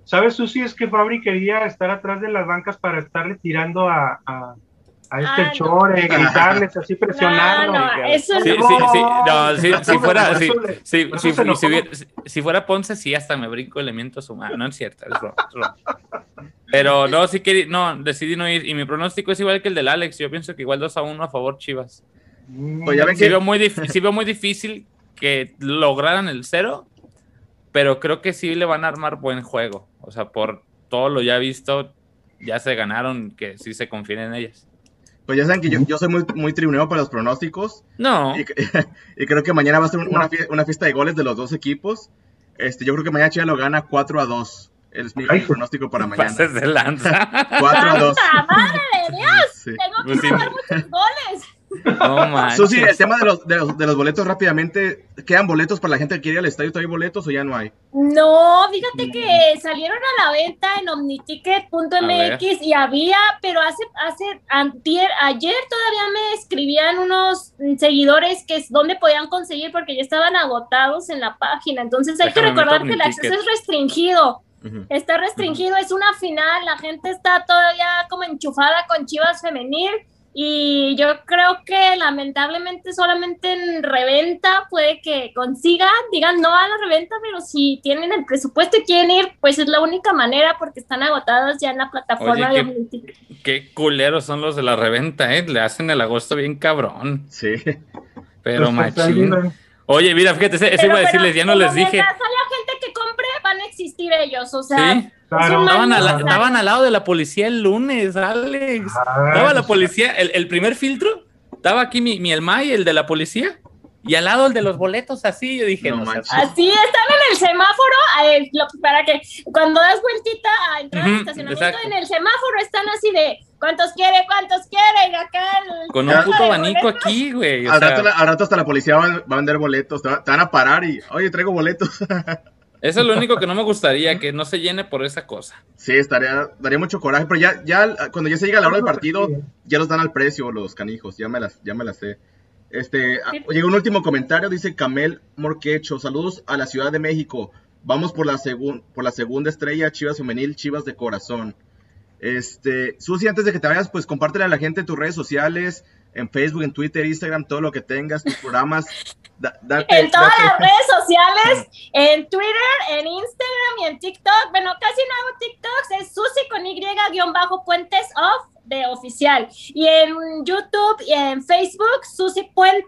¿Sabes, 0.05 0.35
Susi? 0.35 0.61
Es 0.61 0.75
que 0.75 0.89
Fabri 0.89 1.21
quería 1.21 1.65
estar 1.65 1.91
atrás 1.91 2.21
de 2.21 2.29
las 2.29 2.47
bancas 2.47 2.77
para 2.77 2.99
estarle 2.99 3.37
tirando 3.37 3.89
a, 3.89 4.21
a, 4.27 4.55
a 5.15 5.21
este 5.21 5.43
ah, 5.43 5.53
chore, 5.53 6.09
gritarles 6.09 6.77
así, 6.77 6.97
presionarlo. 6.97 7.73
No, 7.73 7.97
no, 7.97 8.05
eso 8.07 8.41
sí, 8.41 8.51
sí, 8.51 8.75
sí, 8.93 9.03
no, 9.27 9.57
si, 9.57 9.85
si 9.85 9.99
fuera, 9.99 10.39
si, 10.39 10.51
si, 10.83 11.11
si, 11.19 11.33
si, 12.27 12.43
fuera 12.43 12.67
Ponce, 12.67 12.97
sí, 12.97 13.15
hasta 13.15 13.37
me 13.37 13.47
brinco 13.47 13.79
elementos 13.79 14.29
humanos, 14.29 14.59
no 14.59 14.67
es 14.67 14.77
cierto, 14.77 15.07
es 15.07 15.13
pero 16.75 17.07
no, 17.07 17.29
sí 17.29 17.39
que 17.39 17.67
no, 17.67 17.97
decidí 18.03 18.35
no 18.35 18.49
ir. 18.49 18.67
Y 18.67 18.75
mi 18.75 18.85
pronóstico 18.85 19.31
es 19.31 19.39
igual 19.39 19.63
que 19.63 19.69
el 19.69 19.77
del 19.77 19.87
Alex. 19.87 20.19
Yo 20.19 20.29
pienso 20.29 20.57
que 20.57 20.63
igual 20.63 20.81
2 20.81 20.97
a 20.97 21.03
1 21.03 21.23
a 21.23 21.29
favor 21.29 21.59
Chivas. 21.59 22.03
Pues 22.85 22.99
ya 22.99 23.05
ven 23.05 23.17
sí, 23.17 23.29
veo 23.29 23.41
muy 23.41 23.71
sí 23.71 24.01
veo 24.01 24.11
muy 24.11 24.25
difícil 24.25 24.87
que 25.15 25.55
lograran 25.61 26.27
el 26.27 26.45
cero, 26.45 26.89
pero 27.71 28.01
creo 28.01 28.21
que 28.21 28.33
sí 28.33 28.57
le 28.57 28.65
van 28.65 28.85
a 28.85 28.89
armar 28.89 29.21
buen 29.21 29.43
juego. 29.43 29.87
O 30.01 30.11
sea, 30.11 30.31
por 30.31 30.65
todo 30.89 31.09
lo 31.09 31.23
ya 31.23 31.39
visto, 31.39 31.93
ya 32.41 32.59
se 32.59 32.75
ganaron 32.75 33.31
que 33.31 33.57
sí 33.57 33.73
se 33.73 33.89
confíen 33.89 34.19
en 34.19 34.35
ellas. 34.35 34.67
Pues 35.27 35.39
ya 35.39 35.47
saben 35.47 35.61
que 35.61 35.71
yo, 35.71 35.81
yo 35.87 35.97
soy 35.97 36.09
muy, 36.09 36.25
muy 36.35 36.53
tribunero 36.53 36.89
para 36.89 37.01
los 37.01 37.11
pronósticos. 37.11 37.85
No. 37.97 38.35
Y, 38.39 38.45
creo 39.27 39.43
que 39.43 39.53
mañana 39.53 39.79
va 39.79 39.87
a 39.87 39.89
ser 39.89 40.01
una, 40.01 40.29
una, 40.51 40.65
fiesta 40.65 40.87
de 40.87 40.93
goles 40.93 41.17
de 41.17 41.25
los 41.25 41.37
dos 41.37 41.53
equipos. 41.53 42.11
Este, 42.59 42.85
yo 42.85 42.93
creo 42.93 43.05
que 43.05 43.11
mañana 43.11 43.31
Chivas 43.31 43.47
lo 43.47 43.57
gana 43.57 43.83
4 43.83 44.21
a 44.21 44.27
2. 44.27 44.71
Es 44.93 45.17
mi 45.17 45.27
pronóstico 45.27 45.91
para 45.91 46.07
mañana. 46.07 46.31
Pases 46.31 46.55
de 46.55 46.67
lanza. 46.67 47.29
4 47.59 47.91
a 47.91 47.99
2. 47.99 48.17
¡Madre 48.49 48.81
de 48.93 49.17
Dios! 49.17 49.45
Sí. 49.55 49.75
Tengo 49.77 50.21
que 50.21 50.29
pues 50.29 50.33
muchos 50.33 50.91
goles. 50.91 51.54
No. 51.85 52.51
Susi, 52.57 52.81
el 52.81 52.97
tema 52.97 53.19
de 53.19 53.25
los, 53.25 53.47
de, 53.47 53.57
los, 53.57 53.79
de 53.79 53.87
los 53.87 53.97
boletos 53.97 54.27
rápidamente, 54.27 55.09
¿quedan 55.27 55.47
boletos 55.47 55.81
para 55.81 55.93
la 55.93 55.99
gente 55.99 56.17
que 56.17 56.21
quiere 56.21 56.35
ir 56.35 56.39
al 56.41 56.47
estadio? 56.47 56.71
¿Todavía 56.71 56.87
hay 56.87 56.91
boletos 56.91 57.27
o 57.27 57.31
ya 57.31 57.45
no 57.45 57.57
hay? 57.57 57.73
No, 57.93 58.69
fíjate 58.71 59.11
que 59.11 59.61
salieron 59.61 59.99
a 59.99 60.25
la 60.25 60.33
venta 60.33 60.69
en 60.81 60.89
omniticket.mx 60.89 62.63
y 62.63 62.73
había, 62.73 63.19
pero 63.41 63.61
hace, 63.61 63.85
hace 64.07 64.25
antier, 64.49 65.09
ayer 65.23 65.55
todavía 65.71 66.13
me 66.13 66.35
escribían 66.35 66.99
unos 66.99 67.55
seguidores 67.79 68.45
que 68.47 68.57
es 68.57 68.71
donde 68.71 68.97
podían 68.97 69.29
conseguir 69.29 69.73
porque 69.73 69.97
ya 69.97 70.03
estaban 70.03 70.37
agotados 70.37 71.11
en 71.11 71.21
la 71.21 71.37
página. 71.39 71.83
Entonces 71.83 72.21
hay 72.21 72.29
Déjame 72.29 72.49
que 72.49 72.55
recordar 72.55 72.83
que 72.87 72.93
el 72.93 73.01
acceso 73.01 73.35
es 73.35 73.45
restringido. 73.47 74.43
Está 74.89 75.19
restringido, 75.19 75.77
es 75.77 75.93
una 75.93 76.15
final, 76.15 76.65
la 76.65 76.79
gente 76.79 77.11
está 77.11 77.45
todavía 77.47 78.07
como 78.09 78.23
enchufada 78.23 78.87
con 78.89 79.05
Chivas 79.05 79.43
Femenil 79.43 79.91
y 80.37 80.97
yo 80.99 81.07
creo 81.27 81.59
que 81.65 81.95
lamentablemente 81.97 82.93
solamente 82.93 83.53
en 83.53 83.83
reventa 83.85 84.67
puede 84.69 85.01
que 85.01 85.33
consigan, 85.35 85.89
digan 86.11 86.41
no 86.41 86.53
a 86.53 86.67
la 86.69 86.77
reventa, 86.83 87.15
pero 87.23 87.41
si 87.41 87.79
tienen 87.83 88.13
el 88.13 88.25
presupuesto 88.25 88.77
y 88.79 88.83
quieren 88.83 89.11
ir, 89.13 89.33
pues 89.41 89.59
es 89.61 89.69
la 89.69 89.81
única 89.81 90.13
manera 90.13 90.57
porque 90.59 90.81
están 90.81 91.03
agotadas 91.05 91.59
ya 91.61 91.71
en 91.71 91.79
la 91.79 91.91
plataforma 91.91 92.51
Oye, 92.51 92.65
de 92.65 92.89
qué-. 92.91 93.15
Qué 93.45 93.73
culeros 93.75 94.25
son 94.25 94.41
los 94.41 94.57
de 94.57 94.63
la 94.65 94.75
reventa, 94.75 95.35
¿eh? 95.37 95.47
Le 95.47 95.61
hacen 95.61 95.89
el 95.91 96.01
agosto 96.01 96.35
bien 96.35 96.57
cabrón. 96.57 97.27
Sí. 97.31 97.55
Pero 98.43 98.73
machín. 98.73 99.33
Oye, 99.87 100.15
mira, 100.15 100.35
fíjate, 100.35 100.57
ese- 100.57 100.69
eso 100.69 100.77
Pero- 100.79 100.89
iba 100.95 100.99
a 100.99 101.03
decirles, 101.03 101.35
ya 101.35 101.45
no 101.45 101.55
les 101.55 101.75
dije. 101.75 101.91
Mientras 101.93 102.17
haya 102.17 102.57
gente 102.57 102.87
que 102.87 102.93
compre, 102.93 103.27
van 103.43 103.61
a 103.61 103.65
existir 103.85 104.11
ellos, 104.13 104.53
o 104.55 104.63
sea, 104.63 104.95
Sí, 104.95 105.11
Claro. 105.29 105.63
estaban, 105.65 105.93
al- 105.93 106.21
estaban 106.21 106.55
al 106.57 106.65
lado 106.65 106.83
de 106.85 106.91
la 106.91 107.03
policía 107.03 107.47
el 107.49 107.63
lunes, 107.63 108.15
Alex. 108.17 108.93
Ah, 108.97 109.25
Estaba 109.29 109.53
la 109.55 109.63
policía, 109.67 110.13
el, 110.13 110.31
el 110.35 110.47
primer 110.49 110.77
filtro, 110.77 111.25
estaba 111.53 111.81
aquí 111.81 112.01
mi, 112.01 112.21
mi 112.21 112.33
Elmay, 112.33 112.71
el 112.73 112.85
de 112.85 112.93
la 112.93 113.07
policía, 113.07 113.59
y 114.07 114.15
al 114.17 114.27
lado 114.27 114.47
el 114.47 114.53
de 114.53 114.63
los 114.63 114.77
boletos, 114.77 115.25
así. 115.25 115.59
Yo 115.59 115.67
dije, 115.67 115.91
No 115.91 115.97
no, 115.97 116.05
manches. 116.05 116.31
Así 116.33 116.69
están 116.69 116.85
en 117.09 117.33
el 117.33 117.37
semáforo, 117.39 117.97
eh, 118.27 118.51
lo- 118.53 118.67
para 118.81 119.03
que 119.05 119.21
cuando 119.47 119.81
das 119.81 120.01
vueltita 120.03 120.51
a 120.77 120.81
entrar 120.83 121.05
al 121.05 121.11
Ujú, 121.13 121.21
estacionamiento, 121.21 121.65
exacto. 121.65 121.87
en 121.89 121.93
el 121.95 122.07
semáforo 122.07 122.59
están 122.63 122.89
así 122.91 123.11
de 123.11 123.39
cuántos 123.59 123.93
quiere, 123.95 124.25
cuántos 124.29 124.67
quiere, 124.69 125.11
y 125.11 125.15
acá 125.17 125.41
el- 125.65 125.91
con 125.91 126.07
un 126.09 126.23
puto 126.23 126.45
abanico 126.45 126.83
boletos. 126.83 127.07
aquí, 127.07 127.33
güey. 127.33 127.67
Al 127.67 127.81
rato, 127.81 128.03
al 128.15 128.27
rato 128.27 128.45
hasta 128.45 128.57
la 128.57 128.65
policía 128.67 128.97
va, 128.97 129.09
va 129.09 129.25
a 129.33 129.37
vender 129.37 129.57
boletos, 129.59 130.01
te, 130.03 130.11
va- 130.11 130.23
te 130.23 130.31
van 130.31 130.41
a 130.41 130.51
parar 130.51 130.85
y, 130.85 131.01
oye, 131.11 131.31
traigo 131.31 131.51
boletos. 131.51 131.89
Eso 132.85 133.01
es 133.01 133.07
lo 133.07 133.17
único 133.17 133.37
que 133.39 133.47
no 133.47 133.55
me 133.55 133.63
gustaría, 133.63 134.19
que 134.19 134.33
no 134.33 134.45
se 134.45 134.61
llene 134.61 134.85
por 134.85 135.05
esa 135.05 135.27
cosa. 135.27 135.65
Sí, 135.77 135.93
estaría, 135.95 136.51
daría 136.61 136.79
mucho 136.79 137.01
coraje, 137.01 137.25
pero 137.27 137.41
ya, 137.41 137.63
ya 137.65 138.11
cuando 138.13 138.29
ya 138.29 138.37
se 138.37 138.47
llega 138.47 138.61
la 138.61 138.67
hora 138.69 138.77
del 138.77 138.85
partido, 138.85 139.27
Sí. 139.27 139.35
ya 139.65 139.79
los 139.79 139.89
dan 139.89 140.01
al 140.01 140.13
precio 140.13 140.53
los 140.53 140.75
canijos, 140.75 141.17
ya 141.17 141.29
me 141.29 141.41
las, 141.41 141.61
ya 141.65 141.73
me 141.75 141.83
las 141.85 141.97
sé. 141.97 142.19
Este, 142.71 143.21
ah, 143.25 143.31
Sí. 143.33 143.43
llega 143.51 143.67
un 143.67 143.75
último 143.75 144.03
comentario, 144.03 144.51
dice 144.51 144.75
Camel 144.75 145.23
Morquecho, 145.37 145.99
saludos 145.99 146.43
a 146.47 146.57
la 146.59 146.67
Ciudad 146.67 146.93
de 146.93 146.99
México, 146.99 147.53
vamos 147.85 148.13
por 148.13 148.27
la, 148.27 148.35
segun- 148.35 148.83
por 148.95 149.03
la 149.05 149.13
segunda 149.13 149.49
estrella, 149.49 149.91
Chivas 149.91 150.19
Femenil, 150.19 150.55
Chivas 150.55 150.85
de 150.85 150.95
Corazón. 150.95 151.55
Este, 152.21 152.97
Susi, 153.01 153.29
antes 153.29 153.45
de 153.45 153.53
que 153.53 153.61
te 153.61 153.69
vayas, 153.69 153.91
pues 153.91 154.07
compártele 154.07 154.45
a 154.45 154.49
la 154.49 154.59
gente 154.59 154.81
en 154.81 154.87
tus 154.87 154.99
redes 154.99 155.15
sociales, 155.15 155.85
en 156.15 156.31
Facebook, 156.31 156.63
en 156.63 156.73
Twitter, 156.73 157.05
Instagram, 157.07 157.45
todo 157.47 157.61
lo 157.61 157.71
que 157.73 157.81
tengas, 157.81 158.23
tus 158.25 158.37
programas. 158.37 158.87
da- 159.37 159.59
date- 159.63 159.99
en 159.99 160.11
todas 160.13 160.31
date- 160.31 160.43
las 160.45 160.59
redes 160.61 160.87
sociales, 160.87 161.69
en 161.93 162.29
Twitter, 162.31 162.55
en 162.91 163.07
Instagram 163.07 163.75
y 163.81 163.85
en 163.87 163.99
TikTok. 163.99 164.51
Bueno, 164.53 164.73
casi 164.81 165.01
no 165.09 165.15
hago 165.29 165.39
TikToks, 165.41 165.91
es 166.01 166.15
Susi 166.15 166.49
con 166.49 166.65
Y-Puentes 166.65 168.07
Off 168.17 168.47
de 168.65 168.87
oficial. 168.87 169.49
Y 169.75 169.87
en 169.89 170.15
YouTube 170.45 171.03
y 171.07 171.13
en 171.13 171.43
Facebook, 171.45 172.05
Susi 172.17 172.45
Puentes. 172.55 172.87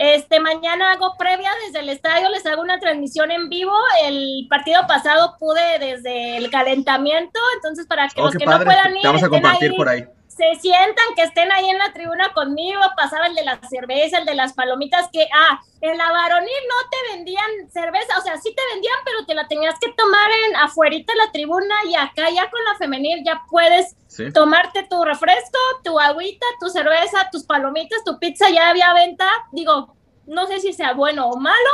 Este, 0.00 0.38
mañana 0.38 0.92
hago 0.92 1.16
previa 1.18 1.50
desde 1.66 1.80
el 1.80 1.88
estadio, 1.88 2.28
les 2.30 2.46
hago 2.46 2.62
una 2.62 2.78
transmisión 2.78 3.32
en 3.32 3.48
vivo. 3.48 3.74
El 4.04 4.46
partido 4.48 4.86
pasado 4.86 5.36
pude 5.40 5.78
desde 5.80 6.36
el 6.36 6.50
calentamiento, 6.52 7.40
entonces 7.56 7.84
para 7.86 8.08
que 8.08 8.20
Oh, 8.20 8.26
los 8.26 8.34
que 8.36 8.44
padre, 8.44 8.60
no 8.60 8.64
puedan 8.64 8.94
ir, 8.96 9.02
te 9.02 9.08
vamos 9.08 9.22
a 9.24 9.28
compartir 9.28 9.70
ahí 9.72 9.76
por 9.76 9.88
ahí. 9.88 10.04
Se 10.38 10.54
sientan, 10.60 11.04
que 11.16 11.22
estén 11.24 11.50
ahí 11.52 11.68
en 11.68 11.78
la 11.78 11.92
tribuna 11.92 12.32
conmigo, 12.32 12.80
pasaba 12.96 13.26
el 13.26 13.34
de 13.34 13.44
la 13.44 13.58
cerveza, 13.68 14.18
el 14.18 14.24
de 14.24 14.36
las 14.36 14.52
palomitas, 14.54 15.08
que, 15.12 15.28
ah, 15.34 15.60
en 15.80 15.98
la 15.98 16.10
varonil 16.12 16.62
no 16.68 16.88
te 16.90 17.12
vendían 17.16 17.70
cerveza, 17.70 18.16
o 18.18 18.22
sea, 18.22 18.36
sí 18.38 18.54
te 18.54 18.62
vendían, 18.72 18.94
pero 19.04 19.26
te 19.26 19.34
la 19.34 19.48
tenías 19.48 19.74
que 19.80 19.92
tomar 19.92 20.30
en 20.48 20.56
afuerita 20.56 21.12
de 21.12 21.18
la 21.18 21.32
tribuna 21.32 21.74
y 21.88 21.96
acá 21.96 22.30
ya 22.30 22.48
con 22.48 22.64
la 22.64 22.76
femenil 22.78 23.22
ya 23.24 23.42
puedes 23.50 23.96
Sí. 24.06 24.32
tomarte 24.32 24.84
tu 24.84 25.04
refresco, 25.04 25.58
tu 25.84 25.98
agüita, 26.00 26.46
tu 26.60 26.68
cerveza, 26.70 27.28
tus 27.30 27.44
palomitas, 27.44 28.02
tu 28.04 28.18
pizza, 28.18 28.48
ya 28.48 28.70
había 28.70 28.94
venta, 28.94 29.28
digo, 29.52 29.96
no 30.26 30.46
sé 30.46 30.60
si 30.60 30.72
sea 30.72 30.92
bueno 30.94 31.28
o 31.28 31.36
malo, 31.36 31.70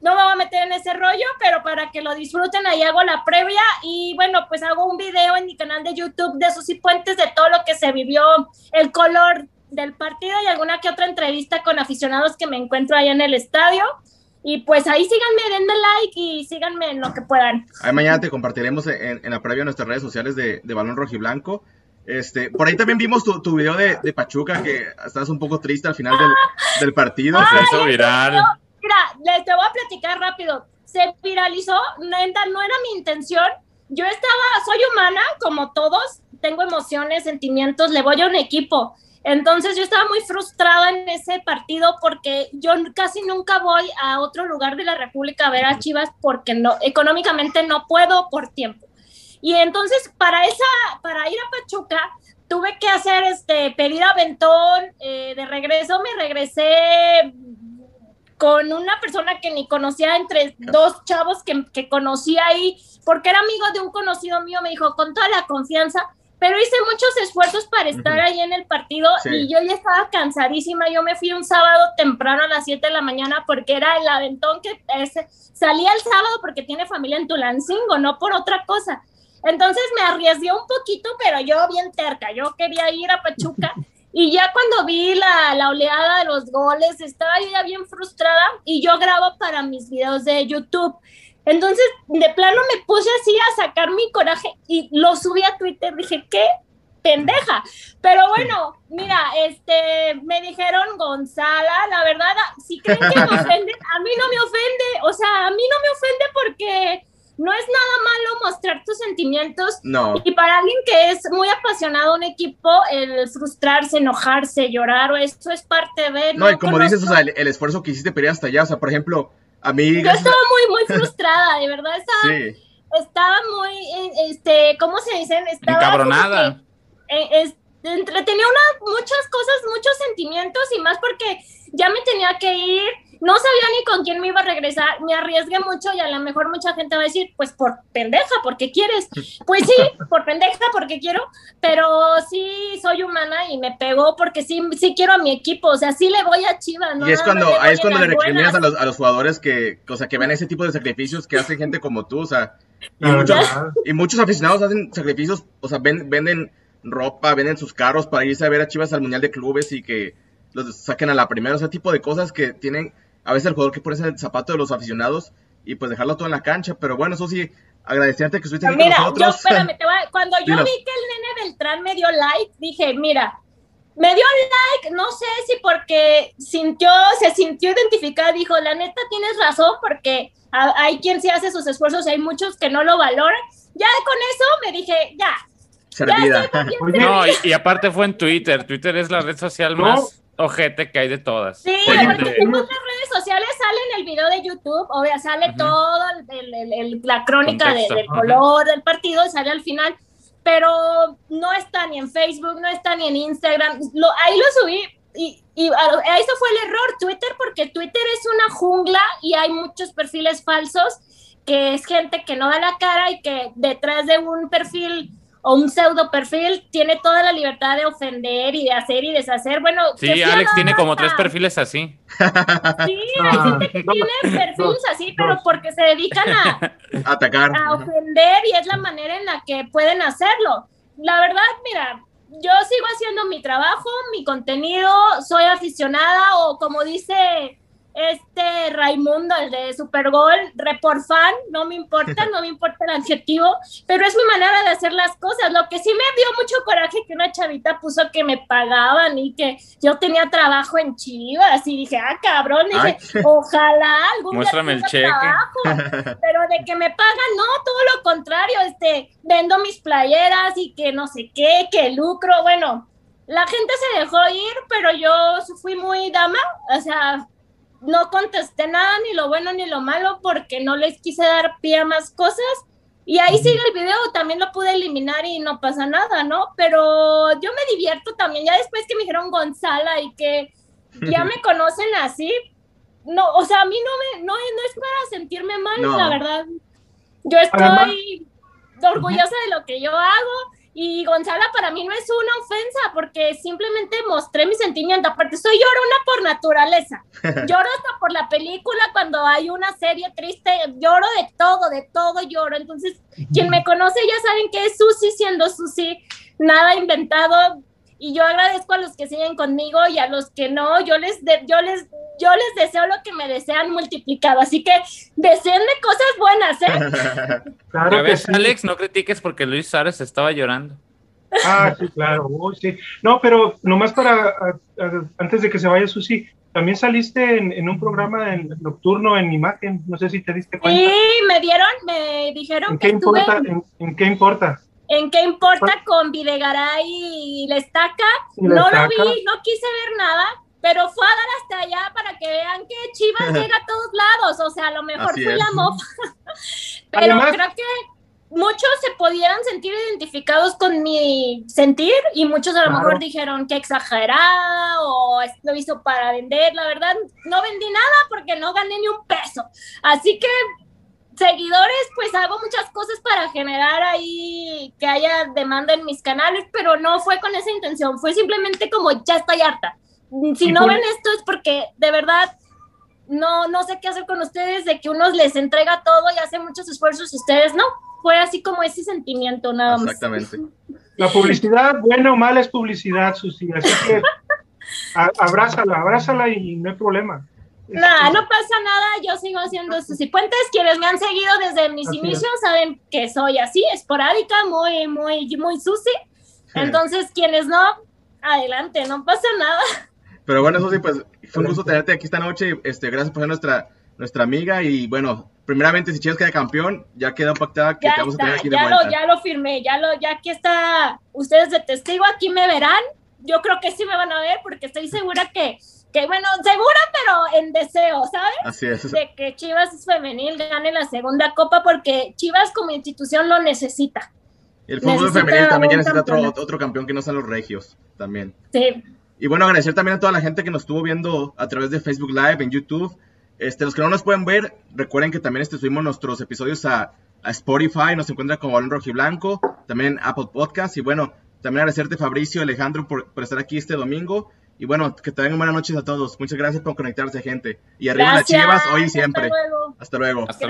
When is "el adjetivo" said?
242.84-243.56